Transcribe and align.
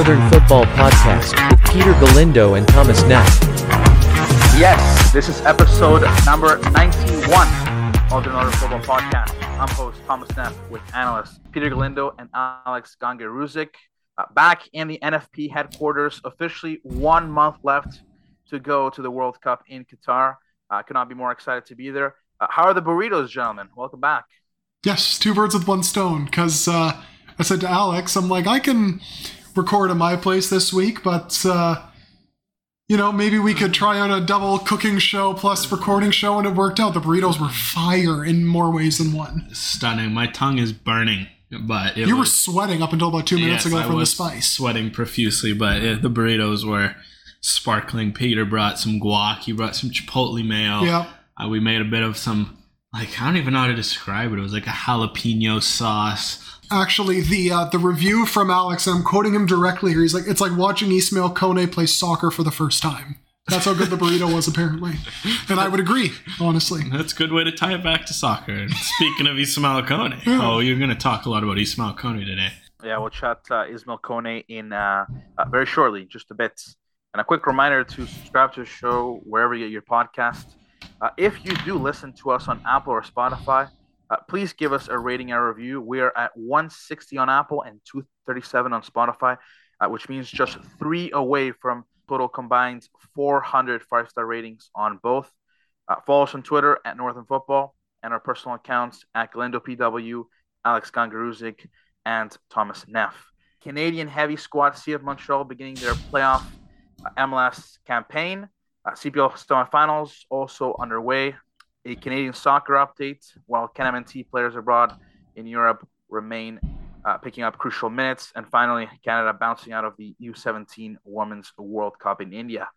listening 0.00 0.18
Northern 0.18 0.30
Football 0.30 0.64
Podcast 0.66 1.50
with 1.50 1.60
Peter 1.72 1.92
Galindo 2.00 2.54
and 2.54 2.66
Thomas 2.68 3.02
Knapp. 3.02 3.26
Yes, 4.58 5.12
this 5.12 5.28
is 5.28 5.40
episode 5.42 6.02
number 6.24 6.58
91 6.70 7.48
of 8.10 8.24
the 8.24 8.30
Northern 8.30 8.52
Football 8.52 8.80
Podcast. 8.80 9.34
I'm 9.60 9.68
host 9.68 10.00
Thomas 10.06 10.34
Knapp 10.36 10.54
with 10.70 10.80
analysts 10.94 11.38
Peter 11.52 11.68
Galindo 11.68 12.14
and 12.18 12.30
Alex 12.34 12.96
Gangeruzik. 13.00 13.74
Uh, 14.16 14.24
back 14.34 14.68
in 14.72 14.88
the 14.88 14.98
NFP 15.02 15.50
headquarters, 15.50 16.20
officially 16.24 16.80
one 16.82 17.30
month 17.30 17.56
left 17.62 18.00
to 18.48 18.58
go 18.58 18.88
to 18.90 19.02
the 19.02 19.10
World 19.10 19.40
Cup 19.40 19.64
in 19.68 19.84
Qatar. 19.84 20.36
I 20.70 20.80
uh, 20.80 20.82
could 20.82 20.94
not 20.94 21.08
be 21.08 21.14
more 21.14 21.32
excited 21.32 21.66
to 21.66 21.74
be 21.74 21.90
there. 21.90 22.14
Uh, 22.40 22.46
how 22.48 22.64
are 22.64 22.74
the 22.74 22.82
burritos, 22.82 23.28
gentlemen? 23.28 23.68
Welcome 23.76 24.00
back. 24.00 24.24
Yes, 24.82 25.18
two 25.18 25.34
birds 25.34 25.54
with 25.54 25.68
one 25.68 25.82
stone. 25.82 26.24
Because 26.24 26.68
uh, 26.68 27.02
I 27.38 27.42
said 27.42 27.60
to 27.60 27.68
Alex, 27.68 28.16
I'm 28.16 28.28
like, 28.28 28.46
I 28.46 28.60
can 28.60 29.00
record 29.56 29.90
at 29.90 29.96
my 29.96 30.16
place 30.16 30.50
this 30.50 30.72
week, 30.72 31.02
but 31.02 31.44
uh, 31.44 31.82
you 32.88 32.96
know, 32.96 33.12
maybe 33.12 33.38
we 33.38 33.54
could 33.54 33.72
try 33.72 34.00
out 34.00 34.10
a 34.10 34.24
double 34.24 34.58
cooking 34.58 34.98
show 34.98 35.32
plus 35.32 35.70
recording 35.70 36.10
show, 36.10 36.38
and 36.38 36.46
it 36.46 36.54
worked 36.54 36.80
out. 36.80 36.94
The 36.94 37.00
burritos 37.00 37.40
were 37.40 37.48
fire 37.48 38.24
in 38.24 38.44
more 38.44 38.72
ways 38.72 38.98
than 38.98 39.12
one. 39.12 39.48
Stunning. 39.52 40.12
My 40.12 40.26
tongue 40.26 40.58
is 40.58 40.72
burning, 40.72 41.28
but 41.62 41.96
you 41.96 42.16
was, 42.16 42.18
were 42.18 42.24
sweating 42.24 42.82
up 42.82 42.92
until 42.92 43.08
about 43.08 43.26
two 43.28 43.38
minutes 43.38 43.64
yes, 43.64 43.66
ago 43.66 43.86
from 43.86 43.98
the 44.00 44.06
spice. 44.06 44.48
Sweating 44.48 44.90
profusely, 44.90 45.52
but 45.52 45.82
it, 45.82 46.02
the 46.02 46.10
burritos 46.10 46.68
were 46.68 46.96
sparkling. 47.40 48.12
Peter 48.12 48.44
brought 48.44 48.78
some 48.78 48.98
guac. 49.00 49.38
He 49.40 49.52
brought 49.52 49.76
some 49.76 49.90
chipotle 49.90 50.44
mayo. 50.44 50.82
Yeah. 50.82 51.06
Uh, 51.36 51.48
we 51.48 51.60
made 51.60 51.80
a 51.80 51.84
bit 51.84 52.02
of 52.02 52.16
some 52.16 52.58
like 52.92 53.20
I 53.20 53.26
don't 53.26 53.36
even 53.36 53.52
know 53.52 53.60
how 53.60 53.66
to 53.68 53.74
describe 53.74 54.32
it. 54.32 54.38
It 54.38 54.42
was 54.42 54.52
like 54.52 54.66
a 54.66 54.70
jalapeno 54.70 55.62
sauce 55.62 56.49
actually 56.70 57.20
the 57.20 57.50
uh, 57.50 57.64
the 57.66 57.78
review 57.78 58.26
from 58.26 58.50
Alex. 58.50 58.86
I'm 58.86 59.02
quoting 59.02 59.34
him 59.34 59.46
directly 59.46 59.92
here. 59.92 60.02
He's 60.02 60.14
like, 60.14 60.24
"It's 60.26 60.40
like 60.40 60.56
watching 60.56 60.92
Ismail 60.92 61.34
Kone 61.34 61.70
play 61.70 61.86
soccer 61.86 62.30
for 62.30 62.42
the 62.42 62.50
first 62.50 62.82
time." 62.82 63.16
That's 63.48 63.64
how 63.64 63.74
good 63.74 63.88
the 63.88 63.96
burrito 63.96 64.32
was, 64.32 64.46
apparently, 64.46 64.92
and 65.48 65.58
I 65.58 65.66
would 65.66 65.80
agree, 65.80 66.12
honestly. 66.40 66.82
That's 66.92 67.12
a 67.12 67.16
good 67.16 67.32
way 67.32 67.42
to 67.42 67.50
tie 67.50 67.74
it 67.74 67.82
back 67.82 68.06
to 68.06 68.14
soccer. 68.14 68.68
Speaking 68.68 69.26
of 69.26 69.38
Ismail 69.38 69.82
Kone, 69.82 70.24
yeah. 70.24 70.38
oh, 70.40 70.60
you're 70.60 70.78
going 70.78 70.90
to 70.90 70.96
talk 70.96 71.26
a 71.26 71.30
lot 71.30 71.42
about 71.42 71.58
Ismail 71.58 71.94
Kone 71.94 72.24
today. 72.24 72.50
Yeah, 72.84 72.98
we'll 72.98 73.10
chat 73.10 73.40
uh, 73.50 73.64
Ismail 73.68 73.98
Kone 73.98 74.44
in 74.48 74.72
uh, 74.72 75.04
uh, 75.36 75.44
very 75.46 75.66
shortly, 75.66 76.04
just 76.04 76.30
a 76.30 76.34
bit. 76.34 76.62
And 77.12 77.20
a 77.20 77.24
quick 77.24 77.44
reminder 77.46 77.82
to 77.82 78.06
subscribe 78.06 78.52
to 78.54 78.60
the 78.60 78.66
show 78.66 79.20
wherever 79.24 79.54
you 79.54 79.64
get 79.64 79.72
your 79.72 79.82
podcast. 79.82 80.54
Uh, 81.00 81.10
if 81.16 81.44
you 81.44 81.52
do 81.64 81.74
listen 81.74 82.12
to 82.12 82.30
us 82.30 82.46
on 82.46 82.62
Apple 82.64 82.92
or 82.92 83.02
Spotify, 83.02 83.68
uh, 84.10 84.16
please 84.28 84.52
give 84.52 84.72
us 84.72 84.88
a 84.88 84.98
rating 84.98 85.30
and 85.32 85.42
review. 85.42 85.80
We 85.80 86.00
are 86.00 86.12
at 86.16 86.36
160 86.36 87.16
on 87.18 87.30
Apple 87.30 87.62
and 87.62 87.80
237 87.84 88.72
on 88.72 88.82
Spotify, 88.82 89.38
uh, 89.80 89.88
which 89.88 90.08
means 90.08 90.28
just 90.28 90.58
three 90.78 91.10
away 91.12 91.52
from 91.52 91.84
total 92.08 92.28
combined 92.28 92.88
400 93.14 93.82
five 93.84 94.08
star 94.08 94.26
ratings 94.26 94.70
on 94.74 94.98
both. 95.02 95.30
Uh, 95.88 95.96
follow 96.06 96.24
us 96.24 96.34
on 96.34 96.42
Twitter 96.42 96.78
at 96.84 96.96
Northern 96.96 97.24
Football 97.24 97.74
and 98.02 98.12
our 98.12 98.20
personal 98.20 98.56
accounts 98.56 99.04
at 99.14 99.32
Galindo 99.32 99.60
PW, 99.60 100.24
Alex 100.64 100.90
Gangaruzik, 100.90 101.66
and 102.04 102.36
Thomas 102.50 102.84
Neff. 102.88 103.14
Canadian 103.60 104.08
heavy 104.08 104.36
squad 104.36 104.72
CF 104.72 105.02
Montreal 105.02 105.44
beginning 105.44 105.74
their 105.74 105.94
playoff 105.94 106.42
uh, 107.04 107.26
MLS 107.26 107.78
campaign. 107.86 108.48
Uh, 108.84 108.92
CPL 108.92 109.32
semifinals 109.32 110.24
also 110.30 110.74
underway 110.80 111.36
a 111.84 111.94
Canadian 111.94 112.34
soccer 112.34 112.74
update, 112.74 113.24
while 113.46 113.68
CanMNT 113.68 114.28
players 114.30 114.54
abroad 114.56 114.96
in 115.36 115.46
Europe 115.46 115.86
remain 116.08 116.60
uh, 117.04 117.16
picking 117.18 117.44
up 117.44 117.56
crucial 117.56 117.88
minutes. 117.88 118.32
And 118.36 118.46
finally, 118.46 118.88
Canada 119.04 119.32
bouncing 119.32 119.72
out 119.72 119.84
of 119.84 119.94
the 119.96 120.14
U17 120.22 120.96
Women's 121.04 121.52
World 121.56 121.98
Cup 121.98 122.20
in 122.20 122.32
India. 122.32 122.68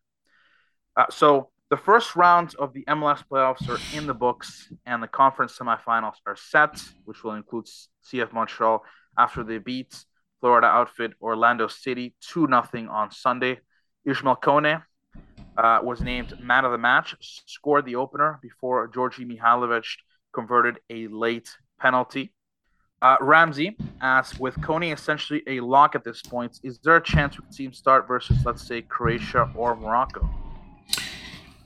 Uh, 0.96 1.06
so 1.10 1.50
the 1.70 1.78
first 1.78 2.16
round 2.16 2.56
of 2.60 2.74
the 2.74 2.84
MLS 2.88 3.24
playoffs 3.30 3.68
are 3.68 3.98
in 3.98 4.08
the 4.08 4.14
books, 4.14 4.72
and 4.86 5.02
the 5.02 5.08
conference 5.08 5.58
semifinals 5.58 6.16
are 6.26 6.36
set, 6.36 6.82
which 7.06 7.24
will 7.24 7.34
include 7.34 7.66
CF 8.06 8.32
Montreal 8.32 8.84
after 9.18 9.44
they 9.44 9.58
beat 9.58 10.06
Florida 10.40 10.68
outfit 10.68 11.14
Orlando 11.22 11.68
City 11.68 12.16
2 12.22 12.48
0 12.48 12.90
on 12.92 13.12
Sunday. 13.12 13.60
Ismail 14.06 14.36
Kone 14.36 14.84
uh, 15.58 15.80
was 15.84 16.02
named 16.02 16.40
man 16.42 16.66
of 16.66 16.72
the 16.72 16.78
match, 16.78 17.16
scored 17.46 17.86
the 17.86 17.96
opener 17.96 18.40
before 18.42 18.88
Djordje 18.90 19.26
Mihailovic 19.26 19.86
converted 20.34 20.80
a 20.90 21.08
late 21.08 21.50
penalty. 21.80 22.34
Uh, 23.02 23.18
Ramsey 23.20 23.76
asks, 24.02 24.40
with 24.40 24.56
Kone 24.62 24.94
essentially 24.94 25.44
a 25.48 25.60
lock 25.60 25.94
at 25.94 26.04
this 26.04 26.22
point, 26.22 26.60
is 26.64 26.80
there 26.80 26.96
a 26.96 27.04
chance 27.04 27.38
we 27.38 27.44
could 27.44 27.54
see 27.54 27.66
him 27.66 27.74
start 27.74 28.08
versus, 28.08 28.38
let's 28.46 28.66
say, 28.66 28.82
Croatia 28.82 29.52
or 29.56 29.76
Morocco? 29.76 30.28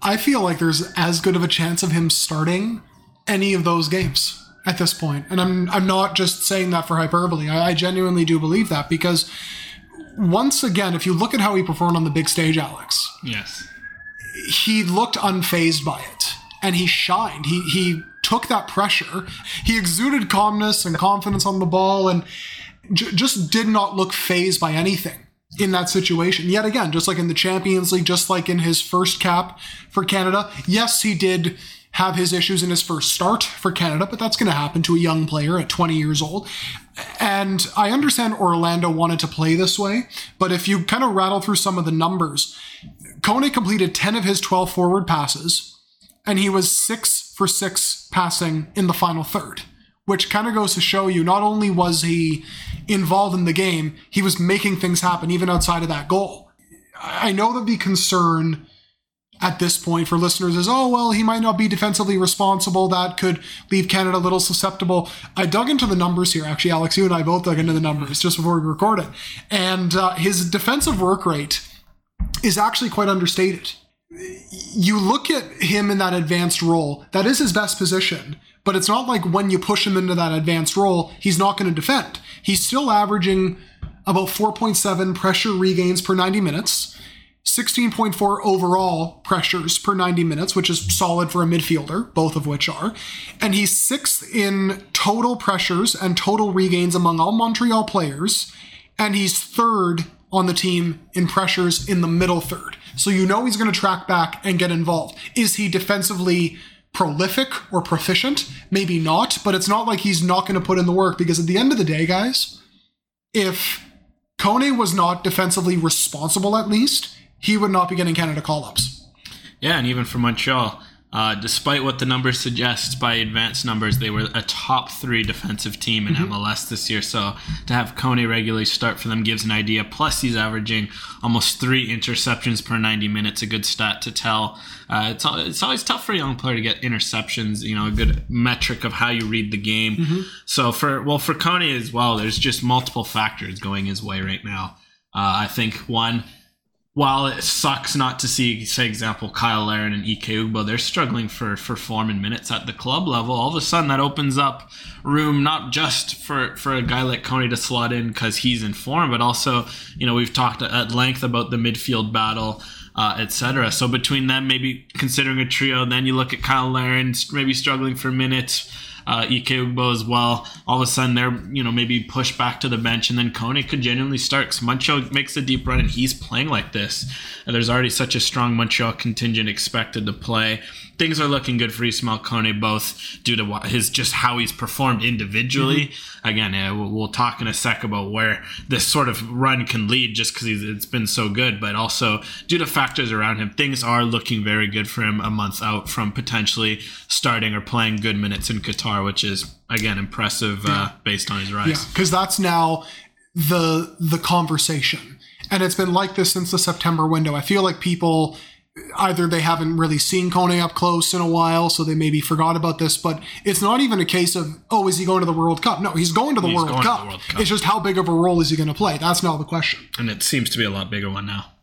I 0.01 0.17
feel 0.17 0.41
like 0.41 0.59
there's 0.59 0.91
as 0.95 1.21
good 1.21 1.35
of 1.35 1.43
a 1.43 1.47
chance 1.47 1.83
of 1.83 1.91
him 1.91 2.09
starting 2.09 2.81
any 3.27 3.53
of 3.53 3.63
those 3.63 3.87
games 3.87 4.43
at 4.65 4.77
this 4.77 4.93
point. 4.93 5.25
And 5.29 5.39
I'm 5.39 5.69
I'm 5.69 5.85
not 5.85 6.15
just 6.15 6.43
saying 6.43 6.69
that 6.71 6.87
for 6.87 6.97
hyperbole. 6.97 7.49
I, 7.49 7.69
I 7.69 7.73
genuinely 7.73 8.25
do 8.25 8.39
believe 8.39 8.69
that 8.69 8.89
because 8.89 9.29
once 10.17 10.63
again, 10.63 10.93
if 10.93 11.05
you 11.05 11.13
look 11.13 11.33
at 11.33 11.39
how 11.39 11.55
he 11.55 11.63
performed 11.63 11.95
on 11.95 12.03
the 12.03 12.09
big 12.09 12.29
stage, 12.29 12.57
Alex. 12.57 13.11
Yes 13.23 13.67
he 14.45 14.83
looked 14.83 15.15
unfazed 15.15 15.83
by 15.83 16.01
it 16.01 16.33
and 16.61 16.75
he 16.75 16.87
shined. 16.87 17.45
He 17.47 17.61
he 17.61 18.01
took 18.23 18.47
that 18.47 18.67
pressure. 18.67 19.25
He 19.63 19.77
exuded 19.77 20.29
calmness 20.29 20.85
and 20.85 20.97
confidence 20.97 21.45
on 21.45 21.59
the 21.59 21.65
ball 21.65 22.09
and 22.09 22.23
j- 22.91 23.11
just 23.13 23.51
did 23.51 23.67
not 23.67 23.95
look 23.95 24.11
phased 24.13 24.59
by 24.59 24.73
anything 24.73 25.27
in 25.59 25.71
that 25.71 25.89
situation. 25.89 26.49
Yet 26.49 26.65
again, 26.65 26.91
just 26.91 27.07
like 27.07 27.17
in 27.17 27.29
the 27.29 27.33
Champions 27.33 27.91
League, 27.91 28.05
just 28.05 28.29
like 28.29 28.49
in 28.49 28.59
his 28.59 28.81
first 28.81 29.19
cap 29.19 29.59
for 29.89 30.03
Canada, 30.03 30.51
yes, 30.67 31.01
he 31.01 31.15
did 31.15 31.57
have 31.91 32.15
his 32.15 32.31
issues 32.31 32.61
in 32.61 32.69
his 32.69 32.81
first 32.81 33.11
start 33.11 33.43
for 33.43 33.71
Canada, 33.71 34.05
but 34.05 34.19
that's 34.19 34.37
going 34.37 34.45
to 34.45 34.55
happen 34.55 34.83
to 34.83 34.95
a 34.95 34.99
young 34.99 35.25
player 35.25 35.57
at 35.57 35.67
20 35.67 35.95
years 35.95 36.21
old. 36.21 36.47
And 37.19 37.67
I 37.75 37.89
understand 37.91 38.35
Orlando 38.35 38.91
wanted 38.91 39.19
to 39.19 39.27
play 39.27 39.55
this 39.55 39.79
way, 39.79 40.03
but 40.37 40.51
if 40.51 40.67
you 40.67 40.83
kind 40.83 41.03
of 41.03 41.13
rattle 41.13 41.41
through 41.41 41.55
some 41.55 41.77
of 41.77 41.85
the 41.85 41.91
numbers, 41.91 42.55
Kone 43.21 43.51
completed 43.53 43.95
10 43.95 44.15
of 44.15 44.23
his 44.23 44.41
12 44.41 44.71
forward 44.71 45.07
passes, 45.07 45.77
and 46.25 46.39
he 46.39 46.49
was 46.49 46.71
six 46.71 47.33
for 47.35 47.47
six 47.47 48.07
passing 48.11 48.67
in 48.75 48.87
the 48.87 48.93
final 48.93 49.23
third, 49.23 49.63
which 50.05 50.29
kind 50.29 50.47
of 50.47 50.53
goes 50.53 50.73
to 50.73 50.81
show 50.81 51.07
you 51.07 51.23
not 51.23 51.43
only 51.43 51.69
was 51.69 52.01
he 52.01 52.43
involved 52.87 53.35
in 53.35 53.45
the 53.45 53.53
game, 53.53 53.95
he 54.09 54.21
was 54.21 54.39
making 54.39 54.77
things 54.77 55.01
happen 55.01 55.31
even 55.31 55.49
outside 55.49 55.83
of 55.83 55.89
that 55.89 56.07
goal. 56.07 56.51
I 56.99 57.31
know 57.31 57.53
that 57.53 57.65
the 57.65 57.77
concern 57.77 58.65
at 59.41 59.59
this 59.59 59.77
point 59.77 60.07
for 60.07 60.17
listeners 60.17 60.55
is, 60.55 60.67
oh, 60.67 60.87
well, 60.87 61.11
he 61.11 61.23
might 61.23 61.41
not 61.41 61.57
be 61.57 61.67
defensively 61.67 62.17
responsible. 62.17 62.87
That 62.87 63.17
could 63.17 63.39
leave 63.71 63.87
Canada 63.87 64.17
a 64.17 64.19
little 64.19 64.39
susceptible. 64.39 65.09
I 65.35 65.45
dug 65.45 65.69
into 65.69 65.85
the 65.85 65.95
numbers 65.95 66.33
here. 66.33 66.45
Actually, 66.45 66.71
Alex, 66.71 66.97
you 66.97 67.05
and 67.05 67.13
I 67.13 67.23
both 67.23 67.43
dug 67.43 67.59
into 67.59 67.73
the 67.73 67.81
numbers 67.81 68.19
just 68.19 68.37
before 68.37 68.59
we 68.59 68.65
recorded. 68.65 69.07
And 69.51 69.95
uh, 69.95 70.15
his 70.15 70.49
defensive 70.49 70.99
work 70.99 71.25
rate 71.25 71.61
is 72.43 72.57
actually 72.57 72.89
quite 72.89 73.09
understated. 73.09 73.73
You 74.09 74.99
look 74.99 75.29
at 75.29 75.43
him 75.61 75.91
in 75.91 75.97
that 75.97 76.13
advanced 76.13 76.61
role, 76.61 77.05
that 77.11 77.25
is 77.25 77.39
his 77.39 77.51
best 77.51 77.77
position, 77.77 78.37
but 78.63 78.75
it's 78.75 78.87
not 78.87 79.07
like 79.07 79.23
when 79.25 79.49
you 79.49 79.59
push 79.59 79.85
him 79.85 79.97
into 79.97 80.15
that 80.15 80.31
advanced 80.31 80.77
role, 80.77 81.11
he's 81.19 81.37
not 81.37 81.57
going 81.57 81.69
to 81.69 81.75
defend. 81.75 82.19
He's 82.41 82.65
still 82.65 82.89
averaging 82.89 83.57
about 84.05 84.29
4.7 84.29 85.15
pressure 85.15 85.51
regains 85.51 86.01
per 86.01 86.15
90 86.15 86.39
minutes, 86.39 86.97
16.4 87.43 88.39
overall 88.43 89.21
pressures 89.23 89.77
per 89.77 89.93
90 89.93 90.23
minutes, 90.23 90.55
which 90.55 90.69
is 90.69 90.95
solid 90.95 91.31
for 91.31 91.43
a 91.43 91.45
midfielder, 91.45 92.13
both 92.13 92.35
of 92.35 92.45
which 92.45 92.69
are. 92.69 92.93
And 93.41 93.55
he's 93.55 93.77
sixth 93.77 94.23
in 94.33 94.83
total 94.93 95.37
pressures 95.37 95.95
and 95.95 96.17
total 96.17 96.51
regains 96.51 96.93
among 96.93 97.19
all 97.19 97.31
Montreal 97.31 97.85
players. 97.85 98.51
And 98.99 99.15
he's 99.15 99.41
third 99.41 100.05
on 100.31 100.45
the 100.45 100.53
team 100.53 101.07
in 101.13 101.27
pressures 101.27 101.87
in 101.87 102.01
the 102.01 102.07
middle 102.07 102.41
third. 102.41 102.77
So 102.95 103.09
you 103.09 103.25
know 103.25 103.45
he's 103.45 103.57
going 103.57 103.71
to 103.71 103.79
track 103.79 104.07
back 104.07 104.41
and 104.43 104.59
get 104.59 104.71
involved. 104.71 105.17
Is 105.35 105.55
he 105.55 105.69
defensively 105.69 106.57
prolific 106.93 107.49
or 107.71 107.81
proficient? 107.81 108.51
Maybe 108.71 108.99
not, 108.99 109.37
but 109.43 109.55
it's 109.55 109.69
not 109.69 109.87
like 109.87 109.99
he's 109.99 110.23
not 110.23 110.47
going 110.47 110.59
to 110.59 110.65
put 110.65 110.79
in 110.79 110.85
the 110.85 110.91
work 110.91 111.17
because 111.17 111.39
at 111.39 111.45
the 111.45 111.57
end 111.57 111.71
of 111.71 111.77
the 111.77 111.83
day, 111.83 112.05
guys, 112.05 112.61
if 113.33 113.85
Kone 114.39 114.77
was 114.77 114.93
not 114.93 115.23
defensively 115.23 115.77
responsible 115.77 116.57
at 116.57 116.67
least, 116.67 117.15
he 117.39 117.55
would 117.57 117.71
not 117.71 117.89
be 117.89 117.95
getting 117.95 118.15
Canada 118.15 118.41
call 118.41 118.65
ups. 118.65 119.05
Yeah, 119.61 119.77
and 119.77 119.87
even 119.87 120.05
for 120.05 120.17
Montreal, 120.17 120.81
uh, 121.17 121.33
despite 121.33 121.83
what 121.83 121.97
the 121.97 122.05
numbers 122.05 122.39
suggest 122.39 122.99
by 122.99 123.15
advanced 123.15 123.65
numbers, 123.65 123.97
they 123.97 124.11
were 124.11 124.27
a 124.35 124.43
top 124.43 124.91
three 124.91 125.23
defensive 125.23 125.79
team 125.79 126.05
in 126.05 126.13
mm-hmm. 126.13 126.31
MLS 126.31 126.69
this 126.69 126.91
year. 126.91 127.01
So 127.01 127.33
to 127.65 127.73
have 127.73 127.95
Kone 127.95 128.29
regularly 128.29 128.65
start 128.65 128.99
for 128.99 129.07
them 129.07 129.23
gives 129.23 129.43
an 129.43 129.49
idea. 129.49 129.83
Plus, 129.83 130.21
he's 130.21 130.35
averaging 130.35 130.89
almost 131.23 131.59
three 131.59 131.89
interceptions 131.89 132.63
per 132.63 132.77
90 132.77 133.07
minutes, 133.07 133.41
a 133.41 133.47
good 133.47 133.65
stat 133.65 133.99
to 134.03 134.11
tell. 134.11 134.59
Uh, 134.91 135.13
it's, 135.15 135.25
it's 135.27 135.63
always 135.63 135.81
tough 135.83 136.05
for 136.05 136.11
a 136.11 136.17
young 136.17 136.35
player 136.35 136.55
to 136.55 136.61
get 136.61 136.83
interceptions, 136.83 137.63
you 137.63 137.73
know, 137.73 137.87
a 137.87 137.91
good 137.91 138.29
metric 138.29 138.83
of 138.83 138.93
how 138.93 139.09
you 139.09 139.25
read 139.25 139.51
the 139.51 139.57
game. 139.57 139.95
Mm-hmm. 139.95 140.21
So 140.45 140.71
for, 140.71 141.01
well, 141.01 141.17
for 141.17 141.33
Kone 141.33 141.75
as 141.75 141.91
well, 141.91 142.17
there's 142.17 142.37
just 142.37 142.61
multiple 142.61 143.03
factors 143.03 143.59
going 143.59 143.87
his 143.87 144.03
way 144.03 144.21
right 144.21 144.45
now. 144.45 144.75
Uh, 145.15 145.41
I 145.41 145.47
think 145.47 145.73
one, 145.89 146.25
while 146.97 147.27
it 147.27 147.43
sucks 147.43 147.95
not 147.95 148.17
to 148.17 148.27
see, 148.27 148.65
say, 148.65 148.87
example, 148.87 149.31
Cyle 149.31 149.67
Larin 149.67 149.93
and 149.93 150.03
Ike 150.03 150.31
Ugbo, 150.31 150.65
they're 150.65 150.79
struggling 150.79 151.27
for, 151.27 151.55
for 151.55 151.75
form 151.75 152.09
and 152.09 152.19
minutes 152.19 152.49
at 152.49 152.65
the 152.65 152.73
club 152.73 153.07
level. 153.07 153.35
All 153.35 153.49
of 153.49 153.55
a 153.55 153.61
sudden, 153.61 153.89
that 153.89 153.99
opens 153.99 154.35
up 154.35 154.71
room 155.03 155.43
not 155.43 155.71
just 155.71 156.15
for, 156.15 156.55
for 156.55 156.73
a 156.73 156.81
guy 156.81 157.03
like 157.03 157.23
Kone 157.23 157.51
to 157.51 157.55
slot 157.55 157.93
in 157.93 158.07
because 158.07 158.37
he's 158.37 158.63
in 158.63 158.73
form, 158.73 159.11
but 159.11 159.21
also, 159.21 159.67
you 159.95 160.07
know, 160.07 160.15
we've 160.15 160.33
talked 160.33 160.63
at 160.63 160.91
length 160.91 161.21
about 161.21 161.51
the 161.51 161.57
midfield 161.57 162.11
battle. 162.11 162.63
Uh, 162.99 163.15
etc. 163.19 163.71
So 163.71 163.87
between 163.87 164.25
them, 164.25 164.47
maybe 164.47 164.87
considering 164.95 165.37
a 165.37 165.45
trio, 165.45 165.85
then 165.85 166.07
you 166.07 166.15
look 166.15 166.33
at 166.33 166.41
Cyle 166.43 166.71
Larin 166.71 167.13
maybe 167.31 167.53
struggling 167.53 167.93
for 167.93 168.09
minutes 168.09 168.73
uh, 169.07 169.25
as 169.91 170.03
well. 170.03 170.45
All 170.67 170.75
of 170.75 170.81
a 170.81 170.85
sudden, 170.85 171.15
they're 171.15 171.41
you 171.51 171.63
know 171.63 171.71
maybe 171.71 172.03
pushed 172.03 172.37
back 172.37 172.59
to 172.59 172.69
the 172.69 172.77
bench, 172.77 173.09
and 173.09 173.17
then 173.17 173.31
Kone 173.31 173.67
could 173.67 173.81
genuinely 173.81 174.17
start. 174.17 174.47
Cause 174.47 174.61
Montreal 174.61 175.01
makes 175.11 175.37
a 175.37 175.41
deep 175.41 175.65
run, 175.65 175.79
and 175.79 175.89
he's 175.89 176.13
playing 176.13 176.49
like 176.49 176.73
this. 176.73 177.11
And 177.45 177.55
there's 177.55 177.69
already 177.69 177.89
such 177.89 178.15
a 178.15 178.19
strong 178.19 178.55
Montreal 178.55 178.93
contingent 178.93 179.47
expected 179.47 180.05
to 180.05 180.13
play 180.13 180.61
things 180.97 181.19
are 181.19 181.27
looking 181.27 181.57
good 181.57 181.73
for 181.73 181.83
Ismail 181.83 182.19
Kone, 182.19 182.59
both 182.59 183.19
due 183.23 183.35
to 183.35 183.59
his 183.65 183.89
just 183.89 184.13
how 184.13 184.37
he's 184.37 184.51
performed 184.51 185.03
individually. 185.03 185.87
Mm-hmm. 185.87 186.27
Again, 186.27 186.53
yeah, 186.53 186.71
we'll, 186.71 186.89
we'll, 186.89 187.07
talk 187.07 187.39
in 187.39 187.47
a 187.47 187.53
sec 187.53 187.83
about 187.83 188.11
where 188.11 188.43
this 188.67 188.85
sort 188.85 189.07
of 189.07 189.31
run 189.31 189.65
can 189.65 189.87
lead, 189.87 190.13
just 190.13 190.33
because 190.33 190.47
it's 190.63 190.85
been 190.85 191.07
so 191.07 191.29
good, 191.29 191.59
but 191.61 191.75
also 191.75 192.21
due 192.47 192.57
to 192.57 192.65
factors 192.65 193.11
around 193.11 193.37
him, 193.37 193.51
things 193.51 193.83
are 193.83 194.03
looking 194.03 194.43
very 194.43 194.67
good 194.67 194.89
for 194.89 195.03
him 195.03 195.21
a 195.21 195.29
month 195.29 195.61
out 195.61 195.89
from 195.89 196.11
potentially 196.11 196.79
starting 197.07 197.53
or 197.53 197.61
playing 197.61 197.97
good 197.97 198.17
minutes 198.17 198.49
in 198.49 198.59
Qatar, 198.59 199.03
which 199.05 199.23
is 199.23 199.55
again 199.69 199.97
impressive 199.97 200.65
uh, 200.65 200.89
based 201.03 201.31
on 201.31 201.39
his 201.39 201.53
rise. 201.53 201.67
Yeah, 201.69 201.89
because 201.93 202.11
that's 202.11 202.39
now 202.39 202.85
the 203.33 203.95
the 203.99 204.17
conversation, 204.17 205.19
and 205.49 205.63
it's 205.63 205.75
been 205.75 205.93
like 205.93 206.15
this 206.15 206.31
since 206.31 206.51
the 206.51 206.59
September 206.59 207.07
window. 207.07 207.35
I 207.35 207.41
feel 207.41 207.63
like 207.63 207.79
people 207.79 208.37
either 208.97 209.27
they 209.27 209.41
haven't 209.41 209.77
really 209.77 209.97
seen 209.97 210.29
Kone 210.31 210.59
up 210.61 210.73
close 210.73 211.13
in 211.13 211.21
a 211.21 211.27
while, 211.27 211.69
so 211.69 211.83
they 211.83 211.95
maybe 211.95 212.21
forgot 212.21 212.55
about 212.55 212.79
this. 212.79 212.97
But 212.97 213.21
it's 213.45 213.61
not 213.61 213.79
even 213.79 213.99
a 213.99 214.05
case 214.05 214.35
of 214.35 214.57
oh, 214.71 214.87
is 214.87 214.97
he 214.97 215.05
going 215.05 215.21
to 215.21 215.25
the 215.25 215.33
World 215.33 215.61
Cup? 215.61 215.81
No, 215.81 215.91
he's 215.91 216.11
going 216.11 216.35
to 216.35 216.41
the, 216.41 216.53
World, 216.53 216.69
Cup. 216.69 217.01
The 217.01 217.07
World 217.07 217.21
Cup. 217.21 217.39
It's 217.39 217.49
just 217.49 217.63
how 217.63 217.79
big 217.79 217.97
of 217.97 218.07
a 218.07 218.13
role 218.13 218.41
is 218.41 218.49
he 218.49 218.57
going 218.57 218.69
to 218.69 218.75
play? 218.75 218.97
That's 218.97 219.23
now 219.23 219.37
the 219.37 219.43
question. 219.43 219.87
And 219.97 220.09
it 220.09 220.23
seems 220.23 220.49
to 220.51 220.57
be 220.57 220.65
a 220.65 220.69
lot 220.69 220.89
bigger 220.89 221.09
one 221.09 221.25
now. 221.25 221.53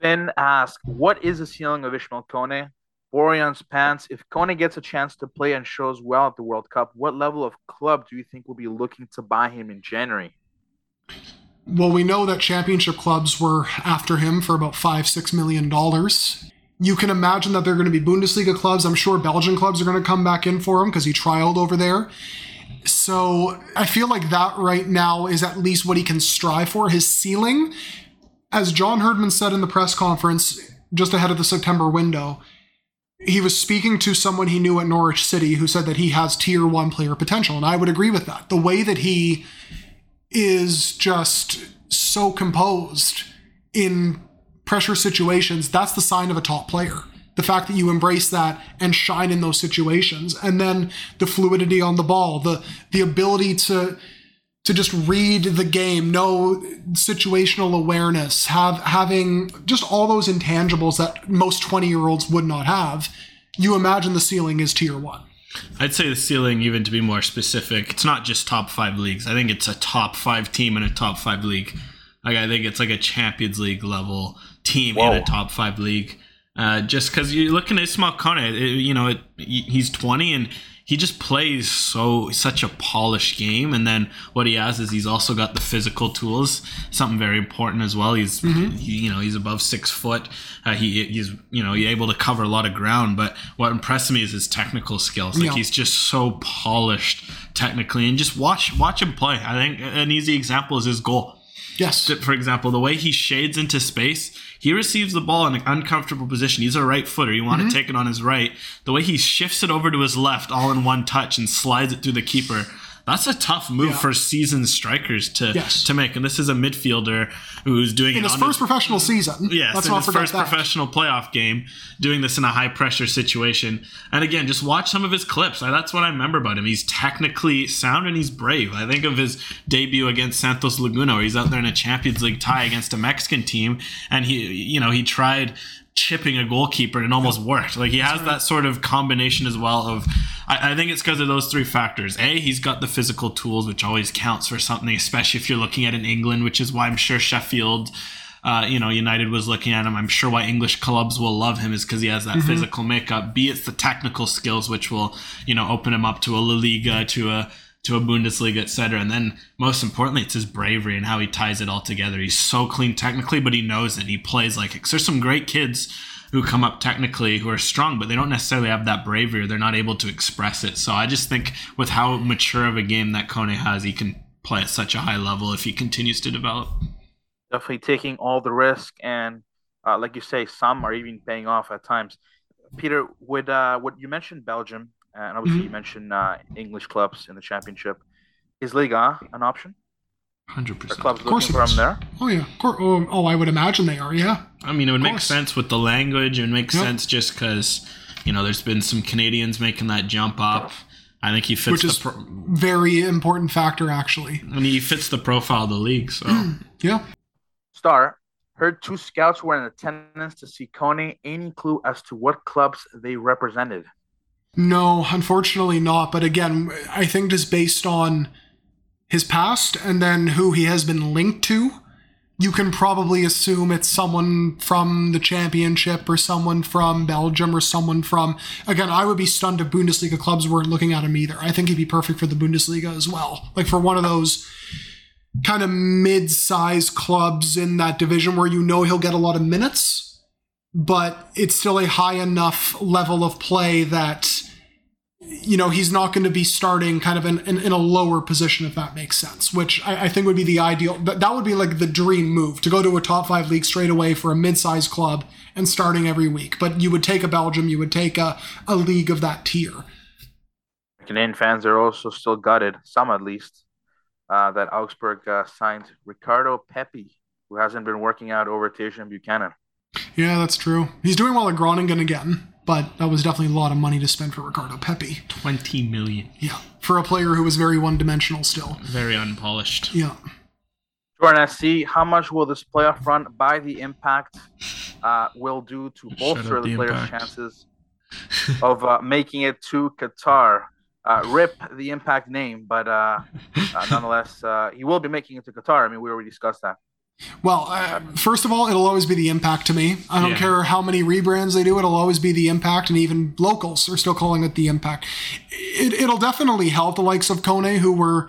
Ben 0.00 0.30
asked, 0.36 0.80
"What 0.84 1.24
is 1.24 1.38
the 1.38 1.46
ceiling 1.46 1.84
of 1.84 1.94
Ismail 1.94 2.26
Kone?" 2.30 2.70
Borean's 3.12 3.62
pants. 3.62 4.06
If 4.10 4.28
Kone 4.30 4.58
gets 4.58 4.76
a 4.76 4.80
chance 4.80 5.16
to 5.16 5.26
play 5.26 5.54
and 5.54 5.66
shows 5.66 6.02
well 6.02 6.26
at 6.26 6.36
the 6.36 6.42
World 6.42 6.68
Cup, 6.68 6.92
what 6.94 7.14
level 7.14 7.44
of 7.44 7.54
club 7.66 8.06
do 8.08 8.16
you 8.16 8.24
think 8.24 8.46
will 8.46 8.54
be 8.54 8.68
looking 8.68 9.08
to 9.12 9.22
buy 9.22 9.48
him 9.48 9.70
in 9.70 9.80
January? 9.80 10.34
Well, 11.66 11.90
we 11.90 12.04
know 12.04 12.24
that 12.26 12.40
championship 12.40 12.96
clubs 12.96 13.40
were 13.40 13.66
after 13.84 14.18
him 14.18 14.40
for 14.40 14.54
about 14.54 14.76
five, 14.76 15.08
six 15.08 15.32
million 15.32 15.68
dollars. 15.68 16.50
You 16.78 16.94
can 16.94 17.10
imagine 17.10 17.52
that 17.52 17.64
they're 17.64 17.74
going 17.74 17.90
to 17.90 17.90
be 17.90 18.00
Bundesliga 18.00 18.54
clubs. 18.54 18.84
I'm 18.84 18.94
sure 18.94 19.18
Belgian 19.18 19.56
clubs 19.56 19.80
are 19.80 19.84
going 19.84 20.00
to 20.00 20.06
come 20.06 20.22
back 20.22 20.46
in 20.46 20.60
for 20.60 20.82
him 20.82 20.90
because 20.90 21.06
he 21.06 21.12
trialed 21.12 21.56
over 21.56 21.76
there. 21.76 22.10
So 22.84 23.60
I 23.74 23.86
feel 23.86 24.08
like 24.08 24.30
that 24.30 24.56
right 24.58 24.86
now 24.86 25.26
is 25.26 25.42
at 25.42 25.58
least 25.58 25.86
what 25.86 25.96
he 25.96 26.02
can 26.02 26.20
strive 26.20 26.68
for. 26.68 26.90
His 26.90 27.08
ceiling, 27.08 27.72
as 28.52 28.72
John 28.72 29.00
Herdman 29.00 29.30
said 29.30 29.52
in 29.52 29.60
the 29.60 29.66
press 29.66 29.94
conference 29.94 30.70
just 30.94 31.14
ahead 31.14 31.30
of 31.30 31.38
the 31.38 31.44
September 31.44 31.88
window, 31.88 32.40
he 33.18 33.40
was 33.40 33.58
speaking 33.58 33.98
to 34.00 34.14
someone 34.14 34.48
he 34.48 34.58
knew 34.58 34.78
at 34.78 34.86
Norwich 34.86 35.24
City 35.24 35.54
who 35.54 35.66
said 35.66 35.86
that 35.86 35.96
he 35.96 36.10
has 36.10 36.36
tier 36.36 36.66
one 36.66 36.90
player 36.90 37.14
potential. 37.14 37.56
And 37.56 37.64
I 37.64 37.76
would 37.76 37.88
agree 37.88 38.10
with 38.10 38.26
that. 38.26 38.50
The 38.50 38.56
way 38.56 38.82
that 38.82 38.98
he 38.98 39.46
is 40.30 40.96
just 40.96 41.66
so 41.88 42.32
composed 42.32 43.22
in 43.72 44.20
pressure 44.64 44.94
situations, 44.94 45.70
that's 45.70 45.92
the 45.92 46.00
sign 46.00 46.30
of 46.30 46.36
a 46.36 46.40
top 46.40 46.68
player. 46.68 47.04
The 47.36 47.42
fact 47.42 47.68
that 47.68 47.76
you 47.76 47.90
embrace 47.90 48.30
that 48.30 48.60
and 48.80 48.94
shine 48.94 49.30
in 49.30 49.42
those 49.42 49.60
situations, 49.60 50.34
and 50.42 50.60
then 50.60 50.90
the 51.18 51.26
fluidity 51.26 51.80
on 51.80 51.96
the 51.96 52.02
ball, 52.02 52.40
the 52.40 52.64
the 52.92 53.02
ability 53.02 53.54
to 53.56 53.98
to 54.64 54.74
just 54.74 54.92
read 54.92 55.44
the 55.44 55.64
game, 55.64 56.10
know 56.10 56.56
situational 56.92 57.72
awareness, 57.72 58.46
have 58.46 58.78
having 58.80 59.50
just 59.64 59.90
all 59.92 60.08
those 60.08 60.26
intangibles 60.26 60.96
that 60.98 61.28
most 61.28 61.62
20 61.62 61.86
year 61.86 62.08
olds 62.08 62.28
would 62.28 62.44
not 62.44 62.66
have. 62.66 63.08
You 63.56 63.76
imagine 63.76 64.12
the 64.12 64.20
ceiling 64.20 64.58
is 64.58 64.74
tier 64.74 64.98
one. 64.98 65.22
I'd 65.78 65.94
say 65.94 66.08
the 66.08 66.16
ceiling, 66.16 66.62
even 66.62 66.84
to 66.84 66.90
be 66.90 67.00
more 67.00 67.22
specific, 67.22 67.90
it's 67.90 68.04
not 68.04 68.24
just 68.24 68.48
top 68.48 68.70
five 68.70 68.98
leagues. 68.98 69.26
I 69.26 69.32
think 69.32 69.50
it's 69.50 69.68
a 69.68 69.78
top 69.78 70.16
five 70.16 70.52
team 70.52 70.76
in 70.76 70.82
a 70.82 70.90
top 70.90 71.18
five 71.18 71.44
league. 71.44 71.76
Like 72.24 72.36
I 72.36 72.48
think 72.48 72.64
it's 72.64 72.80
like 72.80 72.90
a 72.90 72.98
Champions 72.98 73.58
League 73.58 73.84
level 73.84 74.38
team 74.64 74.96
Whoa. 74.96 75.12
in 75.12 75.22
a 75.22 75.24
top 75.24 75.50
five 75.50 75.78
league. 75.78 76.18
Uh, 76.56 76.80
just 76.80 77.10
because 77.10 77.34
you're 77.34 77.52
looking 77.52 77.76
at 77.76 77.84
Ismail 77.84 78.12
Kone, 78.12 78.82
you 78.82 78.94
know, 78.94 79.08
it, 79.08 79.20
he's 79.36 79.90
20 79.90 80.32
and 80.32 80.48
he 80.86 80.96
just 80.96 81.18
plays 81.18 81.68
so 81.68 82.30
such 82.30 82.62
a 82.62 82.68
polished 82.68 83.36
game. 83.38 83.74
And 83.74 83.84
then 83.84 84.08
what 84.34 84.46
he 84.46 84.54
has 84.54 84.78
is 84.78 84.92
he's 84.92 85.06
also 85.06 85.34
got 85.34 85.54
the 85.54 85.60
physical 85.60 86.10
tools, 86.10 86.62
something 86.92 87.18
very 87.18 87.38
important 87.38 87.82
as 87.82 87.96
well. 87.96 88.14
He's 88.14 88.40
mm-hmm. 88.40 88.70
he, 88.76 88.92
you 88.98 89.10
know 89.12 89.18
he's 89.18 89.34
above 89.34 89.60
six 89.60 89.90
foot. 89.90 90.28
Uh, 90.64 90.74
he 90.74 91.04
he's 91.06 91.32
you 91.50 91.64
know 91.64 91.72
he's 91.72 91.88
able 91.88 92.06
to 92.06 92.14
cover 92.14 92.44
a 92.44 92.48
lot 92.48 92.66
of 92.66 92.72
ground. 92.72 93.16
But 93.16 93.36
what 93.56 93.72
impressed 93.72 94.12
me 94.12 94.22
is 94.22 94.30
his 94.30 94.46
technical 94.46 95.00
skills. 95.00 95.36
Like 95.36 95.46
yeah. 95.46 95.54
he's 95.54 95.70
just 95.70 95.92
so 95.92 96.38
polished 96.40 97.28
technically, 97.52 98.08
and 98.08 98.16
just 98.16 98.36
watch 98.36 98.72
watch 98.78 99.02
him 99.02 99.12
play. 99.12 99.40
I 99.44 99.54
think 99.54 99.80
an 99.80 100.12
easy 100.12 100.36
example 100.36 100.78
is 100.78 100.84
his 100.84 101.00
goal. 101.00 101.36
Yes. 101.78 102.08
For 102.08 102.32
example, 102.32 102.70
the 102.70 102.80
way 102.80 102.94
he 102.94 103.10
shades 103.10 103.58
into 103.58 103.80
space 103.80 104.38
he 104.66 104.72
receives 104.72 105.12
the 105.12 105.20
ball 105.20 105.46
in 105.46 105.54
an 105.54 105.62
uncomfortable 105.64 106.26
position. 106.26 106.64
He's 106.64 106.74
a 106.74 106.84
right 106.84 107.06
footer. 107.06 107.32
You 107.32 107.44
want 107.44 107.60
mm-hmm. 107.60 107.68
to 107.68 107.74
take 107.76 107.88
it 107.88 107.94
on 107.94 108.08
his 108.08 108.20
right. 108.20 108.50
The 108.82 108.90
way 108.90 109.00
he 109.00 109.16
shifts 109.16 109.62
it 109.62 109.70
over 109.70 109.92
to 109.92 110.00
his 110.00 110.16
left 110.16 110.50
all 110.50 110.72
in 110.72 110.82
one 110.82 111.04
touch 111.04 111.38
and 111.38 111.48
slides 111.48 111.92
it 111.92 112.02
through 112.02 112.14
the 112.14 112.20
keeper 112.20 112.66
that's 113.06 113.28
a 113.28 113.34
tough 113.34 113.70
move 113.70 113.90
yeah. 113.90 113.98
for 113.98 114.12
seasoned 114.12 114.68
strikers 114.68 115.28
to 115.34 115.52
yes. 115.52 115.84
to 115.84 115.94
make. 115.94 116.16
And 116.16 116.24
this 116.24 116.40
is 116.40 116.48
a 116.48 116.54
midfielder 116.54 117.30
who's 117.64 117.92
doing 117.92 118.14
it. 118.14 118.18
in 118.18 118.24
his 118.24 118.34
first 118.34 118.58
his, 118.58 118.66
professional 118.66 118.98
season. 118.98 119.48
Yes, 119.52 119.76
Let's 119.76 119.86
in 119.86 119.94
his 119.94 120.06
first 120.06 120.32
that. 120.32 120.48
professional 120.48 120.88
playoff 120.88 121.30
game, 121.30 121.66
doing 122.00 122.20
this 122.20 122.36
in 122.36 122.42
a 122.42 122.48
high 122.48 122.68
pressure 122.68 123.06
situation. 123.06 123.84
And 124.10 124.24
again, 124.24 124.48
just 124.48 124.62
watch 124.62 124.90
some 124.90 125.04
of 125.04 125.12
his 125.12 125.24
clips. 125.24 125.60
That's 125.60 125.94
what 125.94 126.02
I 126.02 126.08
remember 126.08 126.38
about 126.38 126.58
him. 126.58 126.64
He's 126.64 126.82
technically 126.82 127.68
sound 127.68 128.08
and 128.08 128.16
he's 128.16 128.30
brave. 128.30 128.72
I 128.74 128.90
think 128.90 129.04
of 129.04 129.16
his 129.16 129.40
debut 129.68 130.08
against 130.08 130.40
Santos 130.40 130.80
Laguna, 130.80 131.14
where 131.14 131.22
he's 131.22 131.36
out 131.36 131.50
there 131.50 131.60
in 131.60 131.66
a 131.66 131.72
Champions 131.72 132.22
League 132.22 132.40
tie 132.40 132.64
against 132.64 132.92
a 132.92 132.96
Mexican 132.96 133.44
team, 133.44 133.78
and 134.10 134.24
he, 134.24 134.52
you 134.52 134.80
know, 134.80 134.90
he 134.90 135.04
tried 135.04 135.54
chipping 135.96 136.38
a 136.38 136.44
goalkeeper 136.44 136.98
and 136.98 137.06
it 137.06 137.12
almost 137.12 137.40
worked. 137.40 137.76
Like 137.76 137.90
he 137.90 137.98
has 137.98 138.22
that 138.24 138.42
sort 138.42 138.66
of 138.66 138.82
combination 138.82 139.46
as 139.46 139.56
well 139.56 139.88
of 139.88 140.06
I, 140.46 140.72
I 140.72 140.76
think 140.76 140.90
it's 140.90 141.02
because 141.02 141.20
of 141.20 141.28
those 141.28 141.50
three 141.50 141.64
factors. 141.64 142.16
A, 142.18 142.38
he's 142.38 142.60
got 142.60 142.80
the 142.80 142.86
physical 142.86 143.30
tools, 143.30 143.66
which 143.66 143.82
always 143.82 144.12
counts 144.12 144.48
for 144.48 144.58
something, 144.58 144.94
especially 144.94 145.40
if 145.40 145.48
you're 145.48 145.58
looking 145.58 145.86
at 145.86 145.94
in 145.94 146.04
England, 146.04 146.44
which 146.44 146.60
is 146.60 146.72
why 146.72 146.86
I'm 146.86 146.96
sure 146.96 147.18
Sheffield 147.18 147.90
uh, 148.46 148.64
you 148.64 148.78
know, 148.78 148.90
United 148.90 149.28
was 149.28 149.48
looking 149.48 149.72
at 149.72 149.86
him. 149.86 149.96
I'm 149.96 150.06
sure 150.06 150.30
why 150.30 150.44
English 150.44 150.78
clubs 150.78 151.18
will 151.18 151.36
love 151.36 151.58
him 151.58 151.72
is 151.72 151.84
because 151.84 152.00
he 152.00 152.06
has 152.06 152.26
that 152.26 152.36
mm-hmm. 152.36 152.46
physical 152.46 152.84
makeup. 152.84 153.34
B, 153.34 153.48
it's 153.48 153.66
the 153.66 153.72
technical 153.72 154.28
skills 154.28 154.70
which 154.70 154.88
will, 154.88 155.16
you 155.46 155.54
know, 155.56 155.68
open 155.68 155.92
him 155.92 156.04
up 156.04 156.20
to 156.20 156.36
a 156.36 156.38
La 156.38 156.54
Liga, 156.54 157.04
to 157.06 157.30
a 157.30 157.50
to 157.86 157.96
a 157.96 158.00
Bundesliga, 158.00 158.62
etc. 158.62 159.00
And 159.00 159.10
then 159.10 159.38
most 159.58 159.82
importantly, 159.82 160.22
it's 160.22 160.34
his 160.34 160.44
bravery 160.44 160.96
and 160.96 161.06
how 161.06 161.18
he 161.18 161.26
ties 161.26 161.60
it 161.60 161.68
all 161.68 161.80
together. 161.80 162.18
He's 162.18 162.38
so 162.38 162.66
clean 162.66 162.94
technically, 162.94 163.40
but 163.40 163.54
he 163.54 163.62
knows 163.62 163.98
it. 163.98 164.04
He 164.04 164.18
plays 164.18 164.56
like 164.56 164.74
it. 164.74 164.82
There's 164.88 165.04
some 165.04 165.20
great 165.20 165.46
kids 165.46 165.96
who 166.32 166.42
come 166.42 166.64
up 166.64 166.80
technically 166.80 167.38
who 167.38 167.48
are 167.48 167.58
strong, 167.58 167.98
but 167.98 168.08
they 168.08 168.16
don't 168.16 168.28
necessarily 168.28 168.68
have 168.68 168.84
that 168.84 169.04
bravery 169.04 169.42
or 169.42 169.46
they're 169.46 169.58
not 169.58 169.74
able 169.74 169.94
to 169.96 170.08
express 170.08 170.64
it. 170.64 170.76
So 170.76 170.92
I 170.92 171.06
just 171.06 171.28
think 171.28 171.52
with 171.76 171.90
how 171.90 172.16
mature 172.16 172.66
of 172.66 172.76
a 172.76 172.82
game 172.82 173.12
that 173.12 173.28
Kone 173.28 173.54
has, 173.54 173.84
he 173.84 173.92
can 173.92 174.22
play 174.42 174.62
at 174.62 174.68
such 174.68 174.94
a 174.94 174.98
high 174.98 175.16
level 175.16 175.52
if 175.52 175.64
he 175.64 175.72
continues 175.72 176.20
to 176.22 176.30
develop. 176.30 176.68
Definitely 177.50 177.78
taking 177.78 178.16
all 178.16 178.40
the 178.40 178.52
risk 178.52 178.94
and 179.02 179.42
uh, 179.86 179.96
like 179.96 180.16
you 180.16 180.20
say, 180.20 180.46
some 180.46 180.84
are 180.84 180.92
even 180.92 181.20
paying 181.24 181.46
off 181.46 181.70
at 181.70 181.84
times. 181.84 182.18
Peter, 182.76 183.06
would 183.20 183.48
uh, 183.48 183.78
what 183.78 183.94
you 183.98 184.08
mentioned 184.08 184.44
Belgium, 184.44 184.90
and 185.16 185.38
obviously 185.38 185.60
mm-hmm. 185.60 185.66
you 185.66 185.70
mentioned 185.70 186.12
uh, 186.12 186.36
English 186.54 186.86
clubs 186.86 187.28
in 187.28 187.34
the 187.34 187.40
championship. 187.40 187.98
Is 188.60 188.74
Liga 188.74 189.18
an 189.32 189.42
option? 189.42 189.74
Hundred 190.48 190.78
percent. 190.78 191.00
Clubs 191.00 191.20
of 191.20 191.26
course 191.26 191.50
looking 191.50 191.66
for 191.68 191.76
there. 191.76 191.98
Oh 192.20 192.28
yeah. 192.28 192.44
Oh, 192.62 193.06
oh, 193.10 193.26
I 193.26 193.34
would 193.34 193.48
imagine 193.48 193.86
they 193.86 193.98
are. 193.98 194.14
Yeah. 194.14 194.44
I 194.62 194.72
mean, 194.72 194.88
it 194.88 194.92
would 194.92 195.02
make 195.02 195.20
sense 195.20 195.56
with 195.56 195.68
the 195.68 195.78
language. 195.78 196.38
It 196.38 196.42
would 196.42 196.50
make 196.50 196.72
yep. 196.72 196.82
sense 196.82 197.04
just 197.04 197.32
because 197.32 197.86
you 198.24 198.32
know 198.32 198.44
there's 198.44 198.62
been 198.62 198.80
some 198.80 199.02
Canadians 199.02 199.58
making 199.58 199.88
that 199.88 200.06
jump 200.06 200.36
up. 200.38 200.70
I 201.22 201.32
think 201.32 201.46
he 201.46 201.56
fits 201.56 201.72
Which 201.72 201.84
is 201.84 201.98
pro- 201.98 202.24
very 202.28 203.00
important 203.00 203.50
factor 203.50 203.90
actually. 203.90 204.42
And 204.52 204.64
he 204.64 204.78
fits 204.78 205.08
the 205.08 205.18
profile 205.18 205.64
of 205.64 205.70
the 205.70 205.76
league. 205.76 206.12
So 206.12 206.28
yeah. 206.80 207.04
Star 207.72 208.18
heard 208.54 208.82
two 208.82 208.96
scouts 208.96 209.42
were 209.42 209.56
in 209.56 209.64
attendance 209.64 210.36
to 210.36 210.46
see 210.46 210.68
Kone. 210.68 211.18
Any 211.24 211.50
clue 211.50 211.80
as 211.84 212.02
to 212.02 212.14
what 212.14 212.44
clubs 212.44 212.86
they 212.94 213.16
represented? 213.16 213.84
No, 214.56 215.06
unfortunately 215.10 215.80
not. 215.80 216.10
But 216.10 216.24
again, 216.24 216.70
I 216.90 217.04
think 217.04 217.30
just 217.30 217.50
based 217.50 217.84
on 217.86 218.28
his 219.08 219.22
past 219.22 219.76
and 219.76 220.00
then 220.02 220.28
who 220.28 220.52
he 220.52 220.64
has 220.64 220.84
been 220.84 221.12
linked 221.12 221.44
to, 221.44 221.70
you 222.38 222.52
can 222.52 222.70
probably 222.70 223.24
assume 223.24 223.72
it's 223.72 223.88
someone 223.88 224.56
from 224.56 225.12
the 225.12 225.18
championship 225.18 226.08
or 226.08 226.16
someone 226.16 226.62
from 226.62 227.06
Belgium 227.06 227.54
or 227.54 227.62
someone 227.62 228.02
from 228.02 228.36
again 228.66 228.90
I 228.90 229.06
would 229.06 229.16
be 229.16 229.24
stunned 229.24 229.60
if 229.60 229.68
Bundesliga 229.68 230.18
clubs 230.18 230.46
weren't 230.46 230.68
looking 230.68 230.92
at 230.92 231.04
him 231.04 231.16
either. 231.16 231.36
I 231.40 231.50
think 231.50 231.68
he'd 231.68 231.78
be 231.78 231.86
perfect 231.86 232.18
for 232.18 232.26
the 232.26 232.34
Bundesliga 232.34 232.94
as 232.94 233.08
well. 233.08 233.52
Like 233.56 233.66
for 233.66 233.78
one 233.78 233.96
of 233.96 234.02
those 234.02 234.46
kind 235.44 235.62
of 235.62 235.70
mid-sized 235.70 236.94
clubs 236.94 237.56
in 237.56 237.76
that 237.78 237.98
division 237.98 238.36
where 238.36 238.46
you 238.46 238.62
know 238.62 238.82
he'll 238.82 238.98
get 238.98 239.14
a 239.14 239.18
lot 239.18 239.36
of 239.36 239.42
minutes, 239.42 240.05
but 240.74 241.30
it's 241.34 241.56
still 241.56 241.78
a 241.78 241.86
high 241.86 242.14
enough 242.14 242.80
level 242.80 243.24
of 243.24 243.38
play 243.38 243.84
that 243.84 244.42
you 245.20 245.56
know 245.56 245.70
he's 245.70 245.90
not 245.90 246.12
going 246.12 246.24
to 246.24 246.30
be 246.30 246.44
starting 246.44 247.00
kind 247.00 247.18
of 247.18 247.24
in, 247.24 247.38
in, 247.40 247.58
in, 247.58 247.72
a 247.72 247.76
lower 247.76 248.20
position 248.20 248.66
if 248.66 248.74
that 248.74 248.94
makes 248.94 249.16
sense 249.16 249.52
which 249.52 249.84
I, 249.86 250.04
I, 250.04 250.08
think 250.08 250.26
would 250.26 250.36
be 250.36 250.44
the 250.44 250.58
ideal 250.58 250.98
that, 250.98 251.34
would 251.34 251.44
be 251.44 251.54
like 251.54 251.78
the 251.78 251.86
dream 251.86 252.26
move 252.26 252.60
to 252.60 252.70
go 252.70 252.82
to 252.82 252.96
a 252.96 253.00
top 253.00 253.26
five 253.26 253.50
league 253.50 253.64
straight 253.64 253.90
away 253.90 254.14
for 254.14 254.30
a 254.30 254.36
mid-sized 254.36 254.90
club 254.90 255.24
and 255.54 255.66
starting 255.66 256.06
every 256.06 256.28
week. 256.28 256.58
But 256.60 256.82
you 256.82 256.90
would 256.90 257.02
take 257.02 257.22
a 257.22 257.28
belgium 257.28 257.68
you 257.68 257.78
would 257.78 257.92
take 257.92 258.18
a, 258.18 258.38
a 258.68 258.76
league 258.76 259.10
of 259.10 259.20
that 259.22 259.46
tier. 259.46 259.72
Canadian 261.06 261.34
fans 261.34 261.64
are 261.64 261.78
also 261.78 262.10
still 262.10 262.36
gutted 262.36 262.76
some 262.84 263.10
at 263.10 263.22
least 263.22 263.64
uh, 264.28 264.50
that 264.52 264.72
augsburg 264.72 265.26
uh, 265.26 265.44
signed 265.44 265.84
ricardo 266.04 266.58
pepi 266.58 267.16
who 267.48 267.56
hasn't 267.56 267.86
been 267.86 268.00
working 268.00 268.30
out 268.30 268.48
over 268.48 268.68
Tajon 268.68 269.08
buchanan 269.08 269.52
yeah 270.14 270.38
that's 270.38 270.56
true 270.56 270.88
he's 271.02 271.16
doing 271.16 271.34
well 271.34 271.48
at 271.48 271.56
groningen 271.56 272.00
again 272.00 272.48
but 272.66 272.98
that 272.98 273.06
was 273.06 273.22
definitely 273.22 273.54
a 273.54 273.58
lot 273.58 273.70
of 273.70 273.78
money 273.78 274.00
to 274.00 274.08
spend 274.08 274.34
for 274.34 274.42
Ricardo 274.42 274.76
Pepi. 274.76 275.18
20 275.28 275.86
million. 275.86 276.28
Yeah. 276.40 276.58
For 276.80 276.98
a 276.98 277.02
player 277.02 277.34
who 277.36 277.44
was 277.44 277.56
very 277.56 277.78
one 277.78 277.96
dimensional 277.96 278.42
still. 278.42 278.78
Very 278.82 279.16
unpolished. 279.16 279.94
Yeah. 279.94 280.16
Jordan 281.20 281.46
SC, 281.46 281.84
how 281.86 282.04
much 282.04 282.30
will 282.30 282.44
this 282.44 282.64
playoff 282.64 283.06
run 283.06 283.28
by 283.36 283.60
the 283.60 283.80
impact 283.80 284.36
uh, 285.02 285.28
will 285.36 285.60
do 285.62 285.90
to 285.90 286.10
bolster 286.18 286.60
the, 286.60 286.70
the 286.70 286.76
players' 286.76 287.08
chances 287.08 287.66
of 288.62 288.84
uh, 288.84 289.00
making 289.00 289.42
it 289.42 289.62
to 289.70 289.90
Qatar? 289.98 290.64
Uh, 291.04 291.22
rip 291.26 291.54
the 291.74 291.90
impact 291.90 292.28
name, 292.28 292.64
but 292.66 292.88
uh, 292.88 293.20
uh, 293.56 293.86
nonetheless, 293.92 294.42
uh, 294.42 294.70
he 294.74 294.82
will 294.82 294.98
be 294.98 295.08
making 295.08 295.36
it 295.36 295.44
to 295.44 295.52
Qatar. 295.52 295.86
I 295.86 295.88
mean, 295.88 296.00
we 296.00 296.10
already 296.10 296.28
discussed 296.28 296.62
that. 296.62 296.78
Well, 297.42 297.66
uh, 297.68 298.00
first 298.14 298.44
of 298.44 298.52
all, 298.52 298.68
it'll 298.68 298.86
always 298.86 299.06
be 299.06 299.14
the 299.14 299.28
impact 299.28 299.66
to 299.68 299.74
me. 299.74 299.98
I 300.10 300.20
don't 300.20 300.32
yeah. 300.32 300.36
care 300.36 300.62
how 300.64 300.82
many 300.82 301.02
rebrands 301.02 301.54
they 301.54 301.64
do; 301.64 301.78
it'll 301.78 301.94
always 301.94 302.18
be 302.18 302.32
the 302.32 302.48
impact, 302.48 302.90
and 302.90 302.98
even 302.98 303.34
locals 303.38 303.88
are 303.88 303.96
still 303.96 304.14
calling 304.14 304.44
it 304.44 304.54
the 304.54 304.68
impact. 304.68 305.06
It, 305.50 306.08
will 306.08 306.18
definitely 306.18 306.68
help 306.68 306.96
the 306.96 307.02
likes 307.02 307.30
of 307.30 307.38
Kone, 307.38 307.78
who 307.78 307.92
were 307.92 308.28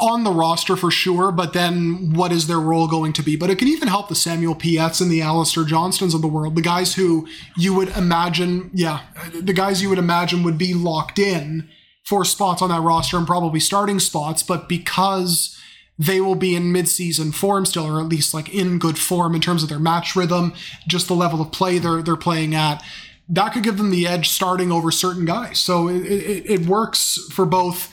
on 0.00 0.24
the 0.24 0.30
roster 0.30 0.76
for 0.76 0.90
sure, 0.90 1.32
but 1.32 1.52
then 1.52 2.12
what 2.14 2.30
is 2.30 2.46
their 2.46 2.60
role 2.60 2.86
going 2.86 3.12
to 3.14 3.22
be? 3.22 3.36
But 3.36 3.50
it 3.50 3.58
can 3.58 3.68
even 3.68 3.88
help 3.88 4.08
the 4.08 4.14
Samuel 4.14 4.54
Piettes 4.54 5.00
and 5.00 5.10
the 5.10 5.22
Alistair 5.22 5.64
Johnstons 5.64 6.14
of 6.14 6.22
the 6.22 6.28
world, 6.28 6.54
the 6.54 6.62
guys 6.62 6.94
who 6.94 7.26
you 7.56 7.74
would 7.74 7.88
imagine, 7.96 8.70
yeah, 8.72 9.00
the 9.32 9.52
guys 9.52 9.82
you 9.82 9.88
would 9.88 9.98
imagine 9.98 10.42
would 10.44 10.58
be 10.58 10.74
locked 10.74 11.18
in 11.18 11.68
for 12.04 12.24
spots 12.24 12.62
on 12.62 12.68
that 12.68 12.80
roster 12.80 13.16
and 13.16 13.26
probably 13.26 13.58
starting 13.58 13.98
spots, 13.98 14.42
but 14.42 14.68
because 14.68 15.55
they 15.98 16.20
will 16.20 16.34
be 16.34 16.54
in 16.54 16.72
mid-season 16.72 17.32
form 17.32 17.64
still, 17.64 17.86
or 17.86 18.00
at 18.00 18.08
least 18.08 18.34
like 18.34 18.52
in 18.54 18.78
good 18.78 18.98
form 18.98 19.34
in 19.34 19.40
terms 19.40 19.62
of 19.62 19.68
their 19.68 19.78
match 19.78 20.14
rhythm, 20.14 20.52
just 20.86 21.08
the 21.08 21.14
level 21.14 21.40
of 21.40 21.52
play 21.52 21.78
they're 21.78 22.02
they're 22.02 22.16
playing 22.16 22.54
at. 22.54 22.82
That 23.28 23.52
could 23.52 23.64
give 23.64 23.78
them 23.78 23.90
the 23.90 24.06
edge 24.06 24.28
starting 24.28 24.70
over 24.70 24.90
certain 24.90 25.24
guys. 25.24 25.58
So 25.58 25.88
it, 25.88 26.02
it, 26.04 26.50
it 26.50 26.66
works 26.66 27.18
for 27.32 27.44
both 27.44 27.92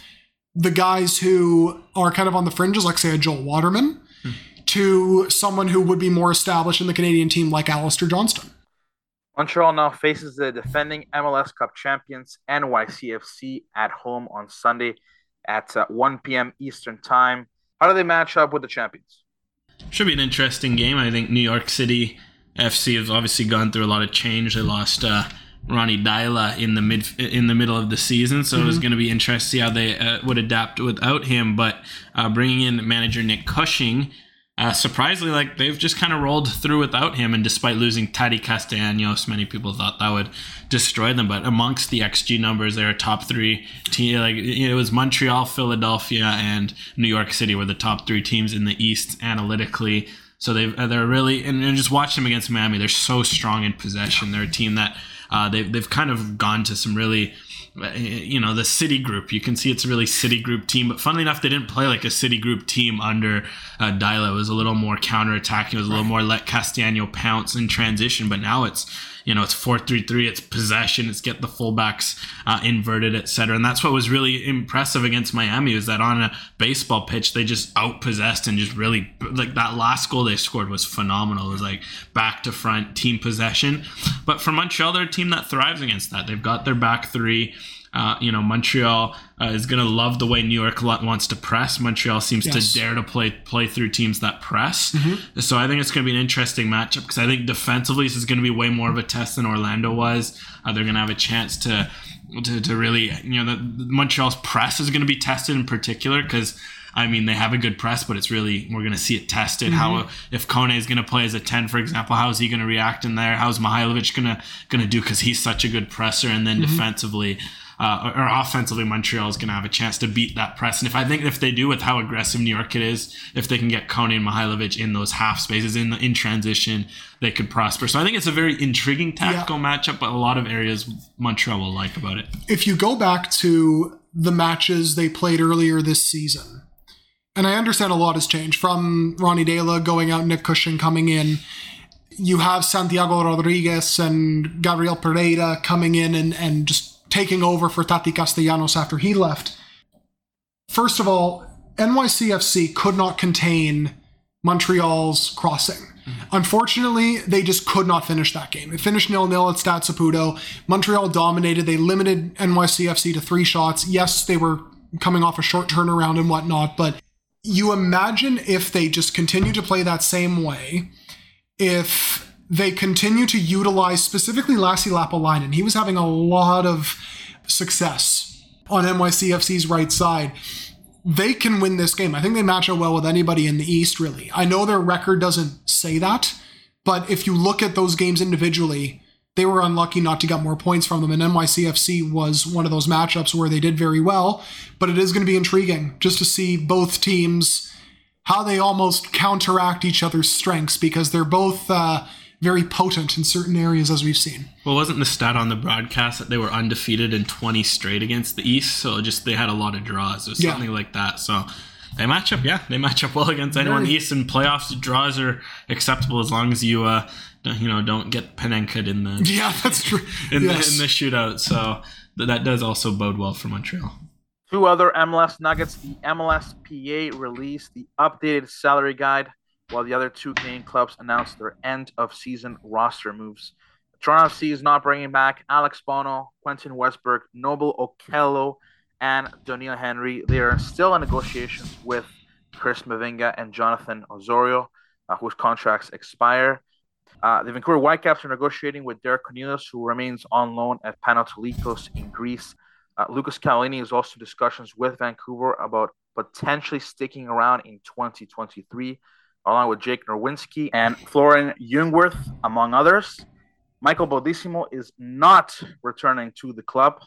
the 0.54 0.70
guys 0.70 1.18
who 1.18 1.82
are 1.96 2.12
kind 2.12 2.28
of 2.28 2.36
on 2.36 2.46
the 2.46 2.52
fringes, 2.52 2.86
like 2.86 3.00
say 3.00 3.16
a 3.16 3.18
Joel 3.18 3.44
Waterman, 3.44 4.00
hmm. 4.22 4.32
to 4.68 5.30
someone 5.30 5.70
who 5.70 5.82
would 5.82 5.98
be 5.98 6.10
more 6.10 6.32
established 6.32 6.82
in 6.82 6.88
the 6.88 6.94
Canadian 6.94 7.30
team, 7.30 7.50
like 7.50 7.70
Alistair 7.70 8.08
Johnston. 8.08 8.52
Montreal 9.38 9.74
now 9.74 9.90
faces 9.90 10.36
the 10.36 10.52
defending 10.52 11.06
MLS 11.14 11.54
Cup 11.56 11.76
champions 11.76 12.38
NYCFC 12.48 13.64
at 13.76 13.90
home 13.90 14.28
on 14.30 14.48
Sunday 14.48 14.94
at 15.48 15.76
uh, 15.76 15.88
1 15.90 16.20
p.m. 16.20 16.54
Eastern 16.60 17.00
Time. 17.00 17.48
How 17.80 17.88
do 17.88 17.94
they 17.94 18.04
match 18.04 18.38
up 18.38 18.54
with 18.54 18.62
the 18.62 18.68
champions? 18.68 19.24
Should 19.90 20.08
be 20.08 20.14
an 20.14 20.20
interesting 20.20 20.76
game. 20.76 20.98
I 20.98 21.12
think 21.12 21.30
New 21.30 21.42
York 21.42 21.70
City 21.70 22.18
FC 22.58 22.98
has 22.98 23.10
obviously 23.10 23.46
gone 23.46 23.72
through 23.72 23.86
a 23.86 23.88
lot 23.88 24.02
of 24.02 24.12
change. 24.12 24.56
They 24.56 24.62
lost 24.62 25.04
uh, 25.04 25.24
Ronny 25.68 25.98
Deila 25.98 26.58
in 26.58 26.76
the 26.76 26.82
mid 26.82 27.08
in 27.20 27.48
the 27.48 27.56
middle 27.56 27.78
of 27.78 27.90
the 27.90 27.98
season, 27.98 28.44
so 28.44 28.58
mm-hmm. 28.58 28.64
it 28.64 28.68
was 28.68 28.76
mm-hmm. 28.76 28.82
going 28.84 28.92
to 28.92 28.98
be 28.98 29.10
interesting 29.10 29.40
to 29.40 29.50
see 29.50 29.60
how 29.60 29.70
they 29.70 29.98
uh, 29.98 30.20
would 30.26 30.38
adapt 30.38 30.80
without 30.80 31.26
him. 31.26 31.56
But 31.56 31.78
uh, 32.16 32.30
bringing 32.30 32.62
in 32.62 32.88
manager 32.88 33.24
Nick 33.24 33.46
Cushing 33.46 34.12
uh, 34.56 34.72
surprisingly, 34.72 35.34
like 35.34 35.58
they've 35.58 35.80
just 35.80 35.98
kind 35.98 36.14
of 36.14 36.22
rolled 36.22 36.48
through 36.48 36.78
without 36.78 37.16
him, 37.16 37.34
and 37.34 37.44
despite 37.44 37.76
losing 37.78 38.08
Taty 38.08 38.42
Castellanos, 38.42 39.28
many 39.28 39.46
people 39.46 39.74
thought 39.74 39.98
that 39.98 40.10
would 40.12 40.30
destroy 40.70 41.12
them. 41.12 41.28
But 41.28 41.44
amongst 41.44 41.90
the 41.90 42.02
XG 42.02 42.40
numbers, 42.40 42.76
they're 42.76 42.92
a 42.92 42.94
top 42.94 43.24
three 43.24 43.66
team. 43.86 44.20
Like 44.20 44.36
it 44.36 44.76
was 44.76 44.92
Montreal, 44.92 45.46
Philadelphia, 45.46 46.26
and 46.26 46.72
New 46.96 47.08
York 47.08 47.34
City 47.34 47.56
were 47.56 47.66
the 47.66 47.74
top 47.74 48.06
three 48.06 48.22
teams 48.22 48.54
in 48.54 48.66
the 48.66 48.84
East 48.84 49.18
analytically. 49.24 50.08
So 50.38 50.54
they 50.54 50.66
uh, 50.76 50.86
they're 50.86 51.08
really 51.08 51.44
and, 51.44 51.64
and 51.64 51.76
just 51.76 51.90
watch 51.90 52.16
them 52.16 52.28
against 52.28 52.52
Miami. 52.52 52.78
They're 52.78 52.88
so 52.90 53.24
strong 53.24 53.64
in 53.64 53.74
possession. 53.74 54.32
They're 54.32 54.44
a 54.44 54.48
team 54.48 54.76
that 54.76 54.96
uh, 55.32 55.50
they've 55.50 55.72
they've 55.72 55.90
kind 55.90 56.12
of 56.12 56.38
gone 56.38 56.64
to 56.66 56.76
some 56.76 56.94
really 56.94 57.34
you 57.96 58.40
know 58.40 58.54
the 58.54 58.66
city 58.66 59.00
group. 59.00 59.32
You 59.32 59.42
can 59.42 59.56
see 59.56 59.72
it's 59.72 59.86
a 59.86 59.88
really 59.88 60.06
city 60.06 60.40
group 60.40 60.68
team 60.68 60.90
but 60.90 61.02
funnily 61.02 61.24
enough 61.24 61.42
they 61.42 61.50
didn't 61.50 61.68
play 61.68 61.88
like 61.88 62.04
a 62.04 62.12
city 62.12 62.38
group 62.38 62.68
team 62.68 63.02
under 63.02 63.44
uh, 63.80 63.92
Deila 63.92 64.30
it 64.30 64.34
was 64.34 64.50
a 64.50 64.54
little 64.54 64.76
more 64.76 64.98
counter 64.98 65.34
attacking 65.34 65.78
it 65.78 65.82
was 65.82 65.88
a 65.88 65.92
little 65.92 66.06
more 66.06 66.22
let 66.22 66.46
Castellano 66.46 67.08
pounce 67.08 67.56
in 67.56 67.68
transition 67.68 68.30
but 68.30 68.40
now 68.40 68.64
it's 68.64 68.86
you 69.24 69.34
know 69.34 69.44
it's 69.44 69.56
4-3-3 69.56 70.28
it's 70.28 70.40
possession 70.40 71.10
it's 71.10 71.22
get 71.22 71.42
the 71.42 71.48
fullbacks 71.48 72.22
uh, 72.46 72.60
inverted 72.64 73.16
etc 73.16 73.56
and 73.56 73.64
that's 73.64 73.84
what 73.84 73.94
was 73.94 74.10
really 74.10 74.46
impressive 74.46 75.04
against 75.04 75.34
miami 75.34 75.76
was 75.76 75.86
that 75.86 76.02
on 76.02 76.22
a 76.22 76.36
baseball 76.58 77.06
pitch 77.06 77.34
they 77.34 77.44
just 77.44 77.74
outpossessed 77.76 78.48
and 78.48 78.58
just 78.58 78.76
really 78.76 79.14
like 79.32 79.54
that 79.56 79.76
last 79.76 80.10
goal 80.10 80.24
they 80.24 80.36
scored 80.36 80.70
was 80.70 80.86
phenomenal. 80.86 81.50
It 81.50 81.54
was 81.54 81.62
like 81.62 81.82
back 82.14 82.44
to 82.44 82.52
front 82.52 82.96
team 82.96 83.20
possession. 83.20 83.84
But 84.26 84.42
for 84.42 84.52
montreal 84.52 84.94
they're 84.94 85.04
a 85.04 85.12
team 85.12 85.30
that 85.32 85.50
thrives 85.50 85.82
against 85.82 86.12
that. 86.12 86.28
They've 86.28 86.42
got 86.42 86.66
their 86.66 86.76
back 86.76 87.08
three 87.08 87.54
uh, 87.94 88.16
you 88.20 88.32
know, 88.32 88.42
Montreal 88.42 89.16
uh, 89.40 89.46
is 89.46 89.66
going 89.66 89.84
to 89.84 89.90
love 89.90 90.18
the 90.18 90.26
way 90.26 90.42
New 90.42 90.60
York 90.60 90.82
wants 90.82 91.28
to 91.28 91.36
press. 91.36 91.80
Montreal 91.80 92.22
seems 92.22 92.46
yes. 92.46 92.74
to 92.74 92.80
dare 92.80 92.96
to 92.96 93.04
play 93.04 93.32
play 93.32 93.68
through 93.68 93.90
teams 93.90 94.20
that 94.22 94.42
press. 94.42 94.94
Mm-hmm. 94.94 95.40
So 95.40 95.58
I 95.58 95.68
think 95.68 95.80
it's 95.80 95.92
going 95.92 96.06
to 96.06 96.12
be 96.12 96.16
an 96.16 96.22
interesting 96.22 96.68
matchup 96.68 97.02
because 97.02 97.20
I 97.20 97.28
think 97.28 97.46
defensively 97.46 98.06
this 98.06 98.16
is 98.16 98.26
going 98.26 98.40
to 98.40 98.44
be 98.44 98.50
way 98.50 98.70
more 98.70 98.90
of 98.90 98.98
a 98.98 99.04
test 99.04 99.36
than 99.36 99.46
Orlando 99.46 99.94
was. 99.94 100.42
Uh, 100.66 100.74
they're 100.74 100.84
going 100.84 100.96
to 100.96 101.02
have 101.02 101.10
a 101.10 101.16
chance 101.16 101.56
to 101.58 101.90
to, 102.44 102.60
to 102.62 102.76
really, 102.76 103.12
you 103.24 103.44
know, 103.44 103.56
the, 103.56 103.58
the 103.58 103.86
Montreal's 103.92 104.36
press 104.38 104.80
is 104.80 104.90
going 104.90 105.02
to 105.02 105.08
be 105.08 105.18
tested 105.18 105.56
in 105.56 105.66
particular 105.66 106.22
because. 106.24 106.60
I 106.96 107.08
mean, 107.08 107.26
they 107.26 107.34
have 107.34 107.54
a 107.54 107.58
good 107.58 107.80
press, 107.80 108.04
but 108.04 108.18
it's 108.18 108.30
really 108.30 108.70
we're 108.72 108.82
going 108.82 108.94
to 108.94 109.00
see 109.00 109.16
it 109.16 109.28
tested. 109.28 109.70
Mm-hmm. 109.70 109.78
How 109.78 110.10
if 110.30 110.48
Kone 110.48 110.78
is 110.78 110.86
going 110.86 111.00
to 111.00 111.04
play 111.04 111.26
as 111.26 111.34
a 111.34 111.40
ten, 111.40 111.68
for 111.68 111.80
example, 111.80 112.16
how 112.16 112.30
is 112.30 112.38
he 112.38 112.48
going 112.48 112.60
to 112.60 112.68
react 112.68 113.04
in 113.04 113.16
there? 113.16 113.36
How's 113.36 113.58
Mihailovic 113.58 114.16
going 114.16 114.28
to 114.28 114.44
going 114.70 114.84
to 114.84 114.88
do 114.88 115.02
because 115.02 115.22
he's 115.22 115.42
such 115.42 115.66
a 115.66 115.70
good 115.70 115.90
presser? 115.90 116.28
And 116.28 116.46
then 116.46 116.58
mm-hmm. 116.58 116.72
defensively, 116.72 117.40
uh, 117.80 118.12
or 118.16 118.28
offensively, 118.28 118.84
Montreal 118.84 119.30
is 119.30 119.38
going 119.38 119.48
to 119.48 119.54
have 119.54 119.66
a 119.66 119.70
chance 119.70 119.98
to 120.00 120.08
beat 120.08 120.36
that 120.36 120.58
press. 120.58 120.82
And 120.82 120.88
if 120.88 120.96
I 120.96 121.04
think 121.04 121.24
if 121.24 121.40
they 121.40 121.52
do 121.52 121.68
with 121.68 121.82
how 121.82 122.00
aggressive 122.00 122.42
New 122.42 122.54
York 122.54 122.76
it 122.76 122.82
is, 122.82 123.16
if 123.36 123.48
they 123.48 123.58
can 123.58 123.68
get 123.68 123.88
Kone 123.88 124.16
and 124.16 124.26
Mihailovic 124.26 124.80
in 124.80 124.94
those 124.94 125.14
half 125.14 125.40
spaces 125.40 125.76
in 125.76 125.94
in 125.94 126.14
transition, 126.14 126.86
they 127.22 127.32
could 127.32 127.50
prosper. 127.50 127.88
So 127.88 128.00
I 128.00 128.04
think 128.04 128.18
it's 128.18 128.28
a 128.28 128.32
very 128.32 128.62
intriguing 128.62 129.14
tactical 129.14 129.58
yeah. 129.58 129.78
matchup, 129.78 130.00
but 130.00 130.10
a 130.10 130.18
lot 130.18 130.38
of 130.38 130.48
areas 130.48 130.90
Montreal 131.18 131.60
will 131.60 131.74
like 131.74 131.98
about 131.98 132.18
it. 132.18 132.26
If 132.48 132.68
you 132.68 132.76
go 132.76 132.96
back 132.96 133.32
to 133.32 134.00
the 134.14 134.32
matches 134.32 134.96
they 134.96 135.10
played 135.10 135.42
earlier 135.42 135.82
this 135.82 136.06
season, 136.06 136.62
and 137.36 137.48
I 137.48 137.56
understand 137.56 137.92
a 137.92 137.96
lot 137.96 138.14
has 138.16 138.28
changed 138.28 138.60
from 138.60 139.16
Ronny 139.18 139.44
Deila 139.44 139.84
going 139.84 140.12
out, 140.12 140.28
Nick 140.28 140.44
Cushing 140.44 140.78
coming 140.78 141.10
in 141.10 141.40
you 142.18 142.40
have 142.40 142.66
Santiago 142.66 143.24
Rodriguez 143.24 144.00
and 144.00 144.62
Gabriel 144.62 144.96
Pereira 144.96 145.60
coming 145.64 145.96
in 145.96 146.16
and, 146.16 146.34
and 146.36 146.66
just 146.68 146.93
taking 147.14 147.44
over 147.44 147.70
for 147.70 147.84
Tati 147.84 148.12
Castellanos 148.12 148.76
after 148.76 148.98
he 148.98 149.14
left. 149.14 149.56
First 150.68 151.00
of 151.00 151.08
all, 151.08 151.46
NYCFC 151.78 152.74
could 152.74 152.98
not 152.98 153.20
contain 153.20 153.92
Montreal's 154.44 155.30
crossing. 155.38 155.86
Mm-hmm. 156.08 156.36
Unfortunately, 156.36 157.18
they 157.20 157.44
just 157.44 157.68
could 157.68 157.86
not 157.86 158.08
finish 158.08 158.34
that 158.34 158.50
game. 158.50 158.74
It 158.74 158.82
finished 158.82 159.12
nil 159.12 159.28
nil 159.28 159.48
at 159.52 159.60
Stade 159.60 159.84
Saputo. 159.84 160.40
Montreal 160.68 161.08
dominated. 161.10 161.68
They 161.68 161.78
limited 161.78 162.34
NYCFC 162.36 163.14
to 163.14 163.22
three 163.22 163.44
shots. 163.44 163.88
Yes, 163.88 164.26
they 164.26 164.36
were 164.36 164.62
coming 165.00 165.24
off 165.24 165.38
a 165.38 165.44
short 165.44 165.70
turnaround 165.70 166.20
and 166.20 166.30
whatnot, 166.30 166.76
but 166.76 167.00
you 167.44 167.72
imagine 167.72 168.40
if 168.48 168.72
they 168.72 168.90
just 168.90 169.14
continue 169.14 169.54
to 169.54 169.62
play 169.62 169.84
that 169.84 170.02
same 170.02 170.44
way, 170.44 170.90
if 171.60 172.13
they 172.54 172.72
continue 172.72 173.26
to 173.26 173.40
utilize 173.40 174.04
specifically 174.04 174.54
Lassi 174.54 174.92
Lappalainen. 174.92 175.56
He 175.56 175.64
was 175.64 175.74
having 175.74 175.98
a 175.98 176.08
lot 176.08 176.68
of 176.68 177.00
success 177.48 178.46
on 178.70 178.86
NYCFC's 178.86 179.68
right 179.68 179.92
side. 179.92 180.32
they 181.06 181.34
can 181.34 181.60
win 181.60 181.76
this 181.78 181.96
game. 181.96 182.16
I 182.16 182.22
think 182.22 182.36
they 182.36 182.44
match 182.44 182.70
up 182.70 182.78
well 182.78 182.94
with 182.94 183.06
anybody 183.06 183.46
in 183.46 183.58
the 183.58 183.70
East, 183.70 184.00
really. 184.00 184.32
I 184.34 184.46
know 184.46 184.66
their 184.66 184.80
record 184.80 185.20
doesn't 185.20 185.68
say 185.68 185.98
that, 185.98 186.34
but 186.86 187.10
if 187.10 187.28
you 187.28 187.36
look 187.36 187.62
at 187.62 187.76
those 187.76 187.96
games 187.96 188.22
individually, 188.22 189.02
they 189.36 189.46
were 189.46 189.60
unlucky 189.60 190.00
not 190.00 190.22
to 190.22 190.28
get 190.28 190.44
more 190.44 190.56
points 190.56 190.86
from 190.86 191.02
them. 191.02 191.12
And 191.12 191.22
NYCFC 191.22 192.10
was 192.10 192.46
one 192.46 192.66
of 192.66 192.72
those 192.72 192.88
matchups 192.88 193.34
where 193.34 193.50
they 193.50 193.60
did 193.60 193.78
very 193.78 194.00
well. 194.00 194.46
But 194.80 194.90
it 194.90 194.98
is 194.98 195.12
going 195.12 195.26
to 195.26 195.30
be 195.32 195.36
intriguing 195.36 195.96
just 196.00 196.20
to 196.20 196.26
see 196.26 196.56
both 196.56 197.02
teams 197.02 197.74
how 198.26 198.44
they 198.44 198.60
almost 198.60 199.12
counteract 199.12 199.84
each 199.84 200.04
other's 200.04 200.32
strengths 200.32 200.78
because 200.78 201.12
they're 201.12 201.26
both 201.26 201.70
uh, 201.70 202.06
very 202.44 202.64
potent 202.64 203.18
in 203.18 203.24
certain 203.24 203.56
areas, 203.56 203.90
as 203.90 204.04
we've 204.04 204.18
seen. 204.18 204.46
Well, 204.66 204.76
wasn't 204.76 205.00
the 205.00 205.06
stat 205.06 205.36
on 205.36 205.50
the 205.50 205.56
broadcast 205.56 206.20
that 206.20 206.30
they 206.30 206.38
were 206.38 206.52
undefeated 206.52 207.14
in 207.14 207.24
20 207.26 207.64
straight 207.64 208.04
against 208.04 208.36
the 208.36 208.48
East? 208.48 208.78
So 208.78 209.02
just 209.02 209.24
they 209.26 209.34
had 209.34 209.50
a 209.50 209.54
lot 209.54 209.76
of 209.76 209.84
draws 209.84 210.28
or 210.28 210.32
Yeah. 210.34 210.52
something 210.52 210.72
like 210.72 210.94
that. 210.94 211.20
So 211.20 211.46
they 211.98 212.06
match 212.06 212.34
up, 212.34 212.44
yeah, 212.44 212.60
they 212.70 212.78
match 212.78 213.04
up 213.04 213.16
well 213.16 213.30
against 213.30 213.58
anyone 213.58 213.80
in 213.80 213.84
the 213.84 213.90
Very. 213.92 213.98
East. 213.98 214.12
And 214.12 214.28
playoffs 214.30 214.78
draws 214.80 215.18
are 215.20 215.42
acceptable 215.70 216.20
as 216.20 216.32
long 216.32 216.52
as 216.52 216.64
you, 216.64 216.84
uh, 216.84 217.08
don't- 217.44 217.60
you 217.62 217.68
know, 217.68 217.82
don't 217.82 218.10
get 218.10 218.36
Panenka 218.36 218.86
in 218.88 219.04
the 219.06 219.22
Yeah, 219.26 219.54
that's 219.64 219.82
true. 219.84 220.00
in, 220.32 220.44
yes. 220.44 220.68
the, 220.68 220.74
in 220.74 220.78
the 220.80 220.86
shootout. 220.88 221.40
So 221.40 221.82
that 222.18 222.44
does 222.44 222.62
also 222.62 222.92
bode 222.92 223.18
well 223.18 223.34
for 223.34 223.48
Montreal. 223.48 223.92
Two 224.52 224.66
other 224.66 224.92
MLS 224.96 225.40
nuggets. 225.40 225.76
The 225.76 225.96
MLSPA 226.04 227.18
released 227.18 227.74
the 227.74 227.88
updated 228.00 228.50
salary 228.50 228.94
guide, 228.94 229.30
while 229.70 229.84
the 229.84 229.94
other 229.94 230.10
two 230.10 230.34
Canadian 230.34 230.64
clubs 230.64 230.96
announced 231.00 231.38
their 231.40 231.56
end 231.64 231.92
of 231.98 232.14
season 232.14 232.58
roster 232.64 233.14
moves. 233.14 233.54
Toronto 234.02 234.28
FC 234.28 234.52
is 234.52 234.62
not 234.62 234.84
bringing 234.84 235.12
back 235.12 235.46
Alex 235.50 235.82
Bono, 235.86 236.32
Quentin 236.42 236.74
Westberg, 236.74 237.22
Noble 237.34 237.74
Okello, 237.80 238.56
and 239.00 239.30
Doneil 239.46 239.78
Henry. 239.78 240.24
They 240.28 240.40
are 240.40 240.60
still 240.60 240.94
in 240.96 241.02
negotiations 241.02 241.78
with 241.84 242.06
Chris 242.54 242.84
Mavinga 242.84 243.34
and 243.38 243.54
Jonathan 243.54 244.06
Osorio, 244.10 244.70
uh, 245.10 245.16
whose 245.18 245.34
contracts 245.34 245.90
expire. 245.90 246.62
Uh, 247.22 247.44
the 247.44 247.52
Vancouver 247.54 247.78
Whitecaps 247.78 248.26
are 248.26 248.30
negotiating 248.30 248.84
with 248.84 249.02
Derek 249.02 249.24
Cornelius, 249.24 249.70
who 249.72 249.86
remains 249.86 250.26
on 250.32 250.56
loan 250.56 250.80
at 250.84 251.00
Panathinaikos 251.02 251.90
in 251.96 252.10
Greece. 252.10 252.56
Uh, 252.98 253.06
Lucas 253.10 253.40
Cavallini 253.40 253.82
is 253.82 253.92
also 253.92 254.16
in 254.16 254.20
discussions 254.20 254.76
with 254.76 255.00
Vancouver 255.00 255.54
about 255.54 255.92
potentially 256.16 256.80
sticking 256.80 257.28
around 257.28 257.62
in 257.66 257.80
2023, 257.86 259.00
along 259.46 259.70
with 259.70 259.80
Jake 259.80 260.06
Nerwinski 260.08 260.70
and 260.74 260.98
Florian 260.98 261.54
Jungwirth, 261.62 262.18
among 262.44 262.74
others. 262.74 263.26
Michael 263.82 264.08
Baldisimo 264.08 264.66
is 264.72 264.94
not 264.98 265.60
returning 265.82 266.32
to 266.40 266.54
the 266.54 266.62
club. 266.62 267.02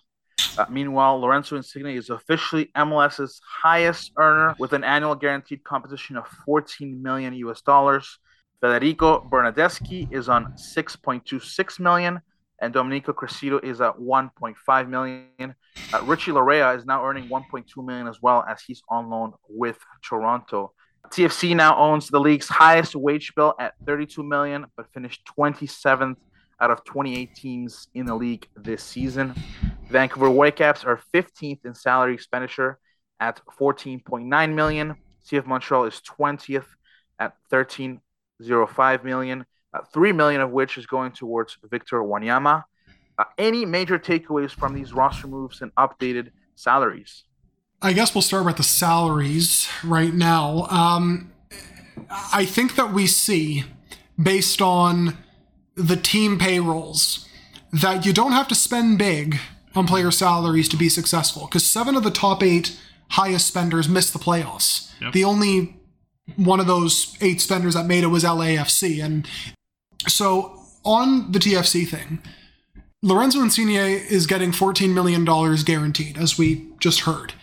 Uh, 0.59 0.67
meanwhile, 0.71 1.19
Lorenzo 1.19 1.57
Insigne 1.57 1.97
is 1.97 2.11
officially 2.11 2.71
MLS's 2.77 3.41
highest 3.63 4.13
earner 4.19 4.55
with 4.59 4.73
an 4.73 4.85
annual 4.85 5.15
guaranteed 5.15 5.65
compensation 5.65 6.17
of 6.17 6.27
14 6.45 7.03
million 7.03 7.33
US 7.35 7.63
dollars. 7.63 8.19
Federico 8.61 9.21
Bernardeschi 9.21 10.11
is 10.13 10.29
on 10.29 10.55
6.26 10.55 11.81
million, 11.81 12.21
and 12.61 12.73
Domenico 12.73 13.13
Criscito 13.13 13.63
is 13.63 13.81
at 13.81 13.97
1.5 13.97 14.89
million. 14.89 15.55
Uh, 15.93 16.03
Richie 16.05 16.33
Laryea 16.33 16.77
is 16.77 16.87
now 16.87 17.05
earning 17.05 17.29
1.2 17.29 17.65
million 17.85 18.07
as 18.07 18.21
well 18.23 18.45
as 18.49 18.63
he's 18.63 18.83
on 18.89 19.11
loan 19.11 19.33
with 19.49 19.79
Toronto. 20.03 20.73
TFC 21.11 21.55
now 21.55 21.77
owns 21.77 22.09
the 22.09 22.21
league's 22.21 22.49
highest 22.49 22.95
wage 22.95 23.35
bill 23.35 23.55
at 23.59 23.75
32 23.85 24.23
million, 24.23 24.67
but 24.77 24.93
finished 24.93 25.23
27th 25.39 26.17
out 26.61 26.71
of 26.71 26.85
28 26.85 27.35
teams 27.35 27.89
in 27.95 28.07
the 28.07 28.15
league 28.15 28.49
this 28.57 28.83
season. 28.83 29.35
Vancouver 29.91 30.31
Whitecaps 30.31 30.85
are 30.85 31.01
15th 31.15 31.65
in 31.65 31.75
salary 31.75 32.15
expenditure 32.15 32.79
at 33.21 33.41
14.9 33.59 34.55
million. 34.55 34.97
CF 35.27 35.47
Montreal 35.47 35.85
is 35.85 36.01
20th 36.01 36.67
at 37.19 37.35
13.05 37.53 39.05
million, 39.05 39.45
uh, 39.75 39.81
3 39.93 40.13
million 40.13 40.41
of 40.41 40.51
which 40.51 40.79
is 40.79 40.87
going 40.87 41.13
towards 41.13 41.59
Victor 41.71 41.99
Wanyama. 41.99 42.65
Uh, 43.19 43.25
any 43.39 43.65
major 43.65 43.99
takeaways 43.99 44.51
from 44.51 44.75
these 44.75 44.93
roster 44.93 45.27
moves 45.27 45.63
and 45.63 45.75
updated 45.75 46.31
salaries? 46.55 47.25
I 47.83 47.93
guess 47.93 48.15
we'll 48.15 48.23
start 48.23 48.47
with 48.47 48.57
the 48.57 48.63
salaries 48.63 49.69
right 49.85 50.15
now. 50.15 50.67
Um, 50.71 51.33
I 52.11 52.45
think 52.45 52.77
that 52.77 52.93
we 52.93 53.07
see, 53.07 53.65
based 54.21 54.63
on 54.63 55.17
the 55.75 55.97
team 55.97 56.39
payrolls, 56.39 57.29
that 57.73 58.07
you 58.07 58.13
don't 58.13 58.33
have 58.33 58.49
to 58.49 58.55
spend 58.55 58.99
big 58.99 59.39
on 59.75 59.87
player 59.87 60.11
salaries 60.11 60.69
to 60.71 60.77
be 60.77 60.89
successful 60.89 61.47
because 61.47 61.67
seven 61.67 61.97
of 61.97 62.03
the 62.03 62.11
top 62.11 62.43
eight 62.43 62.79
highest 63.11 63.47
spenders 63.47 63.89
missed 63.89 64.13
the 64.13 64.19
playoffs. 64.19 64.91
Yep. 65.01 65.13
The 65.13 65.25
only 65.25 65.77
one 66.37 66.61
of 66.61 66.67
those 66.67 67.17
eight 67.21 67.41
spenders 67.41 67.75
that 67.75 67.87
made 67.87 68.03
it 68.03 68.09
was 68.09 68.25
LAFC. 68.25 69.05
And 69.05 69.29
so 70.09 70.61
on 70.85 71.31
the 71.31 71.39
TFC 71.39 71.87
thing, 71.87 72.21
Lorenzo 73.03 73.41
Insigne 73.41 73.77
is 73.77 74.27
getting 74.27 74.51
$14 74.51 74.93
million 74.93 75.25
guaranteed, 75.65 76.19
as 76.19 76.39
we 76.39 76.67
just 76.81 77.01
heard. 77.01 77.35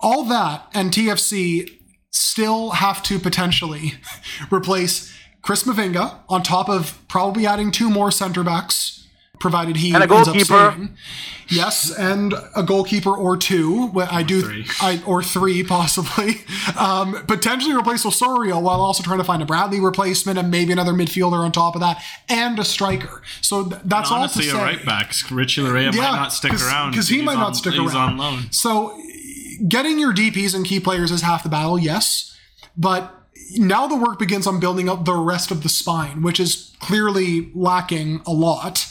All 0.00 0.24
that 0.24 0.68
and 0.74 0.90
TFC 0.92 1.70
still 2.10 2.70
have 2.70 3.02
to 3.04 3.18
potentially 3.18 3.94
replace 4.52 5.12
Chris 5.42 5.62
Mavinga 5.64 6.18
on 6.28 6.42
top 6.42 6.68
of 6.68 6.98
probably 7.08 7.46
adding 7.46 7.70
two 7.70 7.88
more 7.88 8.10
center 8.10 8.42
backs, 8.42 9.06
provided 9.38 9.76
he 9.76 9.94
And 9.94 9.98
a 9.98 10.00
ends 10.02 10.12
up 10.28 10.34
goalkeeper. 10.34 10.72
staying. 10.72 10.96
Yes, 11.48 11.96
and 11.96 12.34
a 12.56 12.64
goalkeeper 12.64 13.14
or 13.14 13.36
two. 13.36 13.86
Well, 13.92 14.08
I 14.10 14.24
do, 14.24 14.40
three. 14.42 14.66
I 14.80 15.00
or 15.06 15.22
three 15.22 15.62
possibly. 15.62 16.40
Um, 16.76 17.14
potentially 17.28 17.74
replace 17.74 18.04
Osorio 18.04 18.58
while 18.58 18.80
also 18.80 19.02
trying 19.02 19.18
to 19.18 19.24
find 19.24 19.40
a 19.40 19.46
Bradley 19.46 19.78
replacement 19.80 20.36
and 20.38 20.50
maybe 20.50 20.72
another 20.72 20.92
midfielder 20.92 21.38
on 21.38 21.52
top 21.52 21.74
of 21.76 21.80
that 21.80 22.02
and 22.28 22.58
a 22.58 22.64
striker. 22.64 23.22
So 23.40 23.64
th- 23.68 23.80
that's 23.84 24.10
all 24.10 24.16
to 24.16 24.20
Honestly, 24.24 24.44
say. 24.46 24.58
a 24.58 24.62
right 24.62 24.84
back. 24.84 25.14
Richie 25.30 25.62
Laryea 25.62 25.96
might 25.96 26.16
not 26.16 26.32
stick 26.34 26.52
around 26.60 26.90
because 26.90 27.08
he 27.08 27.16
He's 27.18 27.24
might 27.24 27.34
on- 27.36 27.40
not 27.40 27.56
stick 27.56 27.74
he's 27.74 27.94
around. 27.94 28.10
on 28.12 28.16
loan. 28.18 28.52
So 28.52 29.00
getting 29.68 29.98
your 29.98 30.12
DPS 30.12 30.54
and 30.54 30.64
key 30.64 30.80
players 30.80 31.10
is 31.10 31.22
half 31.22 31.42
the 31.42 31.48
battle, 31.48 31.78
yes, 31.78 32.36
but 32.76 33.12
now 33.56 33.86
the 33.86 33.96
work 33.96 34.18
begins 34.18 34.46
on 34.46 34.60
building 34.60 34.88
up 34.88 35.04
the 35.04 35.14
rest 35.14 35.50
of 35.50 35.62
the 35.62 35.68
spine, 35.68 36.22
which 36.22 36.40
is 36.40 36.74
clearly 36.80 37.50
lacking 37.54 38.20
a 38.26 38.32
lot. 38.32 38.86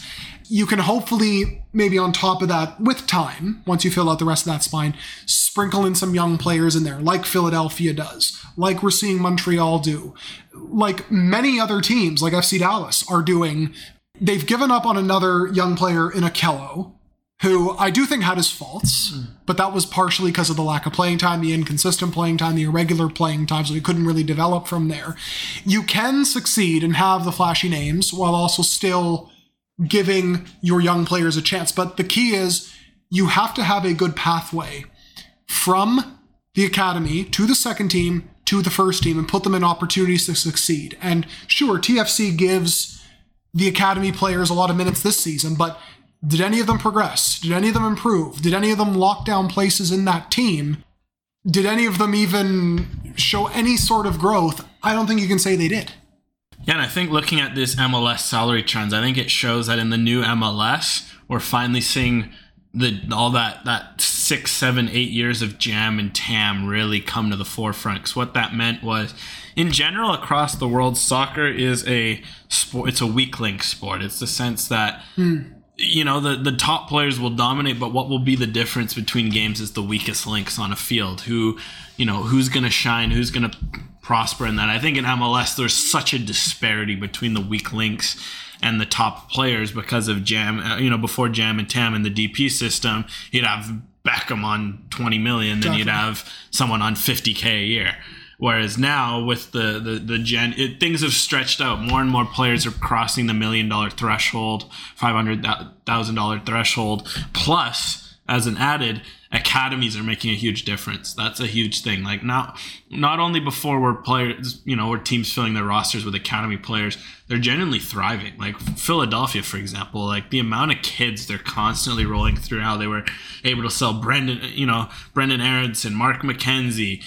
You 0.48 0.66
can 0.66 0.80
hopefully, 0.80 1.64
maybe 1.74 1.98
on 1.98 2.12
top 2.12 2.42
of 2.42 2.48
that, 2.50 2.80
with 2.80 3.08
time, 3.08 3.64
once 3.66 3.84
you 3.84 3.92
fill 3.92 4.10
out 4.10 4.20
the 4.20 4.26
rest 4.26 4.46
of 4.46 4.54
that 4.54 4.64
spine, 4.64 4.96
sprinkle 5.26 5.86
in 5.86 5.96
some 5.96 6.14
young 6.14 6.38
players 6.38 6.76
in 6.76 6.84
there, 6.84 7.00
like 7.00 7.26
Philadelphia 7.26 7.94
does, 7.94 8.40
like 8.56 8.84
we're 8.84 8.92
seeing 8.92 9.20
Montreal 9.20 9.80
do, 9.80 10.14
like 10.54 11.10
many 11.10 11.60
other 11.60 11.82
teams, 11.82 12.22
like 12.22 12.34
FC 12.34 12.60
Dallas, 12.60 13.04
are 13.10 13.24
doing. 13.24 13.74
They've 14.22 14.46
given 14.46 14.72
up 14.72 14.86
on 14.86 14.98
another 14.98 15.48
young 15.48 15.76
player 15.76 16.12
in 16.12 16.24
Okello, 16.24 16.95
who 17.46 17.78
I 17.78 17.92
do 17.92 18.08
think 18.08 18.24
had 18.24 18.38
his 18.38 18.50
faults, 18.50 19.14
hmm. 19.14 19.26
but 19.46 19.58
that 19.58 19.72
was 19.72 19.86
partially 19.86 20.32
because 20.32 20.50
of 20.50 20.56
the 20.56 20.64
lack 20.64 20.86
of 20.86 20.94
playing 20.94 21.20
time, 21.20 21.42
the 21.42 21.54
inconsistent 21.54 22.12
playing 22.12 22.38
time, 22.38 22.56
the 22.56 22.64
irregular 22.64 23.08
playing 23.08 23.46
time, 23.46 23.66
so 23.66 23.74
he 23.74 23.82
couldn't 23.82 24.08
really 24.08 24.24
develop 24.24 24.68
from 24.68 24.88
there. 24.88 25.16
You 25.64 25.84
can 25.84 26.26
succeed 26.26 26.84
and 26.84 26.96
have 26.96 27.24
the 27.24 27.32
flashy 27.32 27.70
names 27.70 28.12
while 28.12 28.34
also 28.34 28.64
still 28.64 29.32
giving 29.88 30.48
your 30.62 30.82
young 30.82 31.06
players 31.06 31.38
a 31.38 31.42
chance. 31.42 31.72
But 31.72 31.98
the 31.98 32.04
key 32.04 32.34
is 32.34 32.74
you 33.10 33.28
have 33.28 33.54
to 33.54 33.64
have 33.64 33.86
a 33.86 33.94
good 33.94 34.16
pathway 34.16 34.86
from 35.48 36.20
the 36.56 36.66
academy 36.66 37.24
to 37.26 37.46
the 37.46 37.56
second 37.56 37.90
team 37.90 38.30
to 38.46 38.62
the 38.62 38.70
first 38.70 39.04
team 39.04 39.20
and 39.20 39.28
put 39.28 39.44
them 39.44 39.56
in 39.56 39.64
opportunities 39.64 40.26
to 40.26 40.36
succeed. 40.36 40.98
And 41.02 41.28
sure, 41.48 41.78
TFC 41.78 42.36
gives 42.36 43.04
the 43.54 43.68
academy 43.68 44.12
players 44.12 44.50
a 44.50 44.54
lot 44.54 44.70
of 44.70 44.76
minutes 44.76 45.02
this 45.02 45.18
season, 45.18 45.56
but 45.56 45.80
did 46.26 46.42
any 46.42 46.60
of 46.60 46.68
them 46.68 46.78
progress? 46.78 47.40
Did 47.40 47.52
any 47.52 47.68
of 47.68 47.74
them 47.74 47.86
improve? 47.86 48.42
Did 48.42 48.54
any 48.54 48.72
of 48.72 48.78
them 48.78 48.96
lock 48.96 49.26
down 49.26 49.48
places 49.48 49.92
in 49.92 50.06
that 50.06 50.32
team? 50.32 50.84
Did 51.46 51.66
any 51.66 51.86
of 51.86 51.98
them 51.98 52.16
even 52.16 53.14
show 53.16 53.48
any 53.48 53.78
sort 53.78 54.08
of 54.08 54.18
growth? 54.18 54.68
I 54.82 54.94
don't 54.94 55.08
think 55.08 55.22
you 55.22 55.28
can 55.28 55.40
say 55.40 55.56
they 55.56 55.68
did. 55.68 55.92
Yeah, 56.64 56.76
and 56.76 56.82
I 56.82 56.88
think 56.88 57.12
looking 57.12 57.40
at 57.40 57.54
this 57.54 57.76
MLS 57.76 58.20
salary 58.20 58.64
trends, 58.64 58.94
I 58.94 59.02
think 59.02 59.18
it 59.18 59.30
shows 59.30 59.68
that 59.68 59.78
in 59.78 59.92
the 59.92 59.98
new 59.98 60.24
MLS, 60.24 61.12
we're 61.28 61.40
finally 61.40 61.82
seeing 61.82 62.32
the 62.74 63.00
all 63.12 63.30
that 63.32 63.64
that 63.66 64.02
six, 64.02 64.52
seven, 64.52 64.90
eight 64.90 65.12
years 65.12 65.42
of 65.42 65.60
GAM 65.60 66.00
and 66.00 66.14
TAM 66.14 66.68
really 66.68 67.02
come 67.02 67.30
to 67.30 67.38
the 67.38 67.46
forefront. 67.46 68.00
Because 68.00 68.16
what 68.16 68.34
that 68.34 68.56
meant 68.56 68.84
was, 68.84 69.14
in 69.56 69.72
general, 69.72 70.12
across 70.12 70.56
the 70.56 70.68
world, 70.68 70.98
soccer 70.98 71.48
is 71.48 71.88
a 71.88 72.22
sport. 72.50 72.90
It's 72.90 73.02
a 73.02 73.08
weak 73.08 73.40
link 73.40 73.62
sport. 73.62 74.02
It's 74.02 74.20
the 74.20 74.28
sense 74.28 74.68
that 74.68 75.04
hmm. 75.16 75.44
You 75.78 76.04
know 76.04 76.20
the 76.20 76.36
the 76.36 76.56
top 76.56 76.88
players 76.88 77.20
will 77.20 77.32
dominate 77.32 77.80
but 77.80 77.92
what 77.92 78.10
will 78.10 78.20
be 78.20 78.36
the 78.36 78.48
difference 78.48 78.94
between 78.94 79.30
games 79.30 79.60
is 79.60 79.74
the 79.74 79.82
weakest 79.82 80.26
links 80.26 80.58
on 80.58 80.72
a 80.72 80.76
field. 80.76 81.22
Who 81.22 81.58
you 81.98 82.06
know 82.06 82.24
who's 82.24 82.50
going 82.50 82.64
to 82.64 82.70
shine 82.70 83.12
who's 83.12 83.32
going 83.32 83.50
to 83.50 83.58
prosper 84.02 84.46
in 84.46 84.56
that? 84.56 84.70
I 84.70 84.80
think 84.80 84.98
in 84.98 85.06
mls 85.06 85.58
there's 85.58 85.74
such 85.74 86.14
a 86.14 86.20
disparity 86.20 86.96
between 86.96 87.34
the 87.34 87.42
weak 87.42 87.74
links 87.74 88.22
and 88.62 88.80
the 88.80 88.86
top 88.86 89.30
players 89.30 89.72
because 89.72 90.08
of 90.08 90.24
GAM 90.24 90.60
uh, 90.60 90.78
you 90.78 90.90
know 90.90 90.98
before 90.98 91.28
GAM 91.28 91.60
and 91.60 91.70
TAM 91.70 91.94
in 91.94 92.04
the 92.04 92.10
dp 92.10 92.50
system 92.50 93.06
you'd 93.32 93.44
have 93.44 93.82
Beckham 94.06 94.44
on 94.44 94.86
20 94.92 95.18
million 95.18 95.60
than 95.60 95.74
you'd 95.74 95.88
have 95.88 96.32
someone 96.52 96.82
on 96.82 96.94
50k 96.94 97.46
a 97.46 97.66
year. 97.66 97.98
Whereas 98.38 98.78
now 98.78 99.24
with 99.24 99.52
the 99.52 99.80
the 99.80 100.00
the 100.04 100.20
gen, 100.20 100.54
it, 100.58 100.80
things 100.80 101.02
have 101.02 101.14
stretched 101.14 101.62
out. 101.62 101.82
More 101.82 102.02
and 102.02 102.10
more 102.10 102.26
players 102.26 102.66
are 102.66 102.72
crossing 102.72 103.28
the 103.28 103.34
million 103.34 103.70
dollar 103.70 103.90
threshold, 103.90 104.72
five 104.96 105.16
hundred 105.16 105.46
thousand 105.86 106.16
dollar 106.16 106.40
threshold. 106.40 107.08
Plus, 107.34 108.16
as 108.28 108.48
an 108.48 108.58
added, 108.58 109.02
academies 109.32 109.96
are 109.96 110.04
making 110.04 110.32
a 110.32 110.36
huge 110.36 110.66
difference. 110.66 111.14
That's 111.14 111.40
a 111.40 111.46
huge 111.46 111.82
thing. 111.82 112.04
Like 112.04 112.24
now, 112.24 112.56
not 112.90 113.20
only 113.20 113.40
before 113.40 113.80
we're 113.80 113.94
players, 113.94 114.62
you 114.66 114.76
know, 114.76 114.90
where 114.90 115.00
teams 115.00 115.32
filling 115.32 115.54
their 115.54 115.64
rosters 115.64 116.04
with 116.04 116.16
academy 116.16 116.58
players, 116.58 116.98
they're 117.28 117.38
genuinely 117.38 117.80
thriving. 117.80 118.38
Like 118.38 118.60
Philadelphia, 118.60 119.44
for 119.44 119.58
example, 119.58 120.06
like 120.06 120.30
the 120.30 120.40
amount 120.40 120.72
of 120.72 120.82
kids 120.82 121.28
they're 121.28 121.38
constantly 121.38 122.06
rolling 122.06 122.36
through. 122.36 122.62
How 122.62 122.78
they 122.78 122.88
were 122.88 123.06
able 123.44 123.64
to 123.64 123.70
sell 123.70 123.94
Brendan, 123.94 124.40
you 124.54 124.66
know, 124.66 124.90
Brenden 125.14 125.46
Aaronson, 125.46 125.94
Mark 125.94 126.22
McKenzie. 126.22 127.04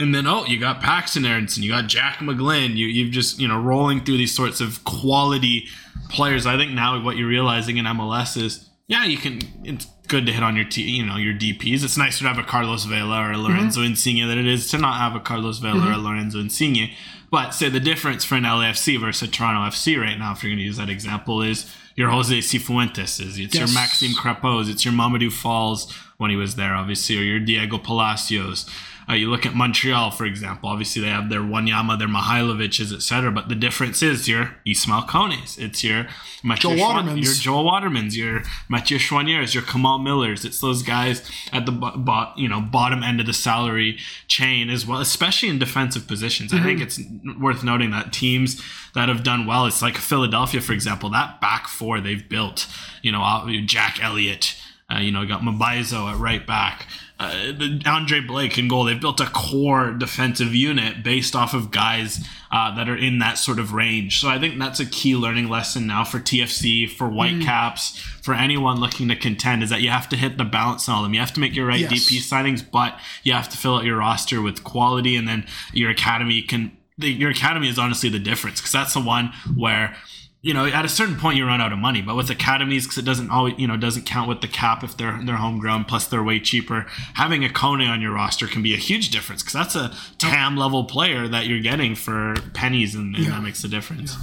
And 0.00 0.14
then 0.14 0.26
oh, 0.26 0.46
you 0.46 0.58
got 0.58 0.80
Paxten 0.80 1.28
Aaronson, 1.28 1.62
you 1.62 1.70
got 1.70 1.86
Jack 1.86 2.18
McGlynn. 2.18 2.74
You 2.74 2.86
you've 2.86 3.12
just 3.12 3.38
you 3.38 3.46
know 3.46 3.60
rolling 3.60 4.02
through 4.02 4.16
these 4.16 4.34
sorts 4.34 4.60
of 4.60 4.82
quality 4.84 5.66
players. 6.08 6.46
I 6.46 6.56
think 6.56 6.72
now 6.72 7.00
what 7.02 7.16
you're 7.16 7.28
realizing 7.28 7.76
in 7.76 7.84
MLS 7.84 8.36
is 8.40 8.68
yeah, 8.88 9.04
you 9.04 9.18
can. 9.18 9.40
It's 9.62 9.86
good 10.08 10.26
to 10.26 10.32
hit 10.32 10.42
on 10.42 10.56
your 10.56 10.64
t, 10.64 10.82
you 10.82 11.06
know 11.06 11.16
your 11.16 11.34
DPS. 11.34 11.84
It's 11.84 11.96
nicer 11.96 12.24
to 12.24 12.28
have 12.28 12.38
a 12.38 12.42
Carlos 12.42 12.84
Vela 12.86 13.20
or 13.20 13.30
a 13.30 13.34
mm-hmm. 13.34 13.44
Lorenzo 13.44 13.82
Insigne 13.82 14.26
than 14.26 14.38
it 14.38 14.46
is 14.46 14.68
to 14.70 14.78
not 14.78 14.98
have 14.98 15.14
a 15.14 15.20
Carlos 15.20 15.58
Vela 15.58 15.78
or 15.78 15.92
a 15.92 15.94
mm-hmm. 15.94 16.06
Lorenzo 16.06 16.40
Insigne. 16.40 16.90
But 17.30 17.54
say 17.54 17.68
the 17.68 17.78
difference 17.78 18.24
for 18.24 18.34
an 18.34 18.42
LAFC 18.42 18.98
versus 18.98 19.28
a 19.28 19.30
Toronto 19.30 19.60
FC 19.70 20.00
right 20.00 20.18
now, 20.18 20.32
if 20.32 20.42
you're 20.42 20.50
going 20.50 20.58
to 20.58 20.64
use 20.64 20.78
that 20.78 20.90
example, 20.90 21.42
is 21.42 21.72
your 21.94 22.10
Jose 22.10 22.36
Cifuentes, 22.38 23.20
is 23.20 23.38
it's 23.38 23.54
your 23.54 23.66
Yes. 23.66 23.74
Maxime 23.74 24.10
Crépeau, 24.16 24.68
it's 24.68 24.84
your 24.84 24.94
Mamadou 24.94 25.30
Falls 25.30 25.92
when 26.16 26.30
he 26.30 26.36
was 26.36 26.56
there, 26.56 26.74
obviously, 26.74 27.16
or 27.16 27.22
your 27.22 27.38
Diego 27.38 27.78
Palacios. 27.78 28.68
Uh, 29.10 29.14
you 29.14 29.28
look 29.28 29.44
at 29.44 29.54
Montreal, 29.56 30.12
for 30.12 30.24
example. 30.24 30.68
Obviously, 30.68 31.02
they 31.02 31.08
have 31.08 31.30
their 31.30 31.40
Wanyama, 31.40 31.98
their 31.98 32.06
Mihailovic's, 32.06 32.92
etc. 32.92 33.32
But 33.32 33.48
the 33.48 33.56
difference 33.56 34.02
is 34.02 34.28
your 34.28 34.54
Ismail 34.64 35.02
Kones. 35.02 35.58
It's 35.58 35.82
your 35.82 36.06
Mathieu 36.44 36.76
Joel 36.76 36.76
Schwan- 36.76 37.04
Watermans. 37.08 37.24
your 37.24 37.34
Joel 37.34 37.64
Watermans, 37.64 38.16
your 38.16 38.42
Mathieu 38.68 38.98
Choinières, 38.98 39.52
your 39.52 39.64
Kamal 39.64 39.98
Millers. 39.98 40.44
It's 40.44 40.60
those 40.60 40.82
guys 40.84 41.28
at 41.52 41.66
the 41.66 41.72
bo- 41.72 41.96
bo- 41.96 42.32
you 42.36 42.48
know 42.48 42.60
bottom 42.60 43.02
end 43.02 43.18
of 43.18 43.26
the 43.26 43.32
salary 43.32 43.98
chain 44.28 44.70
as 44.70 44.86
well, 44.86 45.00
especially 45.00 45.48
in 45.48 45.58
defensive 45.58 46.06
positions. 46.06 46.52
I 46.54 46.62
think 46.62 46.80
it's 46.80 47.00
worth 47.38 47.64
noting 47.64 47.90
that 47.90 48.12
teams 48.12 48.62
that 48.94 49.08
have 49.08 49.22
done 49.24 49.44
well, 49.46 49.66
it's 49.66 49.82
like 49.82 49.96
Philadelphia, 49.96 50.60
for 50.60 50.72
example, 50.72 51.10
that 51.10 51.40
back 51.40 51.66
four 51.66 52.00
they've 52.00 52.28
built. 52.28 52.66
You 53.02 53.12
know, 53.12 53.48
Jack 53.66 53.98
Elliott. 54.02 54.54
Uh, 54.92 54.98
you 54.98 55.12
know, 55.12 55.24
got 55.24 55.40
Mbaizo 55.42 56.10
at 56.12 56.18
right 56.18 56.44
back. 56.44 56.84
Uh, 57.22 57.52
the 57.52 57.82
Andre 57.84 58.20
Blake 58.20 58.56
in 58.56 58.66
goal. 58.66 58.84
They've 58.84 58.98
built 58.98 59.20
a 59.20 59.26
core 59.26 59.92
defensive 59.92 60.54
unit 60.54 61.02
based 61.02 61.36
off 61.36 61.52
of 61.52 61.70
guys 61.70 62.26
uh, 62.50 62.74
that 62.76 62.88
are 62.88 62.96
in 62.96 63.18
that 63.18 63.36
sort 63.36 63.58
of 63.58 63.74
range. 63.74 64.20
So 64.20 64.28
I 64.28 64.38
think 64.38 64.58
that's 64.58 64.80
a 64.80 64.86
key 64.86 65.14
learning 65.14 65.50
lesson 65.50 65.86
now 65.86 66.02
for 66.02 66.18
TFC, 66.18 66.88
for 66.90 67.10
Whitecaps, 67.10 67.98
for 68.22 68.32
anyone 68.32 68.80
looking 68.80 69.08
to 69.08 69.16
contend, 69.16 69.62
is 69.62 69.68
that 69.68 69.82
you 69.82 69.90
have 69.90 70.08
to 70.08 70.16
hit 70.16 70.38
the 70.38 70.44
balance 70.44 70.88
on 70.88 70.94
all 70.94 71.02
them. 71.02 71.12
You 71.12 71.20
have 71.20 71.34
to 71.34 71.40
make 71.40 71.54
your 71.54 71.66
right 71.66 71.80
Yes. 71.80 71.92
DP 71.92 72.20
signings, 72.20 72.64
but 72.68 72.98
you 73.22 73.34
have 73.34 73.50
to 73.50 73.56
fill 73.58 73.76
out 73.76 73.84
your 73.84 73.98
roster 73.98 74.40
with 74.40 74.64
quality, 74.64 75.14
and 75.14 75.28
then 75.28 75.46
your 75.74 75.90
academy 75.90 76.40
can. 76.40 76.72
The, 76.96 77.10
your 77.12 77.30
academy 77.30 77.68
is 77.68 77.78
honestly 77.78 78.08
the 78.08 78.18
difference 78.18 78.60
because 78.60 78.72
that's 78.72 78.94
the 78.94 79.00
one 79.00 79.32
where 79.54 79.94
you 80.42 80.54
know, 80.54 80.64
at 80.64 80.84
a 80.84 80.88
certain 80.88 81.16
point 81.16 81.36
you 81.36 81.44
run 81.46 81.60
out 81.60 81.72
of 81.72 81.78
money. 81.78 82.00
But 82.00 82.16
with 82.16 82.30
academies, 82.30 82.84
because 82.84 82.98
it 82.98 83.04
doesn't 83.04 83.30
always, 83.30 83.54
you 83.58 83.66
know, 83.66 83.76
doesn't 83.76 84.06
count 84.06 84.28
with 84.28 84.40
the 84.40 84.48
cap 84.48 84.82
if 84.82 84.96
they're 84.96 85.20
they're 85.24 85.36
homegrown. 85.36 85.84
Plus, 85.84 86.06
they're 86.06 86.22
way 86.22 86.40
cheaper. 86.40 86.86
Having 87.14 87.44
a 87.44 87.48
Kone 87.48 87.88
on 87.88 88.00
your 88.00 88.12
roster 88.12 88.46
can 88.46 88.62
be 88.62 88.72
a 88.74 88.78
huge 88.78 89.10
difference 89.10 89.42
because 89.42 89.52
that's 89.54 89.74
a 89.76 89.94
TAM 90.18 90.56
level 90.56 90.84
player 90.84 91.28
that 91.28 91.46
you're 91.46 91.60
getting 91.60 91.94
for 91.94 92.34
pennies, 92.54 92.94
and, 92.94 93.14
and 93.16 93.24
Yeah. 93.24 93.30
that 93.32 93.42
makes 93.42 93.62
a 93.64 93.68
difference. 93.68 94.16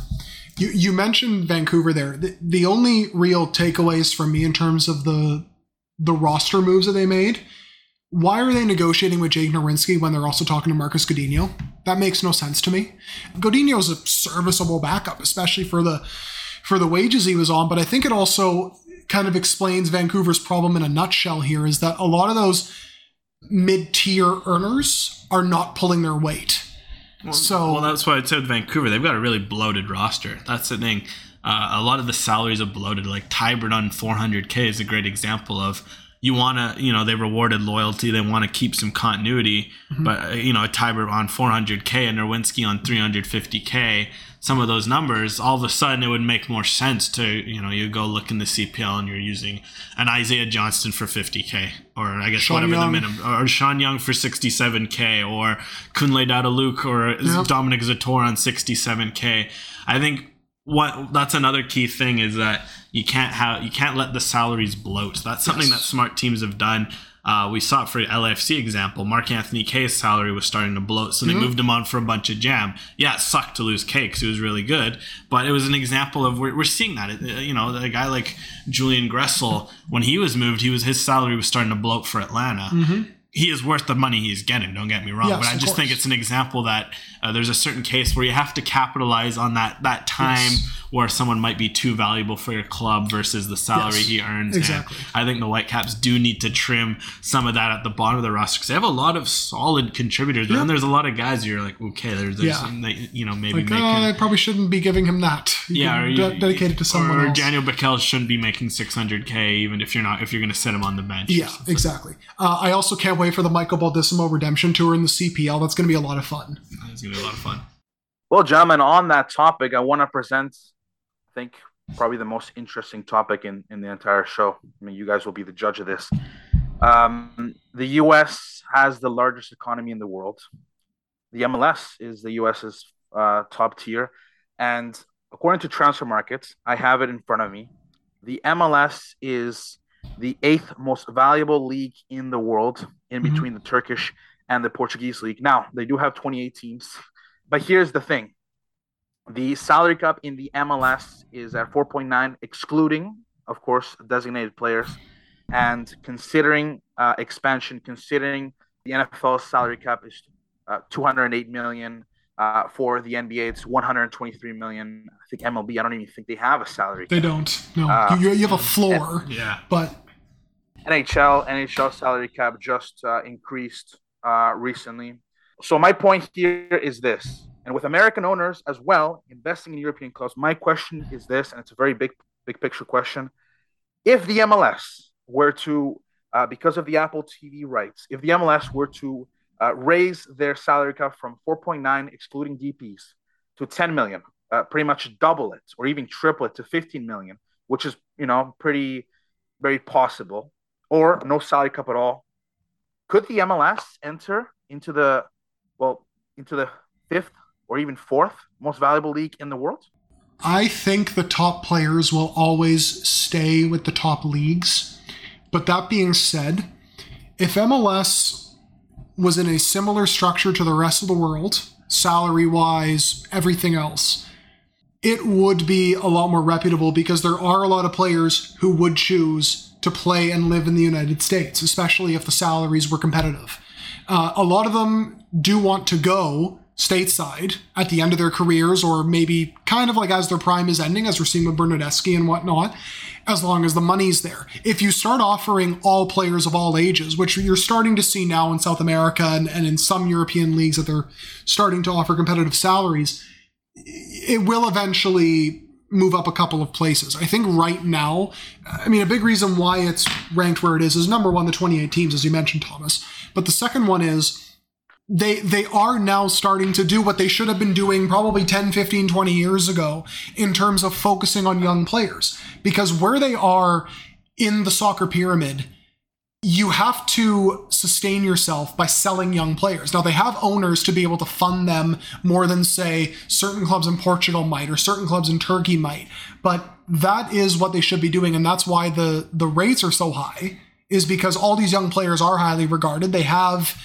You, 0.58 0.70
you 0.70 0.92
mentioned 0.92 1.46
Vancouver 1.46 1.94
there. 1.94 2.18
The, 2.18 2.36
the 2.42 2.66
only 2.66 3.08
real 3.14 3.46
takeaways 3.48 4.16
for 4.16 4.26
me 4.26 4.44
in 4.44 4.54
terms 4.54 4.88
of 4.88 5.04
the 5.04 5.46
the 6.00 6.14
roster 6.14 6.62
moves 6.62 6.86
that 6.88 6.94
they 6.94 7.06
made. 7.06 7.42
Why 8.10 8.42
are 8.42 8.54
they 8.54 8.64
negotiating 8.64 9.20
with 9.20 9.32
Jake 9.32 9.52
Nerwinski 9.52 10.00
when 10.00 10.14
they're 10.14 10.26
also 10.26 10.46
talking 10.46 10.72
to 10.72 10.78
Marcus 10.78 11.06
Godinho? 11.06 11.50
That 11.86 12.00
makes 12.00 12.24
no 12.24 12.32
sense 12.32 12.62
to 12.62 12.72
me. 12.72 12.94
Godinho 13.36 13.80
is 13.80 13.90
a 13.90 13.96
serviceable 13.96 14.80
backup, 14.80 15.20
especially 15.20 15.64
for 15.66 15.84
the 15.84 16.06
for 16.64 16.80
the 16.80 16.88
wages 16.88 17.26
he 17.26 17.36
was 17.36 17.50
on. 17.50 17.70
But 17.70 17.80
I 17.80 17.84
think 17.84 18.06
it 18.06 18.12
also 18.12 18.78
kind 19.08 19.28
of 19.28 19.36
explains 19.36 19.90
Vancouver's 19.90 20.40
problem 20.40 20.76
in 20.76 20.84
a 20.84 20.90
nutshell. 20.90 21.42
Here 21.42 21.66
is 21.66 21.80
that 21.80 21.98
a 21.98 22.06
lot 22.06 22.30
of 22.30 22.36
those 22.36 22.74
mid 23.50 23.94
tier 23.94 24.42
earners 24.46 25.26
are 25.30 25.44
not 25.44 25.76
pulling 25.76 26.02
their 26.02 26.16
weight. 26.16 26.64
so 27.32 27.74
Well, 27.74 27.82
that's 27.82 28.06
why 28.06 28.18
I 28.18 28.24
said 28.24 28.48
Vancouver. 28.48 28.90
They've 28.90 29.04
got 29.04 29.16
a 29.16 29.20
really 29.20 29.40
bloated 29.40 29.90
roster. 29.90 30.40
That's 30.48 30.70
the 30.70 30.78
thing. 30.78 31.04
Uh, 31.44 31.72
a 31.74 31.82
lot 31.82 32.00
of 32.00 32.08
the 32.08 32.14
salaries 32.14 32.62
are 32.62 32.66
bloated. 32.66 33.06
Like 33.06 33.30
Teibert 33.30 33.74
on 33.74 33.90
400k 33.90 34.68
is 34.68 34.80
a 34.80 34.84
great 34.84 35.06
example 35.06 35.60
of 35.60 35.88
you 36.28 36.34
want 36.44 36.58
to, 36.78 36.84
you 36.84 36.92
know, 36.94 37.04
they 37.04 37.16
rewarded 37.16 37.62
loyalty. 37.62 38.12
They 38.12 38.22
want 38.34 38.44
to 38.46 38.52
keep 38.60 38.76
some 38.76 38.92
continuity. 38.92 39.72
But 40.08 40.18
uh, 40.24 40.28
you 40.48 40.54
know, 40.54 40.64
a 40.64 40.68
Teibert 40.68 41.10
on 41.12 41.28
400k 41.28 41.94
and 42.10 42.18
Nerwinski 42.20 42.68
on 42.68 42.80
350k. 42.80 44.08
Some 44.40 44.60
of 44.62 44.68
those 44.68 44.88
numbers, 44.88 45.40
all 45.40 45.56
of 45.58 45.64
a 45.64 45.70
sudden, 45.70 46.04
it 46.04 46.08
would 46.08 46.22
make 46.22 46.48
more 46.48 46.64
sense 46.64 47.10
to, 47.10 47.26
you 47.26 47.60
know, 47.62 47.70
you 47.72 47.90
go 47.90 48.06
look 48.06 48.30
in 48.32 48.38
the 48.38 48.46
CPL 48.46 49.00
and 49.00 49.08
you're 49.08 49.18
using 49.18 49.62
an 49.98 50.08
Isaiah 50.08 50.46
Johnston 50.46 50.92
for 50.92 51.06
50k, 51.06 51.70
or 51.98 52.06
I 52.22 52.30
guess 52.30 52.42
Sean 52.42 52.56
whatever 52.58 52.74
Young. 52.74 52.92
the 52.94 53.02
minimum, 53.02 53.42
or 53.44 53.48
Sean 53.48 53.80
Young 53.80 53.98
for 54.00 54.12
67k, 54.14 55.28
or 55.30 55.58
Kunle 55.96 56.28
Dada 56.28 56.50
Luke 56.50 56.86
or 56.86 57.16
Yep. 57.20 57.48
Dominic 57.48 57.82
Zator 57.82 58.26
on 58.28 58.36
67k. 58.36 59.50
I 59.88 60.00
think 60.00 60.32
what 60.68 61.14
that's 61.14 61.34
another 61.34 61.64
key 61.64 61.88
thing 61.88 62.20
is 62.20 62.36
that 62.36 62.66
you 62.92 63.06
can't 63.06 63.34
have 63.34 63.64
you 63.64 63.72
can't 63.72 63.96
let 63.96 64.12
the 64.12 64.20
salaries 64.20 64.76
bloat. 64.76 65.24
That's 65.24 65.46
something 65.46 65.70
Yes. 65.70 65.80
that 65.80 65.80
smart 65.80 66.18
teams 66.18 66.42
have 66.42 66.58
done. 66.58 66.90
Uh, 67.24 67.50
we 67.50 67.62
saw 67.62 67.84
it 67.84 67.90
for 67.90 68.02
LFC 68.02 68.58
example. 68.58 69.06
Mark 69.06 69.32
Anthony 69.32 69.64
Kaye's 69.64 69.96
salary 69.96 70.32
was 70.32 70.46
starting 70.46 70.76
to 70.76 70.82
bloat, 70.82 71.14
so 71.14 71.26
they 71.26 71.32
mm-hmm. 71.32 71.42
moved 71.42 71.60
him 71.60 71.70
on 71.70 71.86
for 71.86 71.98
a 71.98 72.02
bunch 72.02 72.30
of 72.30 72.42
GAM. 72.42 72.74
Yeah, 72.98 73.16
it 73.16 73.22
sucked 73.22 73.56
to 73.58 73.64
lose 73.64 73.86
K 73.86 74.08
because 74.08 74.20
he 74.22 74.28
was 74.28 74.42
really 74.42 74.64
good, 74.64 74.98
but 75.30 75.46
it 75.46 75.52
was 75.52 75.66
an 75.68 75.74
example 75.74 76.26
of 76.26 76.38
we're, 76.38 76.56
we're 76.56 76.64
seeing 76.66 76.96
that. 76.96 77.10
It- 77.10 77.22
uh, 77.22 77.40
You 77.40 77.54
know, 77.54 77.74
a 77.76 77.88
guy 77.90 78.08
like 78.08 78.36
Julian 78.68 79.10
Gressel, 79.10 79.70
when 79.90 80.04
he 80.04 80.18
was 80.18 80.36
moved, 80.36 80.62
he 80.62 80.70
was 80.70 80.84
his 80.84 81.04
salary 81.04 81.38
was 81.38 81.48
starting 81.48 81.70
to 81.70 81.76
bloat 81.78 82.06
for 82.06 82.20
Atlanta. 82.20 82.70
Mm-hmm. 82.74 83.12
He 83.38 83.52
is 83.52 83.64
worth 83.64 83.86
the 83.86 83.96
money 83.96 84.20
he's 84.22 84.42
getting. 84.42 84.74
Don't 84.74 84.88
get 84.88 85.06
me 85.06 85.12
wrong, 85.12 85.30
Yes, 85.30 85.40
but 85.40 85.48
I 85.48 85.58
just 85.58 85.76
think 85.76 85.92
it's 85.92 86.06
an 86.06 86.12
example 86.12 86.64
that 86.64 86.92
uh, 87.22 87.32
there's 87.32 87.50
a 87.50 87.54
certain 87.54 87.84
case 87.84 88.16
where 88.16 88.26
you 88.26 88.32
have 88.32 88.54
to 88.56 88.62
capitalize 88.62 89.38
on 89.38 89.54
that 89.54 89.84
that 89.84 90.08
time 90.08 90.52
Yes. 90.52 90.87
Where 90.90 91.08
someone 91.10 91.40
might 91.40 91.58
be 91.58 91.68
too 91.70 91.96
valuable 91.96 92.38
for 92.38 92.54
your 92.54 92.64
club 92.64 93.10
versus 93.12 93.48
the 93.50 93.58
salary 93.58 93.98
Yes, 93.98 94.08
he 94.08 94.22
earns. 94.22 94.56
And 94.56 94.64
exactly. 94.64 94.98
I 95.14 95.26
think 95.26 95.40
the 95.40 95.48
Whitecaps 95.48 95.94
do 95.96 96.18
need 96.18 96.40
to 96.42 96.50
trim 96.50 96.98
some 97.22 97.46
of 97.46 97.56
that 97.56 97.72
at 97.72 97.84
the 97.84 97.90
bottom 97.90 98.18
of 98.18 98.24
the 98.24 98.32
roster 98.32 98.60
because 98.60 98.68
they 98.70 98.74
have 98.74 98.84
a 98.84 98.88
lot 98.88 99.18
of 99.18 99.28
solid 99.28 99.94
contributors. 99.94 100.48
But 100.48 100.54
Yeah. 100.54 100.60
then 100.60 100.68
there's 100.68 100.84
a 100.84 100.88
lot 100.88 101.06
of 101.06 101.18
guys 101.18 101.46
you're 101.46 101.62
like, 101.62 101.80
okay, 101.82 102.14
there's, 102.14 102.38
there's 102.38 102.48
Yeah. 102.50 102.54
some 102.62 102.82
that, 102.82 102.94
you 103.14 103.26
know 103.26 103.36
maybe 103.36 103.62
like, 103.62 103.70
make 103.70 103.80
oh, 103.82 103.86
I 103.86 104.14
probably 104.18 104.38
shouldn't 104.38 104.70
be 104.70 104.80
giving 104.80 105.06
him 105.06 105.20
that. 105.22 105.56
You 105.68 105.84
Yeah, 105.84 105.96
can 105.96 106.04
or 106.04 106.08
de- 106.30 106.34
you- 106.36 106.40
dedicate 106.40 106.72
it 106.72 106.78
to 106.78 106.86
someone 106.86 107.12
or 107.20 107.28
else. 107.28 107.38
Daniel 107.38 107.62
Backel 107.62 108.00
shouldn't 108.00 108.30
be 108.30 108.38
making 108.38 108.70
600k 108.70 109.56
even 109.58 109.82
if 109.82 109.94
you're 109.94 110.04
not 110.04 110.22
if 110.22 110.32
you're 110.32 110.40
going 110.42 110.52
to 110.52 110.56
sit 110.56 110.74
him 110.74 110.84
on 110.84 110.96
the 110.96 111.02
bench. 111.02 111.30
Yeah, 111.30 111.50
exactly. 111.68 112.16
Uh, 112.40 112.60
I 112.62 112.72
also 112.72 112.96
can't 112.96 113.18
wait 113.20 113.34
for 113.34 113.42
the 113.42 113.50
Michael 113.50 113.78
Baldisimo 113.78 114.32
redemption 114.32 114.74
tour 114.74 114.96
in 114.96 115.02
the 115.02 115.08
CPL. 115.10 115.60
That's 115.60 115.76
going 115.76 115.86
to 115.86 115.92
be 115.92 115.96
a 115.96 116.00
lot 116.00 116.18
of 116.18 116.26
fun. 116.26 116.60
it's 116.92 117.02
going 117.02 117.14
to 117.14 117.20
be 117.20 117.24
a 117.24 117.26
lot 117.26 117.34
of 117.34 117.40
fun. 117.40 117.60
Well, 118.30 118.44
gentlemen, 118.44 118.82
on 118.82 119.08
that 119.08 119.30
topic, 119.30 119.74
I 119.74 119.80
want 119.80 120.02
to 120.02 120.08
present, 120.08 120.56
I 120.56 120.77
think, 121.38 121.54
probably 121.96 122.18
the 122.18 122.26
most 122.38 122.52
interesting 122.56 123.04
topic 123.04 123.46
in, 123.46 123.64
in 123.70 123.80
the 123.84 123.90
entire 123.98 124.26
show. 124.26 124.58
I 124.64 124.86
mean, 124.86 124.96
you 124.96 125.06
guys 125.06 125.24
will 125.26 125.38
be 125.42 125.44
the 125.44 125.58
judge 125.64 125.80
of 125.80 125.86
this. 125.86 126.10
Um, 126.82 127.54
the 127.74 127.88
U.S. 128.02 128.64
has 128.74 129.00
the 129.00 129.10
largest 129.22 129.52
economy 129.52 129.92
in 129.92 130.00
the 130.00 130.08
world. 130.08 130.40
The 131.32 131.44
MLS 131.44 131.82
is 132.00 132.24
the 132.24 132.32
U.S.'s 132.42 132.76
uh, 133.16 133.44
top 133.52 133.80
tier. 133.80 134.10
And 134.58 135.00
according 135.32 135.60
to 135.62 135.68
Transfer 135.68 136.06
Markets, 136.06 136.56
I 136.66 136.76
have 136.76 137.02
it 137.04 137.10
in 137.10 137.20
front 137.28 137.44
of 137.44 137.52
me. 137.52 137.70
The 138.24 138.42
MLS 138.44 139.14
is 139.22 139.78
the 140.18 140.36
eighth 140.42 140.74
most 140.78 141.06
valuable 141.24 141.68
league 141.68 141.98
in 142.10 142.32
the 142.32 142.40
world, 142.40 142.78
in 143.12 143.22
Mhm. 143.22 143.30
between 143.30 143.54
the 143.54 143.60
Turkish 143.76 144.14
and 144.50 144.66
the 144.66 144.72
Portuguese 144.72 145.22
league. 145.22 145.42
Now, 145.42 145.68
they 145.74 145.86
do 145.86 145.98
have 145.98 146.16
28 146.16 146.56
teams. 146.56 146.86
But 147.48 147.62
here's 147.62 147.92
the 147.92 148.02
thing 148.02 148.34
the 149.30 149.56
salary 149.56 149.96
cap 149.96 150.20
in 150.24 150.36
the 150.36 150.50
MLS 150.56 151.24
is 151.32 151.56
at 151.56 151.72
4.9, 151.72 152.36
excluding, 152.42 153.18
of 153.48 153.62
course, 153.62 153.96
designated 154.08 154.56
players. 154.56 154.88
And 155.52 155.94
considering 156.04 156.82
uh, 156.98 157.14
expansion, 157.18 157.80
considering 157.84 158.54
the 158.86 158.92
NFL's 158.92 159.44
salary 159.44 159.78
cap 159.78 160.04
is 160.06 160.24
uh, 160.68 160.80
208 160.90 161.50
million. 161.50 162.06
Uh, 162.40 162.68
for 162.70 163.02
the 163.02 163.14
NBA, 163.14 163.50
it's 163.50 163.66
123 163.66 164.54
million. 164.54 165.08
I 165.12 165.26
think 165.28 165.42
MLB, 165.42 165.80
I 165.80 165.82
don't 165.82 165.94
even 165.94 166.06
think 166.06 166.28
they 166.28 166.36
have 166.36 166.62
a 166.62 166.68
salary 166.68 167.08
They 167.10 167.16
cap. 167.20 167.24
don't. 167.32 167.68
No, 167.76 167.90
Uh, 167.90 168.16
you, 168.20 168.30
you 168.30 168.48
have 168.48 168.52
a 168.52 168.64
floor, 168.64 169.26
Yeah. 169.28 169.58
but 169.70 169.96
NHL 170.86 171.48
NHL 171.48 171.92
salary 171.94 172.28
cap 172.28 172.60
just 172.60 173.04
uh, 173.04 173.24
increased 173.24 173.98
uh, 174.24 174.54
recently. 174.56 175.16
So 175.64 175.80
my 175.80 175.92
point 175.94 176.30
here 176.34 176.78
is 176.78 177.02
this, 177.02 177.48
and 177.68 177.76
with 177.76 177.84
American 177.84 178.24
owners 178.24 178.64
as 178.66 178.80
well 178.80 179.26
investing 179.30 179.74
in 179.74 179.80
European 179.80 180.10
clubs, 180.10 180.36
my 180.38 180.54
question 180.54 181.06
is 181.12 181.28
this, 181.28 181.52
and 181.52 181.60
it's 181.60 181.72
a 181.72 181.76
very 181.76 181.94
big 181.94 182.12
big 182.46 182.62
picture 182.62 182.86
question: 182.86 183.30
If 184.06 184.26
the 184.26 184.38
MLS 184.40 185.10
were 185.28 185.52
to, 185.52 186.02
uh, 186.32 186.48
because 186.48 186.78
of 186.78 186.86
the 186.86 186.96
Apple 186.96 187.24
TV 187.24 187.64
rights, 187.66 188.08
if 188.10 188.22
the 188.22 188.30
MLS 188.30 188.74
were 188.74 188.88
to 189.02 189.28
uh, 189.62 189.76
raise 189.76 190.26
their 190.38 190.56
salary 190.56 190.94
cap 190.94 191.18
from 191.20 191.36
4.9 191.46 192.14
excluding 192.14 192.58
DPS 192.58 193.02
to 193.58 193.66
10 193.66 193.94
million, 193.94 194.22
uh, 194.50 194.64
pretty 194.64 194.86
much 194.86 195.20
double 195.20 195.52
it 195.52 195.64
or 195.78 195.88
even 195.88 196.08
triple 196.08 196.46
it 196.46 196.56
to 196.56 196.64
15 196.64 197.06
million, 197.06 197.38
which 197.68 197.86
is 197.86 197.98
you 198.18 198.28
know 198.28 198.56
pretty 198.60 199.08
very 199.60 199.80
possible, 199.80 200.54
or 200.90 201.22
no 201.26 201.38
salary 201.40 201.70
cap 201.70 201.90
at 201.90 201.98
all. 201.98 202.24
Could 203.10 203.28
the 203.28 203.40
MLS 203.40 203.84
enter 204.02 204.54
into 204.70 204.94
the 204.94 205.26
well 205.78 206.08
into 206.38 206.56
the 206.56 206.70
fifth 207.10 207.32
or 207.68 207.78
even 207.78 207.96
fourth 207.96 208.34
most 208.60 208.80
valuable 208.80 209.12
league 209.12 209.36
in 209.40 209.50
the 209.50 209.56
world? 209.56 209.86
I 210.40 210.68
think 210.68 211.16
the 211.16 211.24
top 211.24 211.66
players 211.66 212.14
will 212.14 212.34
always 212.36 213.08
stay 213.08 213.66
with 213.66 213.86
the 213.86 213.92
top 213.92 214.24
leagues. 214.24 215.00
But 215.52 215.66
that 215.66 215.90
being 215.90 216.14
said, 216.14 216.66
if 217.38 217.56
MLS 217.56 218.54
was 219.18 219.38
in 219.38 219.48
a 219.48 219.58
similar 219.58 220.06
structure 220.06 220.54
to 220.54 220.64
the 220.64 220.74
rest 220.74 221.02
of 221.02 221.08
the 221.08 221.14
world, 221.14 221.64
salary 221.88 222.46
wise, 222.46 223.26
everything 223.32 223.74
else, 223.74 224.28
it 225.02 225.26
would 225.26 225.66
be 225.66 225.94
a 225.94 226.08
lot 226.08 226.28
more 226.28 226.42
reputable 226.42 226.92
because 226.92 227.22
there 227.22 227.40
are 227.40 227.64
a 227.64 227.68
lot 227.68 227.86
of 227.86 227.94
players 227.94 228.56
who 228.60 228.72
would 228.76 228.96
choose 228.96 229.74
to 229.82 229.92
play 229.92 230.32
and 230.32 230.50
live 230.50 230.68
in 230.68 230.76
the 230.76 230.82
United 230.82 231.22
States, 231.22 231.62
especially 231.62 232.14
if 232.14 232.26
the 232.26 232.32
salaries 232.32 232.92
were 232.92 232.98
competitive. 232.98 233.60
Uh, 234.08 234.34
a 234.36 234.44
lot 234.44 234.66
of 234.66 234.74
them 234.74 235.24
do 235.40 235.60
want 235.60 235.88
to 235.88 235.98
go 235.98 236.60
stateside 236.78 237.58
at 237.76 237.90
the 237.90 238.02
end 238.02 238.14
of 238.14 238.20
their 238.20 238.30
careers, 238.30 238.84
or 238.84 239.04
maybe 239.04 239.56
kind 239.66 239.90
of 239.90 239.98
like 239.98 240.12
as 240.12 240.30
their 240.30 240.38
prime 240.38 240.70
is 240.70 240.80
ending, 240.80 241.08
as 241.08 241.20
we're 241.20 241.26
seeing 241.26 241.46
with 241.46 241.58
Bernardeschi 241.58 242.16
and 242.16 242.28
whatnot, 242.28 242.76
as 243.26 243.44
long 243.44 243.66
as 243.66 243.74
the 243.74 243.82
money's 243.82 244.22
there. 244.22 244.46
If 244.64 244.82
you 244.82 244.92
start 244.92 245.20
offering 245.20 245.80
all 245.84 246.08
players 246.08 246.46
of 246.46 246.56
all 246.56 246.78
ages, 246.78 247.18
which 247.18 247.36
you're 247.36 247.56
starting 247.56 247.96
to 247.96 248.04
see 248.04 248.26
now 248.26 248.52
in 248.54 248.60
South 248.60 248.80
America 248.80 249.24
and, 249.24 249.50
and 249.50 249.66
in 249.66 249.78
some 249.78 250.08
European 250.08 250.56
leagues 250.56 250.78
that 250.78 250.86
they're 250.86 251.08
starting 251.46 251.82
to 251.84 251.92
offer 251.92 252.16
competitive 252.16 252.56
salaries, 252.56 253.26
it 253.76 254.48
will 254.48 254.68
eventually 254.68 255.64
move 255.90 256.14
up 256.14 256.28
a 256.28 256.32
couple 256.32 256.62
of 256.62 256.74
places. 256.74 257.16
I 257.16 257.26
think 257.26 257.48
right 257.48 257.84
now, 257.84 258.32
I 258.66 258.90
mean, 258.90 259.02
a 259.02 259.06
big 259.06 259.24
reason 259.24 259.58
why 259.58 259.80
it's 259.80 260.08
ranked 260.34 260.62
where 260.62 260.76
it 260.76 260.82
is 260.82 260.96
is 260.96 261.08
number 261.08 261.32
one, 261.32 261.46
the 261.46 261.52
28 261.52 261.92
teams, 261.92 262.14
as 262.14 262.26
you 262.26 262.32
mentioned, 262.32 262.64
Thomas. 262.64 263.06
But 263.34 263.46
the 263.46 263.52
second 263.52 263.88
one 263.88 264.02
is 264.02 264.47
they 265.10 265.40
they 265.40 265.66
are 265.66 266.00
now 266.00 266.28
starting 266.28 266.74
to 266.74 266.84
do 266.84 267.02
what 267.02 267.18
they 267.18 267.28
should 267.28 267.48
have 267.48 267.60
been 267.60 267.74
doing 267.74 268.08
probably 268.08 268.44
10 268.44 268.72
15 268.72 269.08
20 269.08 269.34
years 269.34 269.70
ago 269.70 270.06
in 270.36 270.54
terms 270.54 270.84
of 270.84 270.94
focusing 270.94 271.48
on 271.48 271.62
young 271.62 271.86
players. 271.86 272.38
Because 272.64 272.94
where 272.94 273.20
they 273.20 273.34
are 273.34 273.88
in 274.38 274.64
the 274.64 274.72
soccer 274.72 275.08
pyramid 275.08 275.66
you 276.44 276.70
have 276.70 277.04
to 277.08 277.66
sustain 277.70 278.24
yourself 278.24 278.78
by 278.78 278.86
selling 278.86 279.34
young 279.34 279.56
players. 279.56 279.92
Now 279.92 280.04
they 280.04 280.12
have 280.12 280.38
owners 280.42 280.84
to 280.84 280.92
be 280.92 281.02
able 281.02 281.18
to 281.18 281.26
fund 281.26 281.68
them 281.68 282.00
more 282.22 282.46
than 282.46 282.64
say 282.64 283.16
certain 283.28 283.66
clubs 283.66 283.88
in 283.88 283.98
Portugal 283.98 284.44
might 284.44 284.70
or 284.70 284.78
certain 284.78 285.08
clubs 285.08 285.30
in 285.30 285.40
Turkey 285.40 285.78
might. 285.78 286.08
But 286.44 286.64
that 286.88 287.34
is 287.34 287.58
what 287.58 287.74
they 287.74 287.82
should 287.82 288.02
be 288.02 288.10
doing 288.10 288.36
and 288.36 288.46
that's 288.46 288.68
why 288.68 288.90
the 288.90 289.28
the 289.34 289.48
rates 289.48 289.84
are 289.84 289.92
so 289.92 290.12
high 290.12 290.60
is 290.90 291.06
because 291.06 291.36
all 291.36 291.56
these 291.56 291.72
young 291.72 291.90
players 291.90 292.22
are 292.22 292.38
highly 292.38 292.66
regarded. 292.66 293.12
They 293.12 293.24
have 293.24 293.76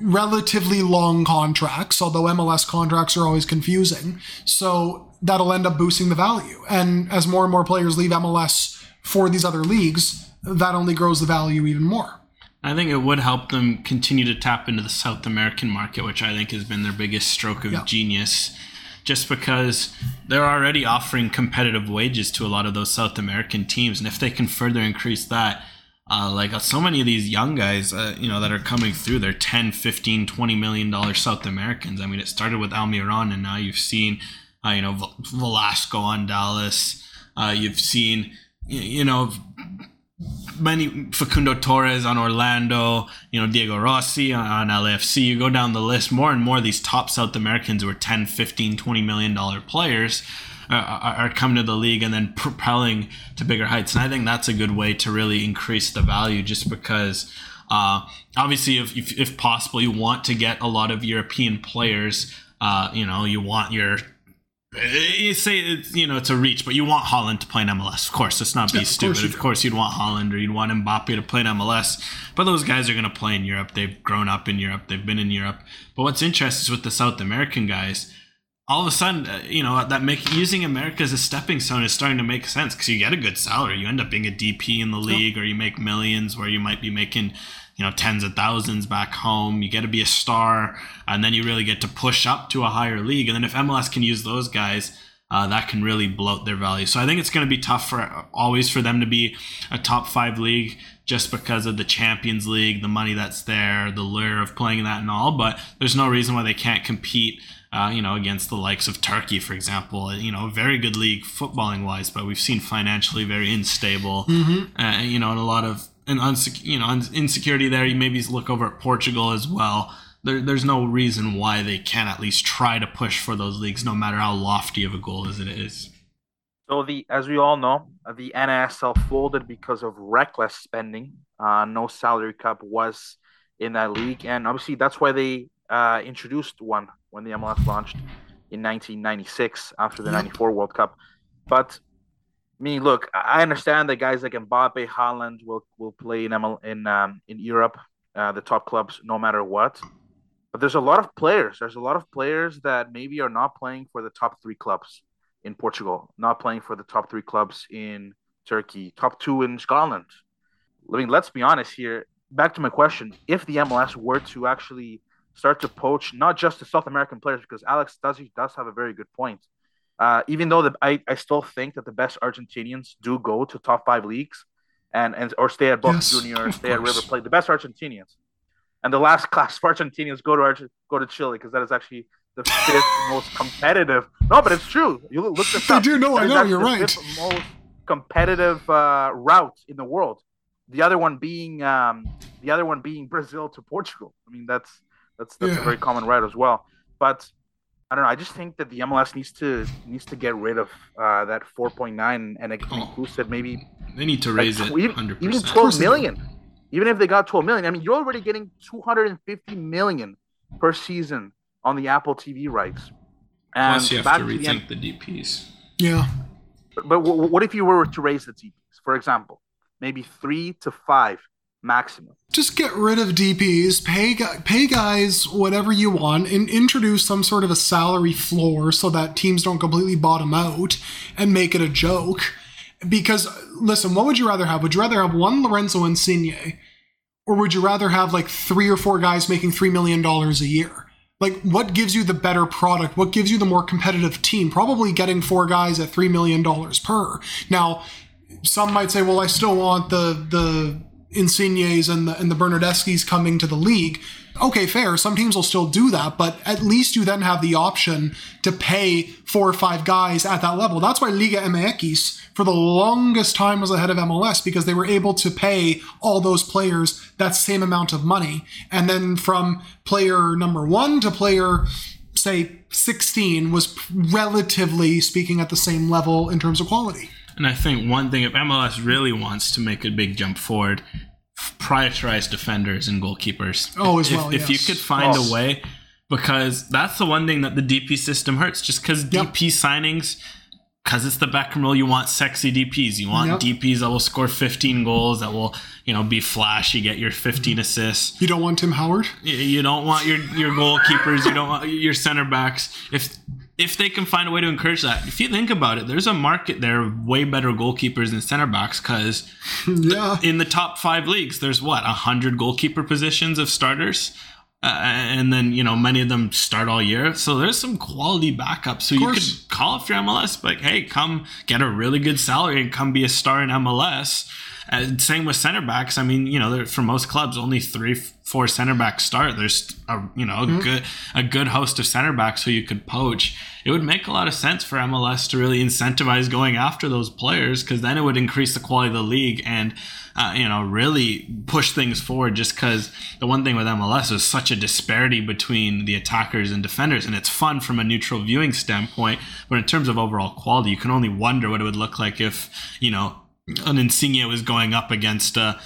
relatively 0.00 0.82
long 0.82 1.24
contracts, 1.24 2.02
although 2.02 2.24
MLS 2.24 2.66
contracts 2.66 3.16
are 3.16 3.26
always 3.26 3.46
confusing. 3.46 4.20
So 4.44 5.12
that'll 5.22 5.52
end 5.52 5.66
up 5.66 5.78
boosting 5.78 6.08
the 6.08 6.14
value. 6.14 6.64
And 6.68 7.10
as 7.12 7.26
more 7.26 7.44
and 7.44 7.52
more 7.52 7.64
players 7.64 7.96
leave 7.96 8.10
MLS 8.10 8.84
for 9.02 9.28
these 9.28 9.44
other 9.44 9.62
leagues, 9.64 10.30
that 10.42 10.74
only 10.74 10.94
grows 10.94 11.20
the 11.20 11.26
value 11.26 11.66
even 11.66 11.82
more. 11.82 12.20
I 12.62 12.74
think 12.74 12.90
it 12.90 12.98
would 12.98 13.20
help 13.20 13.50
them 13.50 13.82
continue 13.82 14.24
to 14.24 14.34
tap 14.34 14.68
into 14.68 14.82
the 14.82 14.88
South 14.88 15.26
American 15.26 15.68
market, 15.68 16.02
which 16.02 16.22
I 16.22 16.34
think 16.34 16.50
has 16.52 16.64
been 16.64 16.82
their 16.82 16.92
biggest 16.92 17.28
stroke 17.28 17.64
of 17.64 17.72
yeah. 17.72 17.84
genius. 17.84 18.56
Just 19.04 19.28
because 19.28 19.94
they're 20.26 20.46
already 20.46 20.86
offering 20.86 21.28
competitive 21.28 21.90
wages 21.90 22.30
to 22.32 22.46
a 22.46 22.48
lot 22.48 22.64
of 22.64 22.72
those 22.72 22.90
South 22.90 23.18
American 23.18 23.66
teams. 23.66 24.00
And 24.00 24.06
if 24.06 24.18
they 24.18 24.30
can 24.30 24.46
further 24.46 24.80
increase 24.80 25.26
that, 25.26 25.62
uh, 26.10 26.30
like 26.30 26.52
uh, 26.52 26.58
so 26.58 26.80
many 26.80 27.00
of 27.00 27.06
these 27.06 27.28
young 27.28 27.54
guys 27.54 27.92
uh, 27.92 28.14
you 28.18 28.28
know 28.28 28.40
that 28.40 28.52
are 28.52 28.58
coming 28.58 28.92
through 28.92 29.18
they're 29.18 29.32
10 29.32 29.72
15 29.72 30.26
20 30.26 30.56
million 30.56 30.90
dollar 30.90 31.14
south 31.14 31.46
americans. 31.46 32.00
I 32.00 32.06
mean 32.06 32.20
it 32.20 32.28
started 32.28 32.58
with 32.58 32.72
almiron 32.72 33.32
and 33.32 33.42
now 33.42 33.56
you've 33.56 33.78
seen 33.78 34.20
uh, 34.64 34.70
you 34.70 34.82
know 34.82 35.14
velasco 35.20 35.98
on 35.98 36.26
dallas. 36.26 37.02
Uh, 37.36 37.54
you've 37.56 37.80
seen 37.80 38.32
you 38.66 39.04
know 39.04 39.32
many 40.58 41.06
Facundo 41.10 41.54
Torres 41.54 42.06
on 42.06 42.16
Orlando, 42.16 43.08
you 43.32 43.40
know, 43.40 43.50
Diego 43.50 43.76
Rossi 43.76 44.32
on, 44.32 44.68
LAFC. 44.68 45.22
You 45.22 45.38
go 45.38 45.50
down 45.50 45.72
the 45.72 45.80
list, 45.80 46.12
more 46.12 46.30
and 46.30 46.40
more 46.40 46.60
these 46.60 46.80
top 46.80 47.10
South 47.10 47.34
Americans 47.34 47.82
who 47.82 47.88
are 47.88 47.94
10, 47.94 48.26
15, 48.26 48.76
20 48.76 49.02
million 49.02 49.34
dollar 49.34 49.60
players 49.60 50.22
are 50.70 51.30
coming 51.30 51.56
to 51.56 51.62
the 51.62 51.76
league 51.76 52.02
and 52.02 52.12
then 52.12 52.32
propelling 52.36 53.08
to 53.36 53.44
bigger 53.44 53.66
heights. 53.66 53.94
And 53.94 54.02
I 54.02 54.08
think 54.08 54.24
that's 54.24 54.48
a 54.48 54.52
good 54.52 54.76
way 54.76 54.94
to 54.94 55.10
really 55.10 55.44
increase 55.44 55.90
the 55.90 56.02
value 56.02 56.42
just 56.42 56.68
because 56.68 57.32
uh, 57.70 58.02
obviously 58.36 58.78
if, 58.78 58.96
if, 58.96 59.18
if, 59.18 59.36
possible 59.36 59.80
you 59.80 59.90
want 59.90 60.24
to 60.24 60.34
get 60.34 60.60
a 60.60 60.66
lot 60.66 60.90
of 60.90 61.04
European 61.04 61.60
players. 61.60 62.34
Uh, 62.60 62.90
you 62.94 63.04
know, 63.04 63.24
you 63.24 63.40
want 63.40 63.72
your 63.72 63.98
you 64.76 65.34
say 65.34 65.58
it's 65.58 65.94
you 65.94 66.06
know 66.06 66.16
it's 66.16 66.30
a 66.30 66.36
reach, 66.36 66.64
but 66.64 66.74
you 66.74 66.84
want 66.84 67.04
Haaland 67.04 67.40
to 67.40 67.46
play 67.46 67.62
in 67.62 67.68
MLS. 67.68 68.06
Of 68.06 68.12
course, 68.12 68.40
let's 68.40 68.54
not 68.54 68.72
be 68.72 68.78
yeah, 68.78 68.84
stupid. 68.84 69.16
Course 69.16 69.34
of 69.34 69.38
course, 69.38 69.64
you'd 69.64 69.74
want 69.74 69.94
Haaland 69.94 70.32
or 70.32 70.36
you'd 70.36 70.52
want 70.52 70.72
Mbappe 70.72 71.14
to 71.14 71.22
play 71.22 71.40
in 71.40 71.46
MLS. 71.46 72.02
But 72.34 72.44
those 72.44 72.64
guys 72.64 72.90
are 72.90 72.92
going 72.92 73.04
to 73.04 73.10
play 73.10 73.36
in 73.36 73.44
Europe. 73.44 73.72
They've 73.74 74.02
grown 74.02 74.28
up 74.28 74.48
in 74.48 74.58
Europe. 74.58 74.82
They've 74.88 75.04
been 75.04 75.18
in 75.18 75.30
Europe. 75.30 75.60
But 75.96 76.02
what's 76.02 76.22
interesting 76.22 76.62
is 76.62 76.70
with 76.70 76.82
the 76.82 76.90
South 76.90 77.20
American 77.20 77.66
guys 77.66 78.12
all 78.66 78.80
of 78.80 78.86
a 78.86 78.90
sudden, 78.90 79.26
uh, 79.26 79.42
you 79.44 79.62
know, 79.62 79.86
that 79.86 80.02
make 80.02 80.32
using 80.32 80.64
America 80.64 81.02
as 81.02 81.12
a 81.12 81.18
stepping 81.18 81.60
stone 81.60 81.84
is 81.84 81.92
starting 81.92 82.16
to 82.16 82.24
make 82.24 82.46
sense 82.46 82.74
because 82.74 82.88
you 82.88 82.98
get 82.98 83.12
a 83.12 83.16
good 83.16 83.36
salary. 83.36 83.78
You 83.78 83.86
end 83.86 84.00
up 84.00 84.10
being 84.10 84.26
a 84.26 84.30
DP 84.30 84.80
in 84.80 84.90
the 84.90 84.98
league, 84.98 85.36
or 85.36 85.44
you 85.44 85.54
make 85.54 85.78
millions, 85.78 86.36
where 86.36 86.48
you 86.48 86.60
might 86.60 86.80
be 86.80 86.90
making, 86.90 87.34
you 87.76 87.84
know, 87.84 87.90
tens 87.90 88.24
of 88.24 88.34
thousands 88.34 88.86
back 88.86 89.12
home. 89.12 89.62
You 89.62 89.70
get 89.70 89.82
to 89.82 89.88
be 89.88 90.00
a 90.00 90.06
star, 90.06 90.78
and 91.06 91.22
then 91.22 91.34
you 91.34 91.42
really 91.42 91.64
get 91.64 91.82
to 91.82 91.88
push 91.88 92.26
up 92.26 92.48
to 92.50 92.64
a 92.64 92.68
higher 92.68 93.00
league. 93.00 93.28
And 93.28 93.36
then 93.36 93.44
if 93.44 93.52
MLS 93.52 93.92
can 93.92 94.02
use 94.02 94.24
those 94.24 94.48
guys, 94.48 94.98
uh, 95.30 95.46
that 95.48 95.68
can 95.68 95.82
really 95.82 96.06
bloat 96.06 96.46
their 96.46 96.56
value. 96.56 96.86
So 96.86 97.00
I 97.00 97.06
think 97.06 97.20
it's 97.20 97.30
going 97.30 97.46
to 97.46 97.50
be 97.50 97.58
tough 97.58 97.90
for 97.90 98.26
always 98.32 98.70
for 98.70 98.80
them 98.80 99.00
to 99.00 99.06
be 99.06 99.36
a 99.70 99.78
top 99.78 100.06
five 100.06 100.38
league 100.38 100.78
just 101.04 101.30
because 101.30 101.66
of 101.66 101.76
the 101.76 101.84
Champions 101.84 102.46
League, 102.46 102.80
the 102.80 102.88
money 102.88 103.12
that's 103.12 103.42
there, 103.42 103.90
the 103.90 104.02
lure 104.02 104.40
of 104.40 104.56
playing 104.56 104.84
that 104.84 105.00
and 105.00 105.10
all. 105.10 105.36
But 105.36 105.58
there's 105.78 105.96
no 105.96 106.08
reason 106.08 106.34
why 106.34 106.42
they 106.44 106.54
can't 106.54 106.84
compete 106.84 107.40
uh, 107.74 107.90
you 107.90 108.00
know, 108.00 108.14
against 108.14 108.50
the 108.50 108.56
likes 108.56 108.86
of 108.86 109.00
Turkey, 109.00 109.40
for 109.40 109.52
example. 109.52 110.14
You 110.14 110.30
know, 110.30 110.48
very 110.48 110.78
good 110.78 110.96
league 110.96 111.24
footballing 111.24 111.84
wise, 111.84 112.08
but 112.08 112.24
we've 112.24 112.38
seen 112.38 112.60
financially 112.60 113.24
very 113.24 113.52
unstable. 113.52 114.24
Mm-hmm. 114.24 114.80
Uh, 114.80 115.02
you 115.02 115.18
know, 115.18 115.30
and 115.32 115.40
a 115.40 115.44
lot 115.44 115.64
of 115.64 115.88
and 116.06 116.20
unsec- 116.20 116.64
you 116.64 116.78
know 116.78 117.00
insecurity 117.12 117.68
there. 117.68 117.84
You 117.84 117.96
maybe 117.96 118.22
look 118.22 118.48
over 118.48 118.66
at 118.66 118.80
Portugal 118.80 119.32
as 119.32 119.48
well. 119.48 119.92
There, 120.22 120.40
there's 120.40 120.64
no 120.64 120.84
reason 120.84 121.34
why 121.34 121.62
they 121.62 121.78
can't 121.78 122.08
at 122.08 122.20
least 122.20 122.46
try 122.46 122.78
to 122.78 122.86
push 122.86 123.20
for 123.20 123.34
those 123.34 123.60
leagues, 123.60 123.84
no 123.84 123.94
matter 123.94 124.16
how 124.16 124.34
lofty 124.34 124.84
of 124.84 124.94
a 124.94 124.98
goal 124.98 125.28
as 125.28 125.40
it 125.40 125.48
is. 125.48 125.90
So 126.70 126.82
the, 126.82 127.04
as 127.10 127.28
we 127.28 127.36
all 127.36 127.58
know, 127.58 127.88
the 128.16 128.32
NASL 128.34 128.96
folded 129.08 129.46
because 129.46 129.82
of 129.82 129.94
reckless 129.98 130.54
spending. 130.54 131.12
Uh, 131.38 131.66
no 131.66 131.88
salary 131.88 132.32
cap 132.32 132.62
was 132.62 133.18
in 133.58 133.74
that 133.74 133.92
league, 133.92 134.24
and 134.24 134.46
obviously 134.46 134.76
that's 134.76 134.98
why 134.98 135.12
they 135.12 135.48
uh, 135.74 136.00
introduced 136.02 136.60
one 136.60 136.86
when 137.10 137.24
the 137.24 137.32
MLS 137.32 137.66
launched 137.66 137.96
in 138.52 138.62
1996 138.62 139.72
after 139.78 140.02
the 140.04 140.12
94 140.12 140.52
World 140.52 140.72
Cup. 140.72 140.96
But 141.48 141.80
I 142.60 142.62
mean, 142.62 142.84
look, 142.84 143.10
I 143.12 143.42
understand 143.42 143.88
that 143.88 143.96
guys 143.96 144.22
like 144.22 144.32
Mbappe, 144.32 144.86
Haaland 144.86 145.38
will 145.44 145.66
will 145.76 145.92
play 145.92 146.24
in 146.26 146.30
ML, 146.30 146.64
in 146.64 146.86
um, 146.86 147.20
in 147.26 147.40
Europe, 147.40 147.76
uh, 148.14 148.30
the 148.30 148.40
top 148.40 148.66
clubs, 148.66 149.00
no 149.02 149.18
matter 149.18 149.42
what. 149.42 149.80
But 150.52 150.60
there's 150.60 150.76
a 150.76 150.86
lot 150.90 151.00
of 151.00 151.12
players. 151.16 151.56
There's 151.58 151.74
a 151.74 151.80
lot 151.88 151.96
of 151.96 152.08
players 152.12 152.60
that 152.60 152.92
maybe 152.92 153.20
are 153.20 153.34
not 153.40 153.56
playing 153.56 153.88
for 153.90 154.00
the 154.00 154.10
top 154.10 154.40
three 154.40 154.54
clubs 154.54 155.02
in 155.42 155.56
Portugal, 155.56 156.14
not 156.16 156.38
playing 156.38 156.60
for 156.60 156.76
the 156.76 156.84
top 156.84 157.10
three 157.10 157.22
clubs 157.22 157.66
in 157.70 158.14
Turkey, 158.46 158.94
top 158.96 159.18
two 159.18 159.42
in 159.42 159.58
Scotland. 159.58 160.06
I 160.92 160.98
mean, 160.98 161.08
let's 161.08 161.30
be 161.30 161.42
honest 161.42 161.72
here. 161.74 162.06
Back 162.30 162.54
to 162.54 162.60
my 162.60 162.70
question: 162.70 163.12
If 163.26 163.44
the 163.46 163.56
MLS 163.56 163.96
were 163.96 164.20
to 164.32 164.46
actually 164.46 165.00
start 165.34 165.60
to 165.60 165.68
poach 165.68 166.14
not 166.14 166.36
just 166.36 166.58
the 166.58 166.64
South 166.64 166.86
American 166.86 167.20
players 167.20 167.40
because 167.40 167.62
Alex 167.66 167.98
does 168.02 168.18
he 168.18 168.32
does 168.36 168.54
have 168.54 168.66
a 168.66 168.72
very 168.72 168.92
good 168.92 169.10
point. 169.12 169.40
Uh, 169.98 170.22
even 170.26 170.48
though 170.48 170.62
the, 170.62 170.72
I, 170.82 171.00
I 171.06 171.14
still 171.14 171.42
think 171.42 171.74
that 171.74 171.84
the 171.84 171.92
best 171.92 172.18
Argentinians 172.20 172.96
do 173.00 173.18
go 173.18 173.44
to 173.44 173.58
top 173.58 173.86
five 173.86 174.04
leagues, 174.04 174.44
and 174.92 175.14
and 175.14 175.32
or 175.38 175.48
stay 175.48 175.70
at 175.70 175.80
Boca 175.80 175.96
Yes, 175.96 176.10
Junior, 176.10 176.36
or 176.36 176.46
of 176.46 176.54
stay 176.54 176.72
at. 176.72 176.80
River 176.80 177.00
Plate. 177.02 177.24
The 177.24 177.30
best 177.30 177.48
Argentinians, 177.48 178.16
and 178.82 178.92
the 178.92 178.98
last 178.98 179.30
class 179.30 179.58
for 179.58 179.72
Argentinians 179.72 180.22
go 180.22 180.34
to 180.34 180.42
Arge- 180.42 180.70
go 180.90 180.98
to 180.98 181.06
Chile 181.06 181.38
because 181.38 181.52
that 181.52 181.62
is 181.62 181.70
actually 181.70 182.06
the 182.36 182.42
fifth 182.44 182.84
most 183.10 183.32
competitive. 183.36 184.08
No, 184.28 184.42
but 184.42 184.52
it's 184.52 184.66
true. 184.66 185.00
You 185.10 185.20
look, 185.22 185.38
look 185.38 185.46
this 185.46 185.70
I 185.70 185.80
do 185.80 185.98
know, 185.98 186.18
I 186.18 186.26
know, 186.26 186.42
you're 186.42 186.58
right. 186.58 186.80
fifth 186.80 186.98
most 187.16 187.42
competitive 187.86 188.68
uh, 188.68 189.12
route 189.14 189.58
in 189.68 189.76
the 189.76 189.84
world. 189.84 190.20
The 190.68 190.82
other 190.82 190.98
one 190.98 191.18
being 191.18 191.62
um, 191.62 192.04
the 192.42 192.50
other 192.50 192.64
one 192.64 192.80
being 192.80 193.06
Brazil 193.06 193.48
to 193.50 193.62
Portugal. 193.62 194.12
I 194.26 194.30
mean 194.32 194.46
that's 194.46 194.70
that's 195.18 195.36
that's 195.36 195.54
Yeah. 195.54 195.60
a 195.60 195.64
very 195.64 195.76
common 195.76 196.04
right 196.04 196.22
as 196.22 196.34
well. 196.34 196.64
But 196.98 197.30
I 197.90 197.94
don't 197.94 198.04
know. 198.04 198.10
I 198.10 198.14
just 198.16 198.32
think 198.32 198.56
that 198.56 198.70
the 198.70 198.80
MLS 198.80 199.14
needs 199.14 199.32
to 199.40 199.66
needs 199.86 200.04
to 200.06 200.16
get 200.16 200.34
rid 200.36 200.58
of 200.58 200.68
uh, 200.98 201.24
that 201.26 201.42
4.9 201.56 202.36
and 202.40 202.52
Oh. 203.16 203.20
it 203.22 203.28
maybe 203.28 203.68
They 203.96 204.06
need 204.06 204.22
to 204.22 204.32
raise 204.32 204.56
tw- 204.58 204.70
it 204.72 204.78
even, 204.78 204.96
100%. 204.96 205.22
even 205.22 205.40
course 205.42 205.52
12 205.52 205.72
they 205.72 205.78
do. 205.78 205.84
million. 205.90 206.28
Even 206.72 206.88
if 206.88 206.98
they 206.98 207.06
got 207.06 207.26
12 207.28 207.44
million, 207.44 207.64
I 207.66 207.70
mean, 207.70 207.82
you're 207.82 207.94
already 207.94 208.20
getting 208.20 208.50
250 208.68 209.54
million 209.54 210.16
per 210.58 210.72
season 210.72 211.32
on 211.62 211.76
the 211.76 211.86
Apple 211.88 212.14
TV 212.16 212.48
rights. 212.50 212.90
And 213.54 213.74
Plus, 213.74 213.92
you 213.92 214.02
have 214.02 214.18
to 214.18 214.24
the 214.26 214.48
end- 214.48 214.60
rethink 214.62 214.68
the 214.68 214.74
DPs. 214.92 215.50
Yeah. 215.78 216.06
but, 216.74 216.88
but 216.88 217.00
what 217.00 217.42
if 217.44 217.54
you 217.54 217.64
were 217.64 217.86
to 217.86 218.00
raise 218.00 218.24
the 218.26 218.32
DPS, 218.32 218.80
for 218.82 218.96
example, 218.96 219.40
maybe 219.80 220.02
three 220.02 220.54
to 220.62 220.70
five 220.72 221.20
maximum? 221.64 222.14
Just 222.32 222.56
get 222.56 222.72
rid 222.74 222.98
of 222.98 223.08
DPs, 223.08 223.84
pay 223.84 224.14
pay 224.44 224.66
guys 224.66 225.26
whatever 225.26 225.72
you 225.72 225.90
want, 225.90 226.30
and 226.30 226.48
introduce 226.48 227.04
some 227.04 227.24
sort 227.24 227.44
of 227.44 227.50
a 227.50 227.56
salary 227.56 228.12
floor 228.12 228.70
so 228.72 228.90
that 228.90 229.16
teams 229.16 229.42
don't 229.42 229.58
completely 229.58 229.96
bottom 229.96 230.34
out 230.34 230.78
and 231.16 231.32
make 231.32 231.54
it 231.54 231.60
a 231.60 231.68
joke. 231.68 232.34
Because 232.88 233.28
listen, 233.54 233.94
what 233.94 234.04
would 234.04 234.18
you 234.18 234.28
rather 234.28 234.46
have? 234.46 234.62
Would 234.62 234.74
you 234.74 234.80
rather 234.80 235.00
have 235.00 235.14
one 235.14 235.42
Lorenzo 235.42 235.84
Insigne, 235.84 236.58
or 237.26 237.34
would 237.36 237.54
you 237.54 237.60
rather 237.60 237.88
have 237.88 238.12
like 238.12 238.28
three 238.28 238.68
or 238.68 238.76
four 238.76 238.98
guys 238.98 239.28
making 239.28 239.52
three 239.52 239.70
million 239.70 240.02
dollars 240.02 240.40
a 240.40 240.46
year? 240.46 240.84
Like, 241.20 241.40
what 241.42 241.72
gives 241.72 241.94
you 241.94 242.04
the 242.04 242.12
better 242.12 242.44
product? 242.44 242.96
What 242.96 243.12
gives 243.12 243.30
you 243.30 243.38
the 243.38 243.46
more 243.46 243.62
competitive 243.62 244.20
team? 244.20 244.50
Probably 244.50 244.92
getting 244.92 245.22
four 245.22 245.46
guys 245.46 245.78
at 245.78 245.88
three 245.88 246.08
million 246.08 246.42
dollars 246.42 246.78
per. 246.78 247.20
Now, 247.48 247.84
some 248.42 248.72
might 248.72 248.90
say, 248.90 249.02
well, 249.02 249.20
I 249.20 249.28
still 249.28 249.56
want 249.56 249.90
the 249.90 250.26
the 250.28 250.82
Insignes 251.14 251.92
and 251.92 252.06
the 252.06 252.18
and 252.18 252.30
the 252.30 252.34
Bernardeschis 252.34 253.06
coming 253.06 253.38
to 253.38 253.46
the 253.46 253.54
league. 253.54 254.00
Okay, 254.42 254.66
fair. 254.66 254.96
Some 254.96 255.14
teams 255.14 255.36
will 255.36 255.44
still 255.44 255.66
do 255.66 255.90
that, 255.92 256.18
but 256.18 256.38
at 256.44 256.60
least 256.60 256.96
you 256.96 257.04
then 257.04 257.22
have 257.22 257.40
the 257.40 257.54
option 257.54 258.16
to 258.42 258.50
pay 258.50 259.02
four 259.24 259.48
or 259.48 259.52
five 259.52 259.84
guys 259.84 260.26
at 260.26 260.42
that 260.42 260.58
level. 260.58 260.80
That's 260.80 261.00
why 261.00 261.10
Liga 261.10 261.38
MX 261.38 262.20
for 262.34 262.42
the 262.42 262.50
longest 262.50 263.36
time 263.36 263.60
was 263.60 263.70
ahead 263.70 263.90
of 263.90 263.96
MLS 263.96 264.44
because 264.44 264.64
they 264.64 264.74
were 264.74 264.86
able 264.86 265.14
to 265.14 265.30
pay 265.30 265.80
all 266.00 266.20
those 266.20 266.42
players 266.42 267.12
that 267.18 267.36
same 267.36 267.62
amount 267.62 267.92
of 267.92 268.04
money. 268.04 268.44
And 268.72 268.90
then 268.90 269.14
from 269.14 269.62
player 269.84 270.34
number 270.34 270.66
one 270.66 271.00
to 271.00 271.12
player 271.12 271.66
say 272.14 272.60
16 272.70 273.52
was 273.52 273.76
relatively 273.90 275.00
speaking 275.00 275.40
at 275.40 275.50
the 275.50 275.56
same 275.56 275.88
level 275.90 276.28
in 276.28 276.40
terms 276.40 276.60
of 276.60 276.66
quality. 276.66 277.10
And 277.36 277.46
I 277.46 277.52
think 277.54 277.88
one 277.90 278.10
thing, 278.10 278.22
if 278.22 278.32
MLS 278.32 278.84
really 278.84 279.12
wants 279.12 279.50
to 279.52 279.60
make 279.60 279.84
a 279.84 279.90
big 279.90 280.16
jump 280.16 280.38
forward, 280.38 280.82
prioritize 281.58 282.30
defenders 282.30 282.88
and 282.88 283.02
goalkeepers. 283.02 283.74
Oh, 283.78 283.98
as 283.98 284.10
if, 284.10 284.16
well, 284.16 284.32
If 284.34 284.48
you 284.50 284.58
could 284.58 284.78
find 284.78 285.16
Oh. 285.16 285.28
a 285.28 285.32
way, 285.32 285.62
because 286.08 286.68
that's 286.68 286.98
the 286.98 287.06
one 287.06 287.26
thing 287.26 287.40
that 287.42 287.56
the 287.56 287.62
DP 287.62 287.96
system 287.96 288.36
hurts. 288.36 288.60
Just 288.62 288.82
because 288.82 289.04
Yep. 289.04 289.32
DP 289.34 289.48
signings, 289.48 290.16
because 290.84 291.04
it's 291.06 291.16
the 291.16 291.26
Beckham 291.26 291.62
rule, 291.62 291.74
you 291.74 291.86
want 291.86 292.08
sexy 292.08 292.52
DPs. 292.52 292.98
You 292.98 293.08
want 293.08 293.30
Yep. 293.30 293.40
DPs 293.40 293.80
that 293.80 293.88
will 293.90 293.98
score 294.00 294.28
15 294.28 294.84
goals, 294.84 295.20
that 295.20 295.32
will, 295.32 295.54
you 295.86 295.92
know, 295.94 296.02
be 296.02 296.20
flashy, 296.20 296.80
get 296.80 296.98
your 296.98 297.10
15 297.10 297.58
assists. 297.58 298.20
You 298.20 298.26
don't 298.28 298.42
want 298.42 298.58
Tim 298.58 298.72
Howard? 298.72 299.08
Y- 299.24 299.30
You 299.32 299.62
don't 299.62 299.84
want 299.86 300.06
your 300.06 300.18
your 300.36 300.52
goalkeepers. 300.52 301.24
You 301.24 301.32
don't 301.34 301.48
want 301.48 301.68
your 301.68 301.94
center 301.94 302.24
backs. 302.24 302.68
If 302.92 303.16
if 303.56 303.76
they 303.76 303.88
can 303.88 304.04
find 304.04 304.28
a 304.28 304.32
way 304.32 304.40
to 304.40 304.48
encourage 304.48 304.82
that, 304.82 305.06
if 305.06 305.20
you 305.20 305.28
think 305.28 305.48
about 305.50 305.78
it, 305.78 305.86
there's 305.86 306.06
a 306.08 306.14
market 306.14 306.60
there 306.60 306.80
of 306.82 307.04
way 307.06 307.24
better 307.24 307.50
goalkeepers 307.52 308.10
than 308.10 308.20
center 308.20 308.46
backs 308.46 308.80
because 308.80 309.30
Yeah. 309.68 310.18
in 310.22 310.38
the 310.38 310.44
top 310.44 310.78
five 310.78 311.06
leagues, 311.06 311.38
there's 311.40 311.62
what 311.62 311.84
a 311.84 311.88
hundred 311.88 312.36
goalkeeper 312.38 312.82
positions 312.82 313.38
of 313.38 313.48
starters. 313.48 314.16
Uh, 314.62 314.80
and 314.82 315.30
then 315.30 315.52
you 315.52 315.62
know 315.62 315.76
many 315.76 316.00
of 316.00 316.08
them 316.08 316.32
start 316.32 316.68
all 316.68 316.80
year, 316.80 317.14
so 317.14 317.36
there's 317.36 317.58
some 317.58 317.76
quality 317.76 318.30
backup. 318.30 318.80
So 318.80 318.94
you 318.94 319.12
could 319.12 319.22
call 319.50 319.74
up 319.78 319.86
your 319.90 319.98
MLS, 319.98 320.42
like, 320.42 320.62
hey, 320.62 320.84
come 320.84 321.26
get 321.44 321.60
a 321.60 321.68
really 321.68 321.98
good 321.98 322.18
salary 322.18 322.62
and 322.62 322.72
come 322.72 322.90
be 322.90 323.04
a 323.04 323.08
star 323.10 323.42
in 323.42 323.50
MLS. 323.50 324.26
And 324.70 325.02
same 325.02 325.26
with 325.26 325.36
center 325.36 325.60
backs. 325.60 325.98
I 325.98 326.02
mean, 326.02 326.26
you 326.26 326.38
know, 326.38 326.50
there, 326.50 326.64
for 326.64 326.80
most 326.80 327.08
clubs, 327.10 327.36
only 327.36 327.60
three, 327.60 328.00
four 328.24 328.48
center 328.48 328.74
backs 328.74 329.04
start. 329.04 329.36
There's 329.36 329.76
a 329.86 330.02
you 330.16 330.24
know 330.24 330.42
a 330.42 330.62
good 330.62 330.82
a 331.14 331.22
good 331.22 331.48
host 331.48 331.78
of 331.78 331.86
center 331.86 332.12
backs 332.12 332.42
who 332.42 332.50
you 332.50 332.62
could 332.62 332.86
poach. 332.86 333.36
It 333.66 333.70
would 333.70 333.82
make 333.82 334.06
a 334.06 334.12
lot 334.12 334.26
of 334.26 334.34
sense 334.34 334.64
for 334.64 334.76
MLS 334.76 335.28
to 335.30 335.38
really 335.38 335.62
incentivize 335.62 336.30
going 336.30 336.56
after 336.56 336.88
those 336.88 337.10
players 337.10 337.62
because 337.62 337.82
then 337.82 337.98
it 337.98 338.00
would 338.00 338.16
increase 338.16 338.54
the 338.54 338.60
quality 338.60 338.88
of 338.88 338.94
the 338.94 339.02
league 339.02 339.42
and 339.44 339.74
uh, 340.16 340.32
you 340.34 340.48
know 340.48 340.62
really 340.62 341.28
push 341.46 341.72
things 341.72 342.00
forward. 342.00 342.34
Just 342.34 342.54
because 342.54 342.90
the 343.20 343.26
one 343.26 343.44
thing 343.44 343.56
with 343.56 343.66
MLS 343.66 344.10
is 344.10 344.24
such 344.24 344.50
a 344.50 344.56
disparity 344.56 345.20
between 345.20 345.84
the 345.84 345.94
attackers 345.94 346.50
and 346.50 346.62
defenders, 346.62 347.04
and 347.04 347.14
it's 347.14 347.28
fun 347.28 347.60
from 347.60 347.78
a 347.78 347.84
neutral 347.84 348.22
viewing 348.22 348.54
standpoint. 348.54 349.20
But 349.50 349.58
in 349.58 349.64
terms 349.64 349.86
of 349.86 349.98
overall 349.98 350.30
quality, 350.30 350.70
you 350.70 350.78
can 350.78 350.90
only 350.90 351.10
wonder 351.10 351.50
what 351.50 351.60
it 351.60 351.64
would 351.64 351.76
look 351.76 351.98
like 351.98 352.22
if 352.22 352.50
you 352.80 352.90
know 352.90 353.16
an 353.66 353.76
Insigne 353.76 354.26
was 354.26 354.40
going 354.40 354.72
up 354.72 354.90
against 354.90 355.36
a 355.36 355.60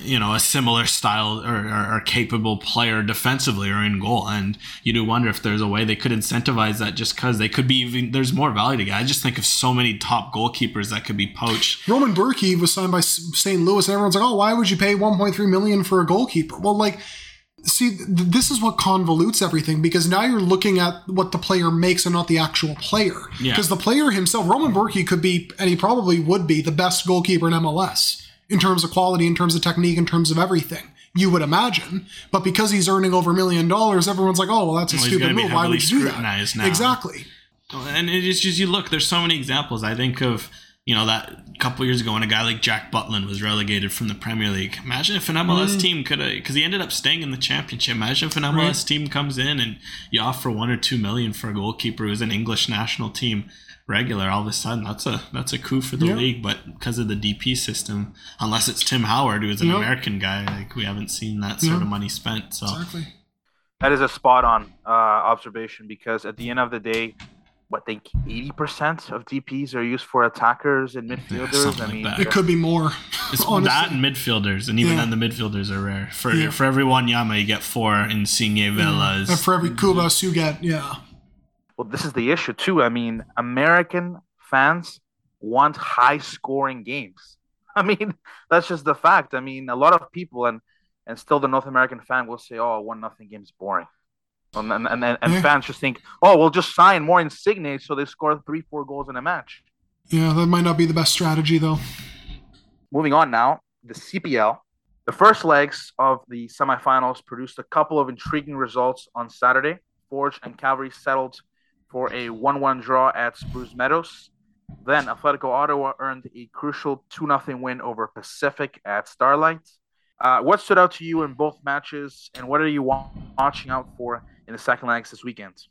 you 0.00 0.18
know 0.18 0.34
a 0.34 0.40
similar 0.40 0.86
style 0.86 1.44
or, 1.44 1.68
or, 1.68 1.96
or 1.96 2.00
capable 2.00 2.58
player 2.58 3.02
defensively 3.02 3.70
or 3.70 3.82
in 3.82 3.98
goal 3.98 4.28
and 4.28 4.58
you 4.82 4.92
do 4.92 5.04
wonder 5.04 5.28
if 5.28 5.42
there's 5.42 5.60
a 5.60 5.66
way 5.66 5.84
they 5.84 5.96
could 5.96 6.12
incentivize 6.12 6.78
that 6.78 6.94
just 6.94 7.14
because 7.14 7.38
they 7.38 7.48
could 7.48 7.68
be 7.68 7.76
even 7.76 8.10
there's 8.12 8.32
more 8.32 8.50
value 8.50 8.76
to 8.78 8.84
get 8.84 8.94
i 8.94 9.04
just 9.04 9.22
think 9.22 9.38
of 9.38 9.46
so 9.46 9.72
many 9.72 9.96
top 9.96 10.32
goalkeepers 10.34 10.90
that 10.90 11.04
could 11.04 11.16
be 11.16 11.32
poached 11.36 11.86
Roman 11.88 12.14
Bürki 12.14 12.58
was 12.58 12.72
signed 12.72 12.92
by 12.92 13.00
St. 13.00 13.60
Louis, 13.60 13.86
and 13.86 13.94
everyone's 13.94 14.14
like, 14.14 14.24
"Oh, 14.24 14.36
why 14.36 14.52
would 14.52 14.70
you 14.70 14.76
pay 14.76 14.94
1.3 14.94 15.48
million 15.48 15.84
for 15.84 16.00
a 16.00 16.06
goalkeeper?" 16.06 16.58
Well, 16.58 16.76
like, 16.76 16.98
see, 17.62 17.96
th- 17.96 18.08
this 18.08 18.50
is 18.50 18.60
what 18.60 18.76
convolutes 18.76 19.42
everything 19.42 19.82
because 19.82 20.08
now 20.08 20.24
you're 20.24 20.40
looking 20.40 20.78
at 20.78 21.06
what 21.06 21.32
the 21.32 21.38
player 21.38 21.70
makes 21.70 22.06
and 22.06 22.14
not 22.14 22.28
the 22.28 22.38
actual 22.38 22.74
player. 22.76 23.20
Yeah. 23.40 23.52
Because 23.52 23.68
the 23.68 23.76
player 23.76 24.10
himself, 24.10 24.48
Roman 24.48 24.72
Bürki, 24.72 25.06
could 25.06 25.22
be, 25.22 25.50
and 25.58 25.70
he 25.70 25.76
probably 25.76 26.20
would 26.20 26.46
be, 26.46 26.60
the 26.60 26.72
best 26.72 27.06
goalkeeper 27.06 27.48
in 27.48 27.54
MLS 27.54 28.25
in 28.48 28.58
terms 28.58 28.84
of 28.84 28.90
quality, 28.90 29.26
in 29.26 29.34
terms 29.34 29.54
of 29.54 29.62
technique, 29.62 29.98
in 29.98 30.06
terms 30.06 30.30
of 30.30 30.38
everything. 30.38 30.90
You 31.14 31.30
would 31.30 31.40
imagine, 31.42 32.06
but 32.30 32.44
because 32.44 32.70
he's 32.72 32.88
earning 32.88 33.14
over 33.14 33.30
a 33.30 33.34
million 33.34 33.68
dollars, 33.68 34.06
everyone's 34.06 34.38
like, 34.38 34.50
"Oh, 34.50 34.66
well, 34.66 34.74
that's 34.74 34.92
a 34.92 34.96
Well, 34.96 35.04
stupid 35.06 35.34
move. 35.34 35.50
Why 35.52 35.66
would 35.66 35.82
you 35.82 35.98
do 35.98 36.04
that?" 36.04 36.10
scrutinized 36.10 36.56
now. 36.56 36.66
Exactly. 36.66 37.24
and 37.72 38.08
it 38.10 38.22
is 38.24 38.38
just 38.40 38.58
you 38.58 38.66
look 38.66 38.90
there's 38.90 39.06
so 39.08 39.20
many 39.22 39.36
examples 39.36 39.82
i 39.82 39.92
think 39.92 40.20
of 40.22 40.48
you 40.84 40.94
know 40.94 41.04
that 41.06 41.45
couple 41.58 41.84
years 41.84 42.00
ago 42.00 42.12
when 42.12 42.22
a 42.22 42.26
guy 42.26 42.42
like 42.42 42.60
jack 42.62 42.90
butland 42.92 43.26
was 43.26 43.42
relegated 43.42 43.92
from 43.92 44.08
the 44.08 44.14
premier 44.14 44.50
league 44.50 44.76
imagine 44.84 45.16
if 45.16 45.28
an 45.28 45.36
mls 45.36 45.76
Mm. 45.76 45.80
team 45.80 46.04
could 46.04 46.18
have 46.20 46.30
because 46.32 46.54
he 46.54 46.62
ended 46.64 46.80
up 46.80 46.92
staying 46.92 47.22
in 47.22 47.30
the 47.30 47.36
championship 47.36 47.94
imagine 47.94 48.28
if 48.28 48.36
an 48.36 48.42
mls 48.42 48.86
team 48.86 49.06
comes 49.08 49.38
in 49.38 49.58
and 49.60 49.78
you 50.10 50.20
offer 50.20 50.50
one 50.50 50.70
or 50.70 50.76
two 50.76 50.98
million 50.98 51.32
for 51.32 51.48
a 51.50 51.54
goalkeeper 51.54 52.04
who's 52.04 52.20
an 52.20 52.30
english 52.30 52.68
national 52.68 53.10
team 53.10 53.48
regular 53.88 54.28
all 54.28 54.40
of 54.42 54.46
a 54.48 54.52
sudden 54.52 54.84
that's 54.84 55.06
a 55.06 55.22
that's 55.32 55.52
a 55.52 55.58
coup 55.58 55.80
for 55.80 55.96
the 55.96 56.06
Yeah. 56.06 56.14
league 56.16 56.42
but 56.42 56.58
because 56.74 56.98
of 56.98 57.06
the 57.08 57.14
dp 57.16 57.56
system 57.56 58.14
unless 58.40 58.68
it's 58.68 58.82
tim 58.84 59.04
howard 59.04 59.42
who's 59.42 59.60
an 59.60 59.68
Yeah. 59.68 59.76
american 59.76 60.18
guy 60.18 60.44
like 60.44 60.74
we 60.74 60.84
haven't 60.84 61.08
seen 61.10 61.40
that 61.40 61.60
sort 61.60 61.76
Yeah. 61.76 61.82
of 61.82 61.88
money 61.88 62.08
spent 62.08 62.52
so 62.54 62.66
Exactly. 62.66 63.06
That 63.80 63.92
is 63.92 64.00
a 64.00 64.08
spot 64.08 64.42
on 64.44 64.72
uh, 64.86 64.90
observation 64.90 65.86
because 65.86 66.24
at 66.24 66.38
the 66.38 66.48
end 66.48 66.58
of 66.58 66.70
the 66.70 66.80
day, 66.80 67.14
what 67.68 67.82
I 67.82 67.84
think 67.86 68.08
80% 68.26 69.10
of 69.10 69.24
DPs 69.24 69.74
are 69.74 69.82
used 69.82 70.04
for 70.04 70.24
attackers 70.24 70.94
and 70.96 71.10
midfielders. 71.10 71.54
something 71.54 71.82
I 71.82 71.86
like 71.86 71.94
mean, 71.94 72.02
that. 72.04 72.20
It 72.20 72.30
could 72.30 72.46
be 72.46 72.56
more. 72.56 72.90
It's 73.32 73.44
honestly. 73.44 73.68
that 73.70 73.90
and 73.90 74.04
midfielders, 74.04 74.68
and 74.68 74.78
even 74.78 74.92
Yeah. 74.92 75.04
then 75.04 75.10
the 75.10 75.16
midfielders 75.26 75.68
are 75.74 75.82
rare. 75.82 76.08
For 76.12 76.30
Yeah. 76.32 76.50
for 76.50 76.62
every 76.64 76.84
one 76.84 77.08
Yama, 77.08 77.34
you 77.36 77.44
get 77.44 77.62
four 77.64 77.96
Insigne 77.96 78.72
Villas. 78.76 79.28
And 79.28 79.38
for 79.38 79.52
every 79.54 79.70
Kubas 79.70 80.22
you 80.22 80.32
get, 80.32 80.62
yeah. 80.62 80.94
well, 81.76 81.88
this 81.88 82.04
is 82.04 82.12
the 82.12 82.30
issue 82.30 82.52
too. 82.52 82.84
I 82.84 82.88
mean, 82.88 83.24
American 83.36 84.18
fans 84.38 85.00
want 85.40 85.76
high 85.76 86.18
scoring 86.18 86.84
games. 86.84 87.36
I 87.76 87.82
mean, 87.82 88.14
that's 88.48 88.68
just 88.68 88.84
the 88.84 88.94
fact. 88.94 89.34
I 89.34 89.40
mean, 89.40 89.68
a 89.68 89.76
lot 89.76 89.92
of 89.92 90.12
people 90.12 90.46
and 90.46 90.60
and 91.08 91.18
still 91.18 91.40
the 91.40 91.48
North 91.48 91.66
American 91.66 92.00
fan 92.00 92.26
will 92.28 92.38
say, 92.38 92.58
"Oh, 92.58 92.80
one 92.80 93.00
nothing 93.00 93.26
game 93.28 93.42
is 93.42 93.52
boring," 93.62 93.86
and 94.56 94.72
and, 94.72 94.86
and, 94.88 95.04
and 95.22 95.32
Yeah. 95.32 95.42
fans 95.42 95.66
just 95.66 95.80
think, 95.80 96.00
"Oh, 96.22 96.36
we'll 96.38 96.50
just 96.50 96.74
sign 96.74 97.02
more 97.02 97.20
Insigne 97.20 97.78
so 97.78 97.94
they 97.94 98.04
score 98.04 98.40
three, 98.46 98.62
four 98.62 98.84
goals 98.84 99.08
in 99.08 99.16
a 99.16 99.22
match." 99.22 99.62
Yeah, 100.08 100.32
that 100.32 100.46
might 100.46 100.64
not 100.64 100.76
be 100.78 100.86
the 100.86 100.94
best 100.94 101.12
strategy 101.12 101.58
though. 101.58 101.78
Moving 102.92 103.12
on 103.12 103.30
now, 103.30 103.60
the 103.84 103.94
CPL. 103.94 104.58
The 105.06 105.12
first 105.12 105.44
legs 105.44 105.92
of 105.98 106.20
the 106.28 106.48
semifinals 106.48 107.24
produced 107.24 107.58
a 107.58 107.62
couple 107.62 107.98
of 108.00 108.08
intriguing 108.08 108.56
results 108.56 109.08
on 109.14 109.30
Saturday. 109.30 109.78
Forge 110.10 110.38
and 110.42 110.56
Cavalry 110.56 110.90
settled 110.90 111.40
for 111.88 112.12
a 112.12 112.30
1 112.30 112.60
1 112.60 112.80
draw 112.80 113.12
at 113.14 113.36
Spruce 113.36 113.74
Meadows. 113.74 114.30
Then 114.84 115.06
Atletico 115.06 115.44
Ottawa 115.50 115.92
earned 116.00 116.28
a 116.34 116.46
crucial 116.52 117.04
2 117.10 117.26
0 117.26 117.56
win 117.58 117.80
over 117.80 118.06
Pacific 118.08 118.80
at 118.84 119.06
Starlight. 119.08 119.60
Uh, 120.20 120.40
what 120.40 120.60
stood 120.60 120.78
out 120.78 120.92
to 120.92 121.04
you 121.04 121.22
in 121.22 121.34
both 121.34 121.58
matches, 121.64 122.30
and 122.34 122.48
what 122.48 122.60
are 122.60 122.66
you 122.68 122.82
watching 122.82 123.70
out 123.70 123.88
for 123.96 124.24
in 124.46 124.52
the 124.52 124.58
second 124.58 124.88
legs 124.88 125.10
this 125.10 125.24
weekend? 125.24 125.66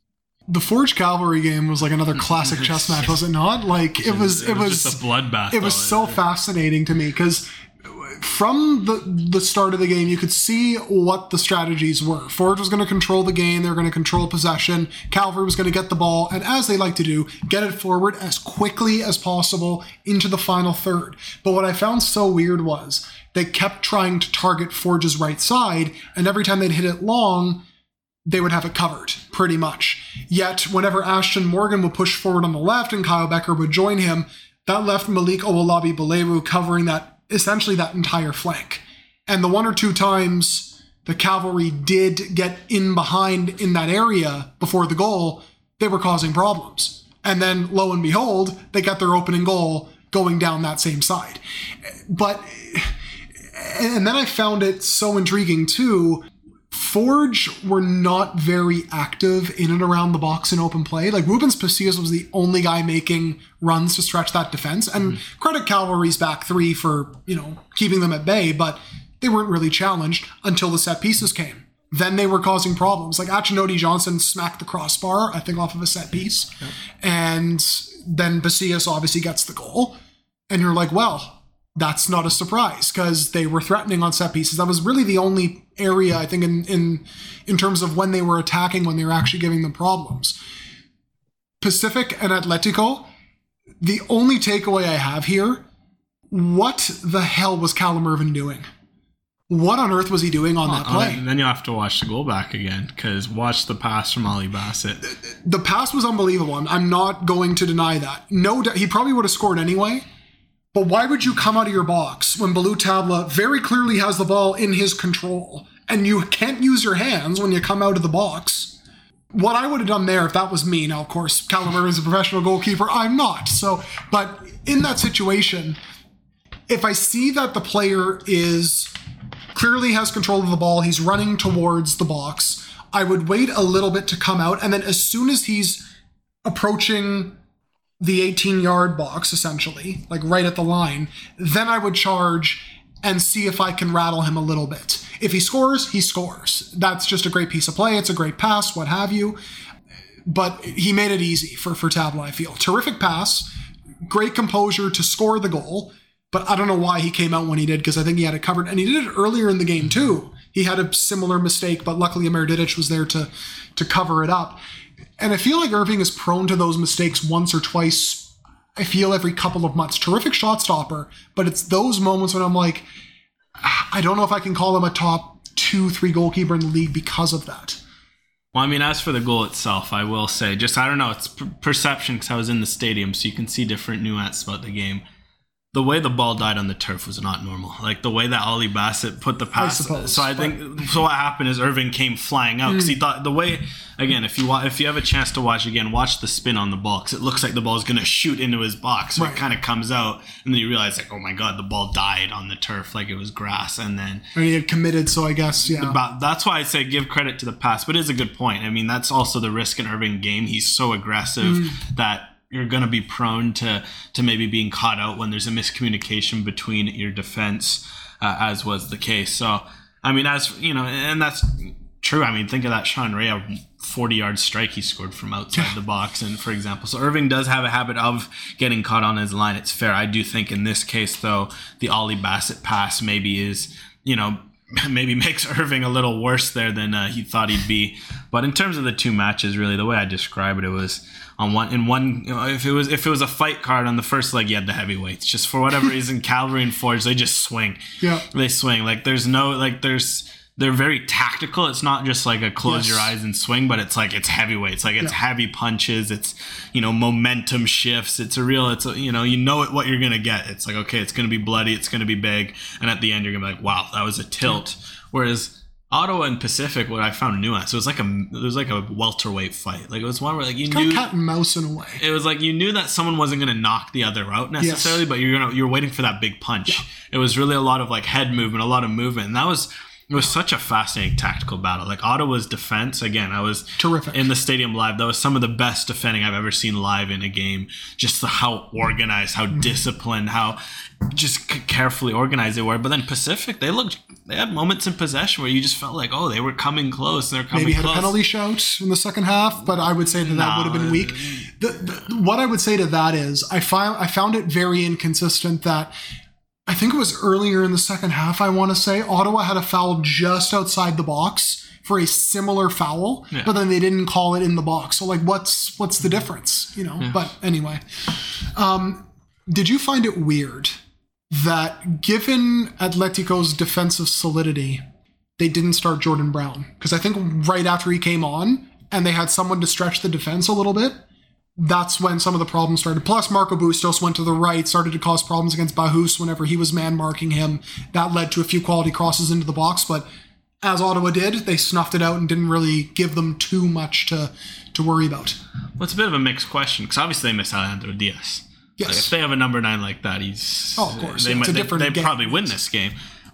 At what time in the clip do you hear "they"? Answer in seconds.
13.61-13.69, 16.67-16.77, 23.33-23.45, 28.25-28.41, 45.79-45.87, 48.71-48.81, 69.19-69.27, 72.15-72.27, 83.31-83.45, 88.11-88.21, 88.97-89.05, 247.03-247.15, 248.33-248.47, 292.55-292.61, 293.59-293.71, 294.27-294.35, 296.29-296.39, 313.69-313.79, 325.37-325.49, 329.05-329.11, 341.45-341.57, 347.31-347.37, 349.09-349.19, 351.23-351.31, 351.53-351.61, 351.95-352.01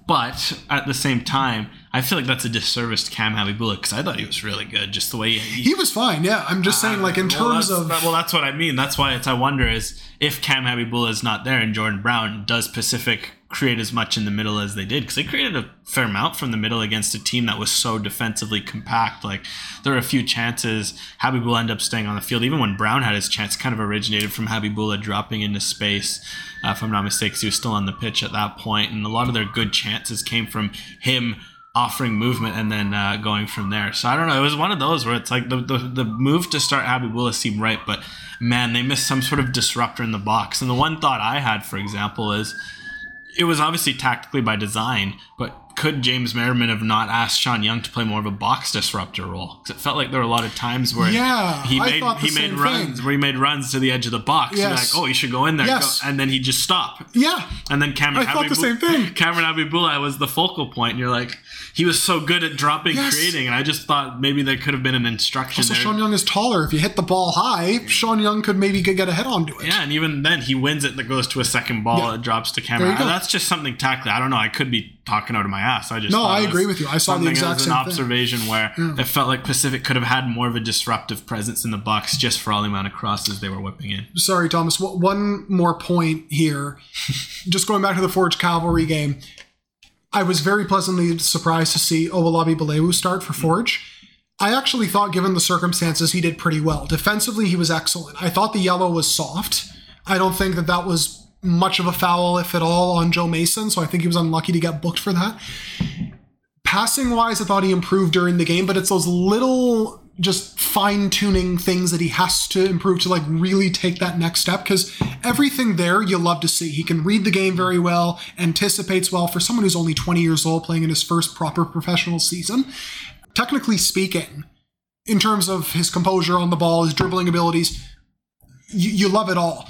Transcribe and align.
But 0.08 0.60
at 0.70 0.86
the 0.86 0.94
same 0.94 1.22
time, 1.22 1.70
I 1.94 2.02
feel 2.02 2.18
like 2.18 2.28
that's 2.28 2.46
a 2.46 2.50
disservice 2.50 3.04
to 3.04 3.12
Cam 3.12 3.34
Habibullah 3.34 3.76
because 3.76 3.92
I 3.92 4.02
thought 4.02 4.18
he 4.20 4.26
was 4.26 4.44
really 4.46 4.64
good. 4.64 4.94
Just 4.94 5.12
the 5.12 5.18
way 5.18 5.32
he, 5.32 5.62
He 5.64 5.74
was 5.74 5.92
fine, 5.92 6.24
yeah. 6.24 6.46
I'm 6.48 6.64
just 6.64 6.80
saying, 6.80 7.02
like 7.02 7.18
in 7.18 7.28
well, 7.28 7.52
terms 7.54 7.70
of 7.70 7.90
that- 7.90 8.02
well, 8.04 8.14
that's 8.14 8.32
what 8.34 8.46
I 8.46 8.52
mean. 8.54 8.76
That's 8.78 8.98
why 8.98 9.14
it's 9.14 9.28
I 9.28 9.34
wonder 9.34 9.68
is 9.68 10.02
if 10.20 10.42
Cam 10.42 10.64
Habibullah 10.64 11.10
is 11.10 11.22
not 11.22 11.44
there 11.44 11.60
and 11.60 11.74
Jordan 11.74 12.02
Brown 12.02 12.46
does 12.46 12.68
Pacific 12.70 13.32
create 13.50 13.80
as 13.80 13.92
much 13.92 14.16
in 14.16 14.24
the 14.24 14.32
middle 14.32 14.60
as 14.60 14.76
they 14.76 14.86
did 14.86 15.04
because 15.04 15.16
they 15.16 15.26
created 15.26 15.58
a 15.58 15.70
fair 15.84 16.06
amount 16.06 16.38
from 16.38 16.52
the 16.52 16.58
middle 16.58 16.80
against 16.80 17.14
a 17.14 17.22
team 17.22 17.46
that 17.48 17.60
was 17.60 17.70
so 17.70 18.00
defensively 18.00 18.62
compact. 18.62 19.26
Like 19.26 19.42
there 19.84 19.92
were 19.92 20.00
a 20.00 20.02
few 20.02 20.24
chances 20.24 20.98
Habibullah 21.22 21.60
ended 21.60 21.76
up 21.76 21.82
staying 21.82 22.08
on 22.08 22.16
the 22.16 22.22
field. 22.22 22.44
Even 22.44 22.60
when 22.60 22.78
Brown 22.78 23.04
had 23.04 23.14
his 23.16 23.28
chance, 23.28 23.58
kind 23.58 23.74
of 23.74 23.82
originated 23.82 24.32
from 24.32 24.48
Habibullah 24.48 25.02
dropping 25.02 25.42
into 25.42 25.60
space. 25.60 26.24
Uh, 26.64 26.70
if 26.70 26.82
I'm 26.82 26.92
not 26.92 27.02
mistaken, 27.04 27.38
he 27.42 27.48
was 27.48 27.56
still 27.56 27.72
on 27.74 27.86
the 27.86 27.92
pitch 27.92 28.24
at 28.24 28.32
that 28.32 28.58
point, 28.58 28.94
and 28.94 29.06
a 29.06 29.10
lot 29.10 29.28
of 29.28 29.34
their 29.34 29.44
good 29.44 29.74
chances 29.74 30.24
came 30.24 30.48
from 30.48 30.72
him 31.02 31.36
offering 31.74 32.14
movement 32.14 32.56
and 32.56 32.72
then 32.72 32.94
uh, 32.94 33.18
going 33.18 33.48
from 33.48 33.70
there. 33.70 33.94
So 33.94 34.10
I 34.10 34.18
don't 34.18 34.28
know. 34.28 34.38
It 34.38 34.44
was 34.44 34.56
one 34.56 34.72
of 34.72 34.80
those 34.80 35.06
where 35.06 35.16
it's 35.16 35.32
like 35.32 35.50
the, 35.50 35.58
the, 35.58 35.78
the 35.78 36.04
move 36.04 36.50
to 36.50 36.60
start 36.60 36.86
Habibullah 36.86 37.34
seemed 37.34 37.62
right, 37.62 37.80
but 37.86 38.04
man, 38.40 38.74
they 38.74 38.82
missed 38.82 39.08
some 39.08 39.22
sort 39.22 39.40
of 39.40 39.54
disruptor 39.54 40.04
in 40.04 40.12
the 40.12 40.18
box. 40.18 40.62
And 40.62 40.70
the 40.70 40.76
one 40.76 41.00
thought 41.00 41.22
I 41.22 41.40
had, 41.40 41.66
for 41.66 41.78
example, 41.78 42.34
is 42.34 42.56
it 43.38 43.46
was 43.46 43.62
obviously 43.62 43.94
tactically 43.94 44.42
by 44.42 44.58
design, 44.58 45.16
but 45.38 45.56
could 45.82 46.02
James 46.04 46.36
Merriman 46.36 46.70
have 46.70 46.84
not 46.84 47.10
asked 47.10 47.40
Sean 47.42 47.64
Young 47.64 47.82
to 47.82 47.90
play 47.90 48.04
more 48.04 48.20
of 48.20 48.26
a 48.28 48.32
box 48.32 48.72
disruptor 48.72 49.26
role? 49.26 49.58
Because 49.64 49.78
it 49.80 49.82
felt 49.82 49.98
like 49.98 50.12
there 50.12 50.20
were 50.20 50.26
a 50.26 50.30
lot 50.38 50.46
of 50.46 50.54
times 50.56 50.94
where 50.96 51.10
Yeah, 51.10 51.64
he 51.64 51.80
made 51.80 52.04
he 52.20 52.30
made 52.40 52.54
runs 52.54 52.98
thing. 52.98 53.06
where 53.06 53.12
he 53.14 53.18
made 53.18 53.38
runs 53.38 53.72
to 53.72 53.80
the 53.80 53.92
edge 53.92 54.06
of 54.06 54.12
the 54.12 54.20
box. 54.20 54.58
Yes. 54.58 54.94
like, 54.94 55.02
oh, 55.02 55.08
you 55.08 55.14
should 55.16 55.32
go 55.32 55.46
in 55.48 55.58
there, 55.58 55.66
Yes. 55.66 56.00
go. 56.02 56.08
and 56.08 56.20
then 56.20 56.30
he 56.30 56.38
just 56.40 56.60
stop. 56.64 57.04
yeah, 57.14 57.50
And 57.72 57.82
then 57.82 57.94
Cameron 57.94 58.28
I 58.28 58.34
thought 58.34 58.48
the 58.50 58.56
same 58.56 58.78
thing. 58.78 59.14
Cameron 59.22 59.46
Habibullah 59.46 60.00
was 60.00 60.20
the 60.20 60.28
focal 60.28 60.68
point, 60.68 60.92
and 60.92 61.00
you're 61.00 61.10
like, 61.10 61.38
he 61.74 61.84
was 61.86 62.02
so 62.02 62.20
good 62.20 62.44
at 62.44 62.56
dropping, 62.58 62.96
Yes. 62.96 63.16
creating, 63.16 63.48
and 63.48 63.56
I 63.56 63.64
just 63.64 63.88
thought 63.88 64.22
maybe 64.22 64.44
there 64.44 64.58
could 64.58 64.74
have 64.74 64.84
been 64.84 64.96
an 64.96 65.06
instruction 65.06 65.64
So 65.64 65.74
there. 65.74 65.82
Sean 65.82 65.98
Young 65.98 66.14
is 66.14 66.24
taller. 66.24 66.64
If 66.66 66.74
you 66.74 66.80
hit 66.80 66.96
the 66.96 67.02
ball 67.02 67.32
high, 67.32 67.86
Sean 67.88 68.20
Young 68.20 68.42
could 68.44 68.58
maybe 68.58 68.82
get 68.82 69.10
a 69.10 69.14
head 69.14 69.26
onto 69.26 69.58
it. 69.60 69.68
yeah, 69.68 69.82
and 69.82 69.92
even 69.92 70.22
then 70.24 70.42
he 70.42 70.54
wins 70.54 70.84
it 70.84 70.96
that 70.98 71.06
goes 71.06 71.26
to 71.30 71.40
a 71.40 71.46
second 71.46 71.84
ball, 71.84 71.98
Yeah. 72.00 72.16
it 72.16 72.22
drops 72.22 72.52
to 72.52 72.62
Cameron. 72.62 72.96
That's 73.00 73.28
just 73.28 73.48
something 73.48 73.78
tactically. 73.78 74.12
I 74.12 74.20
don't 74.20 74.30
know. 74.30 74.38
I 74.38 74.48
could 74.50 74.70
be 74.70 74.98
talking 75.06 75.36
out 75.36 75.46
of 75.46 75.52
my 75.52 75.62
ass. 75.62 75.92
I 75.92 76.00
just 76.00 76.12
No, 76.12 76.24
I 76.24 76.42
agree 76.42 76.66
with 76.66 76.80
you. 76.80 76.88
I 76.88 76.98
saw 76.98 77.18
the 77.18 77.28
exact 77.28 77.62
same 77.62 77.72
an 77.72 77.78
thing. 77.78 77.88
observation 77.88 78.40
where 78.48 78.74
it 78.78 79.06
felt 79.06 79.28
like 79.28 79.44
Pacific 79.44 79.84
could 79.84 79.96
have 79.96 80.06
had 80.06 80.28
more 80.28 80.48
of 80.48 80.56
a 80.56 80.60
disruptive 80.60 81.26
presence 81.26 81.66
in 81.66 81.72
the 81.72 81.78
box 81.78 82.18
just 82.18 82.40
for 82.40 82.54
all 82.54 82.62
the 82.62 82.68
amount 82.68 82.88
of 82.88 82.94
crosses 82.94 83.40
they 83.40 83.50
were 83.50 83.60
whipping 83.60 83.92
in. 83.92 84.06
Sorry, 84.16 84.50
Thomas. 84.50 84.80
One 84.80 85.46
more 85.50 85.78
point 85.78 86.26
here. 86.30 86.78
Just 87.50 87.68
going 87.68 87.82
back 87.82 87.96
to 87.96 88.02
the 88.02 88.10
Forge 88.10 88.38
Cavalry 88.38 88.86
game, 88.86 89.20
I 90.14 90.22
was 90.22 90.42
very 90.42 90.66
pleasantly 90.66 91.18
surprised 91.18 91.74
to 91.74 91.80
see 91.80 92.08
Owolabi 92.08 92.56
Belewu 92.56 92.94
start 92.94 93.24
for 93.24 93.34
hmm. 93.34 93.42
Forge. 93.42 93.98
I 94.40 94.56
actually 94.56 94.88
thought, 94.88 95.14
given 95.14 95.34
the 95.36 95.40
circumstances, 95.40 96.14
he 96.14 96.22
did 96.22 96.38
pretty 96.38 96.60
well. 96.60 96.86
Defensively, 96.86 97.48
he 97.48 97.56
was 97.56 97.70
excellent. 97.70 98.22
I 98.22 98.30
thought 98.30 98.54
the 98.54 98.60
yellow 98.60 98.92
was 98.92 99.14
soft. 99.14 99.66
I 100.08 100.18
don't 100.18 100.34
think 100.34 100.56
that 100.56 100.66
that 100.68 100.86
was 100.86 101.21
much 101.42 101.80
of 101.80 101.88
a 101.88 101.92
foul, 101.92 102.38
if 102.38 102.54
at 102.54 102.62
all, 102.62 102.98
on 102.98 103.12
Joe 103.12 103.28
Mason, 103.28 103.70
so 103.70 103.82
I 103.82 103.86
think 103.86 104.02
he 104.02 104.08
was 104.08 104.16
unlucky 104.16 104.52
to 104.52 104.60
get 104.60 104.82
booked 104.82 105.00
for 105.00 105.14
that. 105.14 105.40
Passing 106.64 107.12
wise, 107.12 107.42
I 107.42 107.46
thought 107.46 107.64
he 107.64 107.72
improved 107.72 108.14
during 108.14 108.38
the 108.38 108.46
game, 108.46 108.66
but 108.66 108.78
it's 108.78 108.90
those 108.90 109.08
little 109.08 110.02
just 110.20 110.60
fine 110.60 111.10
tuning 111.10 111.58
things 111.58 111.92
that 111.92 112.00
he 112.00 112.10
has 112.10 112.48
to 112.48 112.64
improve 112.64 113.00
to 113.02 113.10
like 113.10 113.24
really 113.28 113.70
take 113.70 113.98
that 113.98 114.20
next 114.20 114.42
step 114.42 114.64
because 114.64 114.96
everything 115.24 115.78
there 115.78 116.02
you 116.02 116.18
love 116.18 116.40
to 116.42 116.48
see. 116.48 116.70
He 116.70 116.84
can 116.84 117.04
read 117.04 117.26
the 117.26 117.32
game 117.32 117.56
very 117.56 117.80
well, 117.80 118.20
anticipates 118.38 119.12
well 119.12 119.28
for 119.28 119.40
someone 119.40 119.64
who's 119.64 119.76
only 119.76 119.94
20 119.94 120.22
years 120.22 120.46
old 120.46 120.64
playing 120.64 120.84
in 120.84 120.90
his 120.90 121.02
first 121.02 121.36
proper 121.36 121.66
professional 121.66 122.20
season. 122.20 122.66
Technically 123.34 123.78
speaking, 123.78 124.44
in 125.06 125.18
terms 125.18 125.50
of 125.50 125.74
his 125.74 125.90
composure 125.90 126.38
on 126.38 126.52
the 126.52 126.56
ball, 126.56 126.84
his 126.84 126.94
dribbling 126.94 127.28
abilities, 127.28 127.84
you, 128.68 128.92
you 128.92 129.10
love 129.10 129.30
it 129.30 129.38
all. 129.38 129.68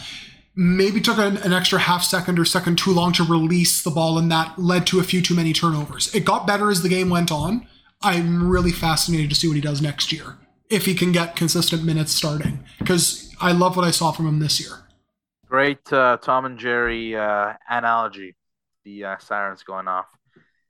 Maybe 0.56 1.00
took 1.00 1.18
an, 1.18 1.38
an 1.38 1.54
extra 1.54 1.80
half 1.80 2.04
second 2.04 2.38
or 2.38 2.46
second 2.46 2.78
too 2.78 2.92
long 2.92 3.14
to 3.14 3.24
release 3.24 3.82
the 3.84 3.92
ball, 3.92 4.18
and 4.18 4.32
that 4.32 4.60
led 4.60 4.86
to 4.88 5.00
a 5.00 5.04
few 5.04 5.22
too 5.22 5.34
many 5.34 5.54
turnovers. 5.54 6.14
It 6.14 6.26
got 6.26 6.46
better 6.46 6.70
as 6.70 6.82
the 6.82 6.90
game 6.90 7.10
went 7.10 7.32
on. 7.32 7.68
I'm 8.02 8.50
really 8.50 8.72
fascinated 8.72 9.30
to 9.30 9.36
see 9.36 9.48
what 9.48 9.56
he 9.56 9.62
does 9.62 9.82
next 9.82 10.12
year 10.12 10.38
if 10.70 10.86
he 10.86 10.96
can 10.96 11.12
get 11.12 11.36
consistent 11.36 11.84
minutes 11.84 12.12
starting 12.14 12.64
because 12.80 13.34
I 13.40 13.52
love 13.52 13.76
what 13.76 13.86
I 13.86 13.92
saw 13.92 14.12
from 14.12 14.28
him 14.28 14.40
this 14.40 14.60
year. 14.60 14.88
Great 15.48 15.92
uh, 15.92 16.18
Tom 16.18 16.46
and 16.46 16.58
Jerry 16.58 17.16
uh, 17.16 17.54
analogy. 17.70 18.36
The 18.86 19.06
uh, 19.06 19.18
sirens 19.20 19.64
going 19.64 19.88
off. 19.88 20.08